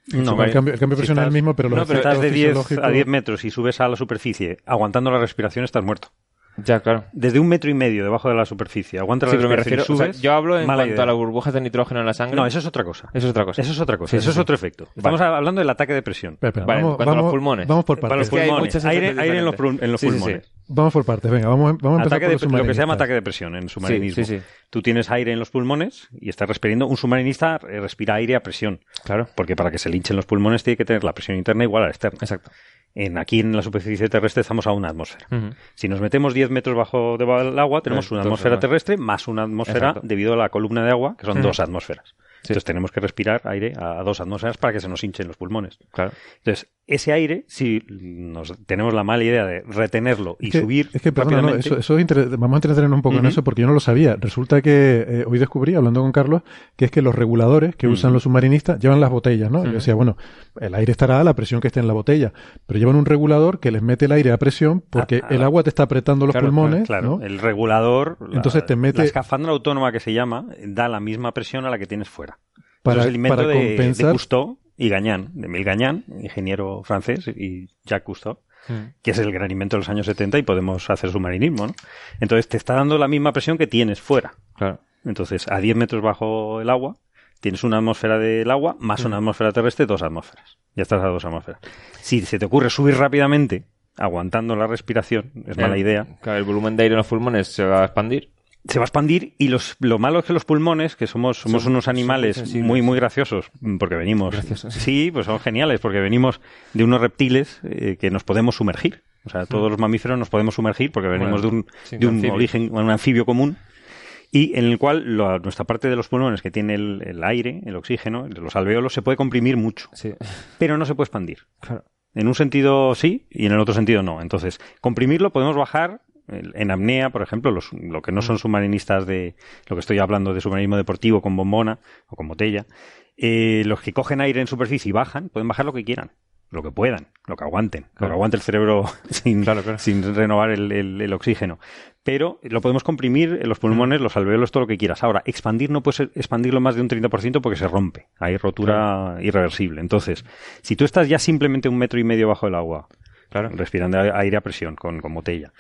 No, 0.08 0.42
el, 0.44 0.52
cambio, 0.52 0.74
el 0.74 0.80
cambio 0.80 0.98
de 0.98 1.04
si 1.04 1.08
presión 1.08 1.20
es 1.20 1.26
el 1.28 1.32
mismo, 1.32 1.56
pero 1.56 1.70
los 1.70 1.80
no, 1.80 1.86
pero 1.86 2.00
estás 2.00 2.20
de 2.20 2.28
efectos 2.28 2.36
10 2.36 2.58
fisiológicos- 2.80 2.84
a 2.86 2.90
10 2.92 3.08
metros 3.08 3.46
y 3.46 3.52
subes 3.52 3.80
a 3.80 3.88
la 3.88 3.96
superficie 3.96 4.58
aguantando 4.66 5.12
la 5.12 5.20
respiración, 5.20 5.64
estás 5.64 5.84
muerto. 5.84 6.10
Ya, 6.58 6.80
claro. 6.82 7.06
Desde 7.14 7.40
un 7.40 7.48
metro 7.48 7.72
y 7.72 7.74
medio 7.74 8.04
debajo 8.04 8.30
de 8.30 8.36
la 8.36 8.46
superficie, 8.46 9.00
aguanta 9.00 9.26
la 9.26 9.32
Sí, 9.32 9.38
pero 9.38 9.50
me 9.50 9.56
respiración 9.56 9.80
refiero, 9.88 9.94
y 9.94 9.96
o 9.96 9.98
sea, 9.98 10.14
subes, 10.14 10.22
yo 10.22 10.34
hablo 10.34 10.60
en 10.60 10.66
cuanto 10.66 10.86
idea. 10.86 11.02
a 11.04 11.06
las 11.08 11.16
burbujas 11.16 11.54
de 11.54 11.62
nitrógeno 11.62 12.00
en 12.02 12.06
la 12.06 12.14
sangre. 12.14 12.36
No, 12.36 12.46
eso 12.46 12.60
es 12.60 12.66
otra 12.68 12.84
cosa. 12.84 13.10
Eso 13.14 13.26
es 13.28 13.32
otra 13.32 13.44
cosa. 13.46 13.62
Eso 13.62 13.72
es 13.72 13.80
otra 13.80 13.98
cosa. 13.98 14.12
Sí, 14.12 14.18
eso 14.18 14.26
sí, 14.26 14.30
es 14.32 14.38
otro 14.38 14.54
efecto. 14.54 14.88
Estamos 14.96 15.20
hablando 15.20 15.60
del 15.62 15.70
ataque 15.72 15.94
de 15.94 16.02
presión. 16.04 16.34
Espera, 16.40 16.66
Vale, 16.66 16.80
en 16.82 16.84
vamos, 16.86 16.96
cuanto 16.98 17.12
a 17.12 17.16
los 17.16 17.22
vamos- 17.24 17.32
pulmones. 17.32 17.68
vamos 17.68 17.86
por 17.86 18.00
Para 18.00 18.16
los 18.18 18.30
partes. 18.30 18.40
que 18.40 18.44
hay 18.44 18.50
pulmones. 18.52 18.86
Aire, 18.86 19.16
aire 19.18 19.40
en 19.40 19.46
los, 19.46 19.56
en 19.82 19.92
los 19.92 20.02
Sí, 20.02 20.08
sí, 20.08 20.14
sí. 20.14 20.20
pulmones. 20.20 20.52
Vamos 20.68 20.94
por 20.94 21.04
partes, 21.06 21.30
venga, 21.30 21.48
vamos, 21.50 21.78
vamos 21.82 22.00
a 22.00 22.04
empezar 22.04 22.18
Ataque 22.18 22.26
por 22.34 22.40
de- 22.40 22.46
los 22.54 22.62
lo 22.62 22.68
que 22.68 22.74
se 22.74 22.80
llama 22.82 22.94
ataque 22.94 23.14
de 23.14 23.22
presión 23.22 23.56
en 23.56 23.68
submarinismo. 23.68 24.24
Sí, 24.24 24.26
sí, 24.26 24.40
sí. 24.40 24.46
Tú 24.70 24.82
tienes 24.82 25.12
aire 25.12 25.34
en 25.34 25.40
los 25.40 25.50
pulmones 25.50 26.08
y 26.22 26.30
estás 26.30 26.48
respirando. 26.48 26.88
Un 26.88 26.96
submarinista 26.98 27.60
eh, 27.70 27.80
respira 27.82 28.16
aire 28.16 28.36
a 28.36 28.40
presión. 28.42 28.80
Claro. 29.04 29.28
Porque 29.36 29.56
para 29.56 29.72
que 29.72 29.78
se 29.78 29.90
linchen 29.90 30.16
los 30.16 30.26
pulmones 30.26 30.64
tiene 30.64 30.78
que 30.78 30.86
tener 30.86 31.04
la 31.04 31.14
presión 31.14 31.38
interna 31.38 31.64
igual 31.64 31.84
a 31.84 31.86
la 31.88 31.92
externa. 31.92 32.18
Exacto. 32.22 32.50
En, 32.96 33.18
aquí 33.18 33.40
en 33.40 33.56
la 33.56 33.64
superficie 33.64 34.08
terrestre 34.08 34.42
estamos 34.42 34.68
a 34.68 34.72
una 34.72 34.90
atmósfera. 34.90 35.28
Si 35.74 35.88
nos 35.88 36.00
metemos 36.00 36.34
10 36.34 36.52
metros 36.52 36.76
bajo 36.78 37.18
debajo 37.18 37.44
del 37.44 37.58
agua, 37.58 37.82
tenemos 37.82 38.12
una 38.12 38.22
atmósfera 38.22 38.60
terrestre 38.60 38.98
más 38.98 39.28
una 39.28 39.44
atmósfera 39.44 39.90
Exacto. 39.90 40.08
debido 40.08 40.34
a 40.34 40.38
la 40.38 40.50
columna 40.50 40.84
de 40.84 40.92
agua, 40.92 41.16
que 41.18 41.26
son 41.26 41.42
dos 41.42 41.60
atmósferas. 41.60 42.14
Sí. 42.44 42.52
Entonces 42.52 42.64
tenemos 42.66 42.92
que 42.92 43.00
respirar 43.00 43.42
aire 43.46 43.74
a, 43.78 44.00
a 44.00 44.04
dos 44.04 44.20
atmósferas 44.22 44.58
para 44.58 44.74
que 44.74 44.80
se 44.82 44.88
nos 44.90 45.04
hinchen 45.04 45.28
los 45.28 45.38
pulmones. 45.38 45.80
Claro. 45.92 46.12
Entonces, 46.40 46.70
ese 46.86 47.14
aire, 47.14 47.46
si 47.48 47.82
nos 47.88 48.54
tenemos 48.66 48.94
la 48.94 49.06
mala 49.06 49.24
idea 49.24 49.46
de 49.46 49.62
retenerlo 49.62 50.36
y 50.42 50.48
Es 50.48 50.52
que- 50.52 50.60
subir 50.62 50.90
Es 50.92 51.02
que, 51.02 51.14
perdona, 51.14 51.42
no, 51.42 51.50
eso, 51.56 51.78
eso 51.78 51.98
es 51.98 52.06
vamos 52.38 52.56
a 52.56 52.58
entretenernos 52.58 52.98
un 52.98 53.02
poco 53.02 53.20
en 53.20 53.26
eso 53.26 53.44
porque 53.44 53.62
yo 53.62 53.68
no 53.68 53.74
lo 53.74 53.80
sabía. 53.80 54.18
Resulta 54.20 54.62
que 54.62 55.06
eh, 55.08 55.26
hoy 55.26 55.40
descubrí, 55.40 55.76
hablando 55.76 56.02
con 56.02 56.12
Carlos, 56.12 56.42
que 56.76 56.84
es 56.86 56.92
que 56.92 57.02
los 57.02 57.16
reguladores 57.16 57.76
que 57.78 57.88
usan 57.88 58.12
los 58.12 58.24
submarinistas 58.24 58.80
llevan 58.80 59.00
las 59.00 59.10
botellas, 59.10 59.50
¿no? 59.50 59.64
Yo 59.64 59.72
decía, 59.72 59.96
bueno, 59.96 60.18
el 60.60 60.76
aire 60.76 60.92
estará 60.92 61.22
a 61.22 61.24
la 61.24 61.34
presión 61.36 61.62
que 61.62 61.68
esté 61.68 61.80
en 61.80 61.88
la 61.88 61.94
botella, 61.94 62.34
pero 62.68 62.78
llevan 62.80 62.98
un 62.98 63.06
regulador 63.06 63.62
que 63.62 63.72
les 63.72 63.82
mete 63.82 64.06
el 64.06 64.12
aire 64.12 64.32
a 64.34 64.38
presión 64.38 64.84
porque 64.90 65.22
Ah, 65.24 65.28
ah, 65.30 65.34
el 65.36 65.44
agua 65.44 65.64
te 65.64 65.70
está 65.70 65.84
apretando 65.84 66.26
los 66.26 66.34
claro, 66.34 66.48
pulmones, 66.48 66.86
Claro, 66.88 67.18
¿no? 67.20 67.26
el 67.26 67.40
regulador, 67.40 68.18
la- 68.20 68.36
Entonces 68.36 68.66
te 68.66 68.76
mete- 68.76 68.98
la 68.98 69.06
escafandra 69.06 69.52
autónoma 69.52 69.92
que 69.94 70.02
se 70.02 70.12
llama, 70.12 70.48
da 70.66 70.90
la 70.90 71.00
misma 71.00 71.32
presión 71.34 71.66
a 71.66 71.70
la 71.70 71.78
que 71.80 71.86
tienes 71.88 72.10
fuera. 72.10 72.33
Para, 72.82 73.04
el 73.06 73.16
invento 73.16 73.38
para 73.38 73.48
de, 73.48 73.56
de 73.56 73.68
compensar. 73.70 74.12
Cousteau 74.12 74.60
y 74.78 74.90
Gagnan, 74.90 75.30
de 75.34 75.46
Emile 75.48 75.64
Gagnan, 75.64 76.04
ingeniero 76.22 76.84
francés, 76.84 77.28
y 77.28 77.68
Jacques 77.86 78.04
Cousteau, 78.06 78.40
que 79.02 79.12
es 79.12 79.20
el 79.20 79.32
gran 79.32 79.52
invento 79.52 79.76
de 79.78 79.80
los 79.82 79.90
años 79.90 80.06
70 80.06 80.38
y 80.40 80.44
podemos 80.44 80.90
hacer 80.90 81.12
submarinismo, 81.12 81.68
¿no? 81.68 81.76
Entonces 82.20 82.48
te 82.48 82.58
está 82.58 82.74
dando 82.76 82.98
la 82.98 83.08
misma 83.08 83.32
presión 83.34 83.58
que 83.58 83.68
tienes 83.68 84.02
fuera. 84.02 84.34
Claro. 84.56 84.80
Entonces, 85.06 85.46
a 85.50 85.60
10 85.60 85.76
metros 85.76 86.02
bajo 86.02 86.62
el 86.62 86.70
agua, 86.70 86.96
tienes 87.42 87.64
una 87.66 87.78
atmósfera 87.78 88.18
del 88.20 88.50
agua 88.50 88.76
más 88.80 89.04
una 89.04 89.18
atmósfera 89.18 89.52
terrestre, 89.52 89.86
dos 89.86 90.02
atmósferas. 90.02 90.58
Ya 90.76 90.84
estás 90.84 91.04
a 91.04 91.08
dos 91.08 91.24
atmósferas. 91.26 91.60
Si 92.02 92.22
se 92.22 92.40
te 92.40 92.46
ocurre 92.46 92.70
subir 92.70 92.96
rápidamente, 92.96 93.66
aguantando 93.98 94.56
la 94.56 94.66
respiración, 94.66 95.32
es 95.46 95.58
mala 95.58 95.76
El- 95.76 95.82
idea, 95.82 96.08
Claro, 96.22 96.40
el 96.40 96.46
volumen 96.46 96.76
de 96.78 96.84
aire 96.84 96.94
en 96.94 96.98
los 96.98 97.08
pulmones 97.08 97.48
se 97.50 97.64
va 97.66 97.82
a 97.82 97.86
expandir. 97.86 98.32
Se 98.68 98.80
va 98.80 98.84
a 98.84 98.88
expandir 98.88 99.36
y 99.38 99.50
los, 99.50 99.76
lo 99.80 100.00
malo 100.00 100.20
es 100.20 100.26
que 100.26 100.34
los 100.34 100.46
pulmones, 100.46 100.96
que 100.96 101.06
somos, 101.08 101.38
somos 101.40 101.64
Son- 101.64 101.74
unos 101.74 101.88
animales 101.88 102.54
muy, 102.56 102.82
muy 102.82 102.98
graciosos, 102.98 103.52
mm, 103.60 103.78
porque 103.78 103.96
venimos... 103.96 104.32
Graciosos. 104.34 104.74
Sí, 104.74 105.10
pues 105.12 105.26
son 105.26 105.40
geniales, 105.40 105.80
porque 105.82 106.00
venimos 106.00 106.40
de 106.74 106.84
unos 106.84 107.02
reptiles 107.02 107.60
eh, 107.64 107.98
que 108.00 108.10
nos 108.12 108.24
podemos 108.24 108.56
sumergir. 108.56 109.04
O 109.26 109.30
sea, 109.30 109.46
todos 109.46 109.70
los 109.70 109.80
mamíferos 109.80 110.18
nos 110.20 110.30
podemos 110.30 110.56
sumergir 110.56 110.92
porque 110.92 111.08
venimos 111.10 111.42
Bueno, 111.42 111.66
de 111.92 112.08
un, 112.08 112.22
de 112.22 112.28
un 112.30 112.32
origen, 112.32 112.70
un 112.76 112.90
anfibio 112.90 113.26
común 113.26 113.58
y 114.32 114.58
en 114.58 114.66
el 114.66 114.78
cual 114.78 115.16
lo- 115.18 115.40
nuestra 115.40 115.66
parte 115.66 115.90
de 115.90 115.96
los 115.96 116.08
pulmones 116.10 116.42
que 116.42 116.52
tiene 116.52 116.74
el, 116.76 117.02
el 117.06 117.24
aire, 117.24 117.62
el 117.66 117.76
oxígeno, 117.76 118.28
los 118.28 118.56
alveolos, 118.56 118.94
se 118.94 119.02
puede 119.02 119.16
comprimir 119.18 119.56
mucho, 119.58 119.90
Sí. 119.94 120.14
pero 120.58 120.78
no 120.78 120.86
se 120.86 120.96
puede 120.96 121.06
expandir. 121.06 121.40
Claro. 121.60 121.86
En 122.16 122.28
un 122.28 122.36
sentido 122.36 122.96
sí 122.96 123.26
y 123.30 123.46
en 123.46 123.54
el 123.54 123.60
otro 123.60 123.74
sentido 123.74 124.04
no. 124.04 124.22
Entonces, 124.22 124.60
comprimirlo 124.82 125.32
podemos 125.32 125.56
bajar 125.56 126.02
en 126.28 126.72
apnea, 126.72 127.10
por 127.10 127.22
ejemplo, 127.22 127.52
los, 127.52 127.72
lo 127.74 128.02
que 128.02 128.12
no 128.12 128.22
son 128.22 128.38
submarinistas 128.40 129.06
de 129.06 129.36
lo 129.68 129.76
que 129.76 129.82
estoy 129.82 130.00
hablando 130.00 130.34
de 130.34 130.42
submarinismo 130.42 130.78
deportivo 130.78 131.22
con 131.22 131.36
bombona 131.36 131.80
o 132.08 132.16
con 132.16 132.28
botella, 132.28 132.66
eh, 133.18 133.64
los 133.66 133.82
que 133.82 133.94
cogen 133.94 134.22
aire 134.22 134.42
en 134.42 134.48
superficie 134.48 134.90
y 134.90 134.94
bajan, 134.94 135.30
pueden 135.30 135.48
bajar 135.48 135.66
lo 135.66 135.74
que 135.74 135.84
quieran, 135.84 136.12
lo 136.50 136.64
que 136.64 136.72
puedan, 136.72 137.08
lo 137.28 137.36
que 137.36 137.44
aguanten, 137.44 137.84
lo 137.84 137.90
que 137.90 137.98
Claro. 137.98 138.14
aguante 138.14 138.38
el 138.38 138.42
cerebro 138.44 138.86
sin, 139.10 139.44
Claro, 139.44 139.62
claro. 139.64 139.78
sin 139.80 140.16
renovar 140.16 140.50
el, 140.52 140.72
el- 140.72 141.02
el 141.02 141.14
oxígeno. 141.14 141.60
Pero 142.04 142.40
lo 142.44 142.60
podemos 142.62 142.84
comprimir 142.84 143.40
en 143.42 143.48
los 143.48 143.60
pulmones, 143.60 144.02
los 144.02 144.18
alveolos, 144.18 144.52
todo 144.52 144.62
lo 144.62 144.68
que 144.68 144.78
quieras. 144.78 145.04
Ahora, 145.04 145.22
expandir 145.26 145.70
no 145.72 145.82
puedes 145.84 146.02
expandirlo 146.16 146.60
más 146.60 146.76
de 146.76 146.82
un 146.82 146.90
30% 146.90 147.40
porque 147.42 147.58
se 147.58 147.68
rompe. 147.68 148.08
Hay 148.20 148.36
rotura 148.38 149.18
irreversible. 149.22 149.80
Entonces, 149.80 150.26
si 150.62 150.76
tú 150.76 150.84
estás 150.84 151.08
ya 151.08 151.18
simplemente 151.18 151.70
un 151.70 151.78
metro 151.78 152.00
y 152.00 152.04
medio 152.04 152.28
bajo 152.28 152.48
el 152.48 152.56
agua, 152.56 152.88
Claro. 153.30 153.50
respirando 153.50 153.98
aire 154.00 154.38
a 154.38 154.42
presión 154.42 154.76
con, 154.76 155.00
con 155.00 155.14
botella, 155.14 155.54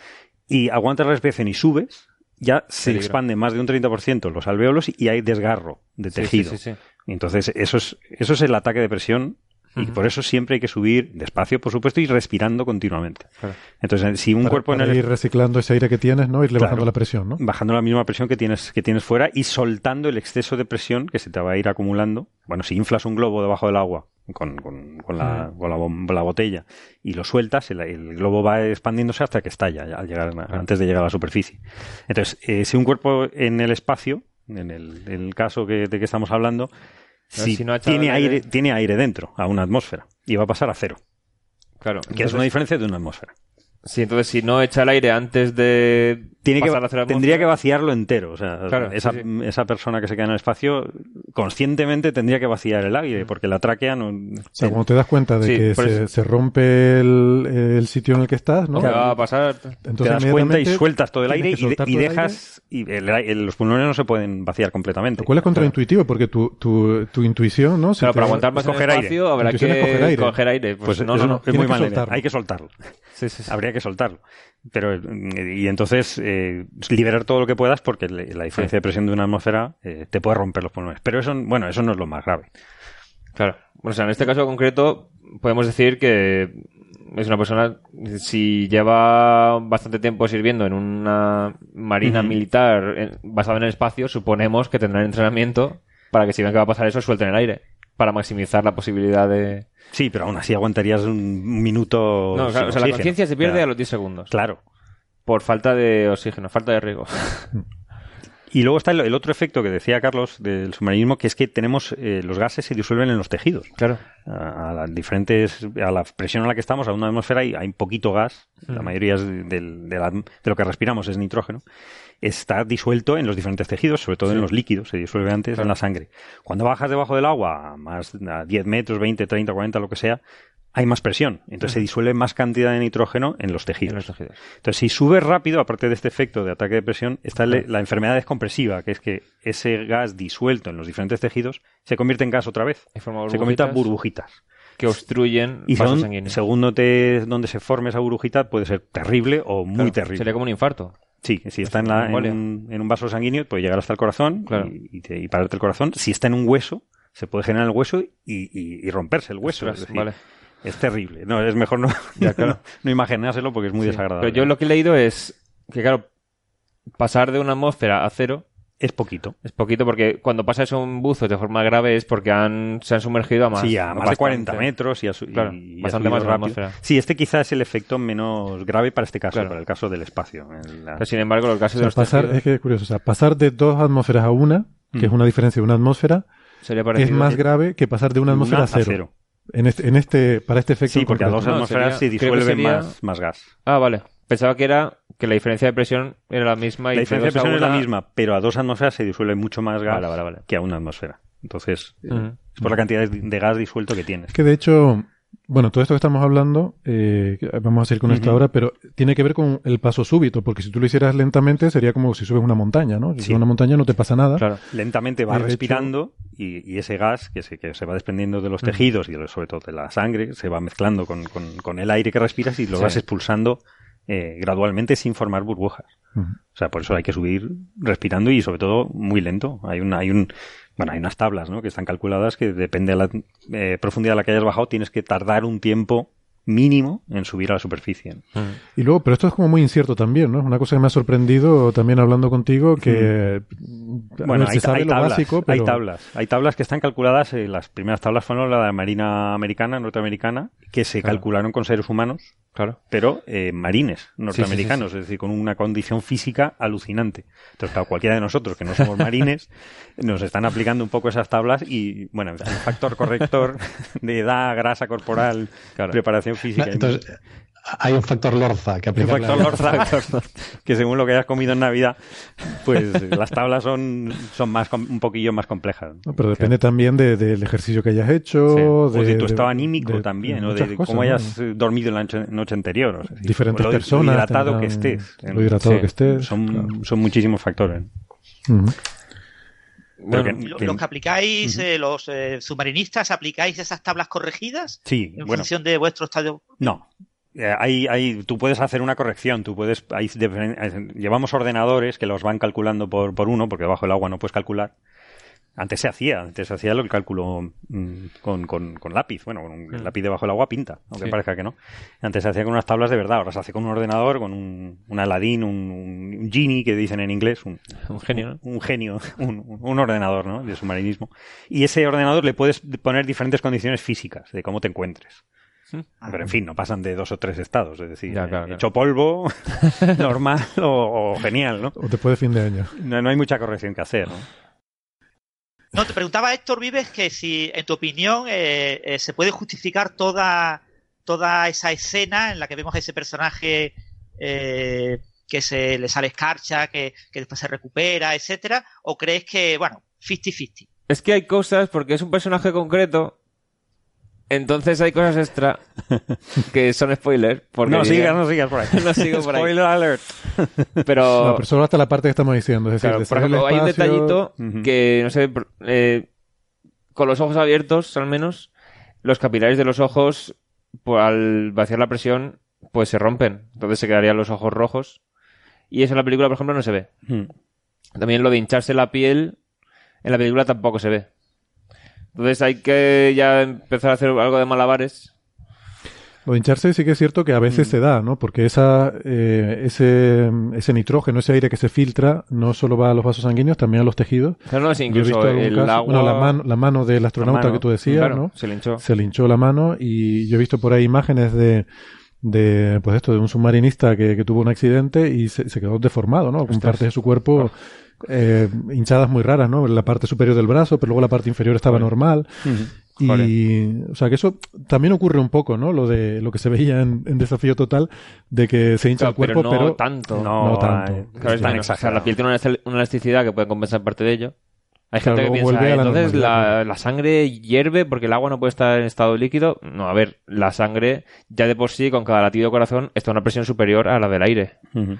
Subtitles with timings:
[0.47, 2.07] y aguantas la respiración y subes,
[2.39, 3.05] ya se Peligro.
[3.05, 6.51] expande más de un 30% los alveolos y hay desgarro de tejido.
[6.51, 6.77] Sí, sí, sí.
[7.07, 9.37] Entonces, eso es, eso es el ataque de presión
[9.75, 13.25] y por eso siempre hay que subir despacio, por supuesto, y respirando continuamente.
[13.39, 13.55] Claro.
[13.81, 16.43] Entonces, si un para, cuerpo en para el ir reciclando ese aire que tienes, ¿no?
[16.43, 16.69] Irle Claro.
[16.69, 17.37] bajando la presión, ¿no?
[17.39, 21.07] bajando la misma presión que tienes, que tienes fuera y soltando el exceso de presión
[21.07, 22.27] que se te va a ir acumulando.
[22.45, 25.69] Bueno, si inflas un globo debajo del agua con, con- con la, con
[26.15, 26.65] la botella
[27.03, 30.85] y lo sueltas, el, el globo va expandiéndose hasta que estalla, al llegar, antes de
[30.85, 31.59] llegar a la superficie.
[32.07, 35.99] Entonces, eh, si un cuerpo en el espacio, en el, en el caso que, de
[35.99, 36.69] que estamos hablando,
[37.27, 40.69] si, no tiene, aire, aire- tiene aire dentro, a una atmósfera, y va a pasar
[40.69, 40.97] a cero,
[41.79, 41.99] Claro.
[42.15, 43.33] que es una diferencia de una atmósfera.
[43.83, 46.69] Sí, entonces si no echa el aire antes de tiene que,
[47.07, 48.33] tendría que vaciarlo entero.
[48.33, 49.39] O sea, Claro, esa, sí, sí.
[49.45, 50.85] esa persona que se queda en el espacio
[51.33, 54.09] conscientemente tendría que vaciar el aire, porque la tráquea no.
[54.09, 57.47] O sea, cuando te das cuenta de Sí, que se, se rompe el,
[57.77, 58.81] el sitio en el que estás, ¿no?
[58.81, 59.55] ¿Qué va a pasar?
[59.55, 62.61] te Entonces das cuenta y sueltas todo el aire y, de- y dejas.
[62.69, 65.21] Y el- el- los pulmones no se pueden vaciar completamente.
[65.21, 67.93] Lo cual es contraintuitivo porque tu, tu, tu intuición, ¿no?
[67.93, 69.01] Si Claro, te- para aguantar más coger aire.
[69.03, 70.17] espacio habrá que coger aire.
[70.21, 70.75] coger aire.
[70.75, 71.41] Pues, Pues no, no, no.
[71.45, 71.77] es muy idea.
[71.77, 72.13] soltarlo.
[72.13, 72.67] Hay que soltarlo.
[73.13, 73.51] Sí, sí, sí.
[73.51, 74.19] Habría que soltarlo.
[74.71, 79.05] Pero, eh, y entonces, eh, liberar todo lo que puedas porque la diferencia de presión
[79.05, 81.01] de una atmósfera eh, te puede romper los pulmones.
[81.03, 82.51] Pero eso, bueno, eso no es lo más grave.
[83.33, 83.57] Claro.
[83.81, 85.09] O sea, en este caso concreto,
[85.41, 86.53] podemos decir que
[87.17, 87.77] es una persona,
[88.17, 94.79] si lleva bastante tiempo sirviendo en una marina militar basada en el espacio, suponemos que
[94.79, 95.81] tendrán entrenamiento
[96.11, 97.61] para que si ven que va a pasar eso, suelten el aire.
[97.97, 99.67] Para maximizar la posibilidad de...
[99.91, 102.33] Sí, pero aún así aguantarías un minuto.
[102.37, 104.29] No, claro, o sea, la conciencia se pierde a los 10 segundos.
[104.29, 104.61] Claro.
[105.25, 107.05] Por falta de oxígeno, falta de riego.
[108.51, 111.47] Y luego está el, el otro efecto que decía Carlos del submarinismo, que es que
[111.47, 113.67] tenemos eh, los gases se disuelven en los tejidos.
[113.77, 113.97] Claro.
[114.27, 117.55] A, a las diferentes, a la presión a la que estamos, a una atmósfera, hay,
[117.55, 118.47] hay poquito gas.
[118.67, 118.85] La Mm.
[118.85, 121.61] mayoría es del- de, la- de lo que respiramos es nitrógeno.
[122.25, 125.67] Está disuelto en los diferentes tejidos, sobre todo en los líquidos, se disuelve antes en
[125.67, 126.09] la sangre.
[126.43, 129.97] Cuando bajas debajo del agua, a más a 10 metros, 20, 30, 40, lo que
[129.97, 130.21] sea,
[130.71, 131.41] hay más presión.
[131.49, 133.91] Entonces se disuelve más cantidad de nitrógeno en los tejidos.
[133.91, 134.37] En los tejidos.
[134.55, 138.15] Entonces, si sube rápido, aparte de este efecto de ataque de presión, está la enfermedad
[138.15, 142.47] descompresiva, que es que ese gas disuelto en los diferentes tejidos se convierte en gas
[142.47, 142.87] otra vez.
[142.93, 143.01] Se
[143.37, 144.43] convierte en burbujitas
[144.77, 146.33] que obstruyen Y vasos según, sanguíneos.
[146.33, 150.17] según donde, donde se forme esa burbujita, puede ser terrible o muy Claro, terrible.
[150.17, 150.93] Sería como un infarto.
[151.23, 153.97] Sí, si está en, la- en un, en un vaso sanguíneo, puede llegar hasta el
[153.97, 154.67] corazón Claro.
[154.67, 155.91] y, y te- y pararte el corazón.
[155.95, 156.83] Si está en un hueso,
[157.13, 159.69] se puede generar el hueso y, romperse el hueso.
[159.69, 160.13] Es decir, vale.
[160.63, 161.25] es terrible.
[161.25, 162.53] No, es mejor no, Ya, claro.
[162.53, 163.91] no, no imaginárselo porque es muy Sí.
[163.91, 164.27] desagradable.
[164.31, 165.39] Pero yo lo que he leído es
[165.71, 166.09] que, claro,
[166.97, 168.45] pasar de una atmósfera a cero
[168.83, 169.35] Es poquito.
[169.43, 172.95] es poquito porque cuando pasa eso un buzo de forma grave es porque han, se
[172.95, 173.61] han sumergido a más.
[173.61, 174.17] sí, a más de bastante.
[174.17, 176.33] 40 metros y a su- Claro, y bastante más rápido.
[176.35, 176.71] atmósfera.
[176.81, 179.49] Sí, este quizás es el efecto menos grave para este caso, Claro.
[179.49, 180.47] para el caso del espacio.
[180.65, 182.59] En la- Pero sin embargo, los O casos de los pasar, tejidos es que es
[182.59, 185.05] curioso, o sea, pasar de dos atmósferas a una, que Mm.
[185.05, 186.25] es una diferencia de una atmósfera,
[186.61, 189.13] sería es más grave que pasar de una atmósfera una a cero.
[189.53, 190.99] En este, en este, para este efecto.
[190.99, 193.41] Sí, porque a dos No, atmósferas sería- se disuelve sería- más, más gas.
[193.65, 194.01] Ah, vale.
[194.27, 196.91] Pensaba que era que la diferencia de presión era la misma.
[196.91, 199.61] y La diferencia de presión es la misma, pero a dos atmósferas se disuelve mucho
[199.61, 200.37] más gas Vale, vale, vale.
[200.47, 201.21] que a una atmósfera.
[201.41, 204.27] Entonces, eh, es por la cantidad de, de gas disuelto que tienes.
[204.27, 205.03] Es que de hecho,
[205.47, 208.33] bueno, todo esto que estamos hablando, eh, vamos a seguir con esto Ujú.
[208.33, 211.71] ahora, pero tiene que ver con el paso súbito, porque si tú lo hicieras lentamente
[211.71, 213.13] sería como si subes una montaña, ¿no?
[213.13, 213.25] Si Sí.
[213.27, 214.37] subes una montaña no te pasa nada.
[214.37, 214.57] Claro.
[214.73, 218.49] Lentamente vas hecho- respirando y, y ese gas que se, que se va desprendiendo de
[218.49, 221.89] los tejidos y sobre todo de la sangre se va mezclando con, con- con el
[221.91, 222.83] aire que respiras y lo Sí.
[222.83, 223.59] vas expulsando
[224.07, 225.85] eh, gradualmente sin formar burbujas.
[226.15, 227.49] O sea, por eso hay que subir
[227.79, 229.59] respirando y sobre todo muy lento.
[229.63, 230.27] Hay un, hay un,
[230.77, 231.61] bueno, hay unas tablas, ¿no?
[231.63, 233.09] Que están calculadas que depende de la
[233.51, 236.11] eh, profundidad a la que hayas bajado, tienes que tardar un tiempo
[236.45, 238.17] mínimo en subir a la superficie.
[238.75, 240.39] Y luego, pero esto es como muy incierto también, ¿no?
[240.41, 243.41] Una cosa que me ha sorprendido también hablando contigo que
[244.27, 247.33] Bueno, hay, sabe hay lo tablas, básico, hay pero tablas, hay tablas que están calculadas.
[247.33, 251.15] eh, las primeras tablas fueron la de la Marina Americana, norteamericana, que se Claro.
[251.15, 252.79] calcularon con seres humanos, Claro.
[252.89, 257.25] pero eh, marines norteamericanos, sí, es decir, con una condición física alucinante.
[257.53, 259.49] Entonces, claro, cualquiera de nosotros que no somos marines,
[259.97, 263.57] nos están aplicando un poco esas tablas y, bueno, el factor corrector
[264.01, 265.91] de edad, grasa corporal, Claro.
[265.91, 266.69] preparación física.
[266.71, 267.11] Entonces,
[267.79, 269.11] hay un factor Lorza que aplica.
[269.17, 269.85] factor Lorza,
[270.65, 271.95] que según lo que hayas comido en Navidad,
[272.65, 275.95] pues las tablas son, son más un poquillo más complejas.
[276.05, 278.61] No, pero depende también de- del ejercicio que hayas hecho, Sí.
[278.61, 281.91] o de, tu estado anímico de- también, de o de, cosas, cómo hayas eh, dormido
[281.91, 282.95] la noche, noche anterior.
[282.95, 284.15] o sea, diferentes lo, lo personas.
[284.15, 285.15] hidratado que estés.
[285.23, 285.79] Lo hidratado Sí.
[285.79, 286.25] que estés.
[286.25, 286.67] Son, claro.
[286.83, 287.83] son muchísimos factores.
[288.49, 288.65] Ujú.
[288.65, 294.09] Pero Bueno, que- Lo- que- Los que aplicáis, eh, los eh, submarinistas, ¿aplicáis esas tablas
[294.09, 296.41] corregidas sí, en bueno, función de vuestro estado?
[296.59, 296.89] no.
[297.35, 302.05] Eh, hay, hay, tú puedes hacer una corrección, tú puedes, hay eh, llevamos ordenadores que
[302.05, 304.75] los van calculando por, por uno, porque bajo el agua no puedes calcular.
[305.55, 309.23] Antes se hacía, antes se hacía lo- el cálculo mm, con, con, con lápiz.
[309.23, 309.83] Bueno, con un Mm.
[309.83, 311.11] lápiz debajo del agua pinta, aunque Sí.
[311.11, 311.53] parezca que no.
[312.01, 314.33] Antes se hacía con unas tablas de verdad, ahora se hace con un ordenador, con
[314.33, 318.39] un, un Aladdin, un, un genie que dicen en inglés, un, Un genio, ¿no?
[318.41, 320.43] un genio, un ordenador ¿no?
[320.43, 321.09] de submarinismo.
[321.49, 325.23] Y ese ordenador le puedes poner diferentes condiciones físicas de cómo te encuentres.
[326.11, 328.71] Pero en fin, no pasan de dos o tres estados, es decir, Ya, claro, hecho
[328.71, 329.31] polvo,
[329.97, 331.73] normal o, o genial, ¿no?
[331.75, 332.67] O después de fin de año.
[332.81, 333.01] ¿no?
[333.01, 334.17] no hay mucha corrección que hacer, ¿no?
[335.73, 339.95] No, te preguntaba Héctor Vives que si, en tu opinión, eh, eh, se puede justificar
[339.95, 340.61] toda,
[341.03, 343.73] toda esa escena en la que vemos a ese personaje
[344.19, 349.57] eh, que se le sale escarcha, que, que después se recupera, etcétera, o crees que,
[349.57, 350.67] bueno, 50-50?
[350.89, 353.22] Es que hay cosas, porque es un personaje concreto,
[354.29, 355.59] entonces hay cosas extra
[356.53, 357.41] que son spoilers.
[357.51, 358.67] Porque no sigas, no sigas por ahí.
[358.83, 359.41] No sigo por ahí.
[359.41, 360.01] Spoiler alert.
[360.85, 362.69] Pero, No, pero solo hasta la parte que estamos diciendo.
[362.69, 364.63] Es decir, claro, por ejemplo, hay un detallito Ujú.
[364.63, 365.31] que, no sé,
[365.61, 366.09] eh,
[366.93, 368.51] con los ojos abiertos, al menos,
[369.01, 370.35] los capilares de los ojos,
[370.83, 372.39] pues, al vaciar la presión,
[372.71, 373.49] pues se rompen.
[373.53, 375.01] Entonces se quedarían los ojos rojos.
[375.69, 376.89] Y eso en la película, por ejemplo, no se ve.
[377.07, 377.23] Mm.
[377.99, 379.37] También lo de hincharse la piel,
[380.03, 381.07] en la película tampoco se ve.
[382.13, 385.09] Entonces hay que ya empezar a hacer algo de malabares.
[386.25, 387.43] Lo de hincharse sí que es cierto que a Mm.
[387.43, 388.17] veces se da, ¿no?
[388.17, 392.93] Porque esa, eh, ese, ese nitrógeno, ese aire que se filtra, no solo va a
[392.93, 394.37] los vasos sanguíneos, también a los tejidos.
[394.51, 395.85] No, he incluso el caso- agua...
[395.93, 398.31] bueno, la mano, la mano del astronauta mano, que tú decías, claro, ¿no?
[398.35, 398.77] se le hinchó.
[398.79, 401.65] Se le hinchó la mano y yo he visto por ahí imágenes de,
[402.21, 405.77] de pues esto, de un submarinista que, que tuvo un accidente y se, se quedó
[405.77, 406.37] deformado, ¿no?
[406.45, 406.61] Con Ostras.
[406.61, 407.51] partes de su cuerpo
[408.07, 409.67] eh, hinchadas muy raras, ¿no?
[409.67, 411.83] La parte superior del brazo, pero luego la parte inferior estaba Joder.
[411.91, 412.27] normal.
[412.99, 415.73] Y, o sea, que eso también ocurre un poco, ¿no?
[415.73, 417.89] Lo de lo que se veía en, en Desafío Total,
[418.29, 420.21] de que se hincha Claro, el cuerpo, pero pero, no tanto.
[420.23, 421.07] No, No tanto.
[421.19, 421.95] Claro, es tan exagerado.
[421.95, 424.33] la piel tiene una elastic- una elasticidad que puede compensar parte de ello.
[424.91, 428.49] Hay Claro, gente que piensa, la entonces la, sangre hierve porque el agua no puede
[428.49, 429.59] estar en estado líquido.
[429.63, 433.09] No, a ver, la sangre ya de por sí, con cada latido de corazón, está
[433.09, 434.59] a una presión superior a la del aire.
[434.75, 434.97] Ujú.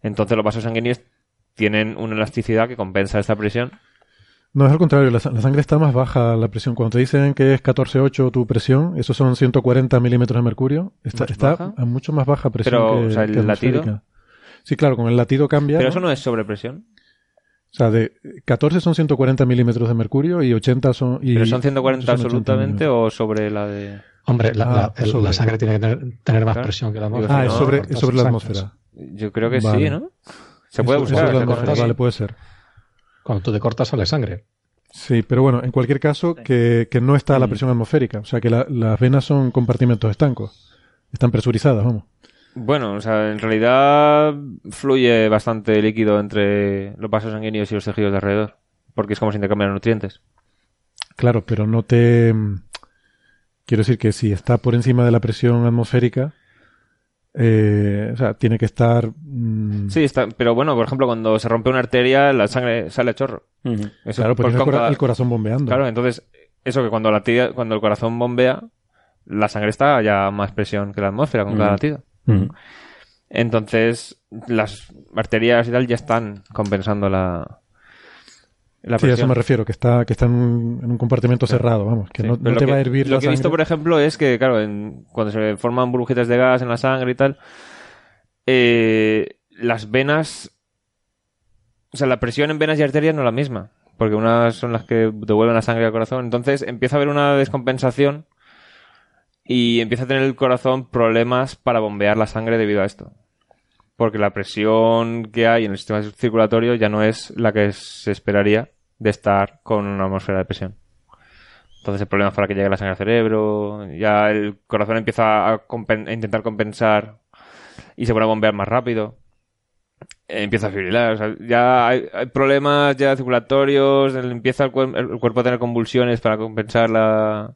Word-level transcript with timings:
Entonces 0.00 0.36
los 0.36 0.44
vasos 0.44 0.62
sanguíneos 0.62 1.00
tienen 1.54 1.96
una 1.96 2.14
elasticidad 2.14 2.68
que 2.68 2.76
compensa 2.76 3.18
esta 3.18 3.36
presión. 3.36 3.72
No, 4.54 4.66
es 4.66 4.72
al 4.72 4.78
contrario, 4.78 5.10
la, 5.10 5.18
sa- 5.18 5.30
la 5.30 5.40
sangre 5.40 5.60
está 5.62 5.78
más 5.78 5.94
baja 5.94 6.36
la 6.36 6.48
presión. 6.48 6.74
Cuando 6.74 6.90
te 6.90 6.98
dicen 6.98 7.32
que 7.32 7.54
es 7.54 7.62
14,8 7.62 8.30
tu 8.30 8.46
presión, 8.46 8.98
esos 8.98 9.16
son 9.16 9.34
140 9.34 9.98
milímetros 10.00 10.36
de 10.38 10.42
mercurio, 10.42 10.92
está, 11.04 11.24
¿Más 11.24 11.30
está 11.30 11.50
baja? 11.56 11.74
a 11.76 11.84
mucho 11.86 12.12
más 12.12 12.26
baja 12.26 12.50
presión 12.50 12.74
Pero, 12.74 13.00
que, 13.00 13.06
o 13.06 13.10
sea, 13.10 13.24
el 13.24 13.32
que 13.32 13.42
latido. 13.42 14.02
Sí, 14.64 14.76
claro, 14.76 14.96
con 14.96 15.08
el 15.08 15.16
latido 15.16 15.48
cambia. 15.48 15.78
Pero 15.78 15.88
¿no? 15.88 15.90
eso 15.90 16.00
no 16.00 16.10
es 16.10 16.18
sobrepresión. 16.20 16.84
O 17.72 17.74
sea, 17.74 17.90
de 17.90 18.12
14 18.44 18.82
son 18.82 18.94
140 18.94 19.46
milímetros 19.46 19.88
de 19.88 19.94
mercurio 19.94 20.42
y 20.42 20.52
80 20.52 20.92
son... 20.92 21.18
Y 21.22 21.32
Pero 21.32 21.46
son 21.46 21.62
140 21.62 22.04
son 22.06 22.14
80 22.14 22.26
absolutamente 22.26 22.86
o 22.86 23.10
sobre 23.10 23.50
la 23.50 23.66
de... 23.66 24.02
Hombre, 24.26 24.54
la, 24.54 24.64
Ah, 24.66 24.92
la- 24.96 25.02
el- 25.02 25.10
sobre. 25.10 25.24
la 25.24 25.32
sangre 25.32 25.56
tiene 25.56 25.74
que 25.74 25.80
tener, 25.80 25.98
tener 26.22 26.44
más 26.44 26.52
Claro. 26.52 26.66
presión 26.66 26.92
que 26.92 27.00
la 27.00 27.06
atmósfera. 27.06 27.38
Ah, 27.38 27.46
es 27.46 27.52
sobre, 27.54 27.78
Cortas 27.78 27.94
es 27.96 28.00
sobre 28.00 28.16
la 28.16 28.22
atmósfera. 28.24 28.72
Yo 29.14 29.32
creo 29.32 29.48
que 29.50 29.60
Vale. 29.60 29.78
sí, 29.84 29.90
¿no? 29.90 30.10
Se 30.72 30.82
puede 30.84 30.98
buscar. 31.00 31.26
se 31.26 31.44
puede 31.44 31.80
vale, 31.80 31.94
puede 31.94 32.12
ser. 32.12 32.34
Cuando 33.22 33.42
tú 33.44 33.52
te 33.52 33.60
cortas 33.60 33.88
sale 33.88 34.06
sangre. 34.06 34.44
Sí, 34.90 35.22
pero 35.22 35.42
bueno, 35.42 35.62
en 35.62 35.70
cualquier 35.70 36.00
caso, 36.00 36.34
que, 36.34 36.88
que 36.90 37.00
no 37.00 37.14
está 37.14 37.36
a 37.36 37.38
la 37.38 37.46
Mm. 37.46 37.50
presión 37.50 37.70
atmosférica. 37.70 38.20
O 38.20 38.24
sea, 38.24 38.40
que 38.40 38.50
la- 38.50 38.66
las 38.68 38.98
venas 38.98 39.24
son 39.24 39.50
compartimentos 39.50 40.10
estancos. 40.10 40.74
Están 41.12 41.30
presurizadas, 41.30 41.84
vamos. 41.84 42.04
Bueno, 42.54 42.94
o 42.94 43.00
sea, 43.00 43.30
en 43.32 43.38
realidad 43.38 44.34
fluye 44.70 45.28
bastante 45.28 45.80
líquido 45.80 46.18
entre 46.20 46.94
los 46.96 47.10
vasos 47.10 47.32
sanguíneos 47.32 47.70
y 47.70 47.74
los 47.74 47.84
tejidos 47.84 48.10
de 48.10 48.16
alrededor. 48.18 48.58
Porque 48.94 49.12
es 49.14 49.18
como 49.18 49.32
se 49.32 49.36
intercambian 49.38 49.70
los 49.70 49.76
nutrientes. 49.76 50.20
Claro, 51.16 51.44
pero 51.44 51.66
no 51.66 51.82
te... 51.82 52.32
Quiero 52.32 52.60
Quiero 53.66 53.80
decir 53.82 53.98
que 53.98 54.12
si 54.12 54.32
está 54.32 54.58
por 54.58 54.74
encima 54.74 55.04
de 55.04 55.10
la 55.12 55.20
presión 55.20 55.64
atmosférica, 55.66 56.34
eh, 57.34 58.10
o 58.12 58.16
sea, 58.16 58.34
tiene 58.34 58.58
que 58.58 58.64
estar... 58.66 59.10
mm, 59.22 59.88
Sí, 59.88 60.04
está, 60.04 60.28
pero 60.36 60.54
bueno, 60.54 60.74
por 60.74 60.86
ejemplo, 60.86 61.06
cuando 61.06 61.38
se 61.38 61.48
rompe 61.48 61.70
una 61.70 61.78
arteria, 61.80 62.32
la 62.32 62.46
sangre 62.48 62.90
sale 62.90 63.12
a 63.12 63.14
chorro. 63.14 63.44
Eso 64.04 64.22
claro, 64.22 64.36
porque 64.36 64.50
es 64.50 64.54
el, 64.90 64.96
corazón 64.98 65.28
bombeando. 65.28 65.64
Claro, 65.66 65.86
entonces, 65.86 66.22
eso 66.64 66.82
que 66.82 66.90
cuando, 66.90 67.10
la 67.10 67.22
tira- 67.22 67.52
cuando 67.52 67.74
el 67.74 67.80
corazón 67.80 68.18
bombea, 68.18 68.62
la 69.26 69.48
sangre 69.48 69.70
está 69.70 70.00
ya 70.02 70.26
a 70.26 70.30
más 70.30 70.52
presión 70.52 70.92
que 70.92 71.00
la 71.00 71.08
atmósfera 71.08 71.44
con 71.44 71.56
cada 71.56 71.70
latido. 71.72 72.02
Entonces, 73.30 74.22
las 74.46 74.92
arterias 75.16 75.68
y 75.68 75.70
tal 75.72 75.86
ya 75.86 75.94
están 75.94 76.42
compensando 76.52 77.08
la, 77.08 77.60
la 78.82 78.98
sí, 78.98 79.08
a 79.08 79.14
eso 79.14 79.26
me 79.28 79.34
refiero, 79.34 79.64
que 79.64 79.72
está, 79.72 80.04
que 80.04 80.12
está 80.12 80.26
en 80.26 80.32
un, 80.32 80.80
en 80.84 80.90
un 80.90 80.98
compartimento 80.98 81.46
cerrado, 81.46 81.84
vamos, 81.84 82.10
que 82.10 82.22
Sí, 82.22 82.28
no, 82.28 82.36
te 82.38 82.54
que- 82.64 82.66
va 82.66 82.76
a 82.76 82.80
hervir 82.80 83.06
Lo 83.08 83.16
la 83.16 83.20
que 83.20 83.26
he 83.26 83.30
visto, 83.30 83.48
por 83.50 83.60
ejemplo, 83.60 84.00
es 84.00 84.18
que, 84.18 84.38
claro, 84.38 84.60
en- 84.60 85.04
cuando 85.12 85.32
se 85.32 85.56
forman 85.56 85.92
burbujitas 85.92 86.26
de 86.28 86.36
gas 86.36 86.62
en 86.62 86.68
la 86.68 86.76
sangre 86.76 87.12
y 87.12 87.14
tal, 87.14 87.38
eh, 88.46 89.36
las 89.50 89.90
venas. 89.90 90.50
O 91.92 91.96
sea, 91.96 92.06
la 92.06 92.20
presión 92.20 92.50
en 92.50 92.58
venas 92.58 92.78
y 92.78 92.82
arterias 92.82 93.14
no 93.14 93.20
es 93.20 93.26
la 93.26 93.32
misma. 93.32 93.70
Porque 93.98 94.14
unas 94.16 94.56
son 94.56 94.72
las 94.72 94.84
que 94.84 95.10
devuelven 95.14 95.54
la 95.54 95.62
sangre 95.62 95.84
al 95.86 95.92
corazón. 95.92 96.24
Entonces 96.24 96.62
empieza 96.62 96.96
a 96.96 96.98
haber 96.98 97.08
una 97.08 97.36
descompensación 97.36 98.26
y 99.44 99.80
empieza 99.80 100.04
a 100.04 100.06
tener 100.08 100.22
el 100.22 100.34
corazón 100.34 100.88
problemas 100.88 101.54
para 101.56 101.80
bombear 101.80 102.16
la 102.16 102.26
sangre 102.26 102.58
debido 102.58 102.82
a 102.82 102.86
esto. 102.86 103.12
Porque 103.94 104.18
la 104.18 104.30
presión 104.32 105.26
que 105.26 105.46
hay 105.46 105.66
en 105.66 105.72
el 105.72 105.78
sistema 105.78 106.02
circulatorio 106.02 106.74
ya 106.74 106.88
no 106.88 107.02
es 107.04 107.30
la 107.36 107.52
que 107.52 107.70
se 107.72 108.10
esperaría 108.10 108.70
de 109.02 109.10
estar 109.10 109.60
con 109.62 109.86
una 109.86 110.04
atmósfera 110.04 110.38
de 110.38 110.44
presión. 110.44 110.76
Entonces 111.78 112.02
el 112.02 112.06
problema 112.06 112.28
es 112.30 112.34
para 112.34 112.46
que 112.46 112.54
llegue 112.54 112.68
la 112.68 112.76
sangre 112.76 112.92
al 112.92 112.96
cerebro, 112.96 113.86
ya 113.92 114.30
el 114.30 114.58
corazón 114.68 114.98
empieza 114.98 115.48
a, 115.54 115.62
intentar 115.88 116.42
compensar 116.42 117.18
y 117.96 118.06
se 118.06 118.12
pone 118.12 118.24
a 118.24 118.28
bombear 118.28 118.54
más 118.54 118.68
rápido. 118.68 119.16
Empieza 120.28 120.68
a 120.68 120.70
fibrilar, 120.70 121.12
o 121.14 121.16
sea, 121.16 121.34
ya 121.40 121.88
hay, 121.88 122.08
problemas 122.32 122.96
ya 122.96 123.16
circulatorios, 123.16 124.14
empieza 124.14 124.64
el, 124.64 124.96
el 124.96 125.18
cuerpo 125.18 125.40
a 125.40 125.42
tener 125.42 125.58
convulsiones 125.58 126.20
para 126.20 126.38
compensar 126.38 126.88
la, 126.88 127.54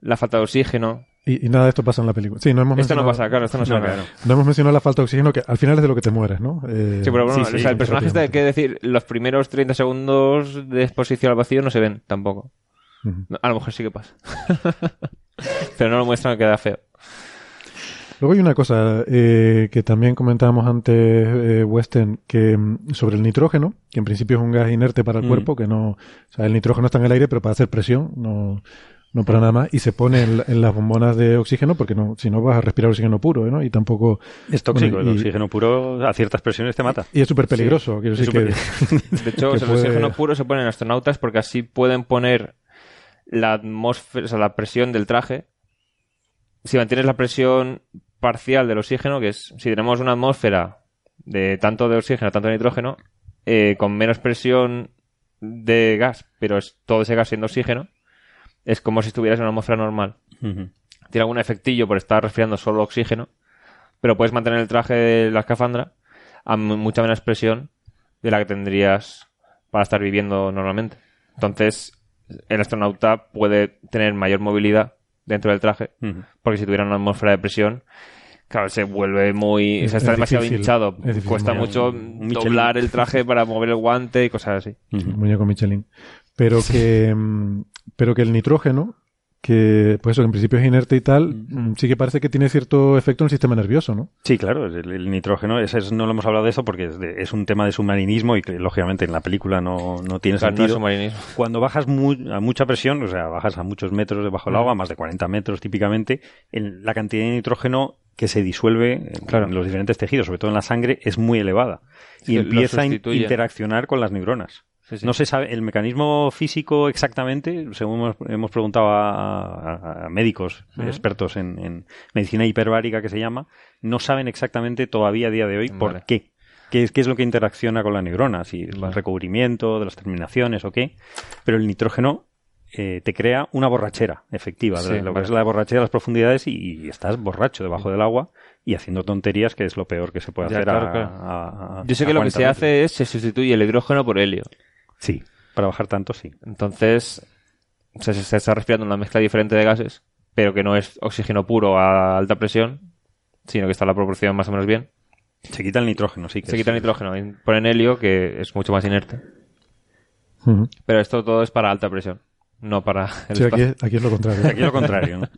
la 0.00 0.16
falta 0.16 0.38
de 0.38 0.44
oxígeno. 0.44 1.04
Y, 1.28 1.44
y 1.44 1.48
nada 1.48 1.64
de 1.64 1.70
esto 1.70 1.82
pasa 1.82 2.02
en 2.02 2.06
la 2.06 2.12
película. 2.12 2.40
Sí, 2.40 2.54
no 2.54 2.62
hemos 2.62 2.78
Esto 2.78 2.94
no 2.94 3.02
mencionado- 3.02 3.06
pasa, 3.18 3.28
claro, 3.28 3.44
esto 3.46 3.58
no 3.58 3.66
se 3.66 3.74
No, 3.74 3.80
claro. 3.82 4.02
No 4.24 4.32
hemos 4.34 4.46
mencionado 4.46 4.72
la 4.72 4.80
falta 4.80 5.02
de 5.02 5.04
oxígeno, 5.04 5.32
que 5.32 5.42
al 5.46 5.58
final 5.58 5.74
es 5.76 5.82
de 5.82 5.88
lo 5.88 5.94
que 5.96 6.00
te 6.00 6.10
mueres, 6.12 6.40
¿no? 6.40 6.62
Eh, 6.68 7.00
Sí, 7.04 7.10
pero 7.10 7.24
bueno, 7.26 7.44
Sí, 7.44 7.50
sí, 7.50 7.56
o 7.56 7.58
sea, 7.58 7.70
el 7.72 7.76
personaje 7.76 8.16
hay 8.18 8.28
que 8.28 8.42
decir, 8.42 8.78
los 8.82 9.02
primeros 9.04 9.48
30 9.48 9.74
segundos 9.74 10.68
de 10.68 10.84
exposición 10.84 11.30
al 11.30 11.36
vacío 11.36 11.62
no 11.62 11.70
se 11.70 11.80
ven 11.80 12.02
tampoco. 12.06 12.52
A 13.42 13.48
lo 13.48 13.54
mejor 13.54 13.72
sí 13.72 13.82
que 13.84 13.90
pasa. 13.90 14.14
pero 15.78 15.90
no 15.90 15.98
lo 15.98 16.04
muestran, 16.06 16.34
que 16.34 16.44
queda 16.44 16.58
feo. 16.58 16.78
Luego 18.20 18.32
hay 18.32 18.40
una 18.40 18.54
cosa 18.54 19.04
eh, 19.06 19.68
que 19.70 19.82
también 19.82 20.14
comentábamos 20.14 20.66
antes, 20.66 20.94
eh, 20.96 21.64
Weston, 21.64 22.20
que 22.26 22.56
mm, 22.56 22.94
sobre 22.94 23.16
el 23.16 23.22
nitrógeno, 23.22 23.74
que 23.90 23.98
en 23.98 24.06
principio 24.06 24.38
es 24.38 24.42
un 24.42 24.52
gas 24.52 24.70
inerte 24.70 25.04
para 25.04 25.18
el 25.18 25.26
Mm. 25.26 25.28
cuerpo, 25.28 25.54
que 25.56 25.66
no, 25.66 25.90
o 25.90 25.96
sea, 26.30 26.46
el 26.46 26.52
nitrógeno 26.54 26.86
está 26.86 26.98
en 26.98 27.04
el 27.04 27.12
aire, 27.12 27.28
pero 27.28 27.42
para 27.42 27.52
hacer 27.52 27.68
presión, 27.68 28.12
no, 28.16 28.62
no 29.16 29.24
para 29.24 29.40
nada 29.40 29.50
más, 29.52 29.68
y 29.72 29.80
se 29.80 29.92
pone 29.92 30.22
en, 30.22 30.36
la- 30.38 30.44
en 30.46 30.60
las 30.60 30.74
bombonas 30.74 31.16
de 31.16 31.36
oxígeno, 31.36 31.74
porque 31.74 31.94
no, 31.94 32.14
si 32.18 32.30
no 32.30 32.40
vas 32.42 32.56
a 32.58 32.60
respirar 32.60 32.90
oxígeno 32.90 33.18
puro, 33.20 33.46
¿eh, 33.46 33.50
¿no? 33.50 33.62
Y 33.62 33.70
tampoco, 33.70 34.20
Es 34.52 34.62
tóxico, 34.62 34.96
Bueno, 34.96 35.10
el 35.10 35.16
oxígeno 35.16 35.48
puro 35.48 36.06
a 36.06 36.12
ciertas 36.12 36.42
presiones 36.42 36.76
te 36.76 36.82
mata. 36.82 37.04
y 37.12 37.20
es 37.22 37.28
súper 37.28 37.48
peligroso, 37.48 37.98
quiero 38.00 38.14
es 38.14 38.20
decir 38.20 38.32
que, 38.32 38.44
De 39.24 39.30
hecho, 39.30 39.50
que 39.52 39.64
el 39.64 39.70
oxígeno 39.70 40.12
puro 40.12 40.34
se 40.34 40.44
pone 40.44 40.62
en 40.62 40.68
astronautas 40.68 41.18
porque 41.18 41.38
así 41.38 41.62
pueden 41.62 42.04
poner 42.04 42.54
la 43.26 43.54
atmósfera, 43.54 44.24
o 44.26 44.28
sea, 44.28 44.38
la 44.38 44.54
presión 44.54 44.92
del 44.92 45.06
traje. 45.06 45.46
Si 46.64 46.76
mantienes 46.76 47.06
la 47.06 47.16
presión 47.16 47.82
parcial 48.20 48.68
del 48.68 48.78
oxígeno, 48.78 49.20
que 49.20 49.28
es, 49.28 49.52
si 49.58 49.70
tenemos 49.70 50.00
una 50.00 50.12
atmósfera 50.12 50.78
de 51.24 51.58
tanto 51.58 51.88
de 51.88 51.96
oxígeno, 51.96 52.30
tanto 52.30 52.48
de 52.48 52.54
nitrógeno, 52.54 52.96
eh, 53.46 53.76
con 53.78 53.96
menos 53.96 54.18
presión 54.18 54.90
de 55.40 55.96
gas, 55.98 56.24
pero 56.40 56.56
es 56.58 56.76
todo 56.86 57.02
ese 57.02 57.14
gas 57.14 57.28
siendo 57.28 57.46
oxígeno, 57.46 57.88
es 58.66 58.82
como 58.82 59.00
si 59.00 59.08
estuvieras 59.08 59.38
en 59.38 59.44
una 59.44 59.50
atmósfera 59.50 59.78
normal. 59.78 60.16
Tiene 60.40 61.22
algún 61.22 61.38
efectillo 61.38 61.86
por 61.88 61.96
estar 61.96 62.22
respirando 62.22 62.58
solo 62.58 62.82
oxígeno, 62.82 63.28
pero 64.02 64.16
puedes 64.18 64.32
mantener 64.34 64.58
el 64.60 64.68
traje 64.68 64.92
de 64.94 65.30
la 65.30 65.40
escafandra 65.40 65.92
a 66.44 66.56
mucha 66.58 67.00
menos 67.00 67.22
presión 67.22 67.70
de 68.22 68.30
la 68.30 68.38
que 68.38 68.44
tendrías 68.46 69.28
para 69.70 69.82
estar 69.84 70.00
viviendo 70.00 70.52
normalmente. 70.52 70.98
Entonces, 71.34 71.92
el 72.48 72.60
astronauta 72.60 73.28
puede 73.32 73.78
tener 73.90 74.12
mayor 74.14 74.40
movilidad 74.40 74.94
dentro 75.24 75.50
del 75.50 75.60
traje, 75.60 75.90
porque 76.42 76.58
si 76.58 76.64
tuviera 76.66 76.84
una 76.84 76.96
atmósfera 76.96 77.32
de 77.32 77.38
presión, 77.38 77.82
claro, 78.48 78.68
se 78.68 78.84
vuelve 78.84 79.32
muy... 79.32 79.78
Es- 79.80 79.86
o 79.86 79.88
sea, 79.90 79.98
está 79.98 80.12
es 80.12 80.16
demasiado 80.18 80.42
difícil, 80.44 80.60
hinchado. 80.60 80.92
difícil, 80.92 81.24
Cuesta 81.28 81.52
muy- 81.52 81.66
mucho 81.66 81.92
Michelin. 81.92 82.28
doblar 82.32 82.78
el 82.78 82.90
traje 82.90 83.24
para 83.24 83.44
mover 83.44 83.70
el 83.70 83.76
guante 83.76 84.24
y 84.24 84.30
cosas 84.30 84.58
así. 84.66 84.76
Ujú. 84.92 85.10
el 85.10 85.16
muñeco 85.16 85.44
Michelin, 85.46 85.84
pero 86.36 86.58
que, 86.70 87.12
mm, 87.14 87.62
pero 87.94 88.14
que 88.14 88.22
el 88.22 88.32
nitrógeno, 88.32 88.94
que, 89.40 89.98
pues 90.02 90.14
eso, 90.14 90.22
que 90.22 90.26
en 90.26 90.32
principio 90.32 90.58
es 90.58 90.64
inerte 90.66 90.96
y 90.96 91.00
tal, 91.00 91.32
mm, 91.48 91.74
sí 91.76 91.86
que 91.86 91.96
parece 91.96 92.20
que 92.20 92.28
tiene 92.28 92.48
cierto 92.48 92.98
efecto 92.98 93.22
en 93.22 93.26
el 93.26 93.30
sistema 93.30 93.54
nervioso, 93.54 93.94
¿no? 93.94 94.08
Sí, 94.24 94.38
claro, 94.38 94.66
el, 94.66 94.90
el 94.90 95.08
nitrógeno, 95.08 95.60
ese 95.60 95.78
es- 95.78 95.92
no 95.92 96.04
lo 96.06 96.10
hemos 96.12 96.26
hablado 96.26 96.42
de 96.44 96.50
eso 96.50 96.64
porque 96.64 96.86
es, 96.86 96.98
de- 96.98 97.22
es 97.22 97.32
un 97.32 97.46
tema 97.46 97.64
de 97.64 97.70
submarinismo 97.70 98.36
y 98.36 98.42
que 98.42 98.58
lógicamente 98.58 99.04
en 99.04 99.12
la 99.12 99.20
película 99.20 99.60
no, 99.60 100.02
no 100.02 100.18
tiene 100.18 100.38
Claro, 100.38 100.52
no 100.56 100.56
es 100.56 100.58
sentido. 100.70 100.76
submarinismo. 100.78 101.18
Cuando 101.36 101.60
bajas 101.60 101.86
a 101.86 102.40
mucha 102.40 102.66
presión, 102.66 103.00
o 103.04 103.08
sea, 103.08 103.28
bajas 103.28 103.56
a 103.56 103.62
muchos 103.62 103.92
metros 103.92 104.24
debajo 104.24 104.50
del 104.50 104.56
agua, 104.56 104.74
más 104.74 104.88
de 104.88 104.96
40 104.96 105.28
metros 105.28 105.60
típicamente, 105.60 106.22
en 106.50 106.82
la 106.84 106.92
cantidad 106.94 107.22
de 107.24 107.30
nitrógeno 107.30 107.94
que 108.16 108.26
se 108.26 108.42
disuelve 108.42 108.94
en, 108.94 109.26
Claro. 109.26 109.46
en 109.46 109.54
los 109.54 109.64
diferentes 109.66 109.96
tejidos, 109.96 110.26
sobre 110.26 110.38
todo 110.38 110.50
en 110.50 110.54
la 110.56 110.62
sangre, 110.62 110.98
es 111.02 111.18
muy 111.18 111.38
elevada. 111.38 111.82
Y 112.26 112.38
empieza 112.38 112.80
a 112.80 112.86
interaccionar 112.86 113.86
con 113.86 114.00
las 114.00 114.10
neuronas. 114.10 114.64
Sí, 114.88 114.98
sí. 114.98 115.06
No 115.06 115.12
se 115.14 115.26
sabe 115.26 115.52
el 115.52 115.62
mecanismo 115.62 116.30
físico 116.30 116.88
exactamente, 116.88 117.66
según 117.72 117.98
hemos, 118.00 118.16
hemos 118.28 118.50
preguntado 118.52 118.86
a, 118.88 119.74
a- 119.74 120.06
a 120.06 120.08
médicos 120.08 120.64
expertos 120.78 121.36
en, 121.36 121.58
en 121.58 121.86
medicina 122.14 122.46
hiperbárica 122.46 123.02
que 123.02 123.08
se 123.08 123.18
llama, 123.18 123.48
no 123.82 123.98
saben 123.98 124.28
exactamente 124.28 124.86
todavía 124.86 125.26
a 125.28 125.30
día 125.30 125.46
de 125.48 125.58
hoy 125.58 125.68
por 125.70 126.04
qué. 126.04 126.30
¿Qué 126.70 126.82
es, 126.84 126.92
qué 126.92 127.00
es 127.00 127.06
lo 127.08 127.14
que 127.16 127.22
interacciona 127.22 127.82
con 127.82 127.94
la 127.94 128.02
neurona? 128.02 128.42
Si 128.44 128.62
el 128.62 128.92
recubrimiento 128.92 129.78
de 129.78 129.84
las 129.86 129.94
terminaciones 129.96 130.64
o 130.64 130.72
qué. 130.72 130.96
Pero 131.44 131.56
el 131.58 131.66
nitrógeno 131.66 132.24
eh, 132.72 133.00
te 133.04 133.14
crea 133.14 133.48
una 133.52 133.68
borrachera 133.68 134.24
efectiva, 134.32 134.78
Sí, 134.80 134.92
de 134.94 135.02
lo 135.02 135.14
que 135.14 135.20
es 135.20 135.30
la 135.30 135.42
borrachera 135.44 135.80
de 135.80 135.84
las 135.84 135.90
profundidades 135.90 136.46
y, 136.48 136.80
y 136.84 136.88
estás 136.88 137.16
borracho 137.18 137.62
debajo 137.62 137.90
del 137.90 138.02
agua 138.02 138.30
y 138.64 138.74
haciendo 138.74 139.04
tonterías, 139.04 139.54
que 139.54 139.64
es 139.64 139.76
lo 139.76 139.86
peor 139.86 140.12
que 140.12 140.20
se 140.20 140.32
puede 140.32 140.48
Ya, 140.50 140.56
hacer 140.58 140.64
claro, 140.64 140.86
a- 140.88 140.90
claro. 140.90 141.06
a- 141.06 141.80
a- 141.80 141.84
Yo 141.86 141.94
sé 141.94 142.04
que 142.04 142.12
lo 142.12 142.20
que 142.20 142.30
40 142.30 142.36
se 142.38 142.46
hace 142.46 142.84
es 142.84 142.92
se 142.92 143.04
sustituye 143.06 143.54
el 143.54 143.62
hidrógeno 143.62 144.04
por 144.04 144.18
helio. 144.18 144.42
Sí, 144.98 145.22
para 145.54 145.68
bajar 145.68 145.86
tanto, 145.86 146.12
sí. 146.14 146.32
Entonces, 146.44 147.24
se, 148.00 148.14
se 148.14 148.36
está 148.36 148.54
respirando 148.54 148.86
una 148.86 148.96
mezcla 148.96 149.20
diferente 149.20 149.54
de 149.56 149.64
gases, 149.64 150.02
pero 150.34 150.52
que 150.54 150.62
no 150.62 150.76
es 150.76 150.98
oxígeno 151.02 151.46
puro 151.46 151.78
a 151.78 152.18
alta 152.18 152.36
presión, 152.36 152.80
sino 153.46 153.66
que 153.66 153.72
está 153.72 153.86
la 153.86 153.94
proporción 153.94 154.34
más 154.36 154.48
o 154.48 154.52
menos 154.52 154.66
bien. 154.66 154.90
Se 155.42 155.62
quita 155.62 155.78
el 155.78 155.86
nitrógeno, 155.86 156.28
sí. 156.28 156.40
Que 156.42 156.48
Se 156.50 156.56
es- 156.56 156.60
quita 156.60 156.70
el 156.72 156.76
nitrógeno 156.76 157.16
y 157.16 157.32
ponen 157.44 157.66
helio, 157.66 157.98
que 157.98 158.40
es 158.40 158.54
mucho 158.54 158.72
más 158.72 158.84
inerte. 158.84 159.20
Pero 160.84 161.00
esto 161.00 161.24
todo 161.24 161.42
es 161.42 161.50
para 161.50 161.70
alta 161.70 161.90
presión, 161.90 162.20
no 162.60 162.84
para 162.84 163.08
el 163.28 163.36
Sí, 163.36 163.44
aquí 163.44 163.62
es, 163.62 163.82
aquí 163.82 163.96
es 163.96 164.02
lo 164.02 164.10
contrario. 164.10 164.46
Aquí 164.48 164.60
lo 164.60 164.72
contrario, 164.72 165.18
¿no? 165.18 165.28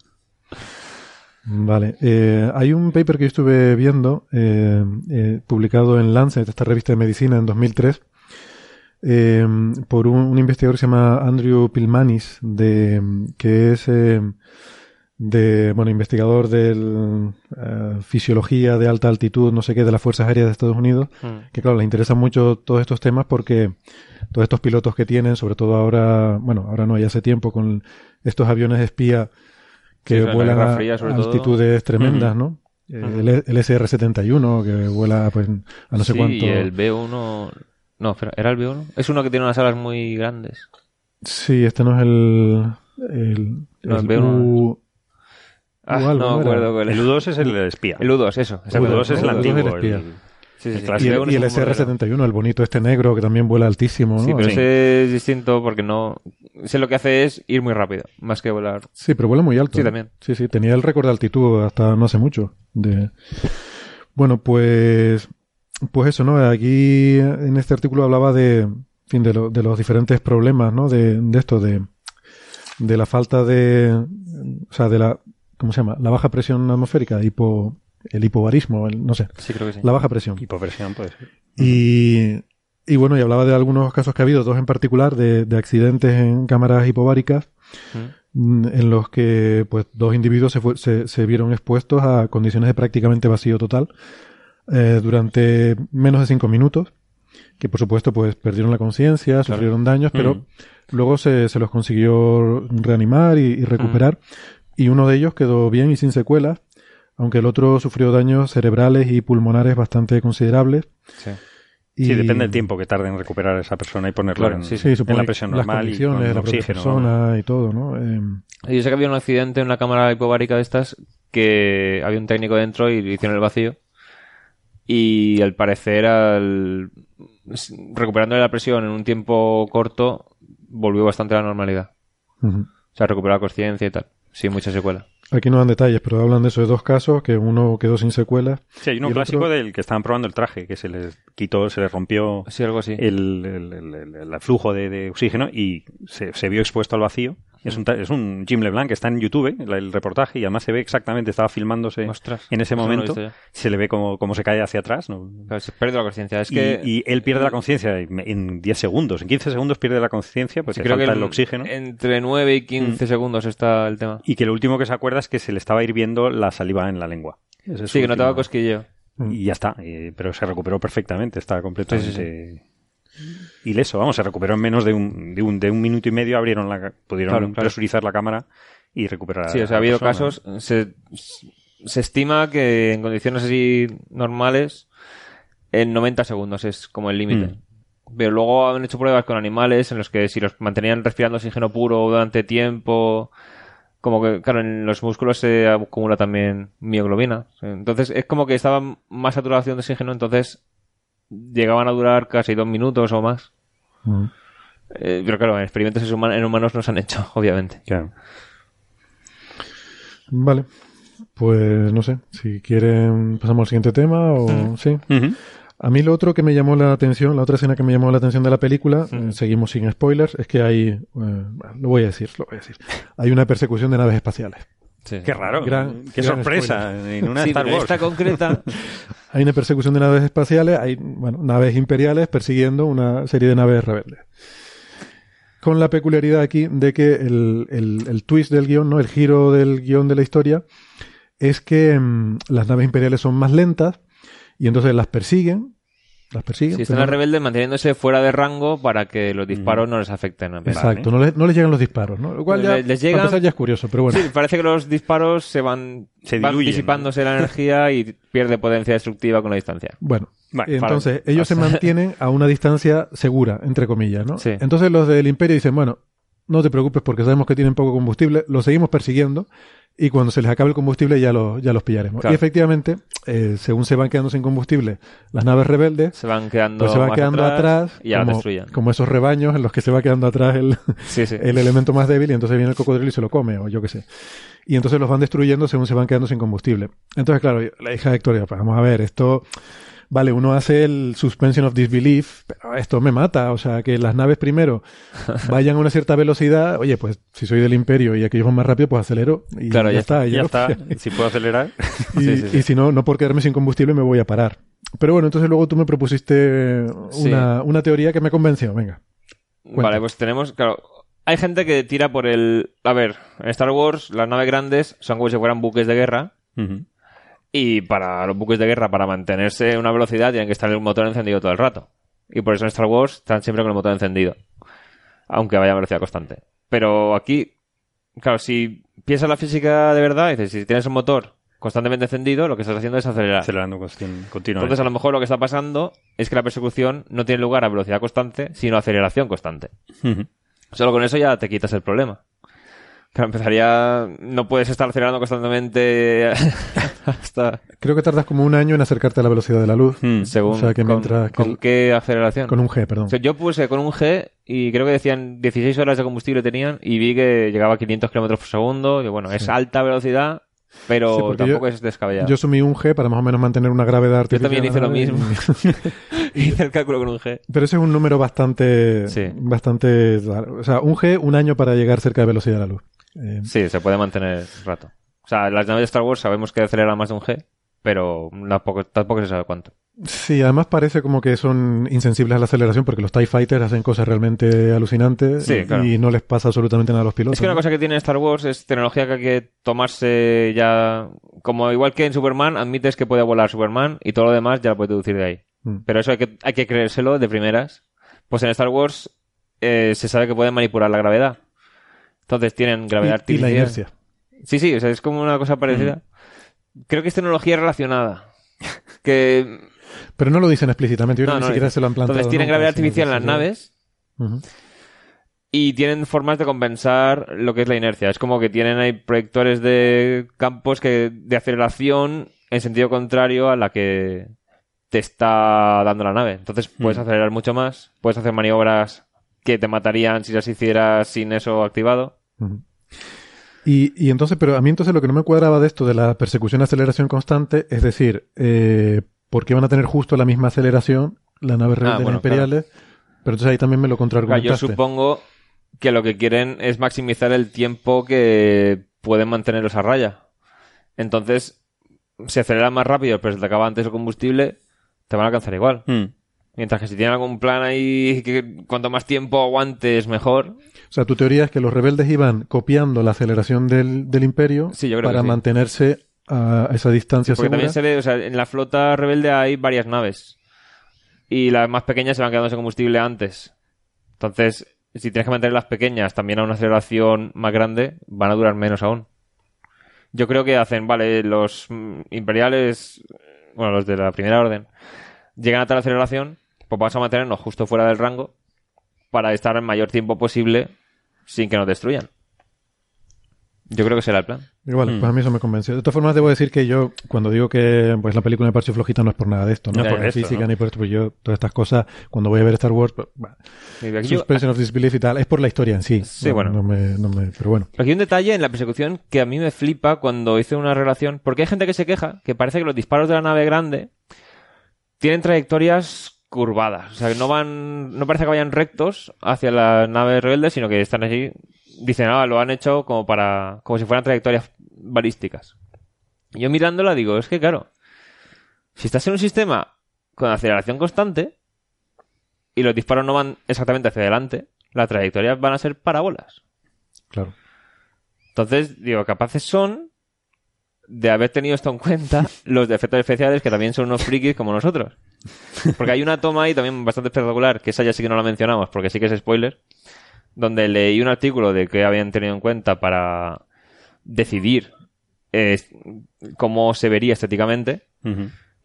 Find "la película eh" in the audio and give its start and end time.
218.51-219.31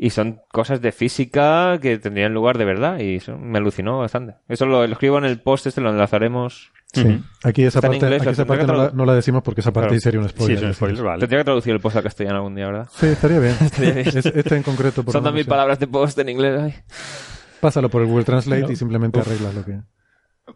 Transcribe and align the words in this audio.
Y 0.05 0.09
son 0.09 0.41
cosas 0.51 0.81
de 0.81 0.91
física 0.91 1.77
que 1.81 1.97
tendrían 1.97 2.33
lugar 2.33 2.57
de 2.57 2.65
verdad 2.65 2.99
y 2.99 3.15
eso 3.15 3.37
me 3.37 3.57
alucinó 3.59 3.99
bastante. 3.99 4.35
Eso 4.49 4.65
lo, 4.65 4.85
lo 4.85 4.91
escribo 4.93 5.17
en 5.17 5.23
el 5.25 5.39
post, 5.39 5.67
este 5.67 5.79
lo 5.79 5.91
enlazaremos. 5.91 6.71
Sí. 6.91 7.21
Aquí 7.43 7.63
esa 7.63 7.79
Está 7.79 7.87
parte, 7.87 7.97
inglés, 8.05 8.21
aquí 8.21 8.31
esa 8.31 8.45
parte 8.45 8.67
no 8.67 8.73
la, 8.75 8.89
tradu- 8.89 8.93
no 8.93 9.05
la 9.05 9.15
decimos 9.15 9.41
porque 9.43 9.61
esa 9.61 9.71
parte 9.71 9.87
Claro. 9.87 9.99
sí 9.99 10.03
sería 10.03 10.19
un 10.19 10.27
Sí, 10.27 10.35
spoiler. 10.35 10.57
es 10.57 10.63
un 10.63 10.73
spoiler, 10.73 11.03
vale. 11.03 11.19
Tendría 11.21 11.39
que 11.39 11.45
traducir 11.45 11.73
el 11.73 11.79
post 11.79 11.95
al 11.95 12.03
castellano 12.03 12.35
algún 12.37 12.53
día, 12.55 12.65
¿verdad? 12.67 12.87
Sí, 12.91 13.07
estaría 13.07 13.39
bien. 13.39 13.55
Estaría 13.61 13.91
bien. 13.93 14.07
Es- 14.09 14.25
este 14.25 14.55
en 14.57 14.63
concreto. 14.63 15.03
Por 15.03 15.13
Son 15.13 15.37
sí. 15.37 15.43
palabras 15.45 15.79
de 15.79 15.87
post 15.87 16.19
en 16.19 16.29
inglés. 16.29 16.59
ay. 16.61 16.75
Pásalo 17.61 17.87
por 17.89 18.01
el 18.01 18.09
Google 18.09 18.25
Translate 18.25 18.73
y 18.73 18.75
simplemente 18.75 19.19
Uf. 19.19 19.27
arreglas 19.27 19.55
lo 19.55 19.63
que... 19.63 19.79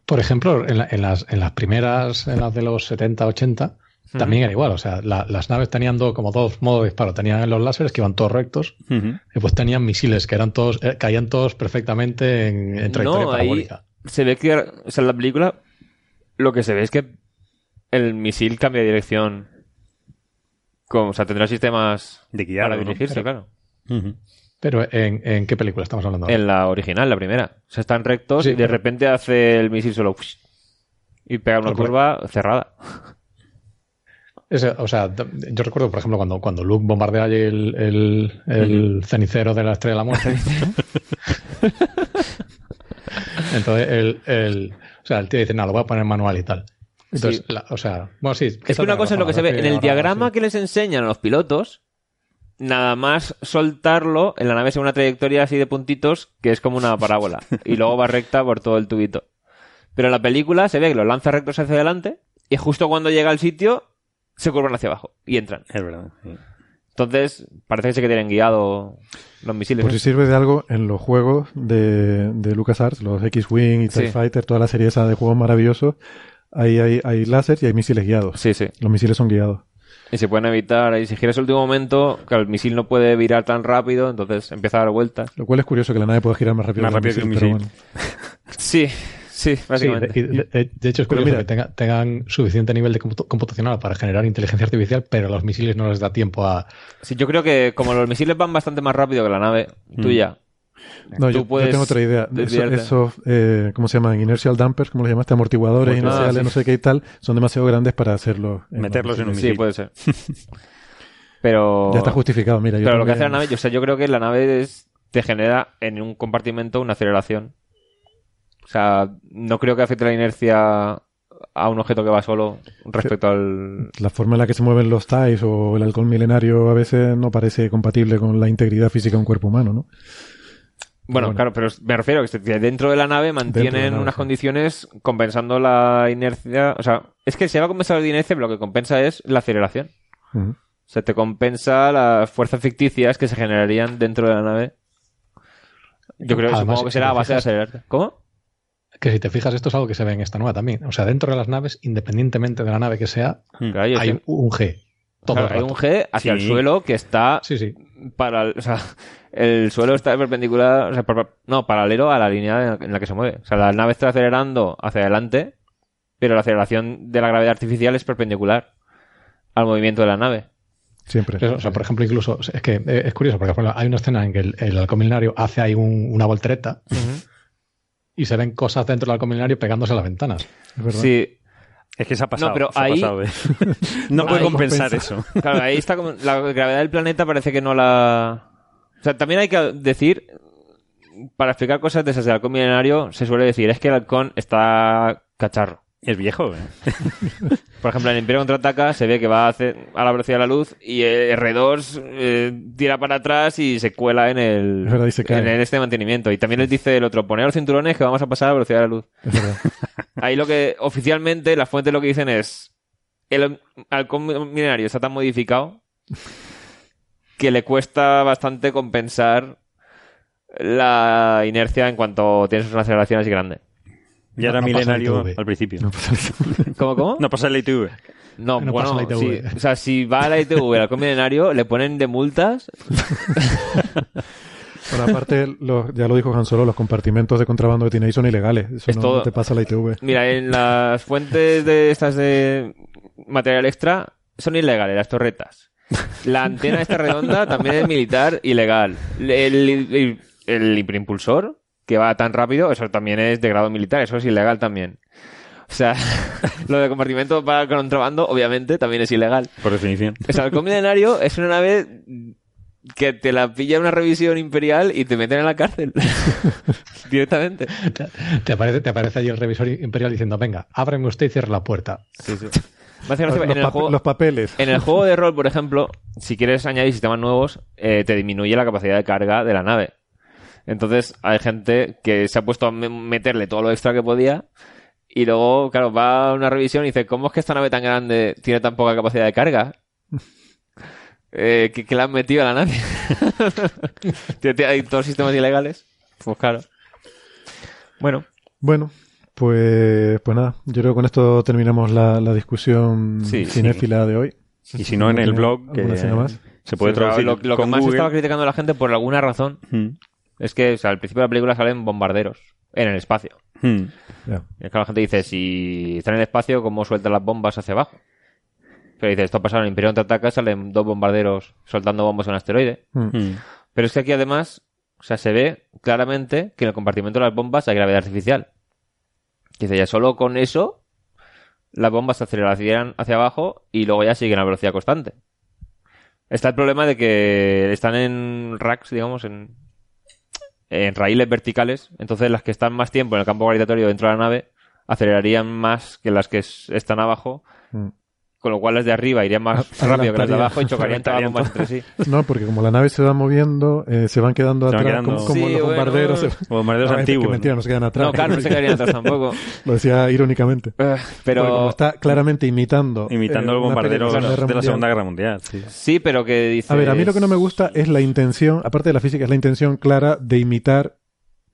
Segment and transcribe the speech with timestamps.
[0.05, 3.77] Por ejemplo, en, la- en las, en las primeras, en las de los 70, 80,
[4.11, 4.71] también era igual.
[4.71, 7.13] O sea, la- las naves tenían do- como dos modos de disparo.
[7.13, 10.97] Tenían los láseres que iban todos rectos y pues tenían misiles que eran todos, eh,
[10.97, 13.67] caían todos perfectamente en, en trayectoria No, ahí
[14.05, 15.61] se ve que, o sea, en la película
[16.37, 17.05] lo que se ve es que
[17.91, 19.47] el misil cambia de dirección.
[20.87, 22.85] Con, o sea, tendrá sistemas De guiado, para ¿no?
[22.87, 23.47] dirigirse, Pero-
[23.89, 24.15] claro.
[24.59, 26.25] Pero ¿en, en qué película estamos hablando?
[26.25, 26.35] ahora?
[26.35, 27.57] En la original, la primera.
[27.67, 30.15] O sea, están rectos Sí, y de pero- repente hace el misil solo
[31.25, 32.73] y pega una curva cerrada.
[34.77, 39.53] O sea, yo recuerdo, por ejemplo, cuando, cuando Luke bombardea allí el, el, el cenicero
[39.53, 40.37] de la estrella de la muerte.
[43.53, 46.43] Entonces, el, el, o sea, el tío dice, no, lo voy a poner manual y
[46.43, 46.65] tal.
[47.11, 47.53] Entonces, Sí.
[47.53, 48.45] la- o sea, bueno, sí.
[48.65, 51.03] Es que una cosa es lo que se ve en el diagrama que les enseñan
[51.03, 51.81] a los pilotos.
[52.59, 56.59] Nada más soltarlo en la nave se ve una trayectoria así de puntitos que es
[56.59, 59.25] como una parábola y luego va recta por todo el tubito.
[59.93, 62.19] Pero en la película se ve que los lanza rectos hacia adelante
[62.49, 63.83] y justo cuando llega al sitio
[64.37, 65.63] se curvan hacia abajo y entran.
[65.73, 66.07] Es verdad.
[66.23, 66.35] sí.
[66.99, 68.97] Entonces, parece que sí que tienen guiado
[69.43, 69.83] los misiles.
[69.83, 74.07] Por si sirve de algo, en los juegos de, de LucasArts, los X-Wing y TIE
[74.07, 74.11] Sí.
[74.11, 75.93] Fighter, toda la serie esa de juegos maravillosos,
[76.51, 78.39] ahí hay, hay láser y hay misiles guiados.
[78.41, 78.69] Sí, sí.
[78.79, 79.61] Los misiles son guiados.
[80.11, 80.97] Y se pueden evitar.
[80.97, 84.51] Y si giras el último momento, que el misil no puede virar tan rápido, entonces
[84.51, 85.29] empieza a dar vueltas.
[85.37, 87.29] Lo cual es curioso que la nave pueda girar más rápido, Más rápido que un
[87.35, 87.57] pero misil.
[87.59, 87.71] bueno.
[88.57, 88.87] Sí,
[89.37, 90.07] sí, Sí, básicamente.
[90.07, 93.25] de, y de- de hecho es curioso mira- que tenga- tengan suficiente nivel de computa-
[93.27, 96.65] computacional para generar inteligencia artificial, pero a los misiles no les da tiempo a...
[97.01, 99.67] Sí, yo creo que como los misiles van bastante más rápido que la nave
[100.01, 100.37] tuya,
[101.19, 102.29] No, Tú yo, yo tengo otra idea.
[102.37, 102.63] Eso-.
[102.65, 104.19] Esos, eh, ¿cómo se llaman?
[104.21, 105.33] Inertial dampers, ¿cómo le llamaste?
[105.33, 106.43] Amortiguadores Ah, inerciales, sí.
[106.43, 109.51] no sé qué y tal, son demasiado grandes para en los Meterlos en un misiles.
[109.53, 109.91] sí, puede ser.
[111.41, 111.91] Pero...
[111.93, 112.79] Ya está justificado, mira.
[112.79, 114.61] yo Pero lo que hace la nave, yo, o sea, yo creo que la nave
[114.61, 117.53] es, te genera en un compartimento una aceleración.
[118.67, 121.01] O sea, no creo que afecte la inercia
[121.53, 123.89] a un objeto que va solo respecto al...
[123.99, 127.15] La forma en la que se mueven los TIEs o el halcón milenario a veces
[127.15, 129.85] no parece compatible con la integridad física de un cuerpo humano, ¿no?
[131.07, 131.35] Bueno, bueno.
[131.35, 134.01] claro, pero me refiero a que dentro de la nave mantienen Dentro de la nave,
[134.01, 134.19] unas sí.
[134.19, 136.75] condiciones compensando la inercia.
[136.77, 139.23] O sea, es que se va a compensar la inercia, pero lo que compensa es
[139.25, 139.89] la aceleración.
[140.33, 140.49] Ujú.
[140.49, 144.73] O sea, te compensa las fuerzas ficticias que se generarían dentro de la nave.
[146.19, 147.85] Yo creo, Además, supongo que si será a base de acelerar.
[147.87, 148.26] ¿Cómo?
[148.99, 150.83] Que si te fijas, esto es algo que se ve en esta nueva también.
[150.85, 154.21] O sea, dentro de las naves, independientemente de la nave que sea, Claro, yo hay
[154.25, 154.83] un G.
[155.25, 155.65] Todo el hay rato.
[155.65, 157.75] un G hacia el suelo que está Sí, sí.
[158.15, 158.77] para, o sea,
[159.31, 161.05] el suelo está perpendicular, o sea,
[161.47, 163.39] no, paralelo a la línea en la que se mueve.
[163.41, 165.55] O sea, la nave está acelerando hacia adelante,
[166.17, 168.73] pero la aceleración de la gravedad artificial es perpendicular
[169.53, 170.45] al movimiento de la nave.
[171.05, 171.37] Siempre.
[171.37, 173.87] Eso, o sea, por ejemplo, incluso es que eh, es curioso porque por ejemplo, hay
[173.87, 176.81] una escena en que el, el halcón milenario hace ahí un- una voltereta
[178.17, 180.45] y se ven cosas dentro del halcón milenario pegándose a las ventanas.
[180.77, 180.99] Es verdad.
[180.99, 181.37] Sí,
[181.97, 182.49] Es que se ha pasado.
[182.49, 183.27] No, pero se ha ahí- pasado, ¿eh?
[184.09, 185.15] no puede compensar compensa.
[185.15, 185.25] eso.
[185.41, 188.51] claro, ahí está como, la gravedad del planeta parece que no la...
[188.99, 190.27] O sea, también hay que decir,
[191.37, 194.33] para explicar cosas de esas del halcón milenario, se suele decir, es que el halcón
[194.35, 195.83] está cacharro.
[196.01, 196.59] Es viejo, ¿eh?
[197.81, 200.35] Por ejemplo, en el Imperio Contraataca se ve que va a, hacer a la velocidad
[200.35, 204.85] de la luz y el R2 eh, tira para atrás y se cuela en el,
[204.85, 205.39] Es verdad, y se cae.
[205.39, 206.31] en el este mantenimiento.
[206.31, 208.53] Y también les dice el otro, poner los cinturones que vamos a pasar a la
[208.55, 209.05] velocidad de la luz.
[209.23, 209.57] Es verdad.
[210.15, 212.73] Ahí lo que oficialmente las fuentes lo que dicen es
[213.29, 213.59] el
[213.89, 215.81] halcón milenario está tan modificado
[217.37, 219.57] que le cuesta bastante compensar
[220.57, 223.59] la inercia en cuanto tienes una aceleración así grande.
[224.37, 225.81] Ya era No- no milenario al principio.
[225.81, 226.33] No pasa.
[226.77, 227.17] ¿Cómo, cómo?
[227.19, 227.89] No pasa el ITV.
[228.37, 229.55] No, No bueno, pasa la ITV.
[229.57, 232.71] o sea, si va a la ITV halcón milenario, le ponen de multas.
[234.89, 238.13] Bueno, aparte, los- ya lo dijo Han Solo, los compartimentos de contrabando que tiene ahí
[238.13, 238.71] son ilegales.
[238.71, 239.21] Eso Es no, todo.
[239.23, 239.97] te pasa la ITV.
[240.01, 242.73] Mira, en las fuentes de estas de
[243.27, 245.71] material extra son ilegales, las torretas.
[246.25, 248.95] La antena esta redonda también es militar ilegal.
[249.19, 251.56] El, el, el hiperimpulsor,
[251.87, 254.99] que va tan rápido, eso también es de grado militar, eso es ilegal también.
[255.69, 255.95] O sea,
[256.67, 259.49] lo de compartimento para contrabando, obviamente, también es ilegal.
[259.63, 260.13] Por definición.
[260.29, 262.03] O sea, el milenario es una nave
[262.95, 265.91] que te la pilla una revisión imperial y te meten en la cárcel.
[267.11, 267.67] Directamente.
[268.43, 271.63] Te, aparece, te aparece allí el revisor imperial diciendo, venga, ábreme usted y cierre la
[271.63, 271.99] puerta.
[272.19, 272.47] Sí, sí.
[273.07, 274.53] Los, en el pap- juego- los papeles.
[274.57, 275.89] En el juego de rol, por ejemplo,
[276.19, 279.93] si quieres añadir sistemas nuevos, eh, te disminuye la capacidad de carga de la nave.
[280.67, 284.45] Entonces, hay gente que se ha puesto a me- meterle todo lo extra que podía
[285.09, 287.81] y luego, claro, va a una revisión y dice, ¿cómo es que esta nave tan
[287.81, 289.73] grande tiene tan poca capacidad de carga?
[291.39, 292.71] Eh, ¿qué, qué le han metido a la nave?
[294.67, 295.85] Hay todos sistemas ilegales.
[296.23, 296.61] Pues claro.
[297.99, 298.23] Bueno,
[298.59, 298.91] Bueno,
[299.35, 304.15] pues, pues nada, yo creo que con esto terminamos la, la discusión Sí, cinéfila de
[304.15, 304.35] hoy.
[304.73, 306.39] Y si no, en el ¿Tiene blog, que más?
[306.63, 307.95] se puede sí, traducir lo, lo que más Google.
[307.97, 309.87] estaba criticando la gente por alguna razón Mm.
[310.39, 312.39] Es que o sea, al principio de la película salen bombarderos
[312.73, 313.37] en el espacio.
[313.61, 313.83] Mm.
[314.27, 314.43] Ya.
[314.59, 317.57] Y es que la gente dice, si están en el espacio, ¿cómo sueltan las bombas
[317.57, 317.97] hacia abajo?
[318.99, 322.31] Pero dice, esto ha pasado en el Imperio Contraataca, salen dos bombarderos soltando bombas en
[322.31, 322.85] un asteroide.
[322.93, 323.17] Mm.
[323.17, 323.37] Mm.
[323.73, 324.61] Pero es que aquí además,
[324.99, 328.47] o sea, se ve claramente que en el compartimento de las bombas hay gravedad artificial.
[329.59, 330.83] Dice, ya solo con eso,
[331.71, 335.13] las bombas se aceleran hacia abajo y luego ya siguen a velocidad constante.
[336.29, 339.55] Está el problema de que están en racks, digamos, en,
[340.69, 341.89] en raíles verticales.
[341.97, 344.51] Entonces las que están más tiempo en el campo gravitatorio dentro de la nave
[344.87, 347.87] acelerarían más que las que es- están abajo Mm.
[348.47, 351.03] Con lo cual las de arriba irían más rápido que las de abajo y chocarían
[351.03, 351.83] todas las bombas entre sí.
[352.09, 355.01] No, porque como la nave se va moviendo, eh, se van quedando Se van atrás,
[355.03, 355.67] quedando- como, como Sí, los bueno.
[355.67, 356.19] bombarderos.
[356.21, 357.31] se- Bombarderos No, es que antiguos.
[357.31, 357.61] mentira, ¿no?
[357.61, 358.07] se quedan atrás.
[358.07, 359.33] No, claro, no se quedarían atrás tampoco.
[359.65, 360.71] Lo decía irónicamente.
[360.77, 360.95] Eh,
[361.25, 363.07] Pero como está claramente imitando.
[363.09, 364.61] Imitando eh, los una bombarderos película de la.
[364.61, 365.41] Segunda Guerra Mundial.
[365.41, 365.63] sí.
[365.67, 366.71] sí, pero que dice.
[366.71, 368.99] A ver, a mí lo que no me gusta es la intención, aparte de la
[368.99, 370.95] física, es la intención clara de imitar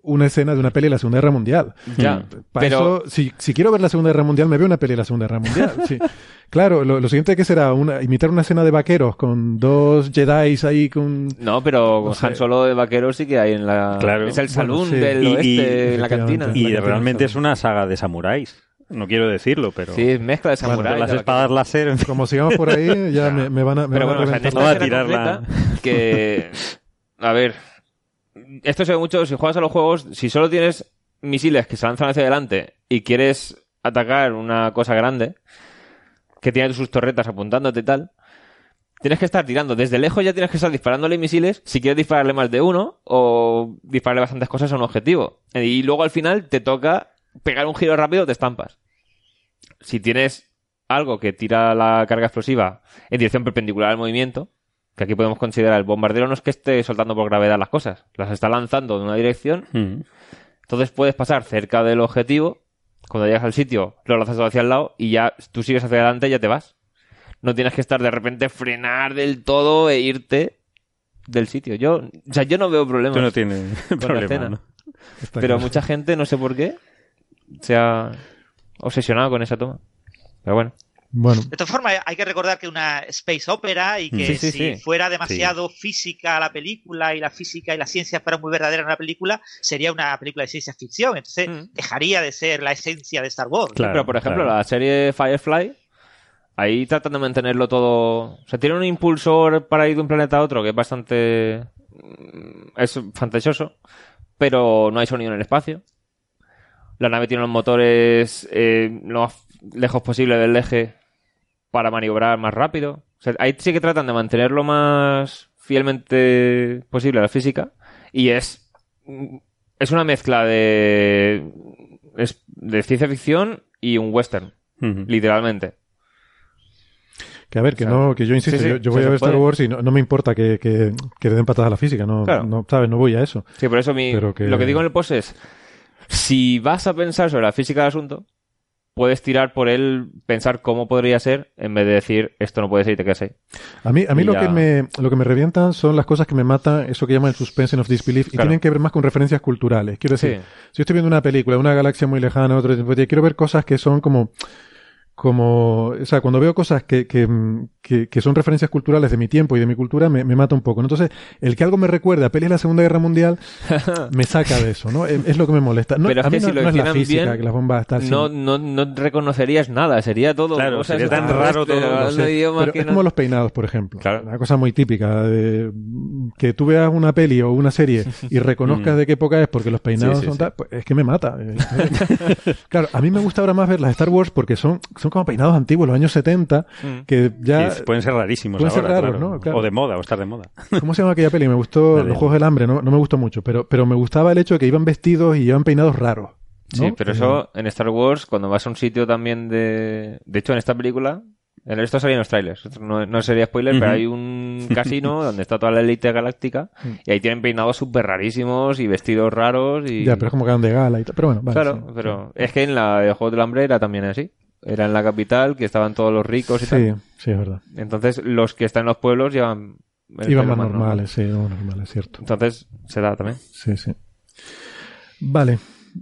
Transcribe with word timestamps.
una 0.03 0.25
escena 0.27 0.53
de 0.53 0.59
una 0.59 0.69
peli 0.71 0.85
de 0.85 0.89
la 0.91 0.97
Segunda 0.99 1.17
Guerra 1.17 1.31
Mundial. 1.31 1.73
Ya, 1.97 2.23
Para 2.51 2.67
pero 2.67 2.97
eso, 2.97 3.09
si, 3.09 3.31
si 3.37 3.53
quiero 3.53 3.71
ver 3.71 3.81
la 3.81 3.89
Segunda 3.89 4.11
Guerra 4.11 4.23
Mundial, 4.23 4.47
me 4.49 4.57
veo 4.57 4.65
una 4.67 4.77
peli 4.77 4.91
de 4.93 4.97
la 4.97 5.05
Segunda 5.05 5.25
Guerra 5.27 5.39
Mundial. 5.39 5.71
sí. 5.87 5.97
Claro, 6.49 6.83
lo, 6.85 6.99
lo 6.99 7.09
siguiente 7.09 7.35
que 7.35 7.45
será 7.45 7.73
una, 7.73 8.03
imitar 8.03 8.29
una 8.29 8.41
escena 8.41 8.63
de 8.63 8.69
vaqueros 8.69 9.15
con 9.15 9.57
dos 9.57 10.11
Jedi 10.13 10.55
ahí 10.67 10.87
con... 10.87 11.27
No, 11.39 11.63
pero 11.63 12.01
con 12.01 12.09
No 12.09 12.13
sé. 12.13 12.27
Han 12.27 12.35
Solo 12.35 12.65
de 12.65 12.75
vaqueros 12.75 13.17
sí 13.17 13.25
que 13.25 13.39
hay 13.39 13.53
en 13.53 13.65
la. 13.65 13.97
Claro. 13.99 14.27
Es 14.27 14.37
el 14.37 14.45
Bueno, 14.49 14.53
salón 14.53 14.89
sí. 14.91 14.95
del 14.97 15.23
Y- 15.23 15.27
oeste, 15.33 15.47
y- 15.47 15.93
en 15.95 16.01
la 16.01 16.09
cantina. 16.09 16.51
Y 16.53 16.67
La 16.67 16.81
realmente 16.81 17.25
es 17.25 17.33
una 17.33 17.55
saga 17.55 17.87
de 17.87 17.97
samuráis. 17.97 18.61
No 18.87 19.07
quiero 19.07 19.27
decirlo, 19.29 19.71
pero. 19.71 19.95
Sí, 19.95 20.07
es 20.07 20.19
mezcla 20.19 20.51
de 20.51 20.57
Bueno, 20.57 20.73
samuráis. 20.75 20.99
las 20.99 21.09
de 21.09 21.17
espadas 21.17 21.49
láser. 21.49 21.91
Como 22.05 22.27
sigamos 22.27 22.53
por 22.53 22.69
ahí, 22.69 23.11
ya 23.11 23.31
me, 23.31 23.49
me 23.49 23.63
van 23.63 23.79
a, 23.79 23.87
me 23.87 23.93
Pero 23.95 24.05
van 24.05 24.15
a 24.15 24.19
bueno, 24.19 24.31
o 24.37 24.51
sea, 24.61 24.69
a 24.69 24.77
tirar 24.77 25.09
la- 25.09 25.41
que 25.81 26.51
a 27.17 27.33
ver, 27.33 27.55
esto 28.63 28.85
se 28.85 28.91
ve 28.91 28.97
mucho 28.97 29.25
si 29.25 29.35
juegas 29.35 29.57
a 29.57 29.61
los 29.61 29.71
juegos, 29.71 30.07
si 30.11 30.29
solo 30.29 30.49
tienes 30.49 30.91
misiles 31.21 31.67
que 31.67 31.77
se 31.77 31.85
lanzan 31.85 32.09
hacia 32.09 32.21
adelante 32.21 32.75
y 32.89 33.01
quieres 33.01 33.65
atacar 33.81 34.33
una 34.33 34.73
cosa 34.73 34.93
grande 34.93 35.35
que 36.41 36.51
tiene 36.51 36.73
sus 36.73 36.91
torretas 36.91 37.27
apuntándote 37.27 37.79
y 37.79 37.83
tal, 37.83 38.11
tienes 39.01 39.19
que 39.19 39.25
estar 39.25 39.45
tirando. 39.45 39.75
Desde 39.75 39.97
lejos 39.97 40.23
ya 40.23 40.33
tienes 40.33 40.51
que 40.51 40.57
estar 40.57 40.71
disparándole 40.71 41.17
misiles 41.17 41.61
si 41.65 41.81
quieres 41.81 41.97
dispararle 41.97 42.33
más 42.33 42.51
de 42.51 42.61
uno 42.61 42.99
o 43.05 43.77
dispararle 43.83 44.21
bastantes 44.21 44.49
cosas 44.49 44.71
a 44.71 44.75
un 44.75 44.83
objetivo. 44.83 45.41
Y 45.53 45.83
luego 45.83 46.03
al 46.03 46.09
final 46.09 46.49
te 46.49 46.59
toca 46.59 47.13
pegar 47.43 47.65
un 47.65 47.75
giro 47.75 47.95
rápido 47.95 48.25
te 48.25 48.31
estampas. 48.31 48.79
Si 49.81 49.99
tienes 49.99 50.51
algo 50.87 51.19
que 51.19 51.33
tira 51.33 51.73
la 51.73 52.05
carga 52.07 52.27
explosiva 52.27 52.81
en 53.09 53.17
dirección 53.17 53.43
perpendicular 53.43 53.89
al 53.89 53.97
movimiento, 53.97 54.49
que 54.95 55.03
aquí 55.05 55.15
podemos 55.15 55.37
considerar 55.39 55.77
el 55.77 55.83
bombardero 55.83 56.27
no 56.27 56.33
es 56.33 56.41
que 56.41 56.49
esté 56.51 56.81
soltando 56.83 57.15
por 57.15 57.29
gravedad 57.29 57.57
las 57.57 57.69
cosas, 57.69 58.05
las 58.15 58.31
está 58.31 58.49
lanzando 58.49 58.97
en 58.97 59.03
una 59.03 59.15
dirección, 59.15 59.65
Mm. 59.73 60.01
entonces 60.63 60.91
puedes 60.91 61.15
pasar 61.15 61.43
cerca 61.43 61.83
del 61.83 61.99
objetivo, 62.01 62.59
cuando 63.09 63.27
llegas 63.27 63.43
al 63.43 63.53
sitio 63.53 63.95
lo 64.05 64.17
lanzas 64.17 64.39
hacia 64.39 64.61
el 64.61 64.69
lado 64.69 64.95
y 64.97 65.11
ya 65.11 65.33
tú 65.51 65.61
sigues 65.63 65.83
hacia 65.83 65.97
adelante 66.01 66.27
y 66.27 66.31
ya 66.31 66.39
te 66.39 66.47
vas. 66.47 66.75
No 67.41 67.53
tienes 67.53 67.73
que 67.73 67.81
estar 67.81 68.01
de 68.01 68.09
repente 68.09 68.47
frenar 68.47 69.13
del 69.13 69.43
todo 69.43 69.89
e 69.89 69.99
irte 69.99 70.59
del 71.27 71.47
sitio. 71.47 71.75
Yo, 71.75 71.95
o 72.29 72.33
sea, 72.33 72.43
yo 72.43 72.57
no 72.57 72.69
veo 72.69 72.87
problemas. 72.87 73.17
Tú 73.17 73.21
no 73.21 73.31
Pero 75.33 75.47
claro. 75.47 75.59
mucha 75.59 75.81
gente, 75.81 76.15
no 76.15 76.25
sé 76.25 76.37
por 76.37 76.55
qué, 76.55 76.75
se 77.61 77.75
ha 77.75 78.11
obsesionado 78.79 79.29
con 79.29 79.41
esa 79.41 79.57
toma. 79.57 79.79
Pero 80.43 80.55
bueno. 80.55 80.71
Bueno, 81.15 81.43
De 81.43 81.55
todas 81.55 81.69
formas, 81.69 81.93
hay 82.03 82.15
que 82.15 82.25
recordar 82.25 82.57
que 82.57 82.67
una 82.67 82.99
space 83.01 83.51
opera 83.51 83.99
y 83.99 84.09
que 84.09 84.25
Sí, 84.25 84.35
sí, 84.35 84.51
si 84.51 84.57
sí. 84.75 84.81
fuera 84.81 85.09
demasiado 85.09 85.69
física 85.69 86.39
la 86.39 86.51
película 86.51 87.13
y 87.13 87.19
la 87.19 87.29
física 87.29 87.75
y 87.75 87.77
la 87.77 87.85
ciencia 87.85 88.19
fuera 88.19 88.39
muy 88.39 88.51
verdadera 88.51 88.81
en 88.81 88.87
una 88.87 88.97
película, 88.97 89.39
sería 89.61 89.91
una 89.91 90.17
película 90.17 90.41
de 90.43 90.47
ciencia 90.47 90.73
ficción. 90.73 91.15
Entonces, 91.15 91.47
Mm. 91.49 91.73
dejaría 91.73 92.19
de 92.23 92.31
ser 92.31 92.63
la 92.63 92.71
esencia 92.71 93.21
de 93.21 93.27
Star 93.27 93.47
Wars. 93.47 93.73
Claro, 93.75 93.93
pero 93.93 94.05
por 94.07 94.17
ejemplo, 94.17 94.43
claro. 94.43 94.57
la 94.57 94.63
serie 94.63 95.13
Firefly, 95.13 95.77
ahí 96.55 96.87
tratan 96.87 97.13
de 97.13 97.19
mantenerlo 97.19 97.67
todo. 97.67 98.33
O 98.43 98.47
sea, 98.47 98.57
tiene 98.57 98.75
un 98.75 98.83
impulsor 98.83 99.67
para 99.67 99.87
ir 99.87 99.93
de 99.95 100.01
un 100.01 100.07
planeta 100.07 100.37
a 100.37 100.41
otro 100.41 100.63
que 100.63 100.69
es 100.69 100.75
bastante. 100.75 101.63
mm, 101.91 102.69
Es 102.75 102.99
fantasioso, 103.13 103.77
pero 104.39 104.89
no 104.91 104.99
hay 104.99 105.05
sonido 105.05 105.29
en 105.29 105.35
el 105.35 105.41
espacio. 105.41 105.83
La 106.97 107.09
nave 107.09 107.27
tiene 107.27 107.41
los 107.41 107.49
motores 107.51 108.47
eh, 108.51 108.99
lo 109.05 109.21
más 109.21 109.45
lejos 109.75 110.01
posible 110.01 110.37
del 110.37 110.55
eje 110.55 110.95
para 111.73 111.89
maniobrar 111.89 112.37
más 112.37 112.53
rápido. 112.53 113.03
O 113.17 113.21
sea, 113.23 113.33
ahí 113.39 113.55
sí 113.57 113.73
que 113.73 113.81
tratan 113.81 114.05
de 114.05 114.13
mantenerlo 114.13 114.63
más 114.63 115.49
fielmente 115.57 116.83
posible 116.91 117.17
a 117.17 117.23
la 117.23 117.27
física. 117.29 117.73
Y 118.11 118.29
es. 118.29 118.71
Es 119.79 119.89
una 119.91 120.03
mezcla 120.03 120.45
de. 120.45 121.51
es 122.15 122.43
de 122.47 122.83
ciencia 122.83 123.07
ficción 123.07 123.63
y 123.81 123.97
un 123.97 124.13
western, 124.13 124.53
literalmente. 124.79 125.73
que 127.49 127.57
a 127.57 127.63
ver, 127.63 127.75
que 127.75 127.85
O 127.85 127.87
sea, 127.89 127.97
no, 127.97 128.15
que 128.15 128.27
yo 128.27 128.35
insisto, 128.35 128.59
sí, 128.59 128.69
sí, 128.71 128.79
yo, 128.79 128.91
voy 128.91 129.01
a 129.03 129.07
ver 129.07 129.15
Star. 129.15 129.35
Wars 129.35 129.59
y 129.61 129.67
no, 129.67 129.81
no 129.81 129.89
me 129.91 129.99
importa 129.99 130.35
que, 130.35 130.59
que, 130.59 130.91
que 131.19 131.29
le 131.29 131.35
den 131.35 131.45
patadas 131.45 131.67
a 131.67 131.71
la 131.71 131.77
física, 131.77 132.05
no, 132.05 132.23
Claro. 132.23 132.43
no, 132.45 132.65
¿sabes? 132.69 132.87
No 132.89 132.97
voy 132.97 133.15
a 133.15 133.23
eso. 133.23 133.45
Sí, 133.57 133.67
por 133.67 133.79
eso 133.79 133.93
mi, 133.95 134.13
que- 134.35 134.47
lo 134.47 134.57
que 134.59 134.65
digo 134.67 134.79
en 134.79 134.85
el 134.85 134.91
post 134.91 135.11
es, 135.11 135.35
si 136.07 136.59
vas 136.59 136.85
a 136.87 136.93
pensar 136.93 137.29
sobre 137.31 137.43
la 137.43 137.51
física 137.51 137.81
del 137.81 137.87
asunto, 137.89 138.25
puedes 138.95 139.21
tirar 139.21 139.53
por 139.53 139.69
él, 139.69 140.11
pensar 140.25 140.61
cómo 140.61 140.87
podría 140.87 141.19
ser, 141.19 141.51
en 141.57 141.73
vez 141.73 141.85
de 141.85 141.93
decir, 141.93 142.35
esto 142.39 142.61
no 142.61 142.69
puede 142.69 142.83
ser 142.83 142.93
y 142.93 142.95
te 142.97 143.03
quedas 143.03 143.21
ahí. 143.23 143.31
A 143.83 143.91
mí, 143.91 144.05
a 144.07 144.13
mí 144.13 144.21
Y 144.21 144.25
lo, 144.25 144.33
ya- 144.33 144.41
que 144.41 144.49
me, 144.49 144.87
lo 145.01 145.09
que 145.09 145.15
me 145.15 145.23
revientan 145.23 145.73
son 145.73 145.95
las 145.95 146.05
cosas 146.05 146.27
que 146.27 146.35
me 146.35 146.43
matan, 146.43 146.89
eso 146.89 147.07
que 147.07 147.13
llaman 147.13 147.29
el 147.29 147.35
suspension 147.35 147.81
of 147.81 147.87
disbelief, 147.87 148.27
y 148.33 148.37
tienen 148.37 148.59
que 148.59 148.69
ver 148.69 148.79
más 148.79 148.91
con 148.91 149.01
referencias 149.03 149.41
culturales. 149.41 149.97
Quiero 149.97 150.13
decir, 150.15 150.35
Sí. 150.37 150.41
si 150.71 150.77
yo 150.77 150.81
estoy 150.83 150.93
viendo 150.93 151.07
una 151.07 151.21
película, 151.21 151.57
una 151.57 151.73
galaxia 151.73 152.07
muy 152.07 152.19
lejana, 152.19 152.55
otro 152.55 152.75
tipo 152.77 152.93
de- 152.93 153.07
quiero 153.07 153.21
ver 153.23 153.35
cosas 153.35 153.65
que 153.65 153.77
son 153.77 153.99
como, 153.99 154.31
como, 155.15 155.89
o 155.89 156.05
sea, 156.05 156.21
cuando 156.21 156.39
veo 156.39 156.55
cosas 156.55 156.83
que, 156.83 157.05
que, 157.05 157.27
que, 157.81 158.09
que 158.09 158.21
son 158.21 158.33
referencias 158.33 158.69
culturales 158.71 159.11
de 159.11 159.17
mi 159.17 159.27
tiempo 159.27 159.55
y 159.55 159.59
de 159.59 159.65
mi 159.67 159.75
cultura, 159.75 160.09
me, 160.09 160.23
me 160.23 160.35
mata 160.35 160.55
un 160.55 160.61
poco. 160.61 160.81
¿no? 160.81 160.85
Entonces, 160.87 161.09
el 161.39 161.55
que 161.55 161.63
algo 161.63 161.77
me 161.77 161.85
recuerde 161.87 162.25
a 162.25 162.31
pelis 162.31 162.49
de 162.49 162.53
la 162.55 162.57
Segunda 162.57 162.81
Guerra 162.83 162.97
Mundial, 162.99 163.37
me 164.15 164.23
saca 164.23 164.59
de 164.59 164.71
eso, 164.71 164.91
¿no? 164.91 165.05
Es, 165.05 165.21
es 165.27 165.37
lo 165.37 165.45
que 165.45 165.53
me 165.53 165.61
molesta. 165.61 165.97
No, 165.97 166.07
Pero 166.07 166.21
es 166.21 166.27
a 166.27 166.29
mí 166.31 166.37
que 166.37 166.41
no, 166.41 166.47
si 166.49 166.53
lo 166.55 166.61
no 166.63 166.69
es 166.69 166.75
la 166.75 166.93
física, 166.93 167.23
bien, 167.25 167.37
que 167.37 167.43
las 167.43 167.53
bombas 167.53 167.81
están 167.81 168.09
No, 168.09 168.27
no, 168.27 168.57
no 168.57 168.85
reconocerías 168.95 169.69
nada, 169.69 170.01
sería 170.01 170.33
todo 170.33 170.55
Claro, 170.55 170.77
cosas 170.77 170.97
sería 170.97 171.09
tan 171.09 171.29
raro 171.29 171.65
todo, 171.65 172.11
sé. 172.11 172.45
Pero 172.59 172.73
que 172.73 172.79
es 172.79 172.85
no- 172.85 172.91
como 172.93 173.03
los 173.03 173.13
peinados, 173.13 173.51
por 173.51 173.65
ejemplo. 173.65 173.99
Claro. 173.99 174.23
Una 174.23 174.37
cosa 174.39 174.57
muy 174.57 174.71
típica. 174.73 175.23
de- 175.23 175.71
que 176.37 176.53
tú 176.53 176.65
veas 176.65 176.91
una 176.91 177.13
peli 177.13 177.41
o 177.41 177.51
una 177.51 177.69
serie 177.71 178.03
y 178.29 178.39
reconozcas 178.39 178.95
Mm. 178.95 178.97
de 178.97 179.05
qué 179.05 179.11
época 179.13 179.39
es 179.41 179.47
porque 179.47 179.69
los 179.69 179.79
peinados 179.81 180.15
Sí, 180.17 180.21
sí, 180.21 180.25
son 180.25 180.33
sí. 180.33 180.39
tal, 180.39 180.53
pues 180.53 180.69
es 180.73 180.83
que 180.85 180.95
me 180.95 181.03
mata. 181.03 181.37
Claro, 182.69 182.87
a 182.93 183.01
mí 183.01 183.11
me 183.11 183.19
gusta 183.19 183.41
ahora 183.41 183.53
más 183.53 183.69
ver 183.69 183.79
las 183.81 183.91
Star 183.91 184.09
Wars 184.09 184.29
porque 184.31 184.55
son, 184.55 184.79
son 185.03 185.11
como 185.11 185.25
peinados 185.25 185.55
antiguos, 185.55 185.87
los 185.87 185.95
años 185.95 186.11
70, 186.11 186.65
Mm. 186.83 186.99
que 187.05 187.31
ya... 187.41 187.69
Sí, 187.71 187.83
pueden 187.83 188.01
ser 188.01 188.13
rarísimos 188.13 188.59
pueden 188.59 188.73
ser 188.73 188.83
ahora, 188.85 189.01
raros, 189.01 189.17
claro. 189.17 189.29
¿no? 189.35 189.39
Claro. 189.39 189.57
O 189.59 189.61
de 189.61 189.69
moda, 189.71 189.97
o 189.97 190.01
estar 190.01 190.17
de 190.17 190.25
moda. 190.25 190.49
¿Cómo 190.79 190.93
se 190.95 191.01
llama 191.03 191.11
aquella 191.11 191.29
peli? 191.29 191.47
Me 191.47 191.53
gustó 191.53 192.03
Los 192.03 192.17
Juegos 192.17 192.33
del 192.33 192.43
Hambre, 192.43 192.65
no, 192.65 192.81
no 192.81 192.89
me 192.91 192.97
gustó 192.97 193.17
mucho, 193.17 193.41
pero, 193.43 193.67
pero 193.67 193.85
me 193.85 193.95
gustaba 193.95 194.31
el 194.31 194.39
hecho 194.39 194.55
de 194.55 194.59
que 194.59 194.67
iban 194.67 194.85
vestidos 194.85 195.37
y 195.37 195.43
llevan 195.45 195.63
peinados 195.63 195.95
raros. 195.97 196.31
¿no? 196.79 196.85
Sí, 196.87 196.93
pero 196.97 197.11
Eh, 197.11 197.13
eso 197.15 197.51
en 197.53 197.67
Star 197.67 197.89
Wars, 197.89 198.25
cuando 198.25 198.49
vas 198.49 198.65
a 198.65 198.69
un 198.71 198.75
sitio 198.75 199.05
también 199.05 199.47
de... 199.49 200.19
De 200.25 200.39
hecho, 200.39 200.53
en 200.53 200.57
esta 200.57 200.73
película, 200.73 201.21
en 201.65 201.79
esto 201.79 201.99
salía 201.99 202.15
en 202.15 202.19
los 202.19 202.27
trailers, 202.29 202.79
no, 202.81 203.05
no 203.05 203.21
sería 203.21 203.45
spoiler, 203.45 203.79
pero 203.79 203.91
hay 203.91 204.05
un 204.05 204.67
casino 204.73 205.23
donde 205.23 205.43
está 205.43 205.59
toda 205.59 205.71
la 205.71 205.79
élite 205.81 206.11
galáctica 206.11 206.71
y 207.05 207.11
ahí 207.11 207.19
tienen 207.21 207.41
peinados 207.41 207.77
súper 207.77 208.05
rarísimos 208.07 208.79
y 208.79 208.87
vestidos 208.87 209.31
raros 209.31 209.89
y... 209.89 210.03
Ya, 210.03 210.15
pero 210.15 210.27
es 210.27 210.31
como 210.31 210.45
que 210.45 210.51
van 210.51 210.61
de 210.61 210.71
gala 210.71 210.99
y 210.99 211.03
tal. 211.03 211.15
Pero 211.15 211.27
bueno, 211.29 211.41
vale, 211.43 211.53
claro, 211.53 211.75
sí. 211.87 211.91
pero 211.95 212.31
es 212.35 212.51
que 212.51 212.63
en 212.63 212.75
la 212.75 212.99
de 213.01 213.13
Juegos 213.13 213.31
del 213.31 213.41
Hambre 213.41 213.63
era 213.63 213.79
también 213.79 214.03
así. 214.05 214.31
Era 214.65 214.85
en 214.85 214.93
la 214.93 215.03
capital, 215.03 215.55
que 215.55 215.65
estaban 215.65 215.93
todos 215.93 216.13
los 216.13 216.25
ricos 216.25 216.61
y 216.61 216.65
Sí, 216.65 216.69
tal. 216.71 216.95
sí, 217.17 217.31
es 217.31 217.37
verdad. 217.37 217.61
Entonces, 217.75 218.21
los 218.23 218.53
que 218.53 218.65
están 218.65 218.81
en 218.81 218.87
los 218.87 218.97
pueblos 218.97 219.33
llevan... 219.33 219.75
Iban 220.27 220.47
más 220.47 220.57
normal. 220.57 220.71
normales, 220.79 221.11
sí, 221.11 221.21
iban 221.23 221.43
más 221.43 221.49
normales, 221.51 221.89
cierto. 221.89 222.19
Entonces, 222.19 222.67
se 222.87 223.01
da 223.01 223.15
también. 223.15 223.37
Sí, 223.51 223.75
sí. 223.77 223.93
Vale. 225.19 225.59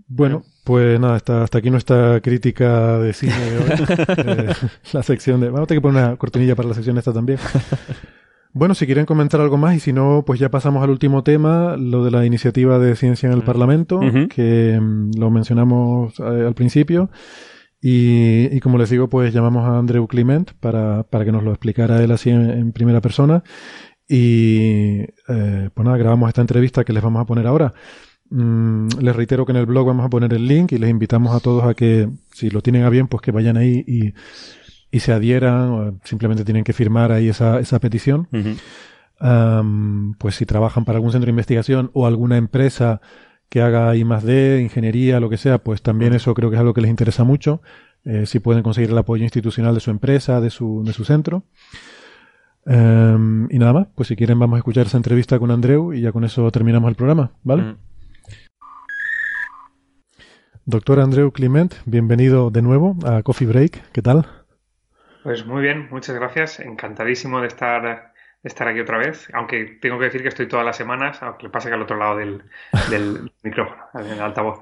Bueno, 0.07 0.43
pues 0.63 0.99
nada, 0.99 1.15
hasta, 1.15 1.43
hasta 1.43 1.57
aquí 1.57 1.69
nuestra 1.69 2.19
crítica 2.21 2.97
de 2.99 3.13
cine 3.13 3.33
de 3.39 3.57
hoy. 3.57 3.63
Eh, 4.17 4.53
la 4.93 5.03
sección 5.03 5.39
de... 5.41 5.47
Vamos 5.49 5.61
a 5.63 5.67
tener 5.67 5.81
que 5.81 5.87
poner 5.87 6.03
una 6.03 6.15
cortinilla 6.17 6.55
para 6.55 6.69
la 6.69 6.75
sección 6.75 6.97
esta 6.97 7.13
también. 7.13 7.39
Bueno, 8.53 8.75
si 8.75 8.85
quieren 8.85 9.05
comentar 9.05 9.39
algo 9.39 9.55
más 9.55 9.75
y 9.75 9.79
si 9.79 9.93
no, 9.93 10.25
pues 10.27 10.37
ya 10.37 10.49
pasamos 10.51 10.83
al 10.83 10.89
último 10.89 11.23
tema, 11.23 11.77
lo 11.77 12.03
de 12.03 12.11
la 12.11 12.25
iniciativa 12.25 12.79
de 12.79 12.97
ciencia 12.97 13.27
en 13.27 13.33
el. 13.33 13.43
Parlamento, 13.43 14.01
que 14.29 14.77
mm, 14.77 15.11
lo 15.17 15.31
mencionamos 15.31 16.19
eh, 16.19 16.43
al 16.47 16.53
principio. 16.53 17.09
Y, 17.81 18.55
y 18.55 18.59
como 18.59 18.77
les 18.77 18.89
digo, 18.91 19.09
pues 19.09 19.33
llamamos 19.33 19.67
a 19.67 19.79
Andreu 19.79 20.07
Clement 20.07 20.51
para, 20.59 21.03
para 21.03 21.25
que 21.25 21.31
nos 21.31 21.43
lo 21.43 21.51
explicara 21.51 22.03
él 22.03 22.11
así 22.11 22.29
en, 22.29 22.49
en 22.49 22.71
primera 22.71 23.01
persona. 23.01 23.43
Y 24.07 24.99
eh, 25.29 25.69
pues 25.73 25.85
nada, 25.85 25.97
grabamos 25.97 26.27
esta 26.27 26.41
entrevista 26.41 26.83
que 26.83 26.93
les 26.93 27.01
vamos 27.01 27.21
a 27.21 27.25
poner 27.25 27.47
ahora. 27.47 27.73
Mm, 28.29 28.87
les 28.99 29.15
reitero 29.15 29.45
que 29.45 29.53
en 29.53 29.57
el 29.57 29.65
blog 29.65 29.87
vamos 29.87 30.05
a 30.05 30.09
poner 30.09 30.33
el 30.33 30.47
link 30.47 30.73
y 30.73 30.77
les 30.77 30.89
invitamos 30.89 31.35
a 31.35 31.39
todos 31.39 31.63
a 31.63 31.73
que, 31.73 32.09
si 32.33 32.49
lo 32.49 32.61
tienen 32.61 32.83
a 32.83 32.89
bien, 32.89 33.07
pues 33.07 33.21
que 33.21 33.31
vayan 33.31 33.57
ahí 33.57 33.83
y, 33.87 34.13
y 34.91 34.99
se 34.99 35.13
adhieran, 35.13 35.69
o 35.69 35.99
simplemente 36.03 36.43
tienen 36.43 36.63
que 36.63 36.73
firmar 36.73 37.11
ahí 37.11 37.29
esa, 37.29 37.59
esa 37.59 37.79
petición. 37.79 38.27
Pues 40.17 40.35
si 40.35 40.45
trabajan 40.45 40.83
para 40.83 40.97
algún 40.97 41.11
centro 41.11 41.27
de 41.27 41.31
investigación 41.31 41.89
o 41.93 42.05
alguna 42.05 42.37
empresa 42.37 43.01
que 43.51 43.61
haga 43.61 43.93
I 43.97 44.05
más 44.05 44.23
D, 44.23 44.61
ingeniería, 44.61 45.19
lo 45.19 45.29
que 45.29 45.35
sea, 45.35 45.57
pues 45.57 45.81
también 45.81 46.13
eso 46.13 46.33
creo 46.33 46.49
que 46.49 46.55
es 46.55 46.59
algo 46.61 46.73
que 46.73 46.79
les 46.79 46.89
interesa 46.89 47.25
mucho. 47.25 47.61
eh, 48.05 48.25
si 48.25 48.39
pueden 48.39 48.63
conseguir 48.63 48.89
el 48.89 48.97
apoyo 48.97 49.23
institucional 49.23 49.73
de 49.75 49.81
su 49.81 49.91
empresa, 49.91 50.39
de 50.39 50.49
su, 50.49 50.83
de 50.85 50.93
su 50.93 51.03
centro. 51.03 51.43
Em, 52.65 53.47
y 53.51 53.59
nada 53.59 53.73
más, 53.73 53.87
pues 53.93 54.07
si 54.07 54.15
quieren 54.15 54.39
vamos 54.39 54.55
a 54.55 54.59
escuchar 54.59 54.85
esa 54.87 54.97
entrevista 54.97 55.37
con 55.37 55.51
Andreu 55.51 55.93
y 55.93 56.01
ya 56.01 56.11
con 56.13 56.23
eso 56.23 56.49
terminamos 56.49 56.89
el 56.89 56.95
programa, 56.95 57.31
¿vale? 57.43 57.63
Mm. 57.63 57.77
Doctor 60.65 61.01
Andreu 61.01 61.31
Clement, 61.31 61.73
bienvenido 61.85 62.51
de 62.51 62.61
nuevo 62.61 62.95
a 63.05 63.21
Coffee 63.21 63.47
Break, 63.47 63.91
¿qué 63.91 64.01
tal? 64.01 64.25
Pues 65.23 65.45
muy 65.45 65.61
bien, 65.61 65.89
muchas 65.91 66.15
gracias. 66.15 66.59
Encantadísimo 66.59 67.41
de 67.41 67.47
estar, 67.47 68.10
estar 68.43 68.67
aquí 68.67 68.79
otra 68.79 68.97
vez. 68.97 69.27
Aunque 69.33 69.77
tengo 69.81 69.97
que 69.99 70.05
decir 70.05 70.21
que 70.21 70.29
estoy 70.29 70.47
todas 70.47 70.65
las 70.65 70.75
semanas, 70.75 71.21
aunque 71.21 71.49
pasa 71.49 71.69
que 71.69 71.75
al 71.75 71.81
otro 71.81 71.97
lado 71.97 72.17
del, 72.17 72.41
del 72.89 73.31
micrófono, 73.43 73.81
en 73.95 74.05
el 74.07 74.19
altavoz. 74.21 74.59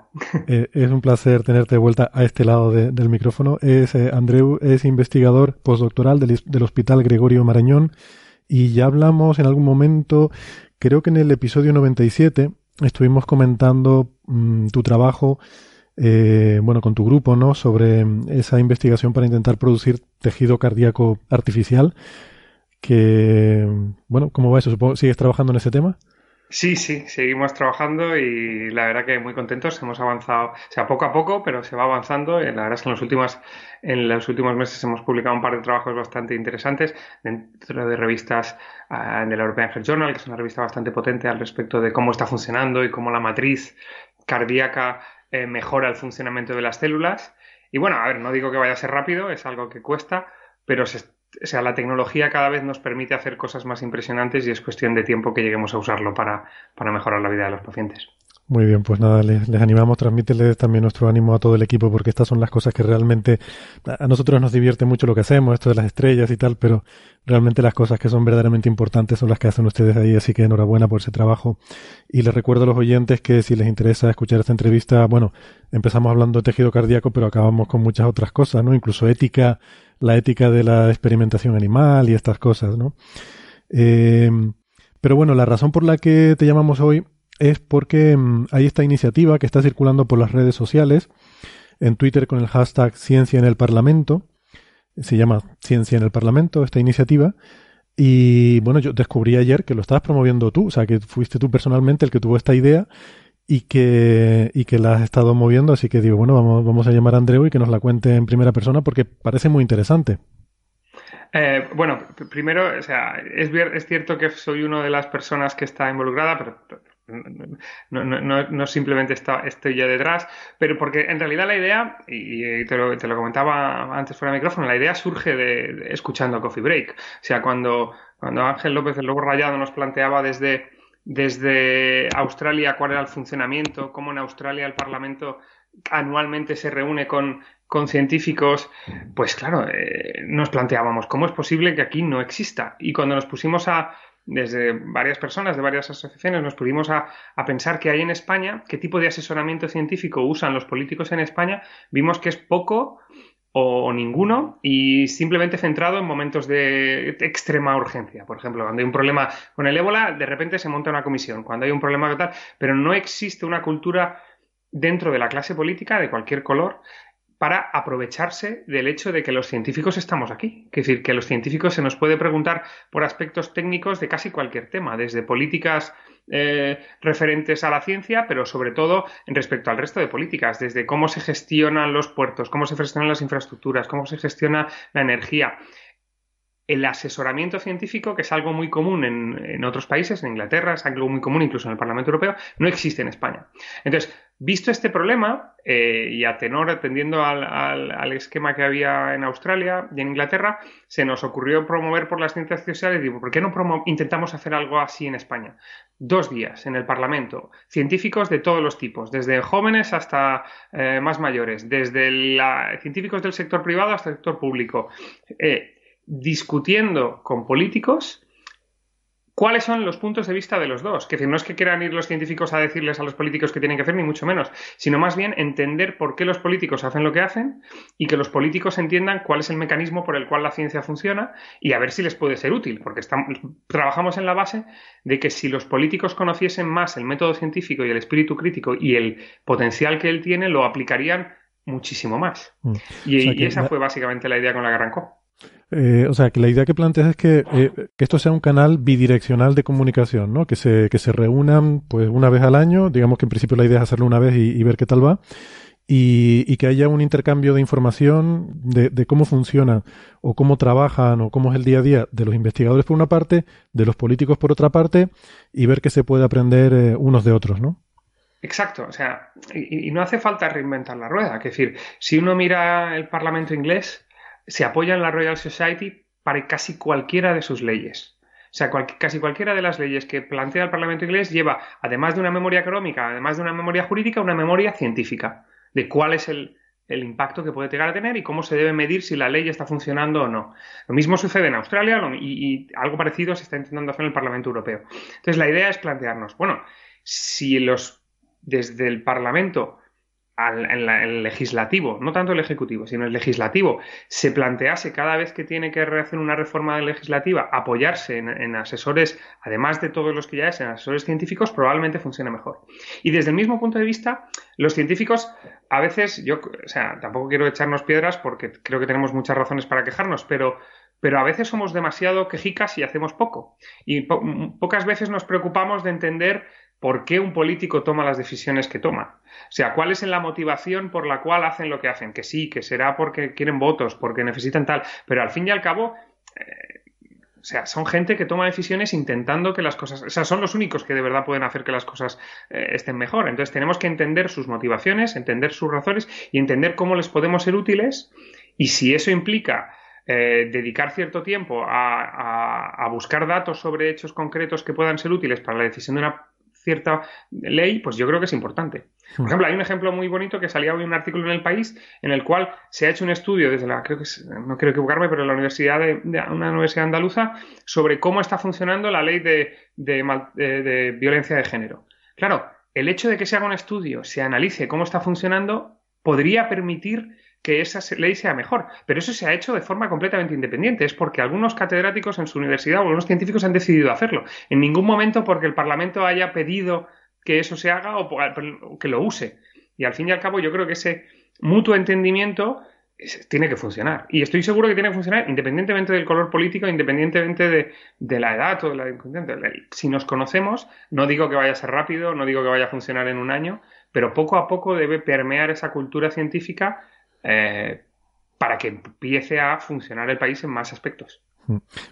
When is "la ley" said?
289.16-289.48, 368.92-369.20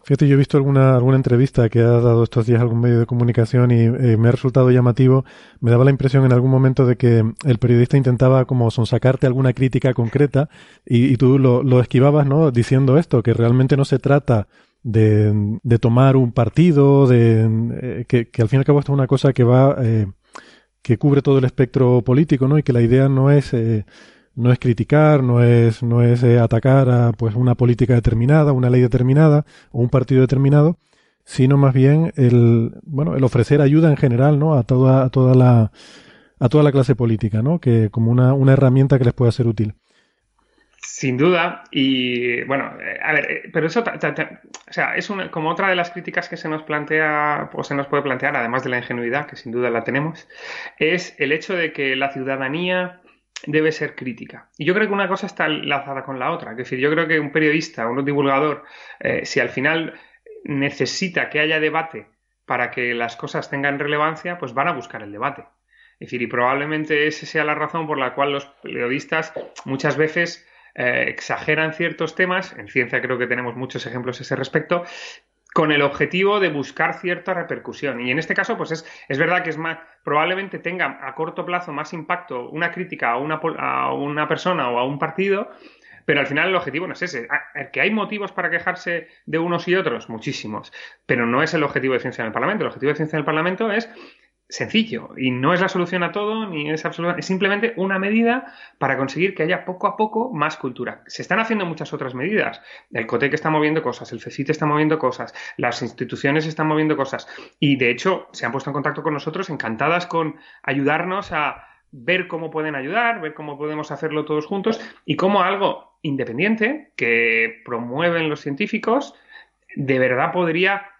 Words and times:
Fíjate, 0.04 0.28
yo 0.28 0.36
he 0.36 0.38
visto 0.38 0.58
alguna, 0.58 0.96
alguna 0.96 1.18
entrevista 1.18 1.68
que 1.68 1.80
ha 1.80 2.00
dado 2.00 2.24
estos 2.24 2.46
días 2.46 2.62
algún 2.62 2.80
medio 2.80 3.00
de 3.00 3.06
comunicación 3.08 3.72
y 3.72 3.86
eh, 3.86 4.16
me 4.18 4.28
ha 4.28 4.32
resultado 4.32 4.70
llamativo. 4.70 5.26
Me 5.62 5.72
daba 5.72 5.84
la 5.84 5.90
impresión 5.90 6.26
en 6.26 6.34
algún 6.34 6.52
momento 6.52 6.86
de 6.86 6.96
que 6.96 7.24
el 7.44 7.58
periodista 7.58 7.98
intentaba 7.98 8.46
como 8.46 8.70
sonsacarte 8.70 9.26
alguna 9.26 9.54
crítica 9.54 9.96
concreta 9.96 10.50
y, 10.86 11.06
y 11.12 11.18
tú 11.18 11.40
lo, 11.40 11.64
lo 11.64 11.80
esquivabas, 11.80 12.28
¿no? 12.28 12.52
Diciendo 12.52 13.00
esto, 13.00 13.24
que 13.24 13.34
realmente 13.34 13.78
no 13.78 13.86
se 13.86 13.98
trata 13.98 14.48
de, 14.84 15.60
de 15.64 15.80
tomar 15.80 16.18
un 16.18 16.34
partido, 16.34 17.08
de 17.08 17.50
eh, 17.82 18.06
que, 18.08 18.30
que 18.30 18.42
al 18.44 18.50
fin 18.50 18.58
y 18.58 18.62
al 18.62 18.66
cabo 18.66 18.80
esto 18.80 18.92
es 18.92 18.98
una 18.98 19.08
cosa 19.08 19.34
que 19.34 19.44
va, 19.44 19.76
eh, 19.82 20.06
que 20.84 21.00
cubre 21.00 21.24
todo 21.24 21.40
el 21.40 21.46
espectro 21.46 22.04
político, 22.04 22.48
¿no? 22.48 22.60
Y 22.60 22.64
que 22.64 22.74
la 22.74 22.82
idea 22.82 23.10
no 23.10 23.32
es, 23.32 23.56
no 24.38 24.52
es 24.52 24.60
criticar, 24.60 25.24
no 25.24 25.44
es, 25.44 25.84
no 25.84 26.02
es 26.04 26.24
eh, 26.24 26.40
atacar 26.40 26.90
a 26.90 27.12
pues 27.14 27.36
una 27.36 27.56
política 27.56 27.94
determinada, 27.96 28.54
una 28.54 28.70
ley 28.70 28.82
determinada 28.82 29.46
o 29.72 29.82
un 29.82 29.90
partido 29.90 30.22
determinado, 30.22 30.78
sino 31.26 31.58
más 31.58 31.74
bien 31.74 32.14
el, 32.16 32.72
bueno, 32.84 33.16
el 33.16 33.24
ofrecer 33.24 33.62
ayuda 33.62 33.90
en 33.90 33.98
general, 33.98 34.40
¿no? 34.40 34.54
A 34.56 34.64
toda, 34.64 35.04
a 35.06 35.10
toda 35.10 35.36
la, 35.36 35.72
a 36.40 36.50
toda 36.50 36.64
la 36.64 36.72
clase 36.72 36.96
política, 36.96 37.42
¿no? 37.42 37.60
Que 37.60 37.90
como 37.90 38.12
una, 38.12 38.34
una 38.34 38.54
herramienta 38.54 38.98
que 38.98 39.06
les 39.06 39.14
pueda 39.14 39.32
ser 39.32 39.48
útil. 39.48 39.76
Sin 40.80 41.18
duda, 41.18 41.64
y 41.72 42.44
bueno, 42.44 42.72
eh, 42.80 43.00
a 43.04 43.12
ver, 43.12 43.32
eh, 43.32 43.50
pero 43.52 43.68
eso, 43.68 43.84
ta- 43.84 43.98
ta- 44.00 44.42
o 44.70 44.74
sea, 44.74 44.96
es 44.96 45.12
como 45.32 45.50
otra 45.50 45.70
de 45.70 45.76
las 45.76 45.90
críticas 45.92 46.30
que 46.30 46.38
se 46.38 46.48
nos 46.48 46.64
plantea, 46.64 47.50
o 47.54 47.64
se 47.64 47.76
nos 47.76 47.88
puede 47.88 48.04
plantear, 48.04 48.36
además 48.38 48.64
de 48.64 48.70
la 48.70 48.78
ingenuidad, 48.78 49.26
que 49.28 49.36
sin 49.36 49.52
duda 49.52 49.70
la 49.72 49.84
tenemos, 49.84 50.28
es 50.78 51.16
el 51.18 51.32
hecho 51.32 51.56
de 51.56 51.74
que 51.74 51.96
la 51.96 52.14
ciudadanía 52.14 53.02
debe 53.46 53.72
ser 53.72 53.96
crítica. 53.96 54.50
Y 54.58 54.66
yo 54.66 54.74
creo 54.74 54.88
que 54.88 54.94
una 54.94 55.08
cosa 55.08 55.28
está 55.28 55.46
enlazada 55.46 56.04
con 56.04 56.20
la 56.20 56.32
otra. 56.32 56.52
Es 56.52 56.58
decir, 56.58 56.80
yo 56.80 56.92
creo 56.92 57.08
que 57.08 57.20
un 57.20 57.32
periodista, 57.32 57.88
un 57.88 58.04
divulgador, 58.04 58.64
eh, 59.00 59.26
si 59.26 59.40
al 59.40 59.50
final 59.50 60.00
necesita 60.44 61.30
que 61.30 61.40
haya 61.40 61.60
debate 61.60 62.08
para 62.46 62.72
que 62.72 62.94
las 62.94 63.16
cosas 63.16 63.50
tengan 63.50 63.80
relevancia, 63.80 64.38
pues 64.38 64.54
van 64.54 64.70
a 64.70 64.74
buscar 64.74 65.04
el 65.04 65.12
debate. 65.12 65.44
Es 66.00 66.08
decir, 66.08 66.22
y 66.22 66.28
probablemente 66.28 67.08
esa 67.08 67.26
sea 67.26 67.44
la 67.44 67.56
razón 67.56 67.88
por 67.88 67.98
la 67.98 68.14
cual 68.14 68.32
los 68.32 68.46
periodistas 68.62 69.34
muchas 69.66 69.98
veces 69.98 70.48
eh, 70.76 71.06
exageran 71.08 71.74
ciertos 71.74 72.16
temas. 72.16 72.54
En 72.54 72.68
ciencia 72.68 73.02
creo 73.02 73.18
que 73.18 73.28
tenemos 73.28 73.56
muchos 73.56 73.86
ejemplos 73.86 74.20
a 74.20 74.24
ese 74.24 74.36
respecto 74.36 74.86
con 75.58 75.72
el 75.72 75.82
objetivo 75.82 76.40
de 76.40 76.50
buscar 76.50 77.00
cierta 77.00 77.34
repercusión. 77.34 78.00
Y 78.00 78.12
en 78.12 78.20
este 78.20 78.36
caso, 78.36 78.56
pues 78.58 78.70
es, 78.70 78.86
es 79.08 79.18
verdad 79.18 79.42
que 79.42 79.50
es 79.50 79.58
más, 79.58 79.80
probablemente 80.04 80.60
tenga 80.60 81.00
a 81.02 81.16
corto 81.16 81.48
plazo 81.48 81.74
más 81.74 81.94
impacto 81.94 82.48
una 82.50 82.72
crítica 82.72 83.10
a 83.10 83.18
una, 83.18 83.42
a 83.58 83.92
una 83.92 84.28
persona 84.28 84.70
o 84.70 84.78
a 84.78 84.86
un 84.86 85.00
partido, 85.00 85.50
pero 86.06 86.20
al 86.20 86.28
final 86.28 86.50
el 86.50 86.56
objetivo 86.56 86.86
no 86.86 86.94
es 86.94 87.02
ese. 87.02 87.28
¿Que 87.74 87.82
hay 87.82 87.90
motivos 87.90 88.32
para 88.32 88.52
quejarse 88.52 89.08
de 89.26 89.40
unos 89.40 89.68
y 89.68 89.74
otros? 89.74 90.10
Muchísimos. 90.10 90.72
Pero 91.08 91.26
no 91.26 91.42
es 91.42 91.56
el 91.56 91.64
objetivo 91.64 91.96
de 91.96 92.02
ciencia 92.02 92.22
en 92.22 92.28
el 92.28 92.34
Parlamento. 92.34 92.64
El 92.64 92.68
objetivo 92.68 92.92
de 92.92 92.98
ciencia 92.98 93.16
en 93.16 93.22
el 93.22 93.26
Parlamento 93.26 93.72
es 93.72 93.90
sencillo 94.50 95.10
y 95.18 95.32
no 95.32 95.54
es 95.54 95.60
la 95.60 95.68
solución 95.68 96.04
a 96.04 96.12
todo 96.12 96.48
ni 96.48 96.72
es 96.72 96.86
absoluta, 96.86 97.16
es 97.18 97.26
simplemente 97.26 97.74
una 97.76 98.00
medida 98.00 98.54
para 98.78 98.98
conseguir 98.98 99.36
que 99.36 99.44
haya 99.44 99.66
poco 99.66 99.88
a 99.88 99.98
poco 99.98 100.32
más 100.32 100.56
cultura. 100.58 101.04
Se 101.08 101.22
están 101.22 101.40
haciendo 101.40 101.66
muchas 101.66 101.92
otras 101.94 102.16
medidas. 102.16 102.62
El 102.92 103.08
COTEC 103.08 103.34
está 103.34 103.50
moviendo 103.50 103.84
cosas, 103.84 104.12
el 104.14 104.22
CECIT 104.22 104.50
está 104.50 104.66
moviendo 104.66 105.00
cosas, 105.00 105.34
las 105.58 105.82
instituciones 105.82 106.46
están 106.46 106.68
moviendo 106.68 106.96
cosas 106.96 107.28
y 107.60 107.76
de 107.76 107.92
hecho 107.92 108.28
se 108.32 108.46
han 108.46 108.52
puesto 108.52 108.70
en 108.70 108.76
contacto 108.76 109.04
con 109.04 109.14
nosotros 109.14 109.50
encantadas 109.50 110.08
con 110.08 110.38
ayudarnos 110.64 111.34
a 111.34 111.66
ver 111.92 112.28
cómo 112.28 112.50
pueden 112.50 112.76
ayudar, 112.76 113.22
ver 113.22 113.34
cómo 113.34 113.58
podemos 113.58 113.92
hacerlo 113.92 114.26
todos 114.26 114.46
juntos 114.46 114.80
y 115.06 115.16
cómo 115.16 115.42
algo 115.42 115.98
independiente 116.02 116.92
que 116.96 117.62
promueven 117.66 118.30
los 118.30 118.42
científicos 118.42 119.14
de 119.76 120.00
verdad 120.00 120.32
podría 120.32 120.92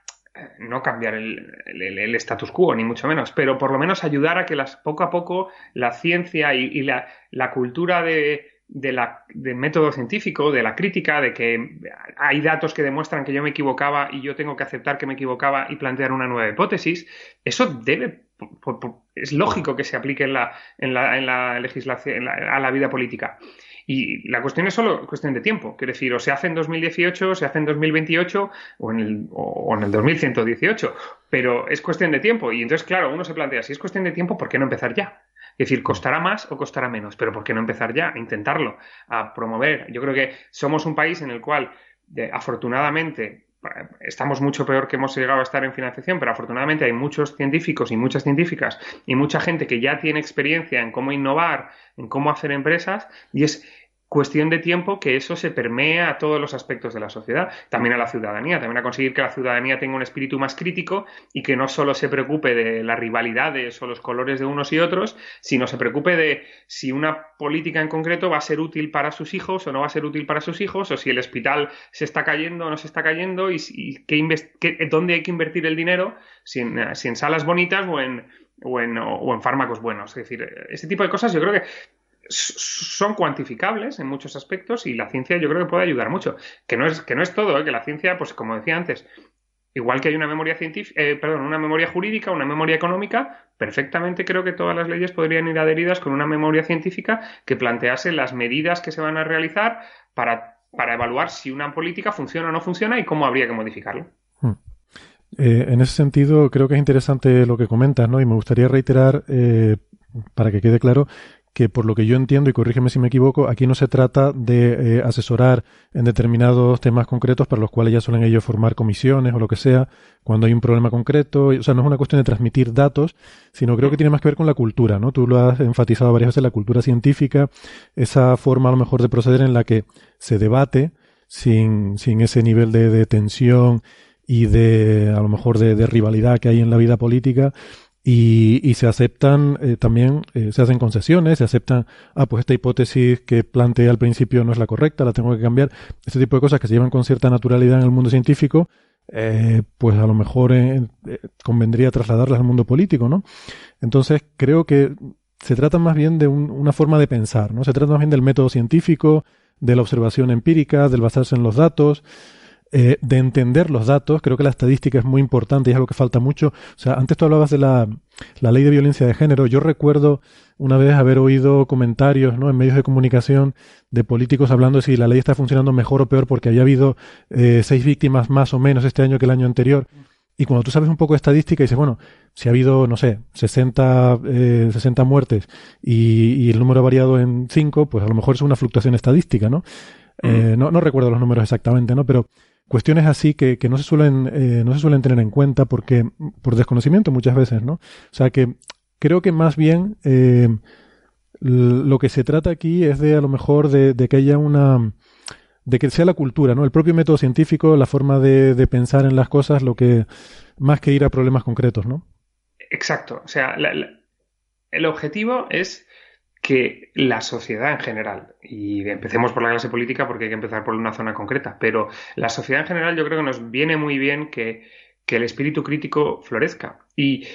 no 0.60 0.82
cambiar 0.82 1.16
el, 1.16 1.54
el, 1.66 2.00
el, 2.00 2.16
status 2.16 2.52
quo, 2.52 2.76
ni 2.76 2.84
mucho 2.84 3.08
menos, 3.08 3.32
pero 3.32 3.58
por 3.58 3.72
lo 3.72 3.80
menos 3.80 4.04
ayudar 4.04 4.38
a 4.38 4.46
que 4.46 4.56
las, 4.56 4.76
poco 4.78 5.04
a 5.04 5.10
poco 5.10 5.50
la 5.74 5.92
ciencia 5.92 6.54
y, 6.54 6.82
la, 6.82 7.08
la, 7.32 7.52
cultura 7.52 8.02
de, 8.02 8.62
de, 8.68 8.92
la, 8.92 9.26
de 9.30 9.54
método 9.54 9.92
científico, 9.92 10.52
de 10.52 10.64
la 10.64 10.76
crítica, 10.76 11.22
de 11.22 11.34
que 11.34 11.80
hay 12.18 12.42
datos 12.42 12.74
que 12.74 12.84
demuestran 12.84 13.26
que 13.26 13.34
yo 13.34 13.44
me 13.44 13.50
equivocaba 13.50 14.10
y 14.12 14.22
yo 14.22 14.36
tengo 14.36 14.56
que 14.56 14.64
aceptar 14.64 14.98
que 14.98 15.06
me 15.06 15.14
equivocaba 15.14 15.68
y 15.70 15.76
plantear 15.76 16.12
una 16.12 16.28
nueva 16.28 16.50
hipótesis, 16.50 17.08
eso 17.44 17.68
debe, 17.68 18.24
es 19.16 19.34
lógico 19.34 19.76
que 19.76 19.84
se 19.84 19.98
aplique 19.98 20.24
en 20.24 20.34
la, 20.34 20.54
en 20.78 20.94
la, 20.94 21.18
en 21.18 21.26
la 21.26 21.60
legislación, 21.60 22.16
en 22.18 22.28
a 22.28 22.60
la 22.60 22.72
vida 22.72 22.90
política. 22.90 23.38
Y 23.90 24.30
la 24.30 24.42
cuestión 24.42 24.68
es 24.68 24.74
solo 24.74 25.08
cuestión 25.08 25.34
de 25.34 25.40
tiempo. 25.40 25.78
Quiero 25.78 25.94
decir, 25.94 26.14
o 26.14 26.20
se 26.20 26.30
hace 26.30 26.48
en 26.48 26.56
2018, 26.56 27.30
o 27.30 27.36
se 27.36 27.46
hace 27.46 27.58
en 27.58 27.66
2028 27.66 28.52
o 28.80 28.92
en 28.92 29.00
el, 29.00 29.28
o 29.32 29.74
en 29.78 29.84
el 29.84 29.92
2118. 29.92 30.94
Pero 31.30 31.70
es 31.70 31.82
cuestión 31.82 32.12
de 32.12 32.20
tiempo. 32.20 32.52
Y 32.52 32.62
entonces, 32.62 32.86
claro, 32.86 33.14
uno 33.14 33.24
se 33.24 33.34
plantea, 33.34 33.64
si 33.64 33.72
es 33.72 33.80
cuestión 33.80 34.04
de 34.04 34.12
tiempo, 34.12 34.38
¿por 34.38 34.50
qué 34.50 34.60
no 34.60 34.66
empezar 34.66 34.94
ya? 34.94 35.24
Es 35.58 35.70
decir, 35.70 35.82
costará 35.82 36.20
más 36.20 36.52
o 36.52 36.58
costará 36.58 36.90
menos, 36.90 37.16
pero 37.16 37.32
¿por 37.32 37.44
qué 37.44 37.54
no 37.54 37.62
empezar 37.62 37.94
ya 37.94 38.10
a 38.10 38.20
intentarlo, 38.20 38.78
a 39.08 39.34
promover? 39.34 39.92
Yo 39.92 40.02
creo 40.02 40.14
que 40.14 40.36
somos 40.52 40.86
un 40.86 40.94
país 40.94 41.22
en 41.22 41.32
el 41.32 41.42
cual, 41.42 41.72
afortunadamente, 42.32 43.47
estamos 44.00 44.42
mucho 44.42 44.66
peor 44.66 44.88
que 44.88 44.96
hemos 44.96 45.16
llegado 45.18 45.40
a 45.40 45.44
estar 45.44 45.64
en 45.64 45.74
financiación, 45.74 46.20
pero 46.20 46.32
afortunadamente 46.32 46.86
hay 46.86 46.94
muchos 46.94 47.36
científicos 47.36 47.92
y 47.92 47.98
muchas 47.98 48.24
científicas 48.24 48.80
y 49.06 49.16
mucha 49.16 49.40
gente 49.40 49.68
que 49.68 49.82
ya 49.82 50.00
tiene 50.00 50.20
experiencia 50.20 50.82
en 50.82 50.92
cómo 50.92 51.12
innovar, 51.12 51.72
en 51.98 52.08
cómo 52.08 52.30
hacer 52.30 52.52
empresas, 52.52 53.08
y 53.34 53.44
es 53.44 53.66
cuestión 54.10 54.50
de 54.50 54.60
tiempo 54.60 55.00
que 55.00 55.16
eso 55.18 55.36
se 55.36 55.52
permee 55.52 56.02
a 56.02 56.18
todos 56.18 56.40
los 56.40 56.54
aspectos 56.54 56.94
de 56.94 57.00
la 57.02 57.10
sociedad, 57.10 57.52
también 57.70 57.94
a 57.94 57.98
la 57.98 58.08
ciudadanía, 58.08 58.60
también 58.60 58.78
a 58.78 58.84
conseguir 58.84 59.14
que 59.14 59.22
la 59.22 59.32
ciudadanía 59.32 59.80
tenga 59.80 59.96
un 59.96 60.02
espíritu 60.02 60.40
más 60.40 60.56
crítico 60.56 61.06
y 61.34 61.44
que 61.44 61.58
no 61.58 61.68
solo 61.68 61.94
se 61.94 62.08
preocupe 62.10 62.56
de 62.56 62.84
las 62.84 62.98
rivalidades 62.98 63.82
o 63.82 63.88
los 63.88 64.00
colores 64.00 64.40
de 64.40 64.46
unos 64.46 64.72
y 64.72 64.80
otros, 64.80 65.18
sino 65.42 65.68
se 65.68 65.78
preocupe 65.78 66.16
de 66.16 66.46
si 66.68 66.92
una 66.92 67.28
política 67.38 67.82
en 67.82 67.90
concreto 67.90 68.30
va 68.30 68.38
a 68.38 68.42
ser 68.42 68.60
útil 68.60 68.92
para 68.92 69.12
sus 69.12 69.34
hijos 69.34 69.68
o 69.68 69.72
no 69.74 69.82
va 69.82 69.88
a 69.88 69.90
ser 69.90 70.06
útil 70.06 70.26
para 70.26 70.42
sus 70.42 70.62
hijos, 70.62 70.90
o 70.92 70.98
si 70.98 71.10
el 71.10 71.20
hospital 71.20 71.70
se 71.92 72.06
está 72.06 72.24
cayendo 72.24 72.66
o 72.68 72.70
no 72.70 72.78
se 72.78 72.88
está 72.88 73.04
cayendo 73.04 73.52
y, 73.52 73.58
qué- 74.08 74.88
dónde 74.90 75.16
hay 75.16 75.24
que 75.24 75.32
invertir 75.32 75.66
el 75.66 75.76
dinero, 75.76 76.16
si 76.44 76.62
en, 76.62 76.96
si 76.96 77.08
en 77.08 77.16
salas 77.16 77.46
bonitas 77.46 77.86
o 77.88 78.00
en, 78.00 78.26
o, 78.64 78.80
en, 78.82 79.42
fármacos 79.42 79.82
buenos. 79.82 80.12
Es 80.12 80.24
decir, 80.24 80.48
ese 80.70 80.88
tipo 80.88 81.04
de 81.04 81.10
cosas 81.10 81.34
yo 81.34 81.40
creo 81.42 81.54
que 81.54 81.64
son 82.30 83.14
cuantificables 83.14 84.00
en 84.00 84.08
muchos 84.08 84.36
aspectos 84.36 84.86
y 84.86 84.94
la 84.94 85.10
ciencia 85.10 85.38
yo 85.38 85.50
creo 85.50 85.66
que 85.66 85.70
puede 85.70 85.84
ayudar 85.84 86.10
mucho. 86.10 86.36
Que 86.66 86.78
no 86.78 86.86
es, 86.86 87.02
que 87.02 87.16
no 87.16 87.24
es 87.24 87.34
todo, 87.34 87.58
¿eh? 87.58 87.64
que 87.64 87.72
la 87.72 87.84
ciencia, 87.84 88.18
pues 88.18 88.34
como 88.34 88.56
decía 88.56 88.78
antes, 88.78 89.08
igual 89.74 90.02
que 90.02 90.10
hay 90.10 90.16
una 90.16 90.28
memoria 90.28 90.56
científica, 90.56 91.02
perdón, 91.22 91.42
una 91.42 91.60
memoria 91.60 91.88
jurídica, 91.88 92.32
una 92.32 92.46
memoria 92.46 92.76
económica, 92.76 93.48
perfectamente 93.58 94.26
creo 94.26 94.44
que 94.44 94.54
todas 94.54 94.76
las 94.76 94.88
leyes 94.88 95.12
podrían 95.12 95.48
ir 95.48 95.60
adheridas 95.60 96.00
con 96.00 96.14
una 96.14 96.26
memoria 96.26 96.64
científica 96.64 97.22
que 97.46 97.56
plantease 97.56 98.12
las 98.12 98.34
medidas 98.34 98.82
que 98.82 98.92
se 98.92 99.02
van 99.02 99.18
a 99.18 99.24
realizar 99.24 99.82
para, 100.14 100.60
para 100.72 100.96
evaluar 100.96 101.30
si 101.30 101.52
una 101.52 101.74
política 101.74 102.12
funciona 102.12 102.50
o 102.50 102.52
no 102.52 102.62
funciona 102.62 103.00
y 103.00 103.06
cómo 103.06 103.26
habría 103.26 103.48
que 103.48 103.54
modificarla. 103.54 104.08
Eh, 105.38 105.66
en 105.68 105.82
ese 105.82 105.94
sentido, 105.94 106.50
creo 106.50 106.68
que 106.68 106.76
es 106.76 106.80
interesante 106.80 107.46
lo 107.46 107.58
que 107.58 107.68
comentas, 107.68 108.08
¿no? 108.10 108.22
Y 108.22 108.26
me 108.26 108.34
gustaría 108.34 108.68
reiterar, 108.68 109.24
eh, 109.28 109.78
para 110.34 110.52
que 110.52 110.62
quede 110.62 110.80
claro, 110.80 111.08
que 111.58 111.70
por 111.70 111.86
lo 111.86 111.96
que 111.96 112.06
yo 112.06 112.16
entiendo, 112.16 112.52
y 112.52 112.54
corrígeme 112.54 112.92
si 112.92 113.00
me 113.00 113.08
equivoco, 113.08 113.50
aquí 113.50 113.66
no 113.66 113.74
se 113.74 113.88
trata 113.88 114.32
de 114.32 114.98
eh, 115.00 115.02
asesorar 115.04 115.64
en 115.92 116.06
determinados 116.06 116.80
temas 116.80 117.08
concretos 117.08 117.48
para 117.48 117.60
los 117.60 117.72
cuales 117.72 117.94
ya 117.94 118.00
suelen 118.00 118.24
ellos 118.24 118.44
formar 118.44 118.76
comisiones 118.76 119.34
o 119.34 119.40
lo 119.40 119.48
que 119.48 119.56
sea, 119.56 119.90
cuando 120.24 120.46
hay 120.46 120.54
un 120.54 120.62
problema 120.62 120.92
concreto. 120.92 121.48
O 121.48 121.64
sea, 121.64 121.74
no 121.74 121.82
es 121.82 121.88
una 121.88 121.98
cuestión 121.98 122.20
de 122.20 122.26
transmitir 122.26 122.76
datos, 122.76 123.16
sino 123.54 123.76
creo 123.76 123.90
que 123.90 123.98
tiene 123.98 124.12
más 124.12 124.22
que 124.22 124.28
ver 124.28 124.36
con 124.36 124.46
la 124.46 124.54
cultura, 124.54 125.00
¿no? 125.00 125.12
Tú 125.12 125.26
lo 125.26 125.40
has 125.40 125.60
enfatizado 125.60 126.14
varias 126.14 126.28
veces, 126.28 126.44
la 126.44 126.52
cultura 126.52 126.84
científica, 126.84 127.50
esa 127.96 128.38
forma 128.38 128.70
a 128.70 128.74
lo 128.74 128.78
mejor 128.78 129.02
de 129.02 129.10
proceder 129.10 129.42
en 129.42 129.54
la 129.56 129.64
que 129.64 129.84
se 130.20 130.38
debate 130.38 130.92
sin, 131.26 131.98
sin 131.98 132.22
ese 132.22 132.44
nivel 132.44 132.72
de, 132.72 132.92
de 132.92 133.08
tensión 133.08 133.82
y 134.28 134.46
de, 134.46 135.12
a 135.18 135.22
lo 135.22 135.28
mejor, 135.28 135.58
de, 135.58 135.74
de 135.74 135.88
rivalidad 135.88 136.38
que 136.38 136.50
hay 136.50 136.60
en 136.60 136.70
la 136.70 136.78
vida 136.78 136.98
política. 136.98 137.52
Y, 138.10 138.62
y 138.64 138.76
se 138.76 138.88
aceptan 138.88 139.58
eh, 139.62 139.76
también, 139.76 140.22
eh, 140.34 140.54
se 140.54 140.62
hacen 140.62 140.80
concesiones, 140.80 141.40
se 141.40 141.44
aceptan, 141.44 141.86
ah, 142.16 142.26
pues 142.26 142.40
esta 142.40 142.54
hipótesis 142.54 143.20
que 143.20 143.44
planteé 143.44 143.90
al 143.90 143.98
principio 143.98 144.46
no 144.46 144.54
es 144.54 144.58
la 144.58 144.66
correcta, 144.66 145.04
la 145.04 145.12
tengo 145.12 145.36
que 145.36 145.42
cambiar. 145.42 145.72
Este 146.06 146.18
tipo 146.18 146.38
de 146.38 146.40
cosas 146.40 146.62
que 146.62 146.68
se 146.70 146.74
llevan 146.76 146.90
con 146.90 147.04
cierta 147.04 147.30
naturalidad 147.30 147.80
en 147.80 147.84
el 147.84 147.92
mundo 147.92 148.10
científico, 148.10 148.70
eh, 149.10 149.62
pues 149.78 149.98
a 149.98 150.08
lo 150.08 150.14
mejor 150.14 150.54
eh, 150.54 150.88
convendría 151.44 151.92
trasladarlas 151.92 152.40
al 152.40 152.46
mundo 152.46 152.64
político, 152.64 153.10
¿no? 153.10 153.26
Entonces 153.82 154.24
creo 154.38 154.64
que 154.64 154.96
se 155.40 155.56
trata 155.58 155.78
más 155.78 155.96
bien 155.98 156.18
de 156.18 156.28
un- 156.28 156.50
una 156.50 156.72
forma 156.72 157.00
de 157.00 157.08
pensar, 157.08 157.54
¿no? 157.54 157.66
Se 157.66 157.74
trata 157.74 157.92
más 157.92 158.00
bien 158.00 158.10
del 158.10 158.22
método 158.22 158.48
científico, 158.48 159.26
de 159.60 159.76
la 159.76 159.82
observación 159.82 160.32
empírica, 160.32 160.88
del 160.88 161.02
basarse 161.02 161.36
en 161.36 161.44
los 161.44 161.58
datos, 161.58 162.06
eh, 162.72 162.98
de 163.02 163.18
entender 163.18 163.70
los 163.70 163.88
datos. 163.88 164.22
Creo 164.22 164.38
que 164.38 164.44
la 164.44 164.50
estadística 164.50 165.00
es 165.00 165.06
muy 165.06 165.22
importante 165.22 165.70
y 165.70 165.72
es 165.72 165.76
algo 165.76 165.88
que 165.88 165.94
falta 165.94 166.20
mucho. 166.20 166.48
O 166.48 166.78
sea, 166.78 166.94
antes 166.94 167.16
tú 167.18 167.26
hablabas 167.26 167.50
de 167.50 167.58
la, 167.58 167.88
la 168.42 168.52
ley 168.52 168.64
de 168.64 168.70
violencia 168.70 169.08
de 169.08 169.14
género. 169.14 169.46
Yo 169.46 169.60
recuerdo 169.60 170.22
una 170.58 170.78
vez 170.78 170.94
haber 170.94 171.20
oído 171.20 171.66
comentarios 171.68 172.38
¿no? 172.38 172.50
en 172.50 172.58
medios 172.58 172.76
de 172.76 172.84
comunicación 172.84 173.56
de 173.92 174.04
políticos 174.04 174.52
hablando 174.52 174.80
de 174.80 174.82
si 174.82 174.98
la 174.98 175.08
ley 175.08 175.20
está 175.20 175.36
funcionando 175.36 175.72
mejor 175.72 176.02
o 176.02 176.10
peor 176.10 176.28
porque 176.28 176.50
había 176.50 176.62
habido 176.62 176.98
eh, 177.30 177.62
seis 177.64 177.86
víctimas 177.86 178.30
más 178.30 178.54
o 178.54 178.60
menos 178.60 178.84
este 178.86 179.02
año 179.02 179.20
que 179.20 179.26
el 179.26 179.32
año 179.32 179.46
anterior. 179.46 179.88
Y 180.40 180.46
cuando 180.46 180.64
tú 180.64 180.70
sabes 180.70 180.88
un 180.88 180.98
poco 180.98 181.14
de 181.14 181.18
estadística, 181.18 181.64
dices, 181.64 181.78
bueno, 181.78 181.98
si 182.36 182.48
ha 182.48 182.52
habido, 182.52 182.86
no 182.86 182.96
sé, 182.96 183.20
60, 183.34 184.20
eh, 184.26 184.70
60 184.72 185.04
muertes 185.04 185.48
y, 185.82 186.34
y 186.34 186.52
el 186.52 186.60
número 186.60 186.82
ha 186.82 186.84
variado 186.84 187.20
en 187.20 187.48
5, 187.50 187.88
pues 187.88 188.04
a 188.04 188.08
lo 188.08 188.14
mejor 188.14 188.36
es 188.36 188.44
una 188.44 188.56
fluctuación 188.56 188.94
estadística, 188.94 189.50
¿no? 189.50 189.64
Eh, 190.24 190.56
no, 190.58 190.72
no 190.72 190.82
recuerdo 190.82 191.12
los 191.12 191.20
números 191.20 191.44
exactamente, 191.44 191.96
¿no? 191.96 192.06
Pero 192.06 192.28
cuestiones 192.68 193.06
así 193.06 193.34
que, 193.34 193.58
que 193.58 193.70
no 193.70 193.78
se 193.78 193.84
suelen 193.84 194.30
eh, 194.32 194.64
no 194.66 194.74
se 194.74 194.80
suelen 194.80 195.02
tener 195.02 195.20
en 195.20 195.30
cuenta 195.30 195.66
porque 195.66 196.10
por 196.42 196.56
desconocimiento 196.56 197.12
muchas 197.12 197.36
veces, 197.36 197.62
¿no? 197.64 197.74
O 197.74 197.80
sea 198.12 198.30
que 198.30 198.56
creo 199.00 199.22
que 199.22 199.32
más 199.32 199.56
bien 199.56 199.98
eh, 200.04 200.50
lo 201.40 202.00
que 202.00 202.10
se 202.10 202.24
trata 202.24 202.50
aquí 202.50 202.84
es 202.84 203.00
de 203.00 203.16
a 203.16 203.22
lo 203.22 203.28
mejor 203.30 203.70
de, 203.70 204.08
que 204.08 204.18
haya 204.18 204.38
una 204.38 204.94
de 205.66 205.80
que 205.80 205.90
sea 205.90 206.06
la 206.06 206.14
cultura, 206.14 206.56
¿no? 206.56 206.64
El 206.64 206.72
propio 206.72 206.94
método 206.94 207.18
científico, 207.18 207.76
la 207.76 207.86
forma 207.86 208.20
de, 208.20 208.68
pensar 208.68 209.06
en 209.06 209.16
las 209.16 209.30
cosas, 209.30 209.62
lo 209.62 209.76
que 209.76 210.06
más 210.58 210.80
que 210.80 210.94
ir 210.94 211.04
a 211.04 211.10
problemas 211.10 211.44
concretos, 211.44 211.86
¿no? 211.86 212.08
Exacto. 212.72 213.22
O 213.24 213.28
sea, 213.28 213.58
la- 213.58 213.74
el 214.72 214.86
objetivo 214.86 215.48
es 215.50 215.87
que 216.42 216.92
la 216.94 217.22
sociedad 217.22 217.72
en 217.72 217.80
general, 217.80 218.36
y 218.42 218.88
empecemos 218.88 219.32
por 219.34 219.44
la 219.44 219.50
clase 219.50 219.70
política 219.70 220.08
porque 220.08 220.26
hay 220.26 220.30
que 220.30 220.36
empezar 220.36 220.64
por 220.64 220.76
una 220.76 220.94
zona 220.94 221.14
concreta, 221.14 221.58
pero 221.60 221.90
la 222.16 222.30
sociedad 222.30 222.62
en 222.62 222.68
general 222.68 222.96
yo 222.96 223.06
creo 223.06 223.20
que 223.20 223.26
nos 223.26 223.52
viene 223.52 223.78
muy 223.78 223.98
bien 223.98 224.30
que, 224.30 224.68
que 225.06 225.18
el 225.18 225.24
espíritu 225.24 225.64
crítico 225.64 226.22
florezca. 226.22 226.80
Y 226.96 227.28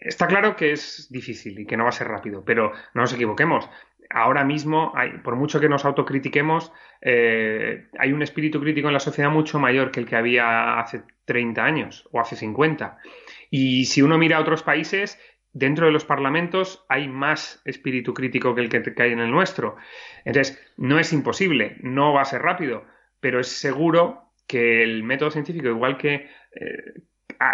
está 0.00 0.26
claro 0.26 0.56
que 0.56 0.72
es 0.72 1.08
difícil 1.10 1.58
y 1.60 1.66
que 1.66 1.76
no 1.76 1.84
va 1.84 1.90
a 1.90 1.92
ser 1.92 2.08
rápido, 2.08 2.44
pero 2.44 2.72
no 2.94 3.02
nos 3.02 3.12
equivoquemos. 3.12 3.68
Ahora 4.10 4.42
mismo, 4.42 4.94
por 5.22 5.36
mucho 5.36 5.60
que 5.60 5.68
nos 5.68 5.84
autocritiquemos, 5.84 6.72
eh, 7.02 7.88
hay 7.98 8.12
un 8.12 8.22
espíritu 8.22 8.58
crítico 8.58 8.88
en 8.88 8.94
la 8.94 9.00
sociedad 9.00 9.30
mucho 9.30 9.58
mayor 9.58 9.90
que 9.90 10.00
el 10.00 10.06
que 10.06 10.16
había 10.16 10.80
hace 10.80 11.02
30 11.26 11.62
años 11.62 12.08
o 12.10 12.20
hace 12.20 12.34
50. 12.34 12.98
Y 13.50 13.84
si 13.84 14.00
uno 14.00 14.16
mira 14.16 14.38
a 14.38 14.40
otros 14.40 14.62
países, 14.62 15.20
dentro 15.58 15.86
de 15.86 15.92
los 15.92 16.04
parlamentos 16.04 16.84
hay 16.88 17.08
más 17.08 17.60
espíritu 17.64 18.14
crítico 18.14 18.54
que 18.54 18.60
el 18.62 18.68
que, 18.68 19.02
hay 19.02 19.12
en 19.12 19.20
el 19.20 19.30
nuestro. 19.30 19.76
Entonces, 20.24 20.58
no 20.76 20.98
es 20.98 21.12
imposible, 21.12 21.76
no 21.80 22.12
va 22.12 22.22
a 22.22 22.24
ser 22.24 22.42
rápido, 22.42 22.84
pero 23.20 23.40
es 23.40 23.48
seguro 23.48 24.32
que 24.46 24.82
el 24.82 25.02
método 25.02 25.30
científico, 25.30 25.68
igual 25.68 25.98
que 25.98 26.30
eh, 26.54 26.94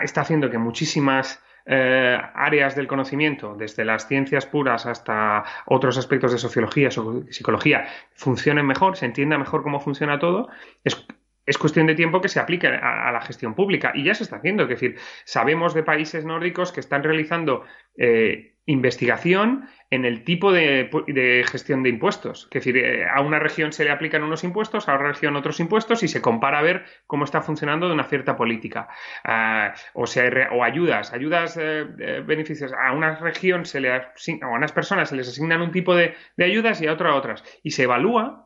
está 0.02 0.20
haciendo 0.20 0.50
que 0.50 0.58
muchísimas 0.58 1.42
eh, 1.66 2.18
áreas 2.34 2.76
del 2.76 2.86
conocimiento, 2.86 3.54
desde 3.56 3.84
las 3.84 4.06
ciencias 4.06 4.44
puras 4.46 4.84
hasta 4.86 5.44
otros 5.66 5.96
aspectos 5.96 6.32
de 6.32 6.38
sociología, 6.38 6.90
so- 6.90 7.24
psicología, 7.30 7.86
funcionen 8.14 8.66
mejor, 8.66 8.96
se 8.96 9.06
entienda 9.06 9.38
mejor 9.38 9.62
cómo 9.62 9.80
funciona 9.80 10.18
todo, 10.18 10.48
es, 10.84 11.06
es 11.46 11.58
cuestión 11.58 11.86
de 11.86 11.94
tiempo 11.94 12.20
que 12.20 12.28
se 12.28 12.40
aplique 12.40 12.66
a, 12.66 13.12
la 13.12 13.20
gestión 13.20 13.54
pública. 13.54 13.92
Y 13.94 14.04
ya 14.04 14.14
se 14.14 14.24
está 14.24 14.36
haciendo. 14.36 14.64
Es 14.64 14.68
decir, 14.68 14.96
sabemos 15.24 15.74
de 15.74 15.82
países 15.82 16.24
nórdicos 16.24 16.72
que 16.72 16.80
están 16.80 17.02
realizando 17.02 17.64
eh, 17.96 18.54
investigación 18.66 19.68
en 19.90 20.04
el 20.04 20.24
tipo 20.24 20.50
de, 20.52 21.44
gestión 21.50 21.82
de 21.82 21.90
impuestos. 21.90 22.44
Es 22.44 22.64
decir, 22.64 22.78
eh, 22.78 23.06
a 23.06 23.20
una 23.20 23.38
región 23.38 23.72
se 23.72 23.84
le 23.84 23.90
aplican 23.90 24.22
unos 24.22 24.42
impuestos, 24.42 24.88
a 24.88 24.94
otra 24.94 25.08
región 25.08 25.36
otros 25.36 25.60
impuestos 25.60 26.02
y 26.02 26.08
se 26.08 26.22
compara 26.22 26.58
a 26.58 26.62
ver 26.62 26.84
cómo 27.06 27.24
está 27.24 27.42
funcionando 27.42 27.88
de 27.88 27.94
una 27.94 28.04
cierta 28.04 28.36
política. 28.36 28.88
Ah, 29.22 29.74
o 29.92 30.06
sea, 30.06 30.48
o 30.52 30.64
ayudas, 30.64 31.12
ayudas, 31.12 31.58
eh, 31.60 31.84
beneficios. 32.26 32.72
A 32.72 32.92
una 32.92 33.16
región 33.16 33.66
se 33.66 33.80
le 33.80 33.92
o 33.94 34.00
a 34.42 34.48
unas 34.48 34.72
personas 34.72 35.10
se 35.10 35.16
les 35.16 35.28
asignan 35.28 35.60
un 35.60 35.70
tipo 35.70 35.94
de, 35.94 36.14
de 36.36 36.44
ayudas 36.44 36.80
y 36.80 36.86
a 36.86 36.92
otra 36.92 37.14
otras. 37.14 37.44
Y 37.62 37.72
se 37.72 37.84
evalúa 37.84 38.43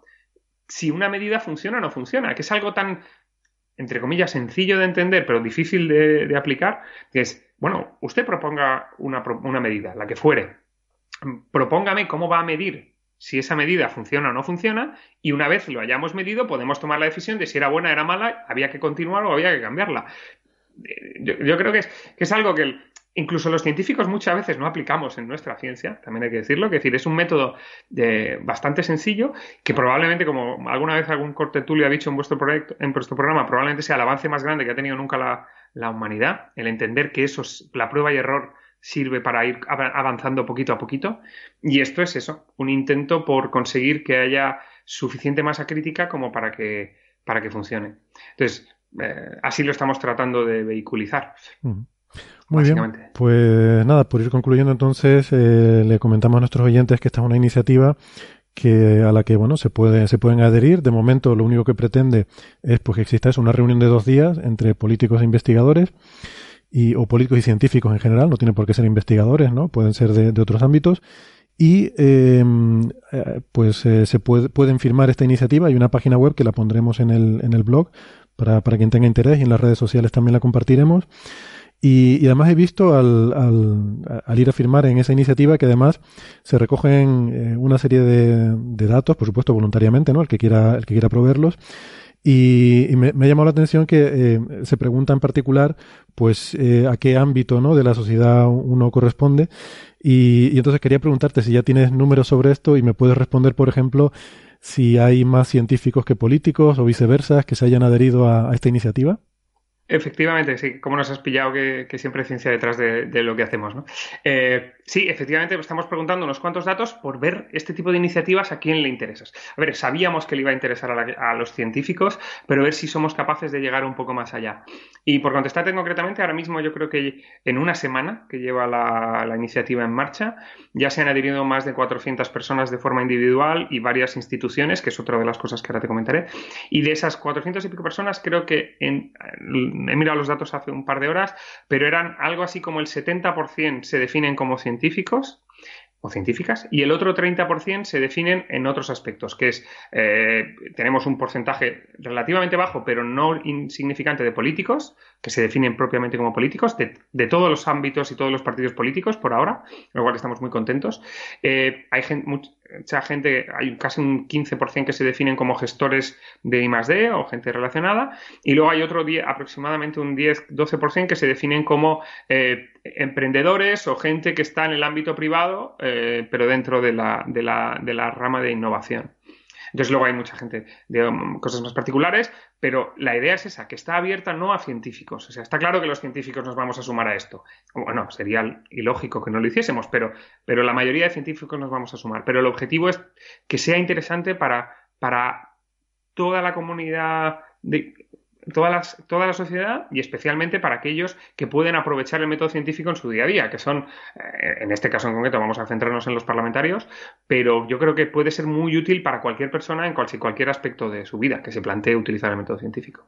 si 0.68 0.90
una 0.90 1.08
medida 1.08 1.40
funciona 1.40 1.78
o 1.78 1.80
no 1.80 1.90
funciona, 1.90 2.34
que 2.34 2.42
es 2.42 2.52
algo 2.52 2.74
tan, 2.74 3.00
entre 3.76 4.00
comillas, 4.00 4.30
sencillo 4.30 4.78
de 4.78 4.84
entender, 4.84 5.26
pero 5.26 5.40
difícil 5.40 5.88
de, 5.88 6.36
aplicar, 6.36 6.82
que 7.12 7.20
es, 7.20 7.46
bueno, 7.58 7.98
usted 8.00 8.24
proponga 8.26 8.90
una, 8.98 9.22
una 9.42 9.60
medida, 9.60 9.94
la 9.94 10.06
que 10.06 10.16
fuere, 10.16 10.56
propóngame 11.50 12.06
cómo 12.06 12.28
va 12.28 12.40
a 12.40 12.44
medir 12.44 12.94
si 13.16 13.38
esa 13.40 13.56
medida 13.56 13.88
funciona 13.88 14.30
o 14.30 14.32
no 14.32 14.44
funciona, 14.44 14.96
y 15.20 15.32
una 15.32 15.48
vez 15.48 15.68
lo 15.68 15.80
hayamos 15.80 16.14
medido, 16.14 16.46
podemos 16.46 16.78
tomar 16.78 17.00
la 17.00 17.06
decisión 17.06 17.38
de 17.38 17.46
si 17.46 17.58
era 17.58 17.68
buena, 17.68 17.90
era 17.90 18.04
mala, 18.04 18.44
había 18.48 18.70
que 18.70 18.78
continuar 18.78 19.24
o 19.24 19.32
había 19.32 19.52
que 19.52 19.60
cambiarla. 19.60 20.06
Eh, 20.84 21.14
Yo, 21.20 21.34
yo 21.38 21.56
creo 21.56 21.72
que 21.72 21.78
es, 21.78 21.86
que 22.16 22.24
es 22.24 22.32
algo 22.32 22.54
que 22.54 22.62
el- 22.62 22.84
incluso 23.18 23.50
los 23.50 23.62
científicos 23.62 24.06
muchas 24.08 24.36
veces 24.36 24.58
no 24.58 24.66
aplicamos 24.66 25.18
en 25.18 25.26
nuestra 25.26 25.56
ciencia, 25.56 26.00
también 26.02 26.22
hay 26.24 26.30
que 26.30 26.36
decirlo, 26.36 26.66
es 26.66 26.72
decir, 26.72 26.94
es 26.94 27.04
un 27.04 27.16
método 27.16 27.56
de- 27.90 28.38
bastante 28.42 28.82
sencillo 28.82 29.32
que 29.64 29.74
probablemente, 29.74 30.24
como 30.24 30.68
alguna 30.68 30.94
vez 30.94 31.08
algún 31.08 31.32
cortetulio 31.32 31.86
ha 31.86 31.90
dicho 31.90 32.10
en 32.10 32.16
vuestro 32.16 32.38
proyecto, 32.38 32.76
en 32.78 32.92
vuestro 32.92 33.16
programa, 33.16 33.46
probablemente 33.46 33.82
sea 33.82 33.96
el 33.96 34.02
avance 34.02 34.28
más 34.28 34.44
grande 34.44 34.64
que 34.64 34.70
ha 34.70 34.76
tenido 34.76 34.96
nunca 34.96 35.18
la, 35.74 35.90
humanidad, 35.90 36.52
el 36.54 36.68
entender 36.68 37.10
que 37.10 37.24
eso 37.24 37.42
es 37.42 37.68
la 37.74 37.88
prueba 37.90 38.12
y 38.12 38.16
error 38.16 38.54
sirve 38.80 39.20
para 39.20 39.44
ir 39.44 39.58
av- 39.68 39.92
avanzando 39.94 40.46
poquito 40.46 40.72
a 40.72 40.78
poquito. 40.78 41.20
Y 41.60 41.80
esto 41.80 42.02
es 42.02 42.14
eso, 42.14 42.46
un 42.56 42.68
intento 42.68 43.24
por 43.24 43.50
conseguir 43.50 44.04
que 44.04 44.16
haya 44.16 44.60
suficiente 44.84 45.42
masa 45.42 45.66
crítica 45.66 46.08
como 46.08 46.30
para 46.30 46.52
que, 46.52 46.96
para 47.24 47.40
que 47.42 47.50
funcione. 47.50 47.96
Entonces, 48.30 48.68
eh, 49.02 49.36
así 49.42 49.64
lo 49.64 49.72
estamos 49.72 49.98
tratando 49.98 50.46
de 50.46 50.62
vehiculizar. 50.62 51.34
Muy 52.50 52.64
bien, 52.64 52.92
pues 53.12 53.84
nada, 53.84 54.08
por 54.08 54.20
ir 54.22 54.30
concluyendo 54.30 54.72
entonces, 54.72 55.28
eh, 55.32 55.84
le 55.86 55.98
comentamos 55.98 56.38
a 56.38 56.40
nuestros 56.40 56.66
oyentes 56.66 56.98
que 56.98 57.08
esta 57.08 57.20
es 57.20 57.26
una 57.26 57.36
iniciativa 57.36 57.96
que 58.54 59.02
a 59.02 59.12
la 59.12 59.22
que 59.22 59.36
bueno 59.36 59.56
se 59.56 59.70
puede 59.70 60.08
se 60.08 60.18
pueden 60.18 60.40
adherir. 60.40 60.82
De 60.82 60.90
momento, 60.90 61.34
lo 61.34 61.44
único 61.44 61.64
que 61.64 61.74
pretende 61.74 62.26
es 62.62 62.80
pues 62.80 62.96
que 62.96 63.02
exista 63.02 63.28
eso, 63.28 63.40
una 63.40 63.52
reunión 63.52 63.78
de 63.78 63.86
dos 63.86 64.04
días 64.04 64.38
entre 64.42 64.74
políticos 64.74 65.20
e 65.20 65.24
investigadores 65.24 65.92
y 66.70 66.94
o 66.94 67.06
políticos 67.06 67.38
y 67.38 67.42
científicos 67.42 67.92
en 67.92 68.00
general. 68.00 68.30
No 68.30 68.36
tiene 68.36 68.52
por 68.52 68.66
qué 68.66 68.74
ser 68.74 68.84
investigadores, 68.84 69.52
¿no? 69.52 69.68
Pueden 69.68 69.94
ser 69.94 70.12
de, 70.12 70.32
de 70.32 70.42
otros 70.42 70.62
ámbitos. 70.62 71.02
Y 71.60 71.92
eh, 71.98 72.44
eh, 73.12 73.40
pues 73.50 73.84
eh, 73.84 74.06
se 74.06 74.20
puede, 74.20 74.48
pueden 74.48 74.78
firmar 74.78 75.10
esta 75.10 75.24
iniciativa. 75.24 75.66
Hay 75.66 75.74
una 75.74 75.90
página 75.90 76.16
web 76.16 76.34
que 76.34 76.44
la 76.44 76.52
pondremos 76.52 77.00
en 77.00 77.10
el, 77.10 77.40
en 77.42 77.52
el 77.52 77.64
blog 77.64 77.90
para, 78.36 78.60
para 78.60 78.76
quien 78.76 78.90
tenga 78.90 79.08
interés 79.08 79.40
y 79.40 79.42
en 79.42 79.48
las 79.48 79.60
redes 79.60 79.78
sociales 79.78 80.12
también 80.12 80.34
la 80.34 80.40
compartiremos. 80.40 81.08
Y, 81.80 82.18
y 82.20 82.26
además 82.26 82.50
he 82.50 82.56
visto 82.56 82.94
al, 82.94 83.32
al, 83.32 84.22
al 84.26 84.38
ir 84.38 84.48
a 84.48 84.52
firmar 84.52 84.86
en 84.86 84.98
esa 84.98 85.12
iniciativa 85.12 85.58
que 85.58 85.66
además 85.66 86.00
se 86.42 86.58
recogen 86.58 87.30
eh, 87.32 87.56
una 87.56 87.78
serie 87.78 88.00
de, 88.00 88.56
de 88.56 88.86
datos, 88.86 89.16
por 89.16 89.26
supuesto 89.26 89.54
voluntariamente, 89.54 90.12
¿no? 90.12 90.20
El 90.20 90.26
que 90.26 90.38
quiera, 90.38 90.74
el 90.74 90.86
que 90.86 90.94
quiera 90.94 91.08
proveerlos. 91.08 91.56
Y, 92.24 92.88
y 92.90 92.96
me, 92.96 93.12
me 93.12 93.26
ha 93.26 93.28
llamado 93.28 93.44
la 93.44 93.52
atención 93.52 93.86
que 93.86 94.10
eh, 94.12 94.40
se 94.64 94.76
pregunta 94.76 95.12
en 95.12 95.20
particular, 95.20 95.76
pues, 96.16 96.54
eh, 96.56 96.88
a 96.88 96.96
qué 96.96 97.16
ámbito, 97.16 97.60
¿no? 97.60 97.76
De 97.76 97.84
la 97.84 97.94
sociedad 97.94 98.48
uno 98.48 98.90
corresponde. 98.90 99.48
Y, 100.02 100.50
y 100.52 100.56
entonces 100.56 100.80
quería 100.80 100.98
preguntarte 100.98 101.42
si 101.42 101.52
ya 101.52 101.62
tienes 101.62 101.92
números 101.92 102.26
sobre 102.26 102.50
esto 102.50 102.76
y 102.76 102.82
me 102.82 102.92
puedes 102.92 103.16
responder, 103.16 103.54
por 103.54 103.68
ejemplo, 103.68 104.12
si 104.60 104.98
hay 104.98 105.24
más 105.24 105.46
científicos 105.46 106.04
que 106.04 106.16
políticos 106.16 106.80
o 106.80 106.84
viceversa 106.84 107.44
que 107.44 107.54
se 107.54 107.66
hayan 107.66 107.84
adherido 107.84 108.28
a, 108.28 108.50
a 108.50 108.54
esta 108.54 108.68
iniciativa. 108.68 109.20
Efectivamente, 109.90 110.58
sí, 110.58 110.80
como 110.80 110.96
nos 110.96 111.10
has 111.10 111.20
pillado 111.20 111.52
que, 111.52 111.86
que 111.88 111.96
siempre 111.98 112.20
hay 112.22 112.28
ciencia 112.28 112.50
detrás 112.50 112.76
de, 112.76 113.06
de 113.06 113.22
lo 113.22 113.34
que 113.34 113.42
hacemos, 113.42 113.74
¿no? 113.74 113.86
Eh, 114.22 114.74
sí, 114.88 115.06
efectivamente, 115.08 115.54
estamos 115.54 115.86
preguntando 115.86 116.24
unos 116.24 116.40
cuantos 116.40 116.64
datos 116.64 116.94
por 116.94 117.20
ver 117.20 117.48
este 117.52 117.74
tipo 117.74 117.92
de 117.92 117.98
iniciativas 117.98 118.50
a 118.52 118.58
quién 118.58 118.82
le 118.82 118.88
interesas. 118.88 119.32
A 119.56 119.60
ver, 119.60 119.74
sabíamos 119.76 120.26
que 120.26 120.34
le 120.34 120.42
iba 120.42 120.50
a 120.50 120.54
interesar 120.54 120.90
a, 120.90 120.94
la- 121.06 121.12
a 121.30 121.34
los 121.34 121.52
científicos, 121.52 122.18
pero 122.46 122.62
ver 122.62 122.74
si 122.74 122.88
somos 122.88 123.14
capaces 123.14 123.52
de 123.52 123.60
llegar 123.60 123.84
un 123.84 123.94
poco 123.94 124.14
más 124.14 124.34
allá. 124.34 124.64
Y 125.04 125.20
por 125.20 125.32
contestarte 125.32 125.74
concretamente, 125.74 126.22
ahora 126.22 126.34
mismo 126.34 126.60
yo 126.60 126.72
creo 126.72 126.88
que 126.90 127.22
en 127.44 127.58
una 127.58 127.74
semana 127.74 128.26
que 128.28 128.38
lleva 128.38 128.66
la, 128.66 129.24
la 129.26 129.36
iniciativa 129.36 129.84
en 129.84 129.92
marcha, 129.92 130.36
ya 130.72 130.90
se 130.90 131.02
han 131.02 131.08
adherido 131.08 131.44
más 131.44 131.64
de 131.64 131.74
400 131.74 132.28
personas 132.30 132.70
de 132.70 132.78
forma 132.78 133.02
individual 133.02 133.68
y 133.70 133.80
varias 133.80 134.16
instituciones, 134.16 134.82
que 134.82 134.90
es 134.90 134.98
otra 135.00 135.18
de 135.18 135.24
las 135.24 135.38
cosas 135.38 135.62
que 135.62 135.70
ahora 135.72 135.80
te 135.80 135.88
comentaré. 135.88 136.26
Y 136.70 136.82
de 136.82 136.92
esas 136.92 137.16
400 137.16 137.64
y 137.64 137.68
pico 137.68 137.82
personas, 137.82 138.20
creo 138.20 138.46
que 138.46 138.76
en, 138.80 139.12
he 139.88 139.96
mirado 139.96 140.16
los 140.18 140.28
datos 140.28 140.54
hace 140.54 140.70
un 140.70 140.84
par 140.84 141.00
de 141.00 141.08
horas, 141.08 141.34
pero 141.68 141.86
eran 141.86 142.16
algo 142.18 142.42
así 142.42 142.60
como 142.60 142.80
el 142.80 142.86
70% 142.86 143.82
se 143.84 143.98
definen 143.98 144.36
como 144.36 144.58
científicos 144.58 144.77
o 146.00 146.10
científicas 146.10 146.68
y 146.70 146.82
el 146.82 146.92
otro 146.92 147.14
30% 147.14 147.84
se 147.84 148.00
definen 148.00 148.46
en 148.48 148.66
otros 148.66 148.90
aspectos, 148.90 149.34
que 149.34 149.48
es, 149.48 149.66
eh, 149.90 150.54
tenemos 150.76 151.06
un 151.06 151.18
porcentaje 151.18 151.88
relativamente 151.98 152.56
bajo, 152.56 152.84
pero 152.84 153.02
no 153.02 153.40
insignificante 153.42 154.22
de 154.22 154.32
políticos, 154.32 154.96
que 155.20 155.30
se 155.30 155.42
definen 155.42 155.76
propiamente 155.76 156.16
como 156.16 156.32
políticos, 156.32 156.76
de, 156.76 157.26
todos 157.26 157.50
los 157.50 157.66
ámbitos 157.68 158.10
y 158.12 158.16
todos 158.16 158.30
los 158.30 158.42
partidos 158.42 158.72
políticos 158.72 159.16
por 159.16 159.32
ahora, 159.34 159.64
lo 159.92 160.02
cual 160.02 160.14
estamos 160.16 160.40
muy 160.40 160.50
contentos. 160.50 161.02
Eh, 161.42 161.86
hay 161.90 162.02
gen- 162.02 162.24
mucha 162.26 163.02
gente, 163.02 163.46
hay 163.58 163.76
casi 163.78 164.00
un 164.00 164.28
15% 164.28 164.86
que 164.88 164.92
se 164.92 165.04
definen 165.04 165.36
como 165.36 165.54
gestores 165.54 166.18
de 166.42 166.62
I+D 166.62 167.10
o 167.10 167.24
gente 167.26 167.52
relacionada, 167.52 168.18
y 168.44 168.54
luego 168.54 168.70
hay 168.70 168.82
otro 168.82 169.04
día, 169.04 169.28
aproximadamente 169.28 170.00
un 170.00 170.14
10-12% 170.16 171.08
que 171.08 171.16
se 171.16 171.26
definen 171.26 171.64
como 171.64 172.02
eh, 172.28 172.68
emprendedores 172.84 173.86
o 173.88 173.96
gente 173.96 174.34
que 174.34 174.42
está 174.42 174.64
en 174.66 174.72
el 174.72 174.82
ámbito 174.82 175.14
privado, 175.14 175.76
eh, 175.80 176.26
pero 176.30 176.46
dentro 176.46 176.80
de 176.80 176.92
la, 176.92 177.24
de, 177.26 177.42
la, 177.42 177.78
de 177.82 177.94
la 177.94 178.10
rama 178.10 178.40
de 178.42 178.52
innovación. 178.52 179.12
Entonces 179.72 179.90
luego 179.90 180.06
hay 180.06 180.12
mucha 180.12 180.36
gente 180.36 180.66
de 180.88 181.06
um, 181.06 181.40
cosas 181.40 181.60
más 181.60 181.72
particulares, 181.72 182.32
pero 182.60 182.94
la 182.96 183.16
idea 183.16 183.34
es 183.34 183.46
esa, 183.46 183.68
que 183.68 183.74
está 183.74 183.96
abierta 183.96 184.32
no 184.32 184.52
a 184.52 184.58
científicos. 184.58 185.28
O 185.28 185.32
sea, 185.32 185.42
está 185.42 185.58
claro 185.58 185.80
que 185.80 185.86
los 185.86 186.00
científicos 186.00 186.44
nos 186.44 186.56
vamos 186.56 186.78
a 186.78 186.82
sumar 186.82 187.08
a 187.08 187.14
esto. 187.14 187.44
Bueno, 187.74 188.10
sería 188.10 188.62
ilógico 188.70 189.24
que 189.24 189.30
no 189.30 189.40
lo 189.40 189.46
hiciésemos, 189.46 189.88
pero, 189.88 190.12
pero 190.44 190.62
la 190.62 190.72
mayoría 190.72 191.04
de 191.04 191.10
científicos 191.10 191.58
nos 191.58 191.70
vamos 191.70 191.92
a 191.94 191.96
sumar. 191.96 192.24
Pero 192.24 192.40
el 192.40 192.46
objetivo 192.46 192.88
es 192.88 193.00
que 193.46 193.58
sea 193.58 193.78
interesante 193.78 194.34
para, 194.34 194.74
para 194.98 195.56
toda 196.14 196.42
la 196.42 196.54
comunidad 196.54 197.40
de, 197.62 198.07
Toda, 198.52 198.70
las, 198.70 199.02
toda, 199.06 199.26
la 199.26 199.32
sociedad 199.32 199.86
y 199.90 200.00
especialmente 200.00 200.60
para 200.60 200.76
aquellos 200.76 201.16
que 201.36 201.46
pueden 201.46 201.74
aprovechar 201.74 202.20
el 202.20 202.28
método 202.28 202.48
científico 202.48 202.90
en 202.90 202.96
su 202.96 203.10
día 203.10 203.24
a 203.24 203.26
día, 203.26 203.50
que 203.50 203.58
son, 203.58 203.86
eh, 204.16 204.58
en 204.60 204.72
este 204.72 204.88
caso 204.90 205.08
en 205.08 205.14
concreto, 205.14 205.38
vamos 205.38 205.58
a 205.58 205.66
centrarnos 205.66 206.06
en 206.06 206.14
los 206.14 206.24
parlamentarios, 206.24 206.88
pero 207.26 207.68
yo 207.68 207.78
creo 207.78 207.94
que 207.94 208.06
puede 208.06 208.30
ser 208.30 208.46
muy 208.46 208.76
útil 208.76 209.02
para 209.02 209.20
cualquier 209.20 209.50
persona 209.50 209.86
en 209.86 209.94
cual, 209.94 210.06
cualquier 210.18 210.48
aspecto 210.48 210.88
de 210.88 211.04
su 211.04 211.18
vida 211.18 211.42
que 211.42 211.52
se 211.52 211.60
plantee 211.60 211.96
utilizar 211.96 212.30
el 212.30 212.36
método 212.36 212.58
científico. 212.58 213.06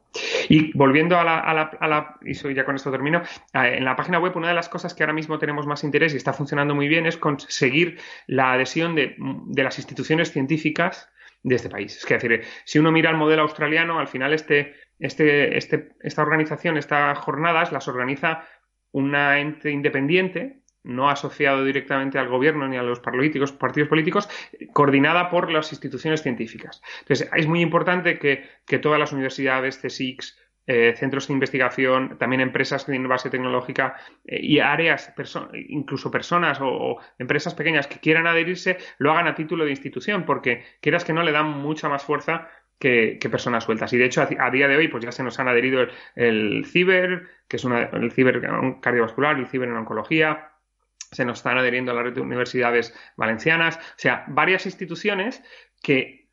Y 0.48 0.76
volviendo 0.76 1.18
a 1.18 1.24
la, 1.24 1.38
a 1.38 1.54
la, 1.54 1.62
a 1.80 1.88
la 1.88 2.16
y 2.22 2.34
soy, 2.34 2.54
ya 2.54 2.64
con 2.64 2.74
esto 2.74 2.90
termino, 2.90 3.22
eh, 3.54 3.76
en 3.76 3.84
la 3.84 3.96
página 3.96 4.18
web 4.18 4.36
una 4.36 4.48
de 4.48 4.54
las 4.54 4.68
cosas 4.68 4.94
que 4.94 5.02
ahora 5.02 5.12
mismo 5.12 5.38
tenemos 5.38 5.66
más 5.66 5.84
interés 5.84 6.14
y 6.14 6.16
está 6.16 6.32
funcionando 6.32 6.74
muy 6.74 6.88
bien 6.88 7.06
es 7.06 7.16
conseguir 7.16 7.98
la 8.26 8.52
adhesión 8.52 8.94
de, 8.94 9.16
las 9.62 9.78
instituciones 9.78 10.32
científicas 10.32 11.08
de 11.42 11.54
este 11.54 11.70
país. 11.70 11.96
Es 11.96 12.06
decir, 12.06 12.42
si 12.64 12.78
uno 12.78 12.92
mira 12.92 13.10
el 13.10 13.16
modelo 13.16 13.42
australiano, 13.42 13.98
al 13.98 14.08
final 14.08 14.34
este, 14.34 14.74
este, 15.00 15.56
este, 15.56 15.92
esta 16.00 16.22
organización, 16.22 16.76
estas 16.76 17.18
jornadas, 17.18 17.72
las 17.72 17.88
organiza 17.88 18.44
una 18.92 19.40
ente 19.40 19.70
independiente, 19.70 20.60
no 20.82 21.10
asociado 21.10 21.64
directamente 21.64 22.18
al 22.18 22.28
gobierno 22.28 22.68
ni 22.68 22.76
a 22.76 22.82
los 22.82 23.00
partidos 23.00 23.88
políticos, 23.88 24.28
coordinada 24.72 25.30
por 25.30 25.50
las 25.50 25.72
instituciones 25.72 26.22
científicas. 26.22 26.80
Entonces, 27.00 27.28
es 27.34 27.46
muy 27.46 27.60
importante 27.60 28.18
que, 28.18 28.44
que 28.66 28.78
todas 28.78 28.98
las 28.98 29.12
universidades, 29.12 29.78
CSICs, 29.78 30.38
eh, 30.66 30.94
centros 30.96 31.26
de 31.26 31.34
investigación, 31.34 32.16
también 32.18 32.40
empresas 32.40 32.86
de 32.86 32.98
base 33.00 33.28
tecnológica 33.28 33.96
eh, 34.24 34.38
y 34.40 34.60
áreas, 34.60 35.12
incluso 35.68 36.10
personas 36.10 36.60
o, 36.60 36.68
o, 36.68 37.00
empresas 37.18 37.54
pequeñas 37.54 37.86
que 37.86 37.98
quieran 37.98 38.26
adherirse, 38.26 38.78
lo 38.98 39.10
hagan 39.10 39.26
a 39.26 39.34
título 39.34 39.64
de 39.64 39.70
institución, 39.70 40.24
porque 40.24 40.64
quieras 40.80 41.04
que 41.04 41.12
no 41.12 41.22
le 41.22 41.32
dan 41.32 41.48
mucha 41.48 41.88
más 41.88 42.04
fuerza 42.04 42.48
que, 42.80 43.28
personas 43.30 43.64
sueltas. 43.64 43.92
Y 43.92 43.98
de 43.98 44.06
hecho, 44.06 44.22
a, 44.22 44.50
día 44.50 44.66
de 44.66 44.76
hoy, 44.76 44.88
pues 44.88 45.04
ya 45.04 45.12
se 45.12 45.22
nos 45.22 45.38
han 45.38 45.48
adherido 45.48 45.86
el, 46.16 46.64
CIBER, 46.66 47.28
que 47.46 47.56
es 47.56 47.64
una, 47.64 47.82
el 47.84 48.10
CIBER 48.10 48.40
cardiovascular, 48.80 49.38
el 49.38 49.46
CIBER 49.46 49.68
en 49.68 49.76
oncología, 49.76 50.52
se 51.12 51.24
nos 51.24 51.38
están 51.38 51.58
adheriendo 51.58 51.92
a 51.92 51.94
la 51.94 52.02
red 52.02 52.14
de 52.14 52.20
universidades 52.20 52.94
valencianas, 53.16 53.76
o 53.76 53.98
sea, 53.98 54.24
varias 54.28 54.64
instituciones 54.64 55.42
que 55.82 56.28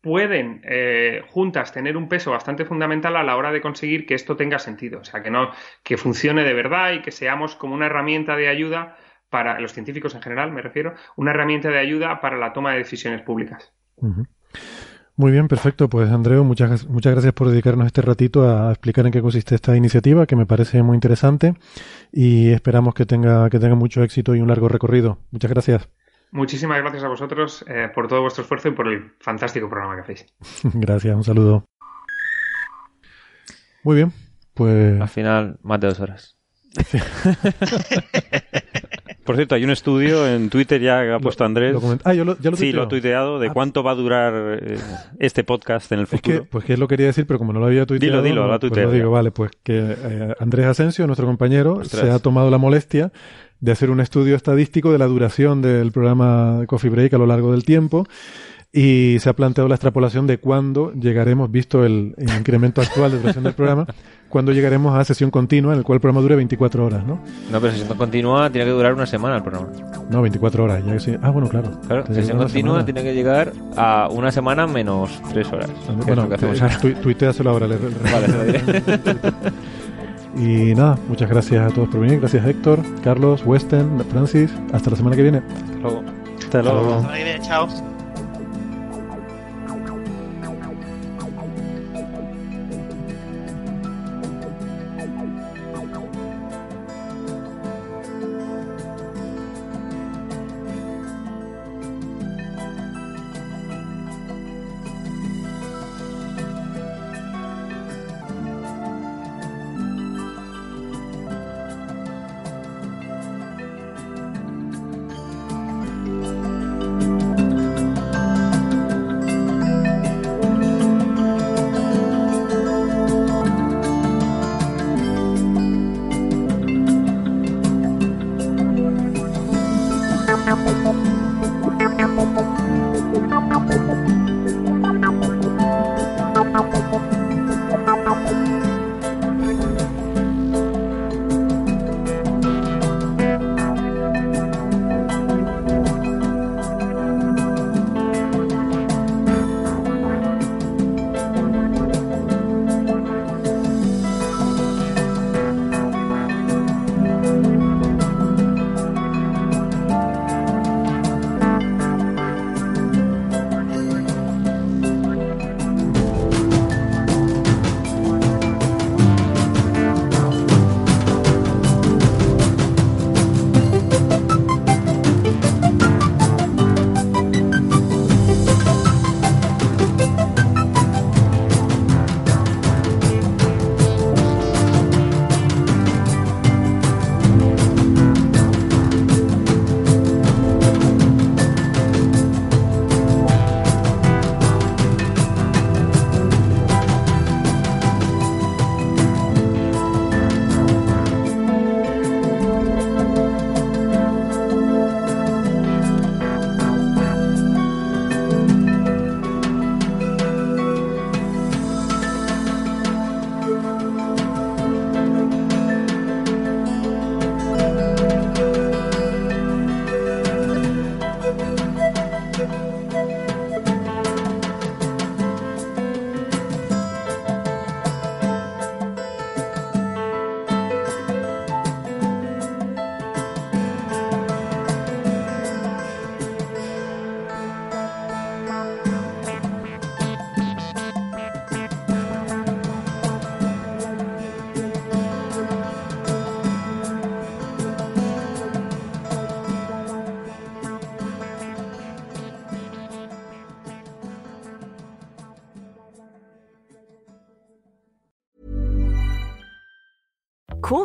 pueden 0.00 0.60
eh, 0.64 1.22
juntas 1.28 1.72
tener 1.72 1.96
un 1.96 2.08
peso 2.08 2.30
bastante 2.30 2.66
fundamental 2.66 3.16
a 3.16 3.22
la 3.22 3.36
hora 3.36 3.50
de 3.50 3.62
conseguir 3.62 4.06
que 4.06 4.14
esto 4.14 4.36
tenga 4.36 4.58
sentido, 4.58 5.00
o 5.00 5.04
sea, 5.04 5.22
que 5.22 5.30
no 5.30 5.50
que 5.82 5.96
funcione 5.96 6.44
de 6.44 6.52
verdad 6.52 6.92
y 6.92 7.02
que 7.02 7.10
seamos 7.10 7.56
como 7.56 7.74
una 7.74 7.86
herramienta 7.86 8.36
de 8.36 8.48
ayuda 8.48 8.98
para 9.30 9.58
los 9.58 9.72
científicos 9.72 10.14
en 10.14 10.22
general, 10.22 10.52
me 10.52 10.62
refiero, 10.62 10.94
una 11.16 11.30
herramienta 11.30 11.70
de 11.70 11.78
ayuda 11.78 12.20
para 12.20 12.36
la 12.36 12.52
toma 12.52 12.72
de 12.72 12.78
decisiones 12.78 13.22
públicas. 13.22 13.72
Uh. 13.96 14.24
Muy 15.16 15.30
bien, 15.30 15.46
perfecto. 15.46 15.88
Pues 15.88 16.10
Andreu, 16.10 16.42
muchas, 16.42 16.88
muchas 16.88 17.12
gracias 17.12 17.32
por 17.32 17.48
dedicarnos 17.48 17.86
este 17.86 18.02
ratito 18.02 18.48
a 18.48 18.70
explicar 18.70 19.06
en 19.06 19.12
qué 19.12 19.22
consiste 19.22 19.54
esta 19.54 19.76
iniciativa, 19.76 20.26
que 20.26 20.34
me 20.34 20.44
parece 20.44 20.82
muy 20.82 20.96
interesante 20.96 21.54
y 22.12 22.50
esperamos 22.50 22.94
que 22.94 23.06
tenga, 23.06 23.48
que 23.48 23.60
tenga 23.60 23.76
mucho 23.76 24.02
éxito 24.02 24.34
y 24.34 24.40
un 24.40 24.48
largo 24.48 24.68
recorrido. 24.68 25.18
Muchas 25.30 25.50
gracias. 25.50 25.88
Muchísimas 26.32 26.80
gracias 26.80 27.04
a 27.04 27.08
vosotros 27.08 27.64
eh, 27.68 27.88
por 27.94 28.08
todo 28.08 28.22
vuestro 28.22 28.42
esfuerzo 28.42 28.68
y 28.68 28.72
por 28.72 28.88
el 28.88 29.12
fantástico 29.20 29.70
programa 29.70 29.94
que 29.94 30.00
hacéis. 30.00 30.26
gracias, 30.74 31.14
un 31.14 31.22
saludo. 31.22 31.64
Muy 33.84 33.96
bien, 33.96 34.12
pues... 34.54 35.00
Al 35.00 35.08
final, 35.08 35.60
más 35.62 35.78
de 35.78 35.86
dos 35.86 36.00
horas. 36.00 36.36
Por 39.24 39.36
cierto, 39.36 39.54
hay 39.54 39.64
un 39.64 39.70
estudio 39.70 40.28
en 40.28 40.50
Twitter 40.50 40.80
ya 40.80 41.02
que 41.02 41.12
ha 41.12 41.18
puesto 41.18 41.44
Andrés. 41.44 41.72
Lo 41.72 41.98
ah, 42.04 42.12
yo 42.14 42.24
lo, 42.24 42.38
ya 42.38 42.50
lo 42.50 42.56
sí, 42.56 42.72
lo 42.72 42.82
ha 42.82 42.88
tuiteado 42.88 43.38
de 43.38 43.48
ah. 43.48 43.52
cuánto 43.52 43.82
va 43.82 43.92
a 43.92 43.94
durar 43.94 44.60
eh, 44.62 44.78
este 45.18 45.44
podcast 45.44 45.90
en 45.92 46.00
el 46.00 46.06
futuro. 46.06 46.36
Es 46.36 46.40
que, 46.42 46.46
pues 46.46 46.64
que 46.64 46.76
lo 46.76 46.86
quería 46.86 47.06
decir, 47.06 47.26
pero 47.26 47.38
como 47.38 47.52
no 47.52 47.60
lo 47.60 47.66
había 47.66 47.86
tuiteado. 47.86 48.22
Dilo, 48.22 48.42
dilo, 48.42 48.52
lo. 48.52 48.60
Pues 48.60 48.76
lo 48.76 48.90
digo, 48.90 49.10
vale, 49.10 49.30
pues 49.30 49.50
que 49.62 49.96
eh, 49.96 50.34
Andrés 50.38 50.66
Asensio, 50.66 51.06
nuestro 51.06 51.26
compañero, 51.26 51.76
Ostras. 51.76 52.02
se 52.02 52.10
ha 52.10 52.18
tomado 52.18 52.50
la 52.50 52.58
molestia 52.58 53.12
de 53.60 53.72
hacer 53.72 53.90
un 53.90 54.00
estudio 54.00 54.36
estadístico 54.36 54.92
de 54.92 54.98
la 54.98 55.06
duración 55.06 55.62
del 55.62 55.90
programa 55.90 56.64
Coffee 56.66 56.90
Break 56.90 57.14
a 57.14 57.18
lo 57.18 57.26
largo 57.26 57.52
del 57.52 57.64
tiempo. 57.64 58.06
Y 58.76 59.18
se 59.20 59.28
ha 59.30 59.34
planteado 59.34 59.68
la 59.68 59.76
extrapolación 59.76 60.26
de 60.26 60.38
cuándo 60.38 60.92
llegaremos, 60.94 61.48
visto 61.48 61.84
el, 61.84 62.12
el 62.18 62.28
incremento 62.36 62.80
actual 62.80 63.12
de 63.12 63.20
duración 63.20 63.44
del 63.44 63.52
programa, 63.52 63.86
cuándo 64.28 64.50
llegaremos 64.50 64.98
a 64.98 65.04
sesión 65.04 65.30
continua 65.30 65.74
en 65.74 65.78
el 65.78 65.84
cual 65.84 65.98
el 65.98 66.00
programa 66.00 66.20
dure 66.22 66.34
24 66.34 66.84
horas, 66.84 67.04
¿no? 67.06 67.20
No, 67.52 67.60
pero 67.60 67.72
sesión 67.72 67.96
continua 67.96 68.50
tiene 68.50 68.64
que 68.64 68.72
durar 68.72 68.94
una 68.94 69.06
semana 69.06 69.36
el 69.36 69.42
programa. 69.44 69.68
No, 70.10 70.22
24 70.22 70.64
horas. 70.64 70.84
Ya 70.84 70.92
que 70.94 70.98
sí. 70.98 71.16
Ah, 71.22 71.30
bueno, 71.30 71.48
claro. 71.48 71.70
Claro, 71.86 72.04
sesión 72.08 72.36
continua 72.38 72.72
semana. 72.72 72.84
tiene 72.84 73.02
que 73.04 73.14
llegar 73.14 73.52
a 73.76 74.08
una 74.10 74.32
semana 74.32 74.66
menos 74.66 75.22
tres 75.32 75.52
horas. 75.52 75.70
que 75.70 76.00
es 76.02 76.06
Bueno, 76.06 76.28
tuiteaselo 77.00 77.50
ahora. 77.50 77.68
le- 77.68 77.78
le- 77.78 78.12
Vale, 78.12 78.26
se 78.26 78.32
lo 78.36 78.44
diré. 78.44 78.72
Y 80.36 80.74
nada, 80.74 80.98
muchas 81.08 81.30
gracias 81.30 81.70
a 81.70 81.72
todos 81.72 81.88
por 81.90 82.00
venir. 82.00 82.18
Gracias 82.18 82.44
Héctor, 82.44 82.80
Carlos, 83.04 83.44
Weston, 83.46 84.04
Francis. 84.10 84.50
Hasta 84.72 84.90
la 84.90 84.96
semana 84.96 85.14
que 85.14 85.22
viene. 85.22 85.38
Hasta 85.38 85.78
luego. 85.80 86.02
Hasta 86.42 86.62
luego. 86.62 86.90
La 86.90 86.96
semana 86.98 87.16
que 87.18 87.24
viene, 87.24 87.40
chao. 87.40 87.93